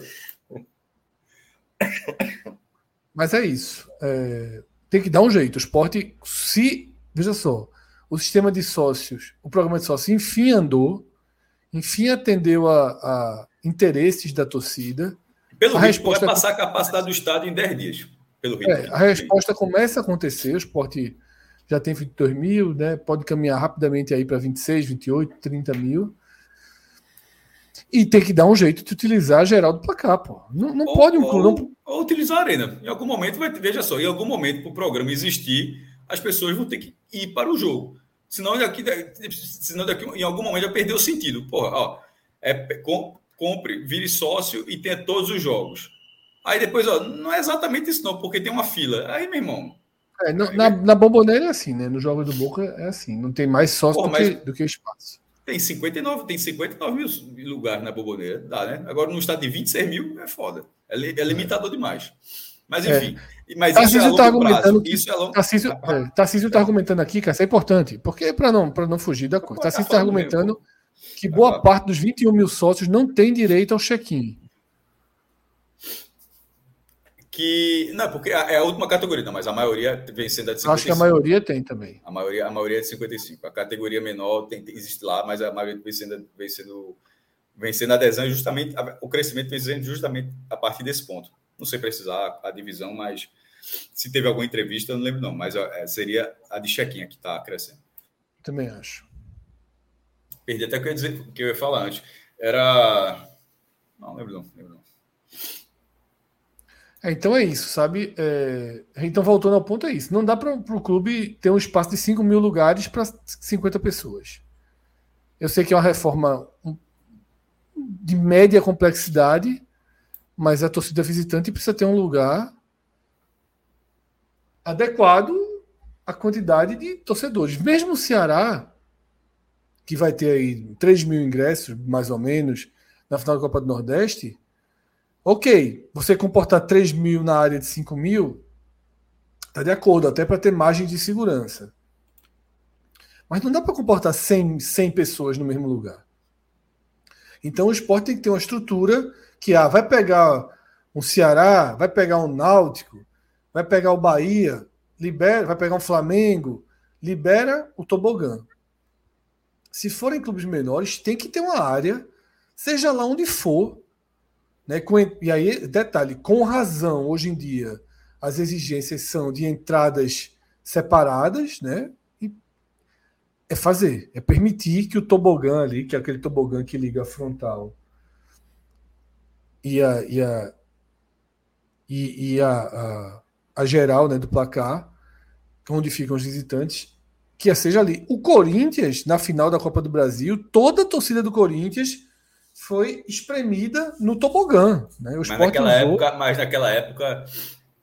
Mas 3.12 3.34
é 3.34 3.44
isso. 3.44 3.88
É 4.00 4.62
tem 4.90 5.02
que 5.02 5.10
dar 5.10 5.22
um 5.22 5.30
jeito. 5.30 5.56
O 5.56 5.58
esporte, 5.58 6.16
se. 6.24 6.92
Veja 7.14 7.34
só, 7.34 7.68
o 8.08 8.18
sistema 8.18 8.50
de 8.50 8.62
sócios, 8.62 9.34
o 9.42 9.50
programa 9.50 9.78
de 9.78 9.84
sócios, 9.84 10.08
enfim 10.08 10.52
andou, 10.52 11.06
enfim 11.72 12.08
atendeu 12.08 12.68
a, 12.68 12.90
a 12.90 13.48
interesses 13.64 14.32
da 14.32 14.46
torcida. 14.46 15.16
Pelo 15.58 15.76
a 15.76 15.80
resposta 15.80 16.24
vai 16.24 16.34
passar 16.34 16.50
a 16.50 16.56
capacidade 16.56 17.06
do 17.06 17.12
Estado 17.12 17.46
em 17.46 17.52
10 17.52 17.76
dias. 17.76 18.08
Pelo 18.40 18.62
é, 18.62 18.88
a 18.88 18.98
resposta 18.98 19.52
começa 19.52 19.98
a 19.98 20.02
acontecer, 20.02 20.54
o 20.54 20.58
esporte 20.58 21.16
já 21.66 21.80
tem 21.80 21.92
22 21.92 22.34
mil, 22.34 22.74
né? 22.74 22.96
pode 22.96 23.24
caminhar 23.24 23.60
rapidamente 23.60 24.14
aí 24.14 24.24
para 24.24 24.38
26, 24.38 24.86
28, 24.86 25.36
30 25.40 25.74
mil. 25.74 26.16
E 27.90 28.04
tem 28.04 28.20
que 28.20 28.32
dar 28.32 28.46
um 28.46 28.54
jeito 28.54 28.84
de 28.84 28.92
utilizar 28.92 29.40
a 29.40 29.44
geral 29.44 29.72
do 29.72 29.80
placar, 29.80 30.18
pô. 30.18 30.42
Não, 30.52 30.74
não 30.74 30.86
ou, 30.86 30.94
pode 30.94 31.16
um 31.16 31.28
clube. 31.28 31.62
Não... 31.62 31.70
Ou 31.86 32.02
utilizar 32.02 32.38
a 32.38 32.40
arena. 32.42 32.78
Em 32.82 32.88
algum 32.88 33.06
momento 33.06 33.38
vai 33.38 33.50
veja 33.50 33.82
só, 33.82 33.98
em 33.98 34.04
algum 34.04 34.26
momento 34.26 34.62
para 34.62 34.70
o 34.70 34.74
programa 34.74 35.10
existir, 35.10 35.74
as 36.06 36.20
pessoas 36.20 36.56
vão 36.56 36.66
ter 36.66 36.78
que 36.78 36.94
ir 37.12 37.28
para 37.28 37.50
o 37.50 37.56
jogo. 37.56 37.96
Senão 38.28 38.58
daqui, 38.58 38.84
senão 39.30 39.86
daqui 39.86 40.04
em 40.04 40.22
algum 40.22 40.42
momento 40.42 40.64
vai 40.64 40.72
perder 40.72 40.92
o 40.92 40.98
sentido. 40.98 41.46
Porra, 41.46 41.70
ó, 41.70 41.98
é, 42.42 42.82
compre, 43.36 43.78
vire 43.86 44.08
sócio 44.08 44.64
e 44.68 44.76
tenha 44.76 45.02
todos 45.04 45.30
os 45.30 45.40
jogos. 45.40 45.90
Aí 46.44 46.58
depois, 46.58 46.86
ó, 46.86 47.04
não 47.04 47.32
é 47.32 47.38
exatamente 47.38 47.90
isso, 47.90 48.02
não, 48.02 48.18
porque 48.18 48.40
tem 48.40 48.52
uma 48.52 48.64
fila. 48.64 49.10
Aí, 49.12 49.26
meu 49.28 49.36
irmão. 49.36 49.74
É, 50.22 50.32
na, 50.32 50.52
na, 50.52 50.70
na 50.70 50.94
bomboneira 50.94 51.46
é 51.46 51.48
assim, 51.48 51.74
né? 51.74 51.88
No 51.88 52.00
jogo 52.00 52.24
do 52.24 52.32
Boca 52.32 52.62
é 52.62 52.88
assim. 52.88 53.16
Não 53.16 53.32
tem 53.32 53.46
mais 53.46 53.70
sócio 53.70 54.02
Porra, 54.02 54.08
do, 54.08 54.12
mas... 54.12 54.28
que, 54.28 54.44
do 54.46 54.52
que 54.52 54.64
espaço. 54.64 55.20
Tem 55.48 55.58
59, 55.58 56.26
tem 56.26 56.36
59 56.36 56.94
mil 57.34 57.48
lugares 57.48 57.82
na 57.82 57.90
Boboneira, 57.90 58.38
dá, 58.38 58.66
né? 58.66 58.84
Agora, 58.86 59.10
no 59.10 59.18
estado 59.18 59.40
de 59.40 59.48
26 59.48 59.88
mil, 59.88 60.20
é 60.20 60.28
foda. 60.28 60.62
É, 60.86 60.94
é 60.94 61.24
limitador 61.24 61.70
demais. 61.70 62.12
Mas, 62.68 62.84
é. 62.84 62.98
enfim. 62.98 63.16
É. 63.48 63.54
Mas 63.56 63.72
Tarcísio 63.72 63.98
isso 63.98 64.08
é 64.08 64.16
tá 64.18 64.26
argumentando 64.26 64.82
prazo. 64.82 64.94
Isso 64.94 65.10
é 65.10 65.14
longo... 65.14 65.32
Tarcísio, 65.32 65.72
é, 65.72 66.10
Tarcísio 66.14 66.46
está 66.48 66.60
argumentando 66.60 67.00
aqui, 67.00 67.22
cara, 67.22 67.32
isso 67.32 67.40
é 67.40 67.46
importante, 67.46 67.96
porque 67.96 68.30
para 68.34 68.52
não, 68.52 68.70
não 68.86 68.98
fugir 68.98 69.26
da 69.26 69.40
coisa. 69.40 69.62
Tarcísio 69.62 69.84
está 69.84 69.98
argumentando 69.98 70.60
mesmo. 70.60 70.60
que 71.16 71.30
boa 71.30 71.62
parte 71.62 71.86
dos 71.86 71.96
21 71.96 72.30
mil 72.30 72.46
sócios 72.46 72.86
não 72.86 73.10
tem 73.10 73.32
direito 73.32 73.72
ao 73.72 73.80
check-in. 73.80 74.38
Que. 77.38 77.92
Não, 77.94 78.10
porque 78.10 78.30
é 78.30 78.56
a 78.56 78.64
última 78.64 78.88
categoria, 78.88 79.24
não, 79.24 79.32
mas 79.32 79.46
a 79.46 79.52
maioria 79.52 80.04
vem 80.12 80.28
sendo 80.28 80.50
a 80.50 80.54
de 80.54 80.60
55. 80.60 80.72
Acho 80.72 80.84
que 80.86 80.90
a 80.90 80.96
maioria 80.96 81.40
tem 81.40 81.62
também. 81.62 82.00
A 82.04 82.10
maioria, 82.10 82.44
a 82.48 82.50
maioria 82.50 82.78
é 82.78 82.80
de 82.80 82.88
55. 82.88 83.46
A 83.46 83.50
categoria 83.52 84.00
menor 84.00 84.48
tem, 84.48 84.64
existe 84.66 85.04
lá, 85.04 85.24
mas 85.24 85.40
a 85.40 85.52
maioria 85.52 85.80
vem 85.80 85.92
sendo, 85.92 86.28
vem 86.36 86.48
sendo, 86.48 86.96
vem 87.56 87.72
sendo 87.72 87.92
adesão 87.92 88.28
justamente. 88.28 88.74
O 89.00 89.08
crescimento 89.08 89.50
vem 89.50 89.60
sendo 89.60 89.84
justamente 89.84 90.34
a 90.50 90.56
partir 90.56 90.82
desse 90.82 91.06
ponto. 91.06 91.30
Não 91.56 91.64
sei 91.64 91.78
precisar 91.78 92.40
a 92.42 92.50
divisão, 92.50 92.92
mas 92.92 93.28
se 93.94 94.10
teve 94.10 94.26
alguma 94.26 94.44
entrevista, 94.44 94.90
eu 94.90 94.96
não 94.96 95.04
lembro, 95.04 95.20
não. 95.20 95.32
Mas 95.32 95.54
é, 95.54 95.86
seria 95.86 96.34
a 96.50 96.58
de 96.58 96.68
chequinha 96.68 97.06
que 97.06 97.14
está 97.14 97.38
crescendo. 97.40 97.78
Também 98.42 98.68
acho. 98.68 99.06
Perdi 100.44 100.64
até 100.64 100.78
o 100.78 100.82
que 100.82 100.88
eu 100.88 100.90
ia 100.90 100.94
dizer, 100.94 101.32
que 101.32 101.42
eu 101.44 101.48
ia 101.48 101.54
falar 101.54 101.84
antes. 101.84 102.02
Era. 102.36 103.28
Não, 103.96 104.16
lembro 104.16 104.32
não, 104.32 104.50
lembro 104.56 104.74
não. 104.74 104.77
É, 107.02 107.12
então 107.12 107.36
é 107.36 107.44
isso, 107.44 107.68
sabe? 107.68 108.14
É... 108.16 108.82
Então, 108.96 109.22
voltando 109.22 109.54
ao 109.54 109.64
ponto, 109.64 109.86
é 109.86 109.92
isso. 109.92 110.12
Não 110.12 110.24
dá 110.24 110.36
para 110.36 110.54
o 110.54 110.80
clube 110.80 111.38
ter 111.40 111.50
um 111.50 111.56
espaço 111.56 111.90
de 111.90 111.96
5 111.96 112.22
mil 112.22 112.38
lugares 112.38 112.88
para 112.88 113.04
50 113.24 113.78
pessoas. 113.78 114.40
Eu 115.38 115.48
sei 115.48 115.64
que 115.64 115.72
é 115.72 115.76
uma 115.76 115.82
reforma 115.82 116.48
de 117.76 118.16
média 118.16 118.60
complexidade, 118.60 119.62
mas 120.36 120.62
a 120.62 120.68
torcida 120.68 121.02
visitante 121.02 121.52
precisa 121.52 121.74
ter 121.74 121.84
um 121.84 121.94
lugar 121.94 122.52
adequado 124.64 125.32
à 126.04 126.12
quantidade 126.12 126.74
de 126.74 126.96
torcedores. 126.96 127.56
Mesmo 127.56 127.92
o 127.92 127.96
Ceará, 127.96 128.72
que 129.86 129.96
vai 129.96 130.12
ter 130.12 130.30
aí 130.30 130.74
3 130.78 131.04
mil 131.04 131.22
ingressos, 131.22 131.76
mais 131.86 132.10
ou 132.10 132.18
menos, 132.18 132.68
na 133.08 133.18
final 133.18 133.36
da 133.36 133.40
Copa 133.40 133.60
do 133.60 133.66
Nordeste, 133.66 134.38
Ok, 135.30 135.90
você 135.92 136.16
comportar 136.16 136.66
3 136.66 136.90
mil 136.92 137.22
na 137.22 137.38
área 137.38 137.58
de 137.58 137.66
5 137.66 137.94
mil, 137.94 138.42
tá 139.52 139.62
de 139.62 139.70
acordo, 139.70 140.08
até 140.08 140.24
para 140.24 140.38
ter 140.38 140.50
margem 140.50 140.86
de 140.86 140.98
segurança. 140.98 141.70
Mas 143.28 143.42
não 143.42 143.52
dá 143.52 143.60
para 143.60 143.74
comportar 143.74 144.14
100, 144.14 144.58
100 144.58 144.90
pessoas 144.90 145.36
no 145.36 145.44
mesmo 145.44 145.68
lugar. 145.68 146.06
Então 147.44 147.66
o 147.66 147.72
esporte 147.72 148.06
tem 148.06 148.16
que 148.16 148.22
ter 148.22 148.30
uma 148.30 148.38
estrutura 148.38 149.12
que 149.38 149.54
ah, 149.54 149.68
vai 149.68 149.86
pegar 149.86 150.48
um 150.94 151.02
Ceará, 151.02 151.74
vai 151.74 151.90
pegar 151.90 152.24
um 152.24 152.34
Náutico, 152.34 153.04
vai 153.52 153.62
pegar 153.62 153.92
o 153.92 154.00
Bahia, 154.00 154.66
libera, 154.98 155.44
vai 155.44 155.56
pegar 155.56 155.76
um 155.76 155.80
Flamengo, 155.80 156.64
libera 157.02 157.70
o 157.76 157.84
tobogã. 157.84 158.46
Se 159.70 159.90
forem 159.90 160.22
clubes 160.22 160.46
menores, 160.46 160.96
tem 160.96 161.18
que 161.18 161.28
ter 161.28 161.40
uma 161.40 161.60
área, 161.60 162.08
seja 162.56 162.90
lá 162.92 163.04
onde 163.04 163.26
for, 163.26 163.78
né? 164.68 164.80
Com, 164.80 164.98
e 164.98 165.32
aí, 165.32 165.66
detalhe, 165.66 166.14
com 166.14 166.44
razão, 166.44 167.06
hoje 167.08 167.30
em 167.30 167.34
dia, 167.34 167.80
as 168.20 168.38
exigências 168.38 169.02
são 169.02 169.32
de 169.32 169.46
entradas 169.46 170.36
separadas, 170.62 171.62
né? 171.62 171.90
E 172.20 172.30
é 173.48 173.56
fazer, 173.56 174.10
é 174.14 174.20
permitir 174.20 174.86
que 174.86 174.98
o 174.98 175.06
tobogã 175.06 175.62
ali, 175.62 175.86
que 175.86 175.96
é 175.96 175.98
aquele 175.98 176.18
tobogã 176.18 176.62
que 176.62 176.76
liga 176.76 177.02
a 177.02 177.06
frontal 177.06 177.74
e 179.64 179.80
a, 179.82 180.04
e 180.04 180.20
a, 180.20 180.54
e, 181.88 182.34
e 182.34 182.40
a, 182.40 182.52
a, 182.52 183.22
a 183.56 183.64
geral 183.64 184.06
né, 184.06 184.18
do 184.18 184.28
placar, 184.28 184.92
onde 185.70 185.90
ficam 185.90 186.16
os 186.16 186.24
visitantes, 186.24 186.94
que 187.38 187.54
seja 187.54 187.80
ali. 187.80 188.04
O 188.08 188.20
Corinthians, 188.20 189.06
na 189.06 189.18
final 189.18 189.50
da 189.50 189.58
Copa 189.58 189.80
do 189.80 189.88
Brasil, 189.88 190.42
toda 190.50 190.82
a 190.82 190.84
torcida 190.84 191.22
do 191.22 191.32
Corinthians 191.32 192.07
foi 192.68 193.02
espremida 193.08 193.96
no 193.98 194.14
tobogã. 194.14 194.86
Né? 195.00 195.14
O 195.14 195.20
mas, 195.20 195.28
naquela 195.30 195.74
usou... 195.74 195.88
época, 195.88 196.12
mas 196.18 196.36
naquela 196.36 196.70
época. 196.70 197.24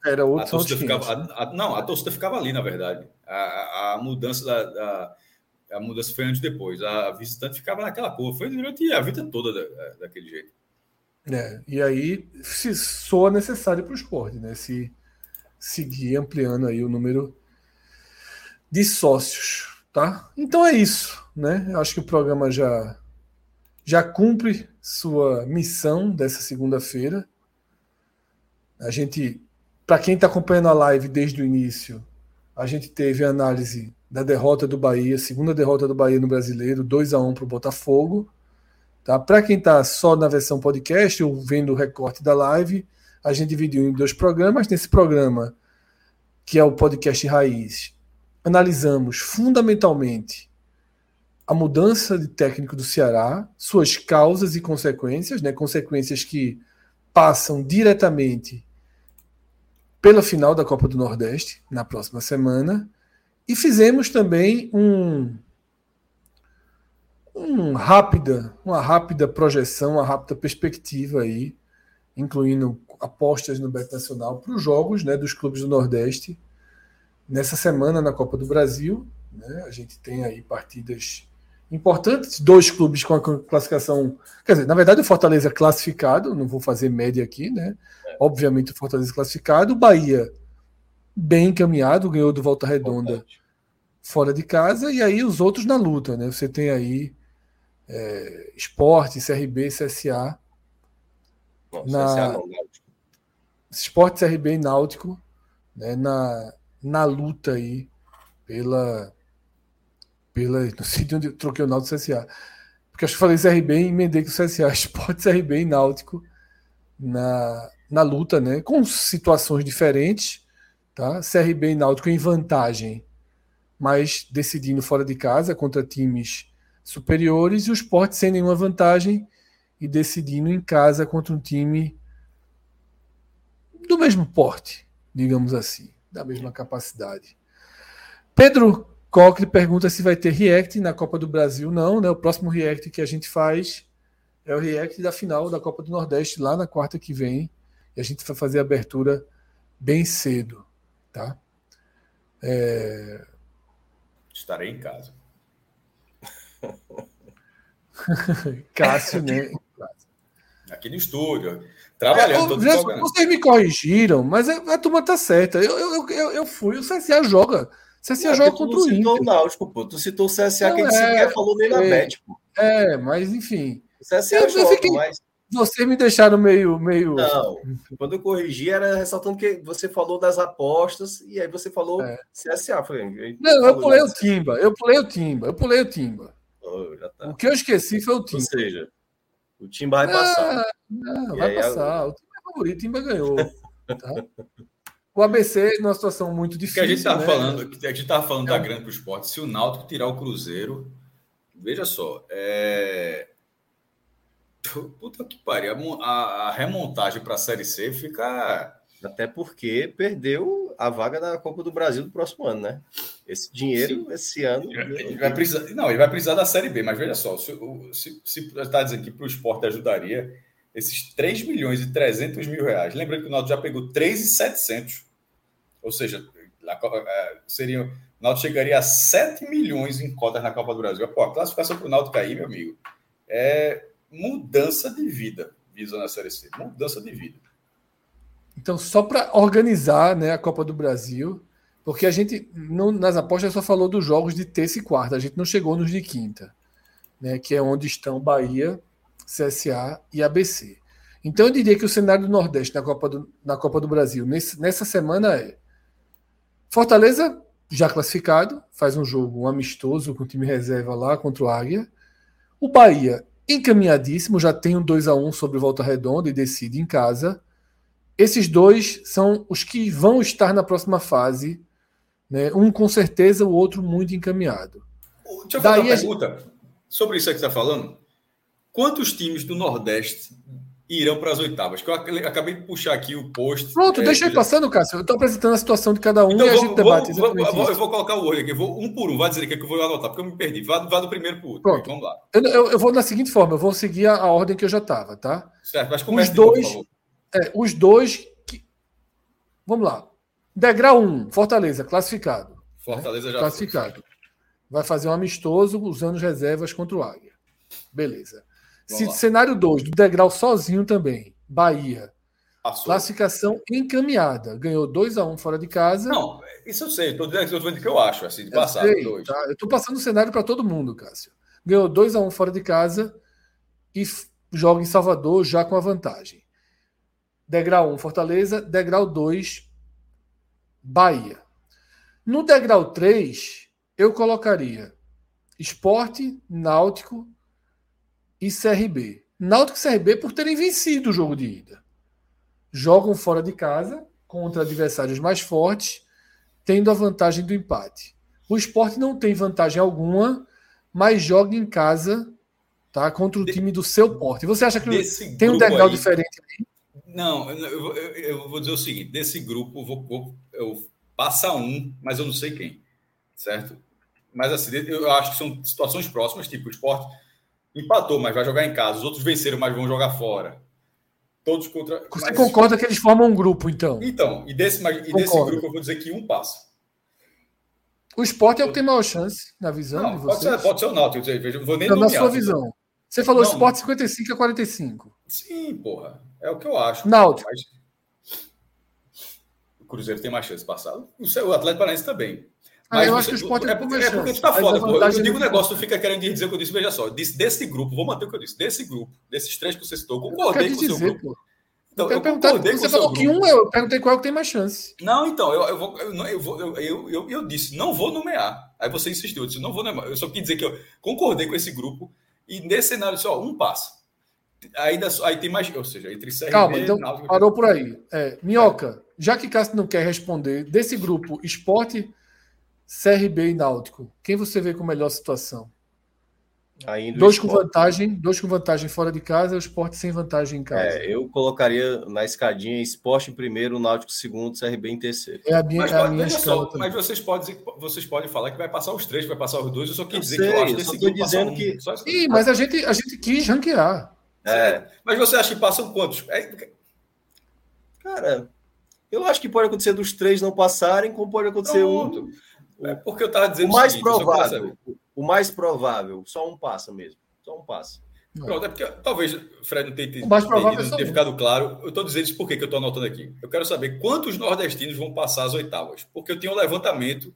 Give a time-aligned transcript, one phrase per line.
[0.06, 3.08] Era outro a torcida ficava, a, a, Não, a torcida ficava ali, na verdade.
[3.26, 5.16] A, a mudança da, da,
[5.72, 6.84] a mudança foi antes depois.
[6.84, 8.38] A visitante ficava naquela cor.
[8.38, 10.54] Foi durante a vida toda da, daquele jeito.
[11.32, 14.54] É, e aí se soa necessário para o esporte, né?
[14.54, 14.94] Se
[15.58, 17.36] seguir ampliando aí o número
[18.70, 20.30] de sócios, tá?
[20.38, 21.66] Então é isso, né?
[21.72, 23.00] Eu acho que o programa já
[23.86, 27.30] já cumpre sua missão dessa segunda-feira.
[28.80, 29.40] A gente,
[29.86, 32.04] para quem está acompanhando a live desde o início,
[32.56, 36.84] a gente teve a análise da derrota do Bahia, segunda derrota do Bahia no Brasileiro,
[36.84, 38.28] 2 a 1 para o Botafogo.
[39.04, 39.20] Tá?
[39.20, 42.88] Para quem está só na versão podcast ou vendo o recorte da live,
[43.24, 44.68] a gente dividiu em dois programas.
[44.68, 45.56] Nesse programa,
[46.44, 47.94] que é o podcast Raiz,
[48.44, 50.50] analisamos fundamentalmente
[51.48, 56.60] a mudança de técnico do Ceará, suas causas e consequências, né, consequências que
[57.14, 58.66] passam diretamente
[60.02, 62.90] pela final da Copa do Nordeste na próxima semana,
[63.48, 65.38] e fizemos também um,
[67.36, 71.56] um rápida, uma rápida projeção, uma rápida perspectiva aí,
[72.18, 76.40] incluindo apostas no Bet Nacional para os jogos né, dos clubes do Nordeste
[77.30, 79.08] nessa semana na Copa do Brasil.
[79.32, 81.28] Né, a gente tem aí partidas
[81.72, 84.18] importantes, dois clubes com a classificação.
[84.46, 87.76] Quer dizer, na verdade, o Fortaleza é classificado, não vou fazer média aqui, né?
[88.08, 88.18] É.
[88.20, 89.74] Obviamente, o Fortaleza é classificado.
[89.74, 90.32] O Bahia,
[91.16, 93.42] bem encaminhado, ganhou do Volta Redonda Importante.
[94.02, 96.28] fora de casa, e aí os outros na luta, né?
[96.28, 97.14] Você tem aí
[97.88, 100.38] é, Esporte, CRB, CSA.
[101.72, 102.06] Não, na...
[102.06, 102.50] CSA não,
[103.72, 105.20] Esporte, CRB e Náutico,
[105.76, 105.96] né?
[105.96, 107.90] na, na luta aí
[108.46, 109.15] pela
[110.36, 110.66] pela.
[110.78, 112.28] Não sei de onde eu troquei o Náutico CSA.
[112.92, 114.68] Porque acho que falei CRB e emendei com o CSA.
[114.70, 116.22] Esporte, CRB e Náutico
[117.00, 118.62] na, na luta, né?
[118.62, 120.46] Com situações diferentes.
[120.94, 121.22] Tá?
[121.22, 123.04] CRB e Náutico em vantagem,
[123.78, 126.50] mas decidindo fora de casa contra times
[126.84, 127.66] superiores.
[127.66, 129.28] E o Sport sem nenhuma vantagem
[129.80, 132.00] e decidindo em casa contra um time
[133.90, 137.38] do mesmo porte, digamos assim, da mesma capacidade.
[138.34, 141.72] Pedro Coque pergunta se vai ter react na Copa do Brasil.
[141.72, 142.10] Não, né?
[142.10, 143.86] O próximo react que a gente faz
[144.44, 147.50] é o react da final da Copa do Nordeste, lá na quarta que vem.
[147.96, 149.26] E a gente vai fazer a abertura
[149.80, 150.66] bem cedo,
[151.14, 151.40] tá?
[152.44, 153.26] É...
[154.34, 155.14] Estarei em casa.
[158.76, 159.50] Cássio, né?
[160.70, 161.64] Aqui no estúdio,
[161.98, 162.56] trabalhando.
[162.68, 165.60] É, vocês me corrigiram, mas a, a turma tá certa.
[165.60, 167.72] Eu, eu, eu, eu fui, o CSA joga
[168.06, 169.08] CSA não, joga contra o Inter.
[169.08, 169.84] o Náutico, pô.
[169.84, 172.22] Tu citou o CSA não, que a gente é, sequer falou nem na é, bet,
[172.24, 172.40] pô.
[172.56, 173.82] É, mas enfim.
[174.00, 175.20] O CSA eu, joga, fiquei, mas...
[175.52, 176.78] Vocês me deixaram meio.
[176.80, 177.16] meio...
[177.16, 177.58] Não,
[177.98, 182.20] quando eu corrigi era ressaltando que você falou das apostas e aí você falou é.
[182.32, 182.84] CSA.
[182.84, 186.36] Falei, não, eu pulei o Timba, eu pulei o Timba, eu pulei o Timba.
[186.62, 187.30] Oh, tá.
[187.30, 188.44] O que eu esqueci foi o Timba.
[188.44, 188.90] Ou seja,
[189.60, 190.64] o Timba vai passar.
[190.90, 192.08] Não, vai passar.
[192.08, 193.36] O Timba é favorito, o Timba ganhou.
[193.88, 194.16] Tá?
[195.16, 196.82] O ABC numa situação muito difícil.
[196.82, 197.26] Que a gente estava né?
[197.26, 198.52] falando, a gente estava falando é.
[198.52, 199.30] da grande para o esporte.
[199.30, 200.92] Se o Náutico tirar o Cruzeiro,
[201.56, 203.30] veja só, é...
[205.00, 210.90] puta que pariu, a, a remontagem para a Série C fica até porque perdeu a
[210.90, 212.82] vaga da Copa do Brasil do próximo ano, né?
[213.26, 214.12] Esse dinheiro, Sim.
[214.12, 214.70] esse ano.
[214.74, 217.58] Ele vai precisar, não, ele vai precisar da Série B, mas veja só, se,
[217.94, 220.34] se, se está dizendo que para o esporte ajudaria,
[220.74, 222.94] esses 3 milhões e 300 mil reais.
[222.94, 225.05] Lembrando que o Náutico já pegou 3,700.
[225.86, 226.28] Ou seja,
[226.68, 231.08] é, seria, o Náutico chegaria a 7 milhões em cotas na Copa do Brasil.
[231.10, 232.76] Pô, a classificação para o Náutico aí, meu amigo,
[233.30, 236.50] é mudança de vida, visa na Série C.
[236.58, 237.38] Mudança de vida.
[238.58, 241.46] Então, só para organizar né, a Copa do Brasil,
[241.84, 245.20] porque a gente, não, nas apostas, só falou dos jogos de terça e quarta, a
[245.20, 246.52] gente não chegou nos de quinta,
[247.22, 248.82] né, que é onde estão Bahia,
[249.28, 250.80] CSA e ABC.
[251.24, 254.26] Então, eu diria que o cenário do Nordeste na Copa do, na Copa do Brasil
[254.26, 255.58] nesse, nessa semana é
[256.76, 257.42] Fortaleza,
[257.72, 261.88] já classificado, faz um jogo um amistoso com o time reserva lá contra o Águia.
[262.60, 266.86] O Bahia, encaminhadíssimo, já tem um 2 a 1 sobre Volta Redonda e decide em
[266.86, 267.42] casa.
[268.18, 271.64] Esses dois são os que vão estar na próxima fase.
[272.30, 272.52] Né?
[272.54, 274.84] Um com certeza, o outro muito encaminhado.
[275.44, 276.52] Deixa eu fazer uma pergunta gente...
[276.90, 277.98] sobre isso que você está falando.
[278.74, 280.36] Quantos times do Nordeste
[280.90, 281.82] irão para as oitavas?
[281.82, 283.74] Que eu acabei de puxar aqui o post.
[283.74, 284.98] Pronto, é, deixa aí passando, Cássio.
[284.98, 287.14] Eu estou apresentando a situação de cada um então, e vou, a gente debate.
[287.14, 289.54] Vou, vou, eu vou colocar o olho aqui, vou um por um, vai dizer que,
[289.54, 290.62] é que eu vou anotar, porque eu me perdi.
[290.64, 291.64] Vá, vá do primeiro para o último.
[291.64, 291.88] Pronto.
[291.88, 292.16] Vamos lá.
[292.34, 294.70] Eu, eu, eu, vou da seguinte forma, eu vou seguir a, a ordem que eu
[294.70, 295.52] já estava, tá?
[295.64, 296.88] Certo, mas os dois, novo,
[297.34, 298.66] é, os dois que...
[299.66, 300.08] Vamos lá.
[300.56, 302.56] Degrau 1, Fortaleza, classificado.
[302.84, 303.94] Fortaleza já classificado.
[303.96, 304.04] Foi.
[304.70, 307.34] Vai fazer um amistoso usando reservas contra o Águia.
[307.92, 308.44] Beleza.
[308.88, 311.36] Se, cenário 2, do degrau sozinho também.
[311.48, 312.14] Bahia.
[312.62, 312.86] Passou.
[312.86, 314.58] Classificação encaminhada.
[314.58, 316.10] Ganhou 2 a 1 um fora de casa.
[316.10, 317.12] Não, isso eu sei.
[317.12, 318.82] Estou dizendo que eu acho, assim, de passar.
[318.82, 319.44] Tá?
[319.46, 321.32] Eu estou passando o cenário para todo mundo, Cássio.
[321.66, 323.16] Ganhou 2 a 1 um fora de casa
[323.94, 324.04] e
[324.52, 326.44] joga em Salvador já com a vantagem.
[327.48, 328.62] Degrau 1, um, Fortaleza.
[328.62, 329.70] Degrau 2,
[330.82, 331.40] Bahia.
[332.26, 334.92] No degrau 3, eu colocaria
[335.60, 337.28] Esporte, Náutico
[338.40, 339.24] e CRB.
[339.40, 341.84] Náutico e CRB por terem vencido o jogo de ida.
[342.72, 346.02] Jogam fora de casa contra adversários mais fortes,
[346.64, 348.16] tendo a vantagem do empate.
[348.50, 350.46] O esporte não tem vantagem alguma,
[350.94, 352.32] mas joga em casa
[352.92, 354.46] tá, contra o time do seu porte.
[354.46, 354.90] Você acha que
[355.38, 356.66] tem um degrau aí, diferente aí?
[357.08, 361.56] Não, eu, eu, eu, vou dizer o seguinte: desse grupo, eu vou, vou eu passar
[361.56, 362.82] um, mas eu não sei quem,
[363.36, 363.78] certo?
[364.34, 367.08] Mas assim, eu acho que são situações próximas, tipo o esporte
[367.76, 369.00] empatou, mas vai jogar em casa.
[369.00, 370.62] Os outros venceram, mas vão jogar fora.
[371.44, 372.08] Todos contra.
[372.12, 372.38] Você mas...
[372.38, 374.02] concorda que eles formam um grupo, então?
[374.02, 376.66] Então, e desse, mas, e desse grupo eu vou dizer que um passa.
[378.18, 380.44] O esporte é o que tem maior chance, na visão não, de vocês?
[380.46, 382.74] Pode ser, pode ser o Náutico, eu vou nem não, Na sua visão.
[383.10, 385.18] Você falou não, esporte 55 a 45.
[385.28, 386.22] Sim, porra.
[386.42, 387.08] É o que eu acho.
[387.08, 387.50] Náutico.
[387.50, 387.62] Mas...
[389.80, 390.96] O Cruzeiro tem mais chance de passar.
[390.96, 392.48] O Atlético Paranaense também.
[392.90, 394.54] Ah, mas eu você, acho que o esporte é, é porque, é porque tu tá
[394.54, 395.02] foda, pô.
[395.02, 397.10] Eu digo um negócio, tu fica querendo dizer o que eu disse, veja só.
[397.10, 399.98] Desse, desse grupo, vou manter o que eu disse, desse grupo, desses três que você
[399.98, 401.22] citou, concordei com o seu grupo.
[401.22, 401.38] Pô.
[401.96, 402.40] Então, eu, eu com
[402.78, 404.94] você falou que um, eu perguntei qual é que tem mais chance.
[405.02, 408.12] Não, então, eu, eu, vou, eu, eu, vou, eu, eu, eu, eu, disse, não vou
[408.12, 408.76] nomear.
[408.78, 410.06] Aí você insistiu, eu disse, não vou nomear.
[410.08, 412.12] Eu só quis dizer que eu concordei com esse grupo
[412.46, 413.92] e nesse cenário só um passa.
[414.76, 417.98] Aí, aí tem mais, ou seja, entre CRB Calma, então Náutico, parou por aí.
[418.12, 422.14] É, Minhoca, já que Cássio não quer responder, desse grupo, esporte
[422.88, 424.12] CRB e Náutico.
[424.24, 425.70] Quem você vê com melhor situação?
[426.86, 430.64] Ainda dois com vantagem, dois com vantagem fora de casa, o esporte sem vantagem em
[430.64, 430.98] casa.
[430.98, 435.42] É, eu colocaria na escadinha esporte em primeiro, Náutico em segundo, CRB em terceiro.
[435.46, 438.58] É a minha, mas, é a minha só, mas vocês podem, vocês podem falar que
[438.58, 439.90] vai passar os três, vai passar os dois.
[439.90, 441.78] Eu só quis dizer sei, que eu acho que dizendo um, que.
[441.80, 444.14] Sim, mas a gente, a gente quis ranquear.
[444.44, 444.86] É.
[445.06, 446.26] Mas você acha que passam quantos?
[446.28, 446.70] É...
[448.04, 448.50] Cara,
[449.10, 452.24] eu acho que pode acontecer dos três não passarem, como pode acontecer Pronto.
[452.24, 452.32] um.
[452.84, 454.78] É porque eu estava dizendo o mais seguinte, provável.
[455.16, 457.20] O mais provável, só um passa mesmo.
[457.44, 458.04] Só um passa.
[458.38, 461.80] Pronto, é porque talvez o Fred não tenha, tenha, tenha, tenha ficado claro.
[461.82, 463.34] Eu estou dizendo isso porque que eu estou anotando aqui.
[463.42, 466.06] Eu quero saber quantos nordestinos vão passar as oitavas.
[466.14, 467.34] Porque eu tenho um levantamento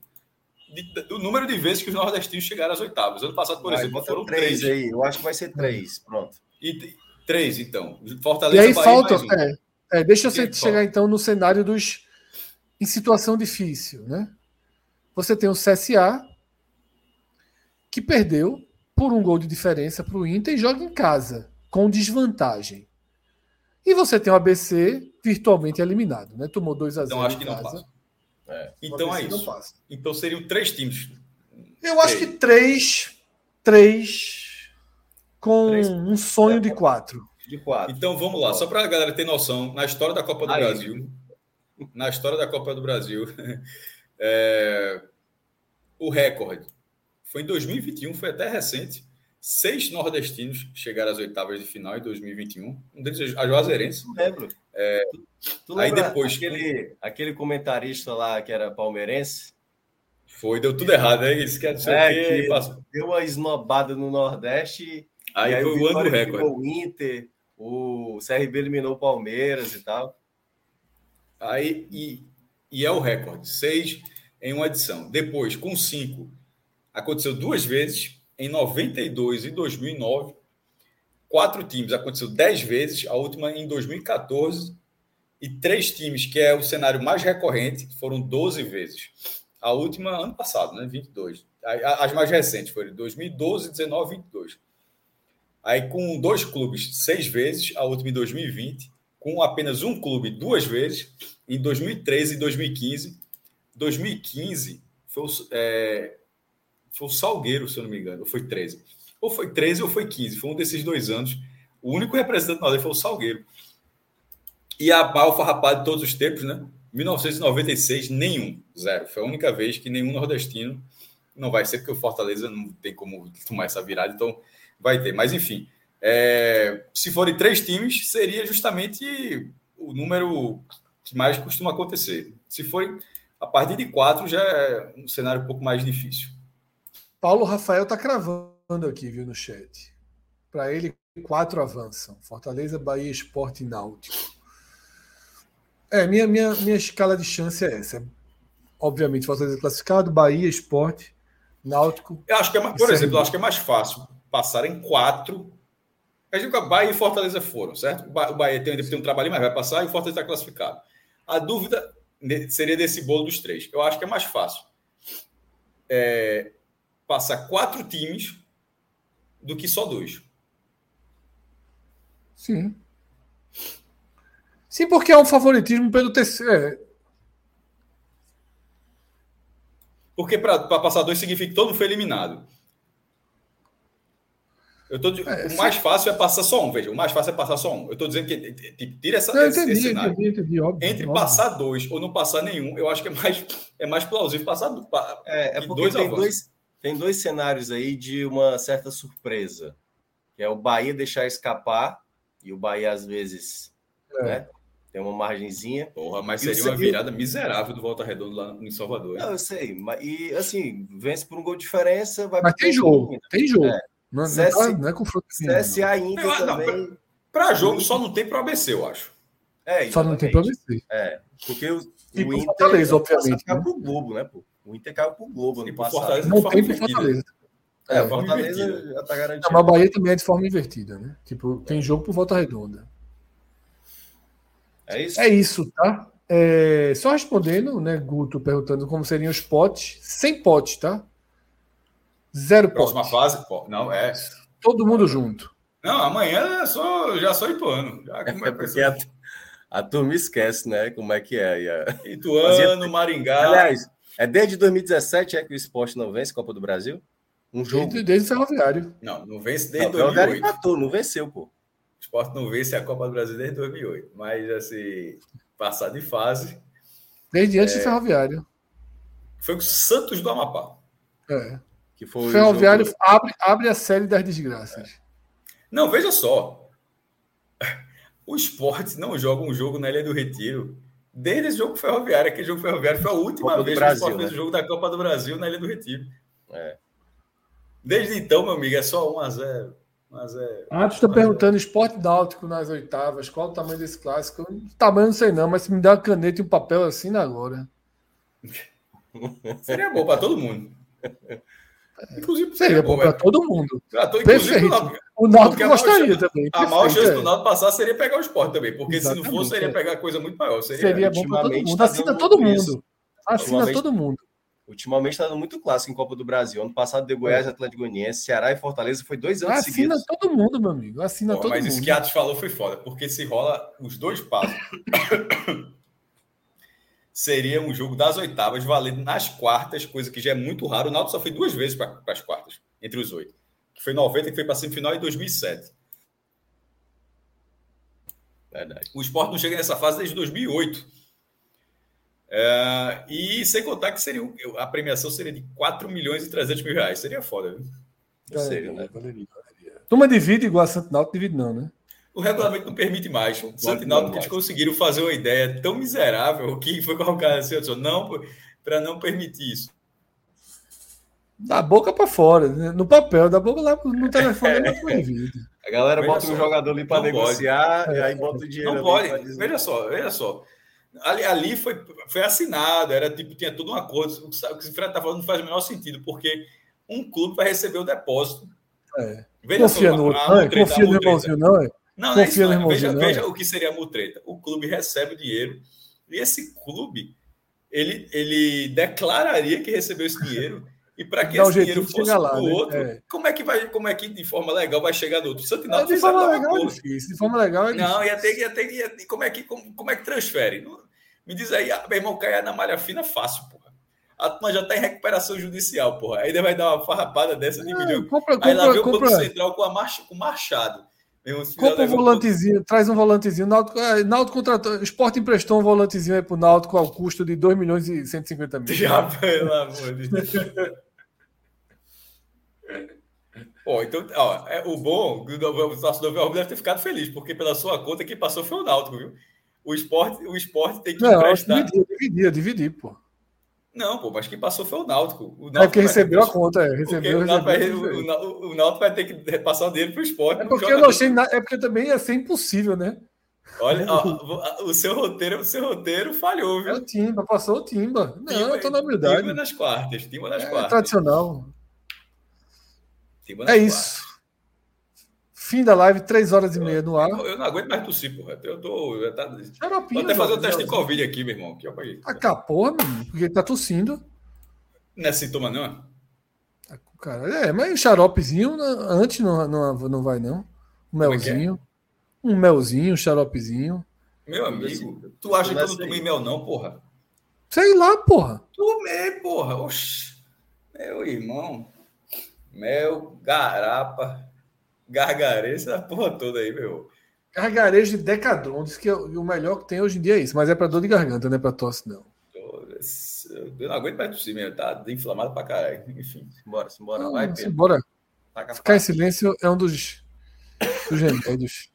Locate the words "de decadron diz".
487.96-488.76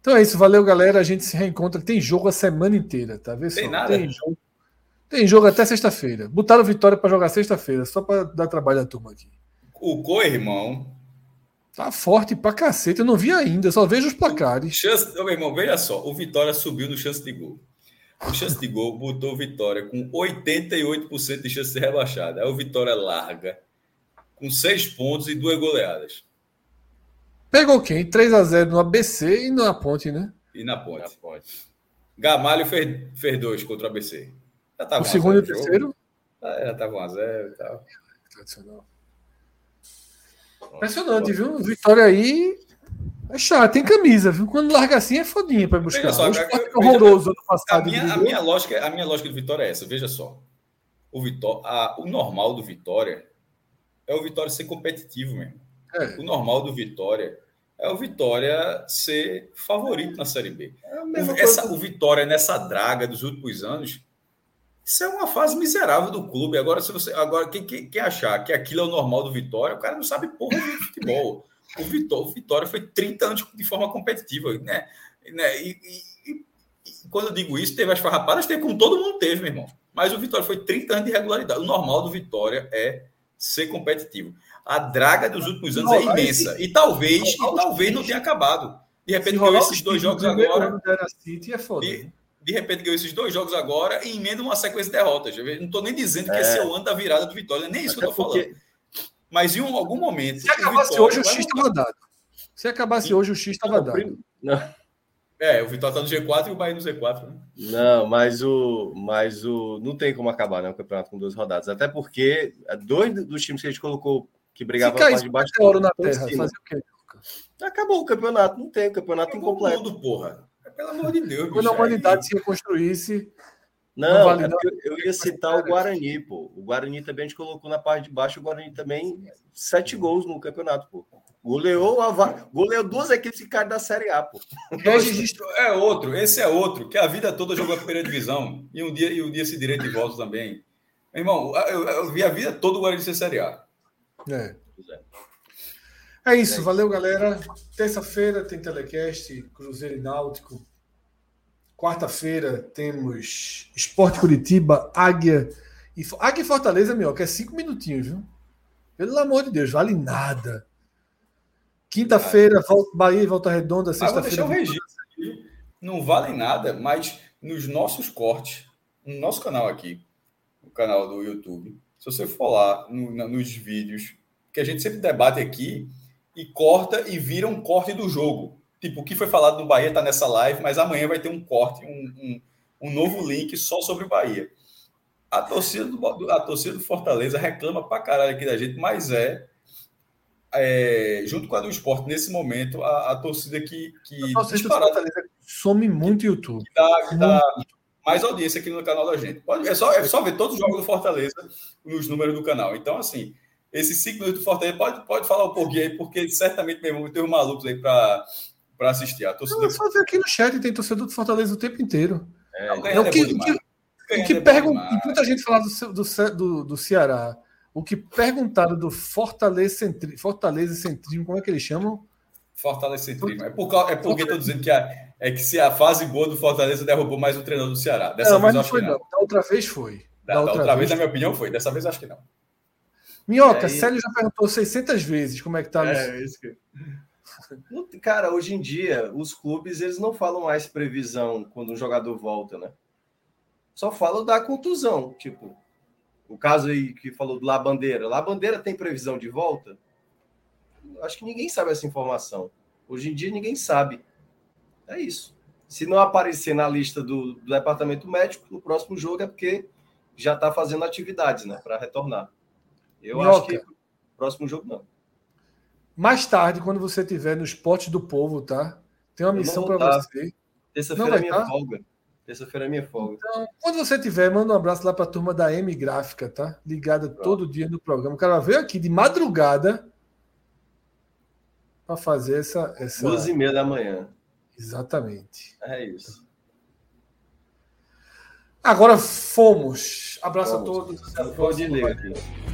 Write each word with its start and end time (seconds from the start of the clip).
Então 0.00 0.16
é 0.16 0.22
isso, 0.22 0.38
valeu, 0.38 0.62
galera. 0.64 1.00
A 1.00 1.02
gente 1.02 1.24
se 1.24 1.36
reencontra. 1.36 1.80
Tem 1.80 2.00
jogo 2.00 2.28
a 2.28 2.32
semana 2.32 2.76
inteira, 2.76 3.18
tá? 3.18 3.34
Vê 3.34 3.48
tem 3.48 3.64
só. 3.64 3.70
nada. 3.70 3.88
Tem 3.88 4.08
jogo, 4.10 4.38
tem 5.08 5.26
jogo 5.26 5.46
até 5.46 5.64
sexta-feira. 5.64 6.28
Botaram 6.28 6.64
Vitória 6.64 6.96
para 6.96 7.10
jogar 7.10 7.28
sexta-feira, 7.28 7.84
só 7.84 8.00
para 8.00 8.24
dar 8.24 8.46
trabalho 8.46 8.80
à 8.80 8.86
turma 8.86 9.12
aqui. 9.12 9.28
O 9.74 10.02
co-irmão 10.02 10.94
Tá 11.74 11.90
forte 11.90 12.36
pra 12.36 12.52
cacete. 12.52 13.00
Eu 13.00 13.04
não 13.04 13.16
vi 13.16 13.32
ainda, 13.32 13.72
só 13.72 13.84
vejo 13.84 14.06
os 14.06 14.14
placares. 14.14 14.74
Chance, 14.74 15.12
meu 15.14 15.28
irmão, 15.28 15.54
veja 15.54 15.76
só. 15.76 16.06
O 16.06 16.14
Vitória 16.14 16.54
subiu 16.54 16.88
no 16.88 16.96
chance 16.96 17.22
de 17.22 17.32
gol. 17.32 17.58
O 18.26 18.32
chance 18.32 18.58
de 18.58 18.68
gol 18.68 18.96
botou 18.96 19.32
o 19.32 19.36
Vitória 19.36 19.86
com 19.86 20.08
88% 20.10 21.42
de 21.42 21.50
chance 21.50 21.72
de 21.72 21.72
ser 21.72 21.80
rebaixada. 21.80 22.42
Aí 22.42 22.48
o 22.48 22.54
Vitória 22.54 22.94
larga 22.94 23.58
com 24.36 24.48
seis 24.50 24.86
pontos 24.86 25.26
e 25.28 25.34
duas 25.34 25.58
goleadas. 25.58 26.24
Pegou 27.50 27.80
quem? 27.80 28.08
3 28.08 28.32
a 28.32 28.44
0 28.44 28.70
no 28.70 28.78
ABC 28.78 29.46
e 29.46 29.50
na 29.50 29.74
Ponte, 29.74 30.10
né? 30.10 30.32
E 30.54 30.64
na 30.64 30.76
Ponte. 30.76 31.02
Na 31.02 31.08
ponte. 31.10 31.66
Gamalho 32.16 32.66
fez, 32.66 33.08
fez 33.18 33.40
dois 33.40 33.64
contra 33.64 33.88
o 33.88 33.90
ABC. 33.90 34.32
o 35.00 35.04
segundo 35.04 35.36
e 35.36 35.38
o 35.38 35.46
terceiro? 35.46 35.94
Ah, 36.40 36.66
já 36.66 36.74
tava 36.74 36.92
1x0 36.92 37.52
e 37.52 37.56
tal. 37.56 37.84
Tradicional. 38.30 38.86
Impressionante, 40.74 41.32
viu? 41.32 41.58
Vitória 41.58 42.04
aí 42.04 42.58
é 43.30 43.38
chato, 43.38 43.72
tem 43.72 43.84
camisa, 43.84 44.30
viu? 44.30 44.46
Quando 44.46 44.72
larga 44.72 44.96
assim 44.96 45.18
é 45.18 45.24
fodinha 45.24 45.68
para 45.68 45.80
buscar. 45.80 46.12
Só, 46.12 46.30
o 46.30 46.34
é 46.34 46.70
horroroso 46.76 47.30
ano 47.30 47.42
passado. 47.46 47.82
A 47.82 47.84
minha, 47.84 48.14
a, 48.14 48.16
minha 48.16 48.40
lógica, 48.40 48.84
a 48.84 48.90
minha 48.90 49.04
lógica 49.04 49.28
do 49.28 49.34
Vitória 49.34 49.64
é 49.64 49.70
essa, 49.70 49.86
veja 49.86 50.06
só. 50.08 50.40
O, 51.10 51.22
Vitória, 51.22 51.62
a, 51.64 51.96
o 52.00 52.06
normal 52.06 52.54
do 52.54 52.62
Vitória 52.62 53.26
é 54.06 54.14
o 54.14 54.22
Vitória 54.22 54.50
ser 54.50 54.64
competitivo 54.64 55.36
mesmo. 55.36 55.60
É. 55.94 56.16
O 56.20 56.22
normal 56.22 56.62
do 56.62 56.72
Vitória 56.72 57.38
é 57.78 57.88
o 57.88 57.96
Vitória 57.96 58.84
ser 58.88 59.50
favorito 59.54 60.16
na 60.16 60.24
Série 60.24 60.50
B. 60.50 60.74
É 61.16 61.42
essa, 61.42 61.72
o 61.72 61.78
Vitória 61.78 62.26
nessa 62.26 62.58
draga 62.58 63.06
dos 63.06 63.22
últimos 63.22 63.64
anos 63.64 64.00
isso 64.84 65.02
é 65.02 65.08
uma 65.08 65.26
fase 65.26 65.56
miserável 65.56 66.10
do 66.10 66.28
clube. 66.28 66.58
Agora, 66.58 66.80
se 66.80 66.92
você. 66.92 67.12
Agora, 67.14 67.48
quem, 67.48 67.64
quem, 67.64 67.88
quem, 67.88 68.00
achar 68.02 68.38
que 68.44 68.52
aquilo 68.52 68.82
é 68.82 68.84
o 68.84 68.90
normal 68.90 69.24
do 69.24 69.32
Vitória, 69.32 69.76
o 69.76 69.78
cara 69.78 69.96
não 69.96 70.02
sabe 70.02 70.28
porra 70.28 70.60
de 70.60 70.76
futebol. 70.76 71.46
O 71.78 71.84
Vitória, 71.84 72.26
o 72.26 72.32
Vitória 72.32 72.68
foi 72.68 72.86
30 72.86 73.26
anos 73.26 73.46
de 73.54 73.64
forma 73.64 73.90
competitiva, 73.90 74.52
né? 74.58 74.86
né? 75.32 75.62
E, 75.62 75.70
e, 75.70 76.30
e, 76.30 76.44
quando 77.10 77.28
eu 77.28 77.32
digo 77.32 77.58
isso, 77.58 77.74
teve 77.74 77.90
as 77.92 77.98
farrapadas, 77.98 78.44
teve 78.44 78.60
como 78.60 78.76
todo 78.76 78.98
mundo 78.98 79.18
teve, 79.18 79.40
meu 79.40 79.50
irmão. 79.50 79.66
Mas 79.94 80.12
o 80.12 80.18
Vitória 80.18 80.44
foi 80.44 80.58
30 80.64 80.92
anos 80.92 81.06
de 81.06 81.12
regularidade. 81.12 81.60
O 81.60 81.64
normal 81.64 82.02
do 82.02 82.10
Vitória 82.10 82.68
é 82.70 83.06
ser 83.38 83.68
competitivo. 83.68 84.34
A 84.66 84.78
draga 84.78 85.30
dos 85.30 85.46
últimos 85.46 85.78
anos 85.78 85.92
é 85.92 86.02
imensa. 86.02 86.60
E 86.60 86.68
talvez, 86.68 87.34
e 87.34 87.36
talvez 87.38 87.92
não 87.92 88.02
tenha 88.02 88.18
acabado. 88.18 88.78
De 89.06 89.14
repente, 89.14 89.38
ganhou 89.38 89.56
esses 89.58 89.80
dois 89.80 90.00
jogos 90.00 90.24
agora. 90.24 90.78
City 91.22 91.52
é 91.52 91.58
foda. 91.58 91.86
E, 91.86 92.10
de 92.44 92.52
repente 92.52 92.82
ganhou 92.82 92.94
esses 92.94 93.12
dois 93.12 93.32
jogos 93.32 93.54
agora 93.54 94.06
e 94.06 94.16
emenda 94.16 94.42
uma 94.42 94.54
sequência 94.54 94.92
de 94.92 94.98
derrotas. 94.98 95.36
Eu 95.36 95.44
não 95.44 95.64
estou 95.64 95.82
nem 95.82 95.94
dizendo 95.94 96.26
que 96.26 96.36
é. 96.36 96.40
esse 96.42 96.58
é 96.58 96.64
o 96.64 96.74
ano 96.74 96.84
da 96.84 96.92
virada 96.92 97.24
do 97.24 97.34
Vitória, 97.34 97.68
nem 97.68 97.86
isso 97.86 97.94
Até 97.94 98.00
que 98.00 98.06
eu 98.06 98.10
estou 98.10 98.32
falando. 98.32 98.56
Mas 99.30 99.56
em 99.56 99.62
um, 99.62 99.74
algum 99.74 99.96
momento. 99.96 100.40
Se 100.40 100.50
acabasse 100.50 101.00
hoje, 101.00 101.20
o 101.20 101.24
X 101.24 101.38
estava 101.38 101.72
dado. 101.72 101.94
Se 102.54 102.68
acabasse 102.68 103.14
hoje, 103.14 103.32
o 103.32 103.34
X 103.34 103.52
estava 103.52 103.80
dado. 103.80 104.18
Não. 104.42 104.74
É, 105.40 105.62
o 105.62 105.68
Vitória 105.68 105.96
tá 105.96 106.02
no 106.02 106.08
G4 106.08 106.48
e 106.48 106.50
o 106.50 106.54
Bahia 106.54 106.74
no 106.74 106.80
Z4. 106.80 107.26
Né? 107.26 107.40
Não, 107.56 108.06
mas 108.06 108.42
o, 108.42 108.92
mas 108.94 109.44
o. 109.44 109.80
Não 109.82 109.96
tem 109.96 110.14
como 110.14 110.28
acabar, 110.28 110.62
né? 110.62 110.68
O 110.68 110.74
campeonato 110.74 111.10
com 111.10 111.18
duas 111.18 111.34
rodadas. 111.34 111.68
Até 111.68 111.88
porque 111.88 112.54
dois 112.82 113.12
dos 113.26 113.42
times 113.42 113.60
que 113.60 113.66
a 113.66 113.70
gente 113.70 113.80
colocou 113.80 114.28
que 114.54 114.64
brigavam 114.64 114.98
na 114.98 115.06
parte 115.06 115.22
de 115.22 115.30
baixo. 115.30 115.52
Ouro 115.58 115.80
na 115.80 115.90
terra, 115.90 116.28
fazer 116.36 116.56
o 116.56 116.64
quê? 116.64 116.82
Acabou 117.62 118.00
o 118.00 118.04
campeonato, 118.04 118.58
não 118.58 118.70
tem 118.70 118.88
o 118.88 118.92
campeonato 118.92 119.30
Acabou 119.30 119.50
incompleto. 119.50 119.82
Tudo, 119.82 120.00
porra. 120.00 120.48
Pelo 120.76 120.90
amor 120.90 121.12
de 121.12 121.20
Deus. 121.20 121.50
Quando 121.50 121.68
a 121.68 121.72
humanidade 121.72 122.26
se 122.26 122.34
reconstruísse. 122.34 123.32
Não, 123.96 124.12
não 124.12 124.24
vale 124.24 124.44
é 124.44 124.48
eu 124.84 124.98
ia 124.98 125.12
citar 125.12 125.56
o 125.56 125.62
Guarani, 125.62 126.18
pô. 126.18 126.52
O 126.56 126.62
Guarani 126.64 127.00
também 127.00 127.24
a 127.24 127.28
gente 127.28 127.36
colocou 127.36 127.70
na 127.70 127.78
parte 127.78 128.04
de 128.04 128.10
baixo, 128.10 128.40
o 128.40 128.42
Guarani 128.42 128.72
também 128.72 129.24
sete 129.52 129.96
gols 129.96 130.26
no 130.26 130.40
campeonato, 130.40 130.88
pô. 130.90 131.06
Goleou, 131.44 132.00
a... 132.00 132.10
Goleou 132.52 132.82
duas 132.82 133.10
equipes 133.10 133.40
que 133.40 133.48
caem 133.48 133.68
da 133.68 133.78
Série 133.78 134.10
A, 134.10 134.22
pô. 134.22 134.40
Registro 134.78 135.44
é 135.56 135.70
outro, 135.72 136.16
esse 136.16 136.40
é 136.40 136.48
outro, 136.48 136.88
que 136.88 136.98
a 136.98 137.06
vida 137.06 137.32
toda 137.32 137.54
jogou 137.54 137.74
a 137.74 137.78
primeira 137.78 138.02
divisão 138.02 138.66
e 138.74 138.82
um 138.82 138.92
dia, 138.92 139.12
e 139.12 139.22
um 139.22 139.30
dia 139.30 139.44
se 139.44 139.56
direito 139.56 139.84
de 139.84 139.90
volta 139.90 140.16
também. 140.16 140.64
Meu 141.12 141.20
irmão, 141.20 141.56
eu, 141.68 141.88
eu, 141.88 142.12
vi 142.12 142.24
a 142.24 142.28
vida 142.28 142.52
toda 142.52 142.78
o 142.78 142.80
Guarani 142.80 143.00
ser 143.00 143.14
Série 143.14 143.38
A. 143.38 143.62
É. 144.28 144.56
É 144.90 145.03
isso, 146.34 146.62
valeu 146.62 146.88
galera. 146.88 147.38
Terça-feira 147.76 148.42
tem 148.42 148.58
telecast, 148.58 149.42
Cruzeiro 149.52 149.96
e 149.96 150.00
Náutico. 150.00 150.66
Quarta-feira 151.76 152.62
temos 152.62 153.70
Esporte 153.76 154.18
Curitiba, 154.20 154.90
Águia 154.94 155.50
e 155.94 156.02
Águia 156.18 156.42
e 156.42 156.46
Fortaleza, 156.46 156.94
meu, 156.94 157.12
que 157.12 157.22
é 157.22 157.26
cinco 157.26 157.54
minutinhos, 157.54 158.06
viu? 158.06 158.24
Pelo 158.96 159.18
amor 159.18 159.44
de 159.44 159.50
Deus, 159.50 159.70
vale 159.70 159.94
nada. 159.94 160.66
Quinta-feira, 161.90 162.62
Bahia 162.94 163.22
e 163.22 163.26
Volta 163.26 163.50
Redonda, 163.50 163.92
sexta-feira. 163.92 164.46
Não 165.80 166.02
vale 166.02 166.34
nada, 166.34 166.72
mas 166.72 167.20
nos 167.42 167.68
nossos 167.68 168.08
cortes, 168.08 168.66
no 169.04 169.20
nosso 169.20 169.42
canal 169.42 169.68
aqui, 169.68 170.02
no 170.62 170.70
canal 170.70 171.06
do 171.06 171.22
YouTube, 171.22 171.78
se 171.98 172.06
você 172.06 172.26
for 172.26 172.50
lá 172.50 172.88
no, 172.88 173.28
nos 173.28 173.54
vídeos, 173.54 174.16
que 174.50 174.60
a 174.60 174.64
gente 174.64 174.82
sempre 174.82 175.00
debate 175.00 175.38
aqui, 175.38 175.88
e 176.36 176.44
corta 176.46 177.08
e 177.08 177.18
vira 177.18 177.46
um 177.46 177.60
corte 177.60 177.92
do 177.92 178.08
jogo. 178.08 178.60
Tipo, 178.80 179.00
o 179.00 179.04
que 179.04 179.14
foi 179.14 179.26
falado 179.26 179.58
no 179.58 179.66
Bahia 179.66 179.88
está 179.88 180.02
nessa 180.02 180.26
live, 180.26 180.62
mas 180.62 180.78
amanhã 180.78 181.08
vai 181.08 181.18
ter 181.18 181.30
um 181.30 181.42
corte, 181.42 181.84
um, 181.86 181.88
um, 181.88 182.42
um 182.88 182.92
novo 182.92 183.26
link 183.26 183.56
só 183.56 183.80
sobre 183.80 184.04
o 184.04 184.08
Bahia. 184.08 184.50
A 185.30 185.42
torcida, 185.42 185.84
do, 185.84 186.30
a 186.30 186.40
torcida 186.40 186.76
do 186.76 186.84
Fortaleza 186.84 187.38
reclama 187.38 187.88
pra 187.88 188.00
caralho 188.00 188.36
aqui 188.36 188.44
da 188.44 188.56
gente, 188.56 188.78
mas 188.78 189.10
é, 189.10 189.46
é 190.52 191.22
junto 191.26 191.48
com 191.48 191.56
a 191.56 191.60
do 191.60 191.68
esporte, 191.68 192.06
nesse 192.06 192.30
momento, 192.30 192.82
a, 192.82 193.12
a 193.12 193.16
torcida 193.16 193.60
que. 193.60 193.92
que 194.04 194.30
a 194.30 194.34
torcida 194.34 194.68
do 194.68 194.74
Fortaleza 194.74 195.24
some 195.40 195.88
muito 195.88 196.26
YouTube. 196.26 196.64
Que 196.64 196.74
dá, 196.74 197.06
que 197.08 197.16
dá 197.16 197.42
mais 198.04 198.22
audiência 198.22 198.60
aqui 198.60 198.70
no 198.70 198.84
canal 198.84 199.06
da 199.06 199.16
gente. 199.16 199.40
Pode, 199.40 199.66
é, 199.66 199.74
só, 199.74 199.92
é 199.92 200.04
só 200.04 200.20
ver 200.20 200.36
todos 200.36 200.54
os 200.54 200.60
jogos 200.60 200.76
do 200.76 200.84
Fortaleza 200.84 201.34
nos 201.84 202.06
números 202.06 202.34
do 202.34 202.42
canal. 202.42 202.76
Então, 202.76 202.98
assim, 202.98 203.34
esses 203.74 203.98
cinco 203.98 204.20
minutos 204.20 204.40
do 204.40 204.44
Fortaleza, 204.44 204.78
pode, 204.78 205.06
pode 205.06 205.26
falar 205.26 205.44
um 205.46 205.52
pouquinho 205.52 205.82
aí, 205.82 205.90
porque 205.96 206.28
certamente 206.28 206.80
mesmo 206.80 207.10
tem 207.10 207.22
um 207.22 207.28
malucos 207.28 207.66
aí 207.66 207.74
para 207.74 208.24
para 208.78 208.90
assistir. 208.90 209.24
A 209.24 209.34
torcida... 209.34 209.60
Não, 209.60 209.70
só 209.70 209.88
ver 209.90 210.00
aqui 210.00 210.18
no 210.18 210.26
chat, 210.26 210.58
tem 210.58 210.72
torcedor 210.72 211.06
do 211.06 211.12
Fortaleza 211.12 211.54
o 211.54 211.56
tempo 211.56 211.80
inteiro. 211.80 212.26
É, 212.54 212.66
é 212.66 212.72
o 212.72 212.82
que, 212.82 212.88
é 212.88 213.10
que, 213.10 214.22
o 214.22 214.26
que 214.26 214.40
pergunta, 214.40 215.00
muita 215.04 215.24
gente 215.24 215.42
fala 215.42 215.60
do, 215.60 215.92
do, 215.92 216.36
do, 216.36 216.64
do 216.64 216.76
Ceará. 216.76 217.36
O 217.72 217.82
que 217.82 217.96
perguntaram 217.96 218.78
do 218.78 218.90
Fortaleza, 218.90 219.76
centri, 219.76 220.16
Fortaleza 220.16 220.74
Centrismo, 220.74 221.24
como 221.24 221.38
é 221.38 221.40
que 221.40 221.50
eles 221.50 221.62
chamam? 221.62 222.04
Fortaleza 222.52 223.04
Centrismo. 223.04 223.44
É, 223.44 223.50
por, 223.50 223.90
é 223.90 223.96
porque 223.96 224.22
estou 224.22 224.38
dizendo 224.38 224.62
que 224.62 224.70
a, 224.70 224.88
é 225.18 225.30
que 225.32 225.38
se 225.38 225.58
a 225.58 225.72
fase 225.72 226.06
boa 226.06 226.28
do 226.28 226.36
Fortaleza 226.36 226.84
derrubou 226.84 227.18
mais 227.18 227.36
o 227.36 227.42
treinador 227.42 227.72
do 227.72 227.78
Ceará. 227.78 228.12
Dessa 228.12 228.32
não, 228.32 228.40
vez 228.40 228.54
mas 228.54 228.54
não 228.54 228.64
foi, 228.64 228.82
não. 228.82 228.90
não. 228.90 228.98
Da 228.98 229.18
outra 229.18 229.40
vez 229.42 229.66
foi. 229.66 230.04
Da, 230.24 230.34
da 230.34 230.40
outra, 230.40 230.58
outra, 230.58 230.76
vez, 230.76 230.90
na 230.90 230.96
minha 230.96 231.08
opinião, 231.08 231.34
foi. 231.34 231.50
Dessa 231.50 231.70
vez, 231.70 231.84
acho 231.84 231.98
que 231.98 232.06
não. 232.06 232.18
Minhoca, 233.26 233.66
é, 233.66 233.68
Célio 233.68 234.00
já 234.00 234.10
perguntou 234.10 234.46
600 234.46 235.02
vezes 235.02 235.40
como 235.40 235.56
é 235.56 235.62
que 235.62 235.70
tá. 235.70 235.86
É, 235.86 236.22
isso 236.22 236.38
que... 236.40 236.56
Cara, 238.00 238.32
hoje 238.32 238.54
em 238.54 238.60
dia, 238.60 239.10
os 239.14 239.32
clubes 239.32 239.80
eles 239.80 239.98
não 239.98 240.12
falam 240.12 240.44
mais 240.44 240.66
previsão 240.66 241.44
quando 241.44 241.72
um 241.72 241.76
jogador 241.76 242.16
volta, 242.16 242.58
né? 242.58 242.72
Só 243.74 243.90
falam 243.90 244.24
da 244.24 244.40
contusão. 244.40 245.14
Tipo, 245.14 245.56
o 246.28 246.38
caso 246.38 246.68
aí 246.68 246.92
que 246.92 247.10
falou 247.10 247.40
do 247.40 247.46
La 247.46 247.58
Bandeira. 247.58 248.06
La 248.06 248.22
Bandeira 248.22 248.58
tem 248.58 248.76
previsão 248.76 249.18
de 249.18 249.28
volta? 249.28 249.76
Acho 251.02 251.18
que 251.18 251.24
ninguém 251.24 251.48
sabe 251.48 251.72
essa 251.72 251.86
informação. 251.86 252.50
Hoje 252.86 253.10
em 253.10 253.14
dia, 253.14 253.30
ninguém 253.30 253.56
sabe. 253.56 254.04
É 254.86 255.00
isso. 255.00 255.34
Se 255.66 255.86
não 255.86 255.98
aparecer 255.98 256.54
na 256.54 256.68
lista 256.68 257.02
do, 257.02 257.34
do 257.34 257.46
departamento 257.46 258.08
médico, 258.08 258.46
no 258.50 258.60
próximo 258.60 258.96
jogo 258.96 259.22
é 259.22 259.26
porque 259.26 259.66
já 260.14 260.34
está 260.34 260.52
fazendo 260.52 260.84
atividades, 260.84 261.46
né? 261.46 261.58
Para 261.62 261.78
retornar. 261.78 262.30
Eu 263.04 263.18
Minhoca. 263.18 263.38
acho 263.38 263.46
que 263.46 263.62
próximo 264.16 264.48
jogo 264.48 264.66
não. 264.66 264.86
Mais 265.94 266.26
tarde, 266.26 266.60
quando 266.60 266.80
você 266.80 267.02
estiver 267.02 267.36
no 267.36 267.44
Esporte 267.44 267.90
do 267.90 268.00
Povo, 268.00 268.40
tá? 268.40 268.80
Tem 269.14 269.26
uma 269.26 269.32
missão 269.32 269.64
para 269.64 269.76
você. 269.76 270.32
Terça-feira 270.72 271.16
é 271.16 271.20
minha 271.20 271.32
tá? 271.32 271.46
folga. 271.46 271.80
Terça-feira 272.26 272.66
é 272.66 272.68
minha 272.68 272.86
folga. 272.88 273.18
Então, 273.18 273.46
quando 273.60 273.76
você 273.76 273.98
tiver, 273.98 274.30
manda 274.30 274.52
um 274.52 274.56
abraço 274.56 274.84
lá 274.84 274.92
para 274.92 275.04
a 275.04 275.08
turma 275.08 275.32
da 275.34 275.52
M 275.52 275.72
Gráfica, 275.74 276.28
tá? 276.28 276.58
Ligada 276.66 277.08
Pronto. 277.08 277.22
todo 277.22 277.46
dia 277.46 277.68
no 277.68 277.78
programa. 277.78 278.16
O 278.16 278.18
cara 278.18 278.40
veio 278.40 278.58
aqui 278.58 278.80
de 278.80 278.88
madrugada 278.88 279.86
para 281.86 281.96
fazer 281.96 282.40
essa, 282.40 282.74
essa. 282.78 283.06
Duas 283.06 283.28
e 283.28 283.34
meia 283.34 283.52
da 283.52 283.62
manhã. 283.62 284.08
Exatamente. 284.58 285.56
É 285.62 285.84
isso. 285.84 286.26
Agora 288.62 288.96
fomos. 288.96 290.18
Abraço 290.22 290.52
fomos. 290.52 291.10
a 291.12 291.14
todos. 291.14 291.36
Pode 291.36 291.66
ler 291.66 291.92
aqui. 291.92 292.53